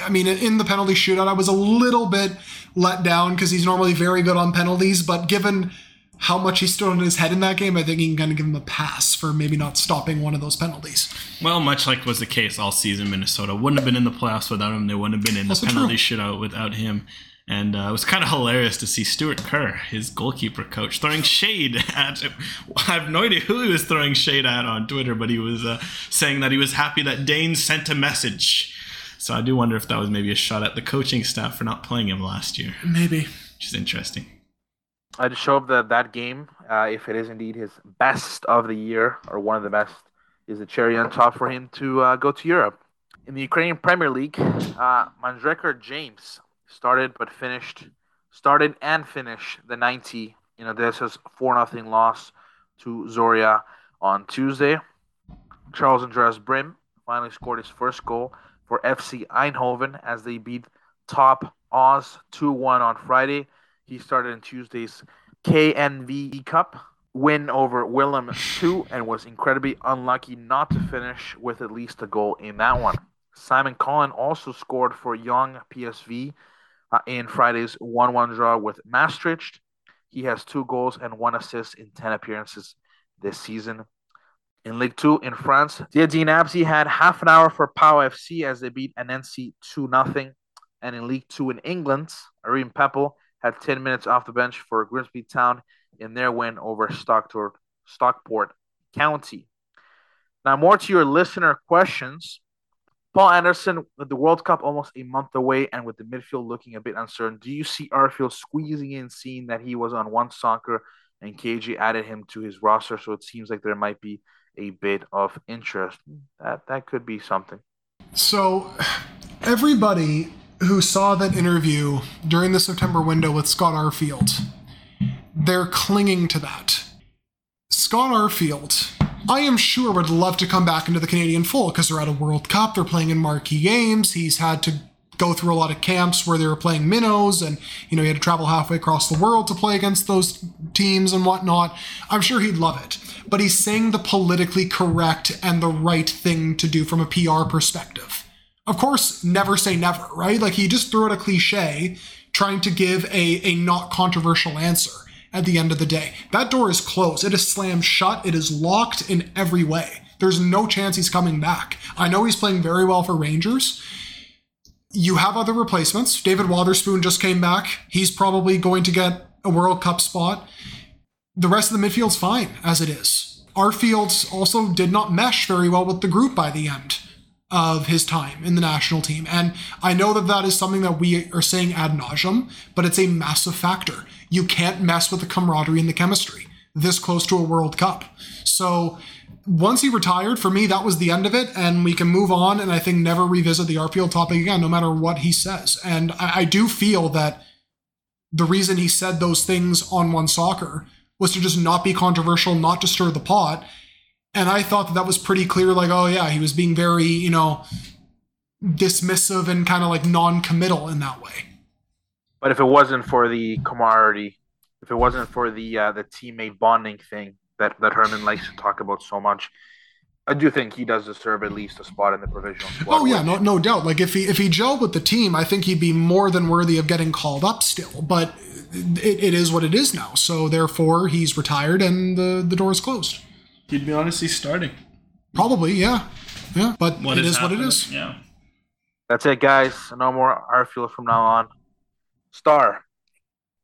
I 0.00 0.08
mean, 0.08 0.26
in 0.26 0.58
the 0.58 0.64
penalty 0.64 0.94
shootout, 0.94 1.28
I 1.28 1.32
was 1.32 1.48
a 1.48 1.52
little 1.52 2.06
bit 2.06 2.32
let 2.74 3.02
down 3.02 3.34
because 3.34 3.50
he's 3.50 3.64
normally 3.64 3.92
very 3.92 4.22
good 4.22 4.36
on 4.36 4.52
penalties, 4.52 5.02
but 5.02 5.28
given 5.28 5.72
how 6.18 6.38
much 6.38 6.60
he 6.60 6.66
stood 6.66 6.88
on 6.88 6.98
his 6.98 7.16
head 7.16 7.32
in 7.32 7.40
that 7.40 7.56
game, 7.56 7.76
I 7.76 7.82
think 7.82 8.00
he 8.00 8.08
can 8.08 8.16
kind 8.16 8.30
of 8.30 8.36
give 8.36 8.46
him 8.46 8.56
a 8.56 8.60
pass 8.60 9.14
for 9.14 9.32
maybe 9.32 9.56
not 9.56 9.78
stopping 9.78 10.20
one 10.20 10.34
of 10.34 10.40
those 10.40 10.56
penalties. 10.56 11.12
Well, 11.42 11.60
much 11.60 11.86
like 11.86 12.04
was 12.04 12.18
the 12.18 12.26
case 12.26 12.58
all 12.58 12.72
season, 12.72 13.10
Minnesota 13.10 13.54
wouldn't 13.54 13.78
have 13.78 13.86
been 13.86 13.96
in 13.96 14.04
the 14.04 14.10
playoffs 14.10 14.50
without 14.50 14.72
him. 14.72 14.88
They 14.88 14.94
wouldn't 14.94 15.14
have 15.14 15.24
been 15.24 15.40
in 15.40 15.48
the 15.48 15.54
penalty 15.54 15.96
true. 15.96 16.16
shootout 16.18 16.40
without 16.40 16.74
him. 16.74 17.06
And 17.50 17.74
uh, 17.74 17.86
it 17.88 17.92
was 17.92 18.04
kind 18.04 18.22
of 18.22 18.28
hilarious 18.28 18.76
to 18.78 18.86
see 18.86 19.04
Stuart 19.04 19.42
Kerr, 19.42 19.72
his 19.90 20.10
goalkeeper 20.10 20.64
coach, 20.64 21.00
throwing 21.00 21.22
shade 21.22 21.76
at. 21.96 22.22
I 22.76 22.82
have 22.82 23.10
no 23.10 23.24
idea 23.24 23.40
who 23.40 23.62
he 23.62 23.70
was 23.70 23.84
throwing 23.84 24.12
shade 24.12 24.44
at 24.44 24.66
on 24.66 24.86
Twitter, 24.86 25.14
but 25.14 25.30
he 25.30 25.38
was 25.38 25.64
uh, 25.64 25.80
saying 26.10 26.40
that 26.40 26.52
he 26.52 26.58
was 26.58 26.74
happy 26.74 27.02
that 27.04 27.24
Dane 27.24 27.54
sent 27.54 27.88
a 27.88 27.94
message. 27.94 28.74
So 29.16 29.34
I 29.34 29.40
do 29.40 29.56
wonder 29.56 29.76
if 29.76 29.88
that 29.88 29.98
was 29.98 30.10
maybe 30.10 30.30
a 30.30 30.34
shot 30.34 30.62
at 30.62 30.74
the 30.74 30.82
coaching 30.82 31.24
staff 31.24 31.56
for 31.56 31.64
not 31.64 31.82
playing 31.82 32.08
him 32.08 32.20
last 32.20 32.58
year. 32.58 32.74
Maybe. 32.86 33.20
Which 33.20 33.66
is 33.66 33.74
interesting. 33.74 34.26
I 35.20 35.28
just 35.28 35.44
hope 35.44 35.66
that 35.66 35.88
that 35.88 36.12
game, 36.12 36.48
uh, 36.70 36.88
if 36.92 37.08
it 37.08 37.16
is 37.16 37.28
indeed 37.28 37.56
his 37.56 37.72
best 37.98 38.44
of 38.44 38.68
the 38.68 38.74
year 38.74 39.18
or 39.26 39.40
one 39.40 39.56
of 39.56 39.64
the 39.64 39.70
best, 39.70 39.96
is 40.46 40.60
a 40.60 40.66
cherry 40.66 40.96
on 40.96 41.10
top 41.10 41.36
for 41.36 41.50
him 41.50 41.68
to 41.72 42.00
uh, 42.02 42.16
go 42.16 42.30
to 42.30 42.48
Europe. 42.48 42.80
In 43.26 43.34
the 43.34 43.40
Ukrainian 43.40 43.76
Premier 43.78 44.10
League, 44.10 44.38
uh, 44.38 45.06
Mandrekar 45.22 45.80
James 45.80 46.40
started 46.68 47.14
but 47.18 47.30
finished, 47.30 47.88
started 48.30 48.76
and 48.80 49.08
finished 49.08 49.58
the 49.66 49.76
90 49.76 50.36
in 50.56 50.66
Odessa's 50.68 51.18
4 51.36 51.66
0 51.66 51.88
loss 51.88 52.30
to 52.82 53.08
Zoria 53.10 53.62
on 54.00 54.24
Tuesday. 54.26 54.78
Charles-Andreas 55.74 56.38
Brym 56.38 56.76
finally 57.04 57.30
scored 57.32 57.58
his 57.58 57.68
first 57.68 58.06
goal 58.06 58.32
for 58.66 58.80
FC 58.84 59.26
Eindhoven 59.26 59.98
as 60.04 60.22
they 60.22 60.38
beat 60.38 60.64
TOP 61.08 61.52
Oss 61.72 62.18
2 62.30 62.52
1 62.52 62.82
on 62.82 62.94
Friday. 62.94 63.48
He 63.88 63.98
started 63.98 64.30
in 64.30 64.42
Tuesday's 64.42 65.02
KNVB 65.44 66.44
Cup 66.44 66.76
win 67.14 67.48
over 67.48 67.86
Willem 67.86 68.30
2 68.60 68.88
and 68.90 69.06
was 69.06 69.24
incredibly 69.24 69.78
unlucky 69.82 70.36
not 70.36 70.68
to 70.70 70.78
finish 70.78 71.34
with 71.40 71.62
at 71.62 71.70
least 71.70 72.02
a 72.02 72.06
goal 72.06 72.34
in 72.34 72.58
that 72.58 72.78
one. 72.78 72.96
Simon 73.34 73.74
Colyn 73.74 74.10
also 74.10 74.52
scored 74.52 74.94
for 74.94 75.14
young 75.14 75.58
PSV 75.72 76.34
uh, 76.92 76.98
in 77.06 77.28
Friday's 77.28 77.74
1 77.80 78.12
1 78.12 78.34
draw 78.34 78.58
with 78.58 78.78
Maastricht. 78.84 79.58
He 80.10 80.24
has 80.24 80.44
two 80.44 80.66
goals 80.66 80.98
and 81.00 81.18
one 81.18 81.34
assist 81.34 81.74
in 81.76 81.90
10 81.94 82.12
appearances 82.12 82.74
this 83.22 83.38
season. 83.38 83.84
In 84.66 84.78
League 84.78 84.96
Two 84.96 85.18
in 85.20 85.34
France, 85.34 85.80
Diadine 85.94 86.26
Abzi 86.26 86.62
had 86.62 86.86
half 86.86 87.22
an 87.22 87.28
hour 87.28 87.48
for 87.48 87.68
Pau 87.68 87.96
FC 88.06 88.44
as 88.44 88.60
they 88.60 88.68
beat 88.68 88.92
Annecy 88.98 89.54
2 89.72 89.88
0. 89.88 90.32
And 90.82 90.94
in 90.94 91.08
League 91.08 91.26
Two 91.30 91.48
in 91.48 91.58
England, 91.60 92.10
Aribim 92.44 92.74
Pepple 92.74 93.16
had 93.42 93.60
10 93.60 93.82
minutes 93.82 94.06
off 94.06 94.26
the 94.26 94.32
bench 94.32 94.60
for 94.68 94.84
Grimsby 94.84 95.22
Town 95.22 95.62
in 95.98 96.14
their 96.14 96.30
win 96.32 96.58
over 96.58 96.90
Stockport, 96.92 97.54
Stockport 97.86 98.52
County. 98.94 99.48
Now, 100.44 100.56
more 100.56 100.78
to 100.78 100.92
your 100.92 101.04
listener 101.04 101.60
questions. 101.66 102.40
Paul 103.14 103.30
Anderson, 103.30 103.84
with 103.96 104.08
the 104.08 104.16
World 104.16 104.44
Cup 104.44 104.62
almost 104.62 104.92
a 104.96 105.02
month 105.02 105.34
away 105.34 105.68
and 105.72 105.84
with 105.84 105.96
the 105.96 106.04
midfield 106.04 106.46
looking 106.46 106.76
a 106.76 106.80
bit 106.80 106.94
uncertain, 106.96 107.38
do 107.40 107.50
you 107.50 107.64
see 107.64 107.88
Arfield 107.88 108.32
squeezing 108.32 108.92
in, 108.92 109.10
seeing 109.10 109.46
that 109.46 109.60
he 109.60 109.74
was 109.74 109.92
on 109.92 110.10
one 110.10 110.30
soccer 110.30 110.82
and 111.20 111.36
KG 111.36 111.76
added 111.76 112.04
him 112.04 112.24
to 112.28 112.40
his 112.40 112.62
roster? 112.62 112.98
So 112.98 113.12
it 113.12 113.24
seems 113.24 113.50
like 113.50 113.62
there 113.62 113.74
might 113.74 114.00
be 114.00 114.20
a 114.56 114.70
bit 114.70 115.02
of 115.12 115.38
interest. 115.48 115.98
That 116.40 116.62
that 116.68 116.86
could 116.86 117.06
be 117.06 117.18
something. 117.18 117.58
So 118.14 118.72
everybody 119.42 120.32
who 120.60 120.80
saw 120.80 121.14
that 121.14 121.36
interview 121.36 122.00
during 122.26 122.52
the 122.52 122.60
September 122.60 123.00
window 123.00 123.30
with 123.30 123.46
Scott 123.46 123.74
Arfield, 123.74 124.40
they're 125.34 125.66
clinging 125.66 126.28
to 126.28 126.38
that. 126.40 126.84
Scott 127.70 128.10
Arfield, 128.10 128.90
I 129.28 129.40
am 129.40 129.56
sure 129.56 129.92
would 129.92 130.10
love 130.10 130.36
to 130.38 130.46
come 130.46 130.64
back 130.64 130.88
into 130.88 131.00
the 131.00 131.06
Canadian 131.06 131.44
fold 131.44 131.74
because 131.74 131.88
they're 131.88 132.00
at 132.00 132.08
a 132.08 132.12
World 132.12 132.48
Cup, 132.48 132.74
they're 132.74 132.84
playing 132.84 133.10
in 133.10 133.18
marquee 133.18 133.62
games. 133.62 134.14
He's 134.14 134.38
had 134.38 134.62
to 134.64 134.74
go 135.16 135.32
through 135.32 135.52
a 135.52 135.56
lot 135.56 135.70
of 135.70 135.80
camps 135.80 136.26
where 136.26 136.38
they 136.38 136.46
were 136.46 136.54
playing 136.54 136.88
minnows 136.88 137.42
and 137.42 137.58
you 137.88 137.96
know 137.96 138.02
he 138.02 138.08
had 138.08 138.16
to 138.16 138.22
travel 138.22 138.46
halfway 138.46 138.76
across 138.76 139.08
the 139.08 139.18
world 139.18 139.48
to 139.48 139.54
play 139.54 139.74
against 139.74 140.06
those 140.06 140.44
teams 140.74 141.12
and 141.12 141.26
whatnot 141.26 141.76
i'm 142.08 142.20
sure 142.20 142.38
he'd 142.38 142.54
love 142.54 142.80
it 142.84 142.98
but 143.28 143.40
he's 143.40 143.58
saying 143.58 143.90
the 143.90 143.98
politically 143.98 144.66
correct 144.66 145.38
and 145.42 145.62
the 145.62 145.68
right 145.68 146.08
thing 146.08 146.56
to 146.56 146.66
do 146.66 146.84
from 146.84 147.00
a 147.00 147.06
PR 147.06 147.44
perspective. 147.48 148.24
Of 148.68 148.76
course, 148.76 149.24
never 149.24 149.56
say 149.56 149.76
never, 149.76 150.06
right? 150.14 150.38
Like 150.38 150.52
he 150.52 150.68
just 150.68 150.90
threw 150.90 151.06
out 151.06 151.12
a 151.12 151.16
cliche 151.16 151.96
trying 152.34 152.60
to 152.60 152.70
give 152.70 153.06
a, 153.06 153.40
a 153.42 153.54
not 153.54 153.90
controversial 153.90 154.58
answer 154.58 154.90
at 155.32 155.46
the 155.46 155.56
end 155.56 155.72
of 155.72 155.78
the 155.78 155.86
day. 155.86 156.12
That 156.32 156.50
door 156.50 156.70
is 156.70 156.82
closed. 156.82 157.24
It 157.24 157.32
is 157.32 157.48
slammed 157.48 157.86
shut. 157.86 158.26
It 158.26 158.34
is 158.34 158.52
locked 158.52 159.08
in 159.08 159.30
every 159.34 159.64
way. 159.64 160.02
There's 160.20 160.38
no 160.38 160.66
chance 160.66 160.96
he's 160.96 161.08
coming 161.08 161.40
back. 161.40 161.78
I 161.96 162.08
know 162.08 162.24
he's 162.24 162.36
playing 162.36 162.60
very 162.60 162.84
well 162.84 163.02
for 163.02 163.16
Rangers. 163.16 163.82
You 164.92 165.16
have 165.16 165.36
other 165.36 165.54
replacements. 165.54 166.20
David 166.22 166.46
Wotherspoon 166.46 167.00
just 167.00 167.22
came 167.22 167.40
back. 167.40 167.68
He's 167.88 168.10
probably 168.10 168.58
going 168.58 168.82
to 168.82 168.90
get 168.90 169.28
a 169.44 169.50
World 169.50 169.80
Cup 169.80 170.00
spot 170.02 170.46
the 171.34 171.48
rest 171.48 171.70
of 171.72 171.80
the 171.80 171.86
midfield's 171.86 172.16
fine 172.16 172.48
as 172.64 172.80
it 172.80 172.88
is. 172.88 173.44
Arfield 173.54 174.30
also 174.32 174.72
did 174.74 174.90
not 174.90 175.12
mesh 175.12 175.46
very 175.46 175.68
well 175.68 175.84
with 175.84 176.00
the 176.00 176.08
group 176.08 176.34
by 176.34 176.50
the 176.50 176.68
end 176.68 176.98
of 177.50 177.86
his 177.86 178.04
time 178.04 178.44
in 178.44 178.54
the 178.54 178.60
national 178.60 179.00
team. 179.00 179.26
And 179.30 179.54
I 179.82 179.94
know 179.94 180.12
that 180.12 180.26
that 180.26 180.44
is 180.44 180.56
something 180.56 180.82
that 180.82 181.00
we 181.00 181.30
are 181.32 181.42
saying 181.42 181.72
ad 181.72 181.92
nauseum, 181.92 182.50
but 182.74 182.84
it's 182.84 182.98
a 182.98 183.06
massive 183.06 183.54
factor. 183.54 184.04
You 184.28 184.44
can't 184.44 184.82
mess 184.82 185.10
with 185.10 185.20
the 185.20 185.26
camaraderie 185.26 185.80
and 185.80 185.88
the 185.88 185.94
chemistry 185.94 186.46
this 186.74 186.98
close 186.98 187.26
to 187.26 187.36
a 187.36 187.42
World 187.42 187.76
Cup. 187.76 188.04
So 188.44 188.98
once 189.46 189.80
he 189.80 189.88
retired, 189.88 190.38
for 190.38 190.50
me, 190.50 190.66
that 190.66 190.84
was 190.84 190.98
the 190.98 191.10
end 191.10 191.26
of 191.26 191.34
it, 191.34 191.50
and 191.56 191.84
we 191.84 191.94
can 191.94 192.06
move 192.06 192.30
on 192.30 192.60
and 192.60 192.70
I 192.70 192.78
think 192.78 192.98
never 192.98 193.24
revisit 193.24 193.66
the 193.66 193.76
Arfield 193.76 194.10
topic 194.10 194.38
again, 194.40 194.60
no 194.60 194.68
matter 194.68 194.90
what 194.90 195.18
he 195.18 195.32
says. 195.32 195.78
And 195.84 196.12
I, 196.12 196.32
I 196.36 196.44
do 196.44 196.68
feel 196.68 197.08
that 197.10 197.42
the 198.30 198.44
reason 198.44 198.76
he 198.76 198.88
said 198.88 199.18
those 199.18 199.44
things 199.44 199.90
on 199.90 200.12
One 200.12 200.28
Soccer 200.28 200.86
was 201.18 201.32
to 201.32 201.40
just 201.40 201.58
not 201.58 201.82
be 201.82 201.94
controversial, 201.94 202.54
not 202.54 202.80
to 202.82 202.86
stir 202.86 203.10
the 203.10 203.20
pot. 203.20 203.64
And 204.38 204.48
I 204.48 204.62
thought 204.62 204.86
that 204.86 204.94
that 204.94 205.06
was 205.06 205.18
pretty 205.18 205.46
clear. 205.46 205.72
Like, 205.72 205.90
oh 205.90 206.06
yeah, 206.06 206.30
he 206.30 206.38
was 206.38 206.52
being 206.52 206.74
very, 206.74 207.04
you 207.04 207.28
know, 207.28 207.64
dismissive 208.62 209.48
and 209.48 209.66
kind 209.66 209.82
of 209.82 209.90
like 209.90 210.04
non-committal 210.04 210.88
in 210.88 211.00
that 211.00 211.20
way. 211.20 211.44
But 212.40 212.52
if 212.52 212.60
it 212.60 212.64
wasn't 212.64 213.04
for 213.04 213.28
the 213.28 213.58
camaraderie, 213.64 214.38
if 214.80 214.90
it 214.92 214.94
wasn't 214.94 215.28
for 215.28 215.50
the 215.50 215.78
uh, 215.78 215.92
the 215.92 216.04
teammate 216.04 216.58
bonding 216.60 216.98
thing 216.98 217.34
that 217.58 217.74
that 217.80 217.94
Herman 217.94 218.24
likes 218.24 218.48
to 218.48 218.54
talk 218.54 218.78
about 218.78 219.02
so 219.02 219.20
much, 219.20 219.50
I 220.24 220.34
do 220.34 220.52
think 220.52 220.74
he 220.74 220.84
does 220.84 221.06
deserve 221.06 221.42
at 221.42 221.50
least 221.50 221.80
a 221.80 221.84
spot 221.84 222.14
in 222.14 222.20
the 222.20 222.28
provisional 222.28 222.68
squad. 222.70 223.00
Oh 223.00 223.04
yeah, 223.06 223.22
no, 223.22 223.38
no 223.38 223.58
doubt. 223.58 223.84
Like 223.84 224.00
if 224.00 224.14
he 224.14 224.24
if 224.24 224.38
he 224.38 224.48
gelled 224.48 224.80
with 224.80 224.92
the 224.92 225.00
team, 225.00 225.34
I 225.34 225.42
think 225.42 225.64
he'd 225.64 225.80
be 225.80 225.92
more 225.92 226.30
than 226.30 226.48
worthy 226.48 226.78
of 226.78 226.86
getting 226.86 227.10
called 227.10 227.44
up 227.44 227.64
still. 227.64 228.02
But 228.02 228.34
it, 228.72 229.24
it 229.24 229.34
is 229.34 229.50
what 229.50 229.64
it 229.64 229.74
is 229.74 229.92
now. 229.92 230.14
So 230.14 230.48
therefore, 230.48 231.08
he's 231.08 231.36
retired 231.36 231.82
and 231.82 232.16
the 232.16 232.44
the 232.46 232.54
door 232.54 232.70
is 232.70 232.80
closed. 232.80 233.20
He'd 233.68 233.86
be 233.86 233.92
honestly 233.92 234.28
starting. 234.28 234.70
Probably, 235.34 235.72
yeah, 235.72 236.08
yeah. 236.54 236.74
But 236.78 237.00
What 237.02 237.18
it 237.18 237.24
has 237.24 237.36
is 237.36 237.42
what 237.42 237.52
it 237.52 237.60
is. 237.60 237.92
Yeah. 237.92 238.14
That's 239.08 239.26
it, 239.26 239.40
guys. 239.40 239.74
No 239.96 240.12
more 240.12 240.42
Arfield 240.52 240.90
from 240.90 241.04
now 241.04 241.20
on. 241.20 241.48
Star. 242.30 242.84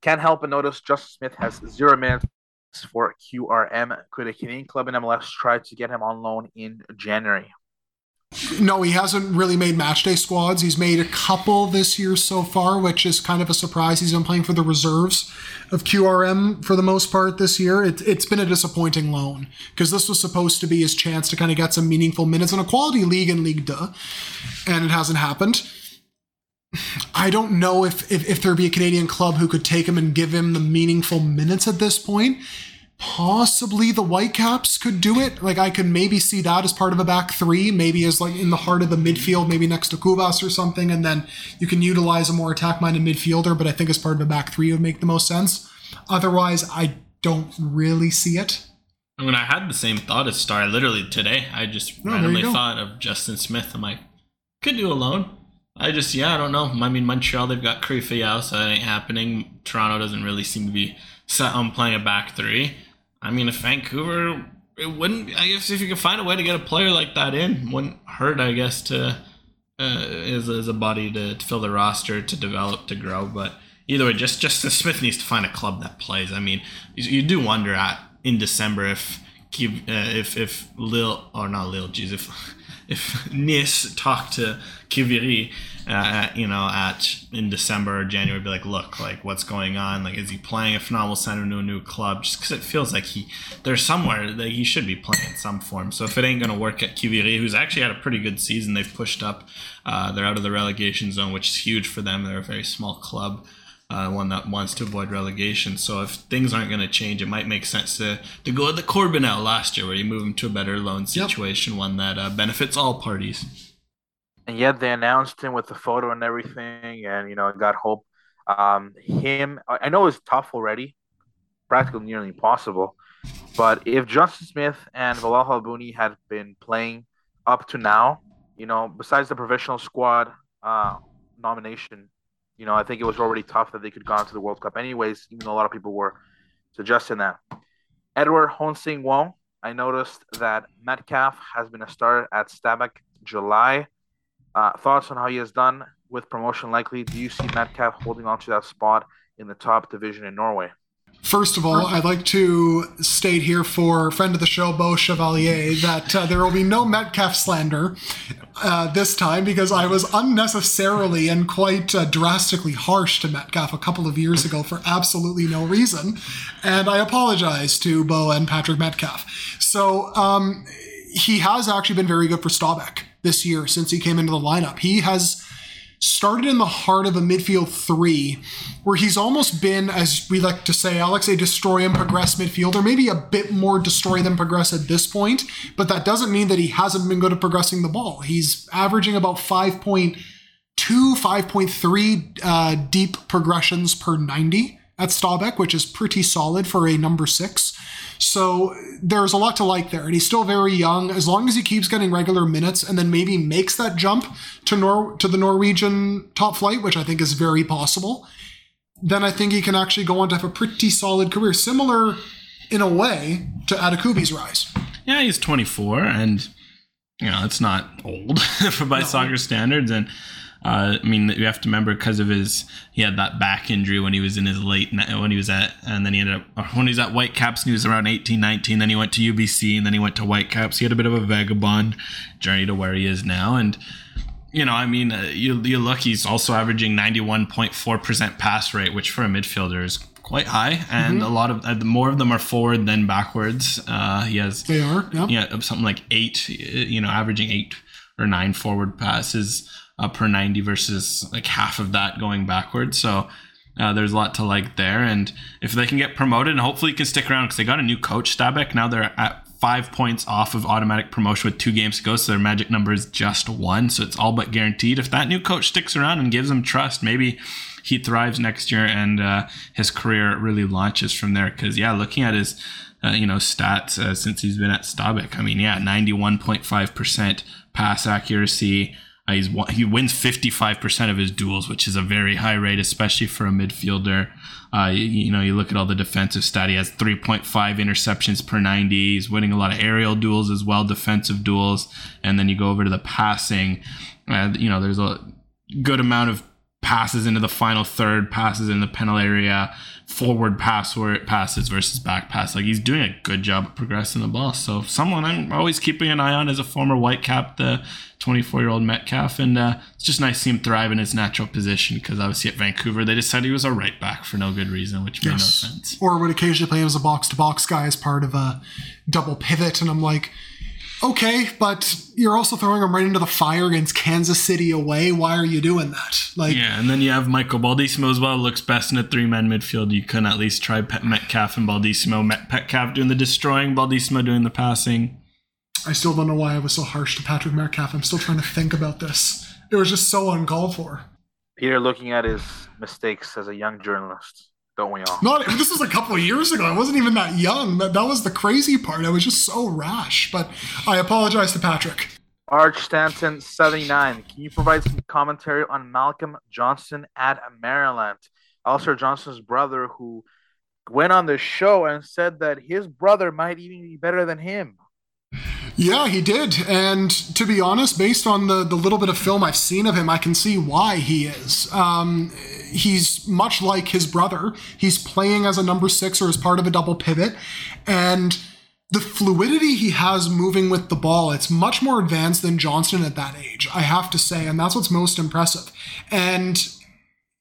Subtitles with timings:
[0.02, 2.26] Can't help but notice Justin Smith has zero minutes
[2.92, 3.96] for QRM.
[4.10, 7.50] Could a Canadian club in MLS try to get him on loan in January?
[8.60, 10.62] No, he hasn't really made matchday squads.
[10.62, 14.00] He's made a couple this year so far, which is kind of a surprise.
[14.00, 15.32] He's been playing for the reserves
[15.70, 17.84] of QRM for the most part this year.
[17.84, 21.36] It, it's been a disappointing loan because this was supposed to be his chance to
[21.36, 23.92] kind of get some meaningful minutes in a quality league in League Deux,
[24.66, 25.62] and it hasn't happened.
[27.14, 29.96] I don't know if, if if there'd be a Canadian club who could take him
[29.96, 32.38] and give him the meaningful minutes at this point.
[32.98, 35.42] Possibly the Whitecaps could do it.
[35.42, 38.36] Like I could maybe see that as part of a back three, maybe as like
[38.36, 41.26] in the heart of the midfield, maybe next to Cubas or something, and then
[41.58, 43.56] you can utilize a more attack-minded midfielder.
[43.58, 45.70] But I think as part of a back three it would make the most sense.
[46.08, 48.66] Otherwise, I don't really see it.
[49.18, 50.66] I mean, I had the same thought as Star.
[50.66, 53.72] Literally today, I just you randomly thought of Justin Smith.
[53.74, 53.98] I'm like,
[54.62, 55.30] could do alone.
[55.76, 56.66] I just, yeah, I don't know.
[56.66, 59.58] I mean, Montreal, they've got Karifa Yao, so that ain't happening.
[59.64, 60.96] Toronto doesn't really seem to be
[61.26, 62.76] set on playing a back three.
[63.22, 64.44] I mean, if Vancouver,
[64.76, 67.14] it wouldn't, I guess if you could find a way to get a player like
[67.14, 69.16] that in, wouldn't hurt, I guess, to,
[69.78, 73.26] uh, as, as a body to, to fill the roster, to develop, to grow.
[73.26, 73.54] But
[73.88, 76.32] either way, just Justin Smith needs to find a club that plays.
[76.32, 76.60] I mean,
[76.94, 79.20] you, you do wonder at in December if
[79.62, 82.54] uh, if if Lille or not Lille, geez, if
[82.88, 85.52] if Nice talked to Kiviri,
[85.86, 89.76] uh, at, you know, at in December or January, be like, look, like what's going
[89.76, 90.04] on?
[90.04, 90.74] Like, is he playing?
[90.74, 92.24] If not, we'll send him to a new club.
[92.24, 93.26] Just because it feels like he
[93.62, 95.92] there's somewhere that he should be playing in some form.
[95.92, 98.74] So if it ain't gonna work at Kiviri, who's actually had a pretty good season,
[98.74, 99.48] they've pushed up.
[99.86, 102.24] Uh, they're out of the relegation zone, which is huge for them.
[102.24, 103.44] They're a very small club
[103.90, 105.76] uh, one that wants to avoid relegation.
[105.76, 108.76] So if things aren't going to change, it might make sense to, to go with
[108.76, 111.28] the Corbinell last year, where you move him to a better loan Yep.
[111.30, 113.63] situation, one that uh, benefits all parties.
[114.46, 118.04] And yet they announced him with the photo and everything, and you know, got hope.
[118.46, 120.94] Um, him, I know it's tough already,
[121.68, 122.94] practically nearly impossible.
[123.56, 125.62] But if Justin Smith and Bilal
[125.96, 127.06] had been playing
[127.46, 128.20] up to now,
[128.56, 130.30] you know, besides the professional squad
[130.62, 130.96] uh,
[131.38, 132.10] nomination,
[132.56, 134.40] you know, I think it was already tough that they could go on to the
[134.40, 136.14] World Cup anyways, even though a lot of people were
[136.72, 137.36] suggesting that.
[138.14, 142.90] Edward Honsing Wong, I noticed that Metcalf has been a starter at Stabæk
[143.24, 143.86] July.
[144.54, 147.04] Uh, thoughts on how he has done with promotion likely?
[147.04, 149.06] Do you see Metcalf holding on to that spot
[149.38, 150.70] in the top division in Norway?
[151.22, 155.74] First of all, I'd like to state here for friend of the show, Beau Chevalier,
[155.76, 157.96] that uh, there will be no Metcalf slander
[158.62, 163.78] uh, this time because I was unnecessarily and quite uh, drastically harsh to Metcalf a
[163.78, 166.18] couple of years ago for absolutely no reason.
[166.62, 169.56] And I apologize to Beau and Patrick Metcalf.
[169.60, 170.66] So, um,
[171.14, 174.38] he has actually been very good for Stabæk this year since he came into the
[174.38, 174.78] lineup.
[174.78, 175.44] He has
[175.98, 178.38] started in the heart of a midfield three,
[178.84, 182.84] where he's almost been, as we like to say, Alex, a destroy and progress midfielder,
[182.84, 185.44] maybe a bit more destroy than progress at this point,
[185.76, 188.20] but that doesn't mean that he hasn't been good at progressing the ball.
[188.20, 190.16] He's averaging about 5.2,
[190.76, 197.26] 5.3 uh, deep progressions per 90 at Stabæk, which is pretty solid for a number
[197.26, 197.78] six.
[198.18, 201.10] So there's a lot to like there, and he's still very young.
[201.10, 204.24] As long as he keeps getting regular minutes and then maybe makes that jump
[204.66, 208.26] to Nor to the Norwegian top flight, which I think is very possible,
[209.02, 212.16] then I think he can actually go on to have a pretty solid career, similar
[212.70, 214.72] in a way to Adekugbe's rise.
[215.04, 216.48] Yeah, he's 24, and
[217.20, 219.90] you know it's not old for by soccer standards.
[219.90, 220.08] And
[220.64, 224.00] uh, I mean, you have to remember because of his he had that back injury
[224.00, 226.74] when he was in his late when he was at, and then he ended up
[226.74, 228.78] when he was at Whitecaps and he was around 18, 19.
[228.78, 230.78] Then he went to UBC, and then he went to Whitecaps.
[230.78, 231.96] He had a bit of a vagabond
[232.38, 233.76] journey to where he is now, and
[234.52, 239.10] you know, I mean, uh, you you look, he's also averaging 91.4% pass rate, which
[239.10, 242.38] for a midfielder is quite high, and a lot of uh, more of them are
[242.38, 243.80] forward than backwards.
[243.86, 245.26] Uh, he has They are, yeah.
[245.28, 247.74] yeah, something like eight, you know, averaging eight
[248.18, 249.68] or nine forward passes
[249.98, 252.98] uh, per 90 versus like half of that going backwards.
[252.98, 253.28] So
[253.78, 255.00] uh, there's a lot to like there.
[255.00, 257.82] And if they can get promoted and hopefully can stick around because they got a
[257.82, 258.74] new coach, Stabæk.
[258.74, 262.16] Now they're at five points off of automatic promotion with two games to go.
[262.16, 263.90] So their magic number is just one.
[263.90, 264.98] So it's all but guaranteed.
[264.98, 267.38] If that new coach sticks around and gives them trust, maybe
[267.82, 271.50] he thrives next year and uh, his career really launches from there.
[271.50, 272.60] Because, yeah, looking at his
[273.04, 275.36] uh, you know, stats uh, since he's been at Stabæk.
[275.38, 277.44] I mean, yeah, 91.5%
[277.74, 278.96] pass accuracy.
[279.26, 283.26] Uh, he's he wins 55% of his duels, which is a very high rate, especially
[283.26, 284.30] for a midfielder.
[284.72, 286.68] Uh, you, you, know, you look at all the defensive stat.
[286.68, 289.14] He has 3.5 interceptions per 90.
[289.14, 291.88] He's winning a lot of aerial duels as well, defensive duels.
[292.22, 293.82] And then you go over to the passing.
[294.28, 295.20] Uh, you know, there's a
[295.82, 296.42] good amount of
[296.82, 299.74] passes into the final third, passes in the penalty area,
[300.14, 302.54] forward pass where it passes versus back pass.
[302.54, 304.52] Like he's doing a good job of progressing the ball.
[304.52, 307.84] So someone I'm always keeping an eye on is a former Whitecap, the
[308.20, 311.14] 24 year old Metcalf, and uh, it's just nice to see him thrive in his
[311.14, 314.52] natural position because obviously at Vancouver they decided he was a right back for no
[314.52, 315.96] good reason, which made no sense.
[316.00, 318.62] Or would occasionally play him as a box to box guy as part of a
[319.10, 320.30] double pivot, and I'm like
[321.02, 325.12] okay, but you're also throwing him right into the fire against Kansas City away.
[325.12, 326.30] Why are you doing that?
[326.36, 328.36] Like, yeah, and then you have Michael Baldisimo as well.
[328.36, 329.90] Looks best in a three man midfield.
[329.90, 332.24] You couldn't at least try Pet Metcalf and Baldisimo.
[332.24, 335.20] Met Metcalf doing the destroying, Baldisimo doing the passing.
[335.86, 337.94] I still don't know why I was so harsh to Patrick Metcalf.
[337.94, 339.52] I'm still trying to think about this.
[339.70, 341.04] It was just so uncalled for.
[341.56, 342.42] Peter looking at his
[342.80, 345.18] mistakes as a young journalist don't we all?
[345.22, 346.64] Not this was a couple of years ago.
[346.64, 347.78] I wasn't even that young.
[347.78, 349.04] That that was the crazy part.
[349.04, 350.32] I was just so rash.
[350.32, 350.50] But
[350.86, 352.08] I apologize to Patrick.
[352.48, 354.22] Arch Stanton seventy nine.
[354.22, 358.18] Can you provide some commentary on Malcolm Johnston at Maryland?
[358.66, 360.24] Alistair Johnston's brother, who
[360.90, 364.76] went on the show and said that his brother might even be better than him.
[365.76, 366.56] Yeah, he did.
[366.68, 369.96] And to be honest, based on the, the little bit of film I've seen of
[369.96, 371.72] him, I can see why he is.
[371.72, 372.30] Um,
[372.70, 374.52] he's much like his brother.
[374.78, 377.34] He's playing as a number six or as part of a double pivot.
[377.86, 378.38] And
[378.90, 383.16] the fluidity he has moving with the ball, it's much more advanced than Johnston at
[383.16, 384.46] that age, I have to say.
[384.46, 385.72] And that's what's most impressive.
[386.10, 386.68] And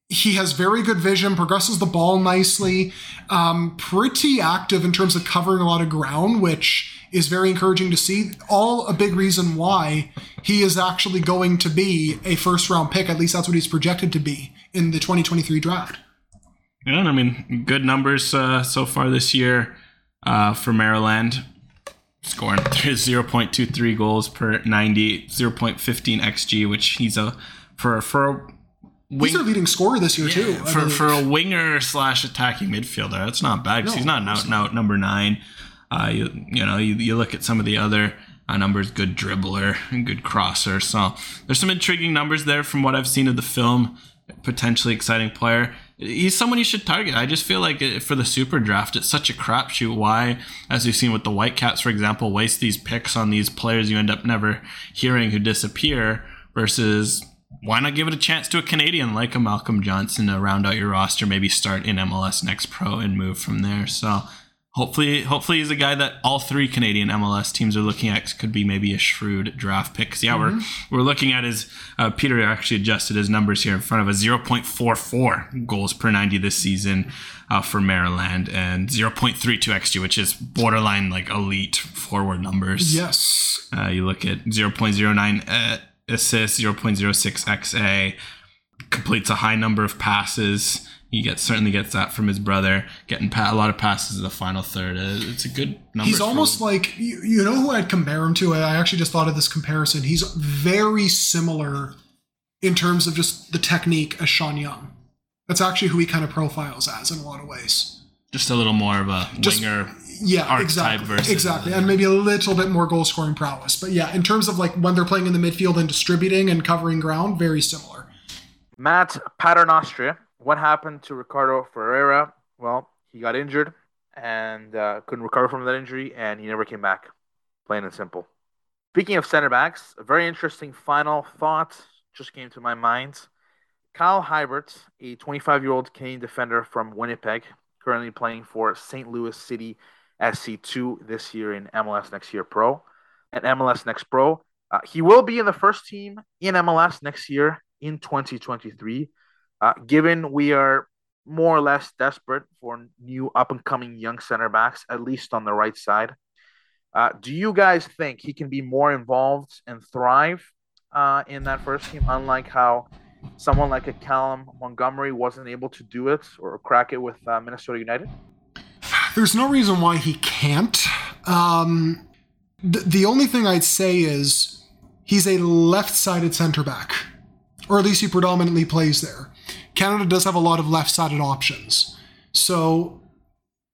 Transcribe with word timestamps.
he 0.10 0.36
has 0.36 0.54
very 0.54 0.82
good 0.82 0.98
vision, 0.98 1.36
progresses 1.36 1.80
the 1.80 1.86
ball 1.86 2.20
nicely, 2.20 2.94
um, 3.30 3.76
pretty 3.78 4.40
active 4.42 4.84
in 4.84 4.92
terms 4.92 5.16
of 5.16 5.26
covering 5.26 5.62
a 5.62 5.68
lot 5.68 5.82
of 5.82 5.90
ground, 5.90 6.42
which 6.42 7.03
is 7.14 7.28
very 7.28 7.50
encouraging 7.50 7.92
to 7.92 7.98
see. 7.98 8.32
All 8.50 8.88
a 8.88 8.94
big 8.94 9.14
reason 9.14 9.56
why 9.56 10.12
he 10.42 10.64
is 10.64 10.78
actually 10.78 11.22
going 11.22 11.58
to 11.60 11.70
be 11.70 12.20
a 12.26 12.36
first 12.36 12.70
round 12.70 12.92
pick. 12.92 13.10
At 13.10 13.18
least 13.18 13.34
that's 13.34 13.48
what 13.48 13.56
he's 13.56 13.68
projected 13.68 14.12
to 14.14 14.20
be 14.20 14.52
in 14.74 14.92
the 14.92 15.00
2023 15.00 15.60
draft. 15.60 16.00
Yeah, 16.86 17.00
I 17.00 17.12
mean, 17.12 17.64
good 17.66 17.86
numbers 17.86 18.34
uh, 18.34 18.64
so 18.64 18.86
far 18.86 19.10
this 19.10 19.34
year 19.34 19.76
uh, 20.26 20.54
for 20.54 20.74
Maryland. 20.74 21.46
Scoring 22.24 22.60
0.23 22.60 23.98
goals 23.98 24.30
per 24.30 24.62
90, 24.64 25.28
0.15 25.28 26.22
xG, 26.22 26.70
which 26.70 26.88
he's 26.92 27.18
a 27.18 27.36
for 27.76 28.02
for 28.02 28.48
Wing, 29.10 29.20
he's 29.20 29.34
their 29.34 29.44
leading 29.44 29.68
scorer 29.68 30.00
this 30.00 30.18
year 30.18 30.28
yeah, 30.30 30.34
too. 30.34 30.54
For 30.66 30.90
for 30.90 31.08
a 31.10 31.24
winger 31.24 31.80
slash 31.82 32.24
attacking 32.24 32.70
midfielder, 32.70 33.26
that's 33.26 33.44
not 33.44 33.64
bad. 33.64 33.86
No, 33.86 33.92
he's 33.92 34.06
not 34.06 34.28
out 34.28 34.46
and 34.46 34.54
out 34.54 34.74
number 34.74 34.98
nine. 34.98 35.42
Uh, 35.94 36.10
you, 36.10 36.46
you 36.48 36.66
know, 36.66 36.78
you, 36.78 36.96
you 36.96 37.16
look 37.16 37.34
at 37.34 37.44
some 37.44 37.60
of 37.60 37.66
the 37.66 37.78
other 37.78 38.14
uh, 38.50 38.58
numbers, 38.58 38.90
good 38.90 39.16
dribbler 39.16 39.78
and 39.92 40.06
good 40.06 40.24
crosser. 40.24 40.80
So 40.80 41.14
there's 41.46 41.60
some 41.60 41.70
intriguing 41.70 42.14
numbers 42.14 42.46
there 42.46 42.64
from 42.64 42.82
what 42.82 42.96
I've 42.96 43.08
seen 43.08 43.28
of 43.28 43.36
the 43.36 43.42
film. 43.42 43.98
Potentially 44.42 44.94
exciting 44.94 45.30
player. 45.30 45.76
He's 45.98 46.36
someone 46.36 46.58
you 46.58 46.66
should 46.66 46.86
target. 46.86 47.14
I 47.14 47.26
just 47.26 47.44
feel 47.44 47.60
like 47.60 47.82
for 48.02 48.16
the 48.16 48.26
super 48.26 48.60
draft, 48.60 48.96
it's 48.96 49.10
such 49.10 49.30
a 49.30 49.34
crapshoot. 49.34 49.96
Why, 49.96 50.40
as 50.70 50.86
we've 50.86 50.96
seen 50.96 51.12
with 51.12 51.26
the 51.26 51.32
Whitecaps, 51.32 51.82
for 51.82 51.90
example, 51.90 52.32
waste 52.32 52.60
these 52.60 52.78
picks 52.78 53.16
on 53.16 53.30
these 53.30 53.50
players 53.50 53.92
you 53.92 53.98
end 53.98 54.10
up 54.10 54.26
never 54.26 54.62
hearing 54.94 55.32
who 55.32 55.40
disappear 55.40 56.24
versus 56.56 57.24
why 57.62 57.80
not 57.80 57.96
give 57.96 58.08
it 58.08 58.14
a 58.14 58.18
chance 58.18 58.48
to 58.50 58.58
a 58.58 58.64
Canadian 58.64 59.14
like 59.14 59.36
a 59.36 59.40
Malcolm 59.40 59.84
Johnston 59.84 60.28
to 60.28 60.40
round 60.40 60.66
out 60.66 60.76
your 60.76 60.90
roster, 60.90 61.26
maybe 61.26 61.50
start 61.50 61.86
in 61.86 61.98
MLS 61.98 62.44
Next 62.44 62.68
Pro 62.68 63.00
and 63.00 63.18
move 63.18 63.38
from 63.38 63.62
there. 63.62 63.86
So 63.86 64.24
hopefully 64.74 65.22
hopefully 65.22 65.60
he's 65.60 65.70
a 65.70 65.76
guy 65.76 65.96
that 65.96 66.14
all 66.24 66.40
three 66.40 66.68
Canadian 66.68 67.10
MLS 67.10 67.52
teams 67.52 67.78
are 67.78 67.82
looking 67.82 68.10
at 68.10 68.38
could 68.38 68.52
be 68.52 68.64
maybe 68.64 68.94
a 68.94 68.98
shrewd 68.98 69.56
draft 69.56 69.96
pick. 69.96 70.12
Cause 70.12 70.24
yeah, 70.24 70.36
mm-hmm. 70.36 70.60
we're 70.92 71.00
we're 71.00 71.04
looking 71.04 71.32
at 71.32 71.44
his 71.44 71.72
uh, 71.98 72.10
Peter 72.10 72.42
actually 72.42 72.82
adjusted 72.82 73.16
his 73.16 73.30
numbers 73.30 73.64
here 73.64 73.76
in 73.76 73.82
front 73.82 74.02
of 74.02 74.08
a 74.08 74.12
0.44 74.12 75.68
goals 75.68 75.94
per 75.94 76.12
90 76.12 76.38
this 76.40 76.56
season 76.56 77.12
uh, 77.50 77.62
for 77.62 77.80
Maryland 77.80 78.50
and 78.50 78.90
0.32 78.90 79.60
xG, 79.60 80.02
which 80.02 80.18
is 80.18 80.34
borderline 80.34 81.10
like 81.10 81.30
elite 81.30 81.76
forward 81.76 82.42
numbers. 82.42 82.96
Yes. 82.96 83.70
Uh, 83.76 83.90
you 83.90 84.06
look 84.06 84.26
at 84.26 84.46
0.09 84.46 85.44
uh, 85.48 85.78
assists, 86.10 86.60
0.06 86.60 87.46
XA, 87.46 88.16
completes 88.90 89.30
a 89.30 89.36
high 89.36 89.56
number 89.56 89.84
of 89.84 90.00
passes 90.00 90.88
he 91.14 91.22
gets 91.22 91.44
certainly 91.44 91.70
gets 91.70 91.94
that 91.94 92.12
from 92.12 92.28
his 92.28 92.40
brother, 92.40 92.86
getting 93.06 93.30
pa- 93.30 93.52
a 93.52 93.54
lot 93.54 93.70
of 93.70 93.78
passes 93.78 94.18
in 94.18 94.24
the 94.24 94.32
final 94.32 94.64
third. 94.64 94.98
Uh, 94.98 95.20
it's 95.30 95.46
a 95.46 95.48
good 95.48 95.80
number. 95.94 96.10
He's 96.10 96.20
almost 96.20 96.60
him. 96.60 96.66
like 96.66 96.98
you, 96.98 97.22
you 97.22 97.44
know 97.44 97.54
who 97.54 97.70
I'd 97.70 97.88
compare 97.88 98.24
him 98.24 98.34
to. 98.34 98.56
I 98.56 98.76
actually 98.76 98.98
just 98.98 99.12
thought 99.12 99.28
of 99.28 99.36
this 99.36 99.48
comparison. 99.48 100.02
He's 100.02 100.24
very 100.34 101.08
similar 101.08 101.94
in 102.64 102.74
terms 102.74 103.06
of 103.06 103.14
just 103.14 103.52
the 103.52 103.60
technique 103.60 104.20
as 104.20 104.28
Sean 104.28 104.58
Young. 104.58 104.92
That's 105.48 105.62
actually 105.62 105.90
who 105.90 106.00
he 106.00 106.08
kind 106.08 106.24
of 106.24 106.32
profiles 106.32 106.88
as 106.88 107.12
in 107.12 107.20
a 107.20 107.22
lot 107.22 107.40
of 107.40 107.48
ways. 107.48 108.02
Just 108.32 108.50
a 108.50 108.56
little 108.56 108.74
more 108.74 109.00
of 109.00 109.08
a 109.08 109.30
just, 109.40 109.62
winger. 109.62 109.92
Yeah, 110.20 110.60
exactly. 110.60 111.16
Exactly. 111.32 111.74
And 111.74 111.86
maybe 111.86 112.06
a 112.06 112.10
little 112.10 112.56
bit 112.56 112.70
more 112.70 112.88
goal 112.88 113.06
scoring 113.06 113.36
prowess. 113.36 113.80
But 113.80 113.92
yeah, 113.92 114.12
in 114.16 114.24
terms 114.24 114.48
of 114.48 114.58
like 114.58 114.74
when 114.74 114.96
they're 114.96 115.06
playing 115.06 115.28
in 115.28 115.34
the 115.34 115.38
midfield 115.38 115.78
and 115.78 115.88
distributing 115.88 116.50
and 116.50 116.66
covering 116.66 117.00
ground, 117.00 117.38
very 117.38 117.62
similar. 117.62 118.08
Matt 118.80 119.16
Paternostre 119.40 120.18
what 120.44 120.58
happened 120.58 121.04
to 121.04 121.16
Ricardo 121.16 121.68
Ferreira? 121.74 122.34
Well, 122.58 122.90
he 123.12 123.20
got 123.20 123.36
injured 123.36 123.74
and 124.16 124.76
uh, 124.76 125.02
couldn't 125.06 125.24
recover 125.24 125.50
from 125.50 125.66
that 125.66 125.76
injury, 125.76 126.14
and 126.16 126.40
he 126.40 126.48
never 126.48 126.66
came 126.66 126.82
back. 126.82 127.08
Plain 127.66 127.84
and 127.84 127.94
simple. 127.94 128.28
Speaking 128.94 129.18
of 129.18 129.26
center 129.26 129.50
backs, 129.50 129.96
a 129.98 130.04
very 130.04 130.28
interesting 130.28 130.72
final 130.72 131.26
thought 131.40 131.76
just 132.14 132.34
came 132.34 132.50
to 132.52 132.62
my 132.62 132.76
mind. 132.76 133.20
Kyle 133.94 134.22
Hiebert, 134.22 134.76
a 135.00 135.16
25 135.16 135.64
year 135.64 135.72
old 135.72 135.94
Canadian 135.94 136.20
defender 136.20 136.64
from 136.64 136.96
Winnipeg, 136.96 137.44
currently 137.84 138.12
playing 138.12 138.44
for 138.44 138.76
St. 138.76 139.08
Louis 139.08 139.36
City 139.36 139.78
SC2 140.22 141.08
this 141.08 141.34
year 141.34 141.54
in 141.54 141.70
MLS 141.74 142.12
Next 142.12 142.34
Year 142.34 142.44
Pro 142.44 142.84
and 143.32 143.44
MLS 143.44 143.86
Next 143.86 144.06
Pro. 144.06 144.42
Uh, 144.72 144.80
he 144.86 145.02
will 145.02 145.22
be 145.22 145.40
in 145.40 145.46
the 145.46 145.54
first 145.54 145.86
team 145.86 146.22
in 146.40 146.56
MLS 146.56 147.02
next 147.04 147.30
year 147.30 147.64
in 147.82 148.00
2023. 148.00 149.10
Uh, 149.64 149.74
given 149.88 150.30
we 150.34 150.52
are 150.52 150.88
more 151.26 151.56
or 151.56 151.62
less 151.62 151.94
desperate 151.98 152.44
for 152.60 152.86
new 153.02 153.32
up 153.34 153.50
and 153.50 153.64
coming 153.64 153.96
young 153.96 154.20
center 154.20 154.50
backs, 154.50 154.84
at 154.90 155.00
least 155.00 155.34
on 155.34 155.46
the 155.46 155.54
right 155.54 155.78
side, 155.78 156.12
uh, 156.94 157.12
do 157.22 157.34
you 157.34 157.54
guys 157.54 157.88
think 157.88 158.20
he 158.20 158.34
can 158.34 158.50
be 158.50 158.62
more 158.62 158.92
involved 158.94 159.62
and 159.66 159.82
thrive 159.94 160.44
uh, 160.92 161.24
in 161.28 161.44
that 161.44 161.62
first 161.62 161.90
team, 161.92 162.04
unlike 162.10 162.50
how 162.50 162.88
someone 163.38 163.70
like 163.70 163.88
a 163.88 163.94
Callum 163.94 164.50
Montgomery 164.60 165.14
wasn't 165.14 165.48
able 165.48 165.70
to 165.70 165.84
do 165.84 166.10
it 166.10 166.28
or 166.40 166.60
crack 166.60 166.92
it 166.92 166.98
with 166.98 167.26
uh, 167.26 167.40
Minnesota 167.40 167.80
United? 167.80 168.10
There's 169.16 169.34
no 169.34 169.48
reason 169.48 169.80
why 169.80 169.96
he 169.96 170.16
can't. 170.16 170.78
Um, 171.26 172.06
th- 172.62 172.84
the 172.84 173.06
only 173.06 173.28
thing 173.28 173.48
I'd 173.48 173.64
say 173.64 174.00
is 174.00 174.66
he's 175.06 175.26
a 175.26 175.38
left 175.38 175.96
sided 175.96 176.36
center 176.36 176.64
back, 176.64 176.92
or 177.70 177.80
at 177.80 177.86
least 177.86 178.02
he 178.02 178.10
predominantly 178.10 178.66
plays 178.66 179.00
there. 179.00 179.30
Canada 179.84 180.06
does 180.06 180.24
have 180.24 180.36
a 180.36 180.40
lot 180.40 180.60
of 180.60 180.70
left 180.70 180.90
sided 180.90 181.20
options. 181.20 181.98
So 182.32 183.02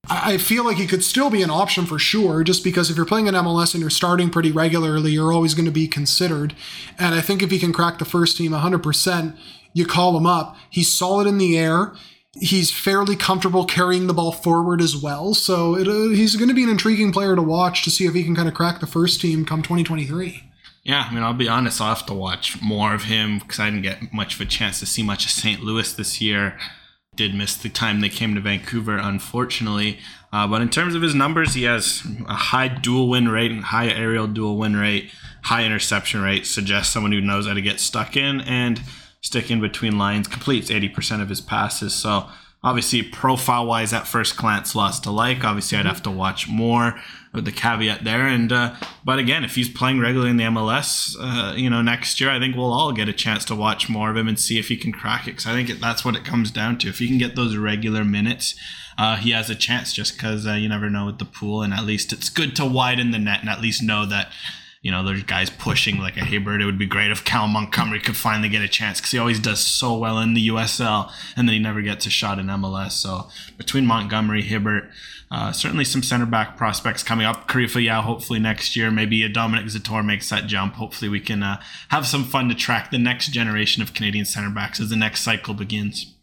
I 0.09 0.39
feel 0.39 0.65
like 0.65 0.77
he 0.77 0.87
could 0.87 1.03
still 1.03 1.29
be 1.29 1.43
an 1.43 1.51
option 1.51 1.85
for 1.85 1.99
sure, 1.99 2.43
just 2.43 2.63
because 2.63 2.89
if 2.89 2.97
you're 2.97 3.05
playing 3.05 3.27
in 3.27 3.35
MLS 3.35 3.75
and 3.75 3.81
you're 3.81 3.91
starting 3.91 4.31
pretty 4.31 4.51
regularly, 4.51 5.11
you're 5.11 5.31
always 5.31 5.53
going 5.53 5.67
to 5.67 5.71
be 5.71 5.87
considered. 5.87 6.55
And 6.97 7.13
I 7.13 7.21
think 7.21 7.43
if 7.43 7.51
he 7.51 7.59
can 7.59 7.71
crack 7.71 7.99
the 7.99 8.05
first 8.05 8.37
team 8.37 8.53
100%, 8.53 9.37
you 9.73 9.85
call 9.85 10.17
him 10.17 10.25
up. 10.25 10.57
He's 10.71 10.91
solid 10.91 11.27
in 11.27 11.37
the 11.37 11.55
air. 11.59 11.93
He's 12.41 12.71
fairly 12.71 13.15
comfortable 13.15 13.65
carrying 13.65 14.07
the 14.07 14.15
ball 14.15 14.31
forward 14.31 14.81
as 14.81 14.97
well. 14.97 15.35
So 15.35 15.75
it, 15.75 15.87
uh, 15.87 16.09
he's 16.09 16.37
going 16.37 16.49
to 16.49 16.55
be 16.55 16.63
an 16.63 16.69
intriguing 16.69 17.11
player 17.11 17.35
to 17.35 17.41
watch 17.43 17.83
to 17.83 17.91
see 17.91 18.07
if 18.07 18.15
he 18.15 18.23
can 18.23 18.35
kind 18.35 18.47
of 18.47 18.55
crack 18.55 18.79
the 18.79 18.87
first 18.87 19.21
team 19.21 19.45
come 19.45 19.61
2023. 19.61 20.48
Yeah, 20.89 21.05
I 21.07 21.13
mean, 21.13 21.21
I'll 21.21 21.33
be 21.35 21.47
honest, 21.47 21.79
I'll 21.79 21.93
have 21.93 22.07
to 22.07 22.15
watch 22.15 22.59
more 22.63 22.95
of 22.95 23.03
him 23.03 23.37
because 23.37 23.59
I 23.59 23.69
didn't 23.69 23.83
get 23.83 24.11
much 24.11 24.33
of 24.33 24.41
a 24.41 24.45
chance 24.45 24.79
to 24.79 24.87
see 24.87 25.03
much 25.03 25.23
of 25.23 25.29
St. 25.29 25.61
Louis 25.61 25.93
this 25.93 26.19
year. 26.19 26.57
Did 27.15 27.35
miss 27.35 27.55
the 27.55 27.69
time 27.69 28.01
they 28.01 28.09
came 28.09 28.33
to 28.33 28.41
Vancouver, 28.41 28.97
unfortunately. 28.97 29.99
Uh, 30.33 30.47
but 30.47 30.63
in 30.63 30.69
terms 30.71 30.95
of 30.95 31.03
his 31.03 31.13
numbers, 31.13 31.53
he 31.53 31.61
has 31.65 32.01
a 32.27 32.33
high 32.33 32.69
dual 32.69 33.07
win 33.07 33.29
rate 33.29 33.51
and 33.51 33.65
high 33.65 33.89
aerial 33.89 34.25
dual 34.25 34.57
win 34.57 34.75
rate, 34.75 35.11
high 35.43 35.63
interception 35.63 36.23
rate, 36.23 36.47
suggests 36.47 36.91
someone 36.91 37.11
who 37.11 37.21
knows 37.21 37.45
how 37.45 37.53
to 37.53 37.61
get 37.61 37.79
stuck 37.79 38.17
in 38.17 38.41
and 38.41 38.81
stick 39.21 39.51
in 39.51 39.61
between 39.61 39.99
lines, 39.99 40.27
completes 40.27 40.71
80% 40.71 41.21
of 41.21 41.29
his 41.29 41.39
passes. 41.39 41.93
So 41.93 42.27
obviously, 42.63 43.03
profile 43.03 43.65
wise, 43.65 43.93
at 43.93 44.07
first 44.07 44.37
glance, 44.37 44.75
lots 44.75 44.99
to 45.01 45.11
like. 45.11 45.43
Obviously, 45.43 45.77
I'd 45.77 45.85
have 45.85 46.03
to 46.03 46.11
watch 46.11 46.47
more 46.47 46.99
with 47.33 47.45
the 47.45 47.51
caveat 47.51 48.03
there. 48.03 48.27
And 48.27 48.51
uh, 48.51 48.75
but 49.03 49.19
again, 49.19 49.43
if 49.43 49.55
he's 49.55 49.69
playing 49.69 49.99
regularly 49.99 50.31
in 50.31 50.37
the 50.37 50.45
MLS, 50.45 51.15
uh, 51.19 51.53
you 51.55 51.69
know, 51.69 51.81
next 51.81 52.19
year, 52.19 52.29
I 52.29 52.39
think 52.39 52.55
we'll 52.55 52.73
all 52.73 52.91
get 52.91 53.09
a 53.09 53.13
chance 53.13 53.45
to 53.45 53.55
watch 53.55 53.89
more 53.89 54.09
of 54.11 54.17
him 54.17 54.27
and 54.27 54.39
see 54.39 54.59
if 54.59 54.67
he 54.67 54.77
can 54.77 54.91
crack 54.91 55.27
it. 55.27 55.31
Because 55.31 55.47
I 55.47 55.53
think 55.53 55.79
that's 55.79 56.03
what 56.03 56.15
it 56.15 56.25
comes 56.25 56.51
down 56.51 56.77
to. 56.79 56.89
If 56.89 56.99
he 56.99 57.07
can 57.07 57.17
get 57.17 57.35
those 57.35 57.55
regular 57.55 58.03
minutes. 58.03 58.55
Uh, 58.97 59.15
he 59.15 59.31
has 59.31 59.49
a 59.49 59.55
chance 59.55 59.93
just 59.93 60.17
because 60.17 60.45
uh, 60.45 60.51
you 60.51 60.67
never 60.67 60.89
know 60.89 61.05
with 61.05 61.19
the 61.19 61.25
pool, 61.25 61.61
and 61.61 61.73
at 61.73 61.85
least 61.85 62.11
it's 62.11 62.29
good 62.29 62.53
to 62.53 62.65
widen 62.65 63.11
the 63.11 63.17
net 63.17 63.39
and 63.39 63.49
at 63.49 63.61
least 63.61 63.81
know 63.81 64.05
that 64.05 64.29
you 64.81 64.91
know, 64.91 65.03
there's 65.03 65.23
guys 65.23 65.49
pushing 65.49 65.97
like 65.97 66.15
a 66.15 66.21
Hiebert. 66.21 66.61
It 66.61 66.65
would 66.65 66.79
be 66.79 66.85
great 66.85 67.11
if 67.11 67.25
Cal 67.25 67.47
Montgomery 67.47 67.99
could 67.99 68.15
finally 68.15 68.47
get 68.47 68.61
a 68.61 68.67
chance 68.67 68.99
because 68.99 69.11
he 69.11 69.17
always 69.17 69.39
does 69.39 69.59
so 69.59 69.97
well 69.97 70.19
in 70.19 70.33
the 70.33 70.47
USL 70.47 71.11
and 71.35 71.47
then 71.47 71.53
he 71.53 71.59
never 71.59 71.81
gets 71.81 72.05
a 72.05 72.09
shot 72.09 72.39
in 72.39 72.45
MLS. 72.47 72.91
So 72.91 73.27
between 73.57 73.85
Montgomery, 73.85 74.43
Hiebert, 74.43 74.89
uh, 75.31 75.51
certainly 75.51 75.83
some 75.83 76.01
center 76.01 76.25
back 76.25 76.57
prospects 76.57 77.03
coming 77.03 77.25
up. 77.25 77.47
Karifa, 77.47 77.83
yeah, 77.83 78.01
hopefully 78.01 78.39
next 78.39 78.75
year. 78.75 78.89
Maybe 78.89 79.21
a 79.23 79.29
Dominic 79.29 79.65
Zator 79.65 80.03
makes 80.03 80.29
that 80.29 80.47
jump. 80.47 80.75
Hopefully 80.75 81.09
we 81.09 81.19
can 81.19 81.43
uh, 81.43 81.61
have 81.89 82.07
some 82.07 82.23
fun 82.23 82.49
to 82.49 82.55
track 82.55 82.89
the 82.89 82.97
next 82.97 83.27
generation 83.27 83.83
of 83.83 83.93
Canadian 83.93 84.25
center 84.25 84.49
backs 84.49 84.79
as 84.79 84.89
the 84.89 84.95
next 84.95 85.21
cycle 85.21 85.53
begins. 85.53 86.15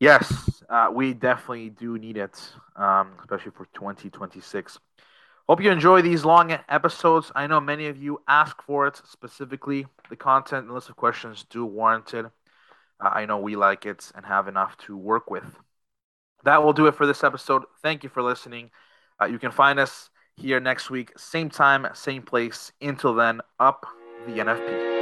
Yes, 0.00 0.50
uh, 0.70 0.88
we 0.92 1.12
definitely 1.12 1.68
do 1.68 1.98
need 1.98 2.16
it, 2.16 2.40
um, 2.74 3.12
especially 3.20 3.52
for 3.52 3.66
2026. 3.74 4.78
Hope 5.50 5.60
you 5.60 5.72
enjoy 5.72 6.00
these 6.00 6.24
long 6.24 6.56
episodes. 6.68 7.32
I 7.34 7.48
know 7.48 7.60
many 7.60 7.88
of 7.88 8.00
you 8.00 8.22
ask 8.28 8.62
for 8.62 8.86
it 8.86 9.02
specifically. 9.04 9.84
The 10.08 10.14
content 10.14 10.66
and 10.66 10.72
list 10.72 10.90
of 10.90 10.94
questions 10.94 11.44
do 11.50 11.66
warrant 11.66 12.14
it. 12.14 12.24
Uh, 12.24 13.10
I 13.12 13.26
know 13.26 13.36
we 13.36 13.56
like 13.56 13.84
it 13.84 14.12
and 14.14 14.24
have 14.24 14.46
enough 14.46 14.76
to 14.86 14.96
work 14.96 15.28
with. 15.28 15.56
That 16.44 16.62
will 16.62 16.72
do 16.72 16.86
it 16.86 16.94
for 16.94 17.04
this 17.04 17.24
episode. 17.24 17.64
Thank 17.82 18.04
you 18.04 18.08
for 18.08 18.22
listening. 18.22 18.70
Uh, 19.20 19.24
you 19.24 19.40
can 19.40 19.50
find 19.50 19.80
us 19.80 20.10
here 20.36 20.60
next 20.60 20.88
week, 20.88 21.18
same 21.18 21.50
time, 21.50 21.84
same 21.94 22.22
place. 22.22 22.70
Until 22.80 23.12
then, 23.12 23.40
up 23.58 23.86
the 24.26 24.34
NFP. 24.34 24.99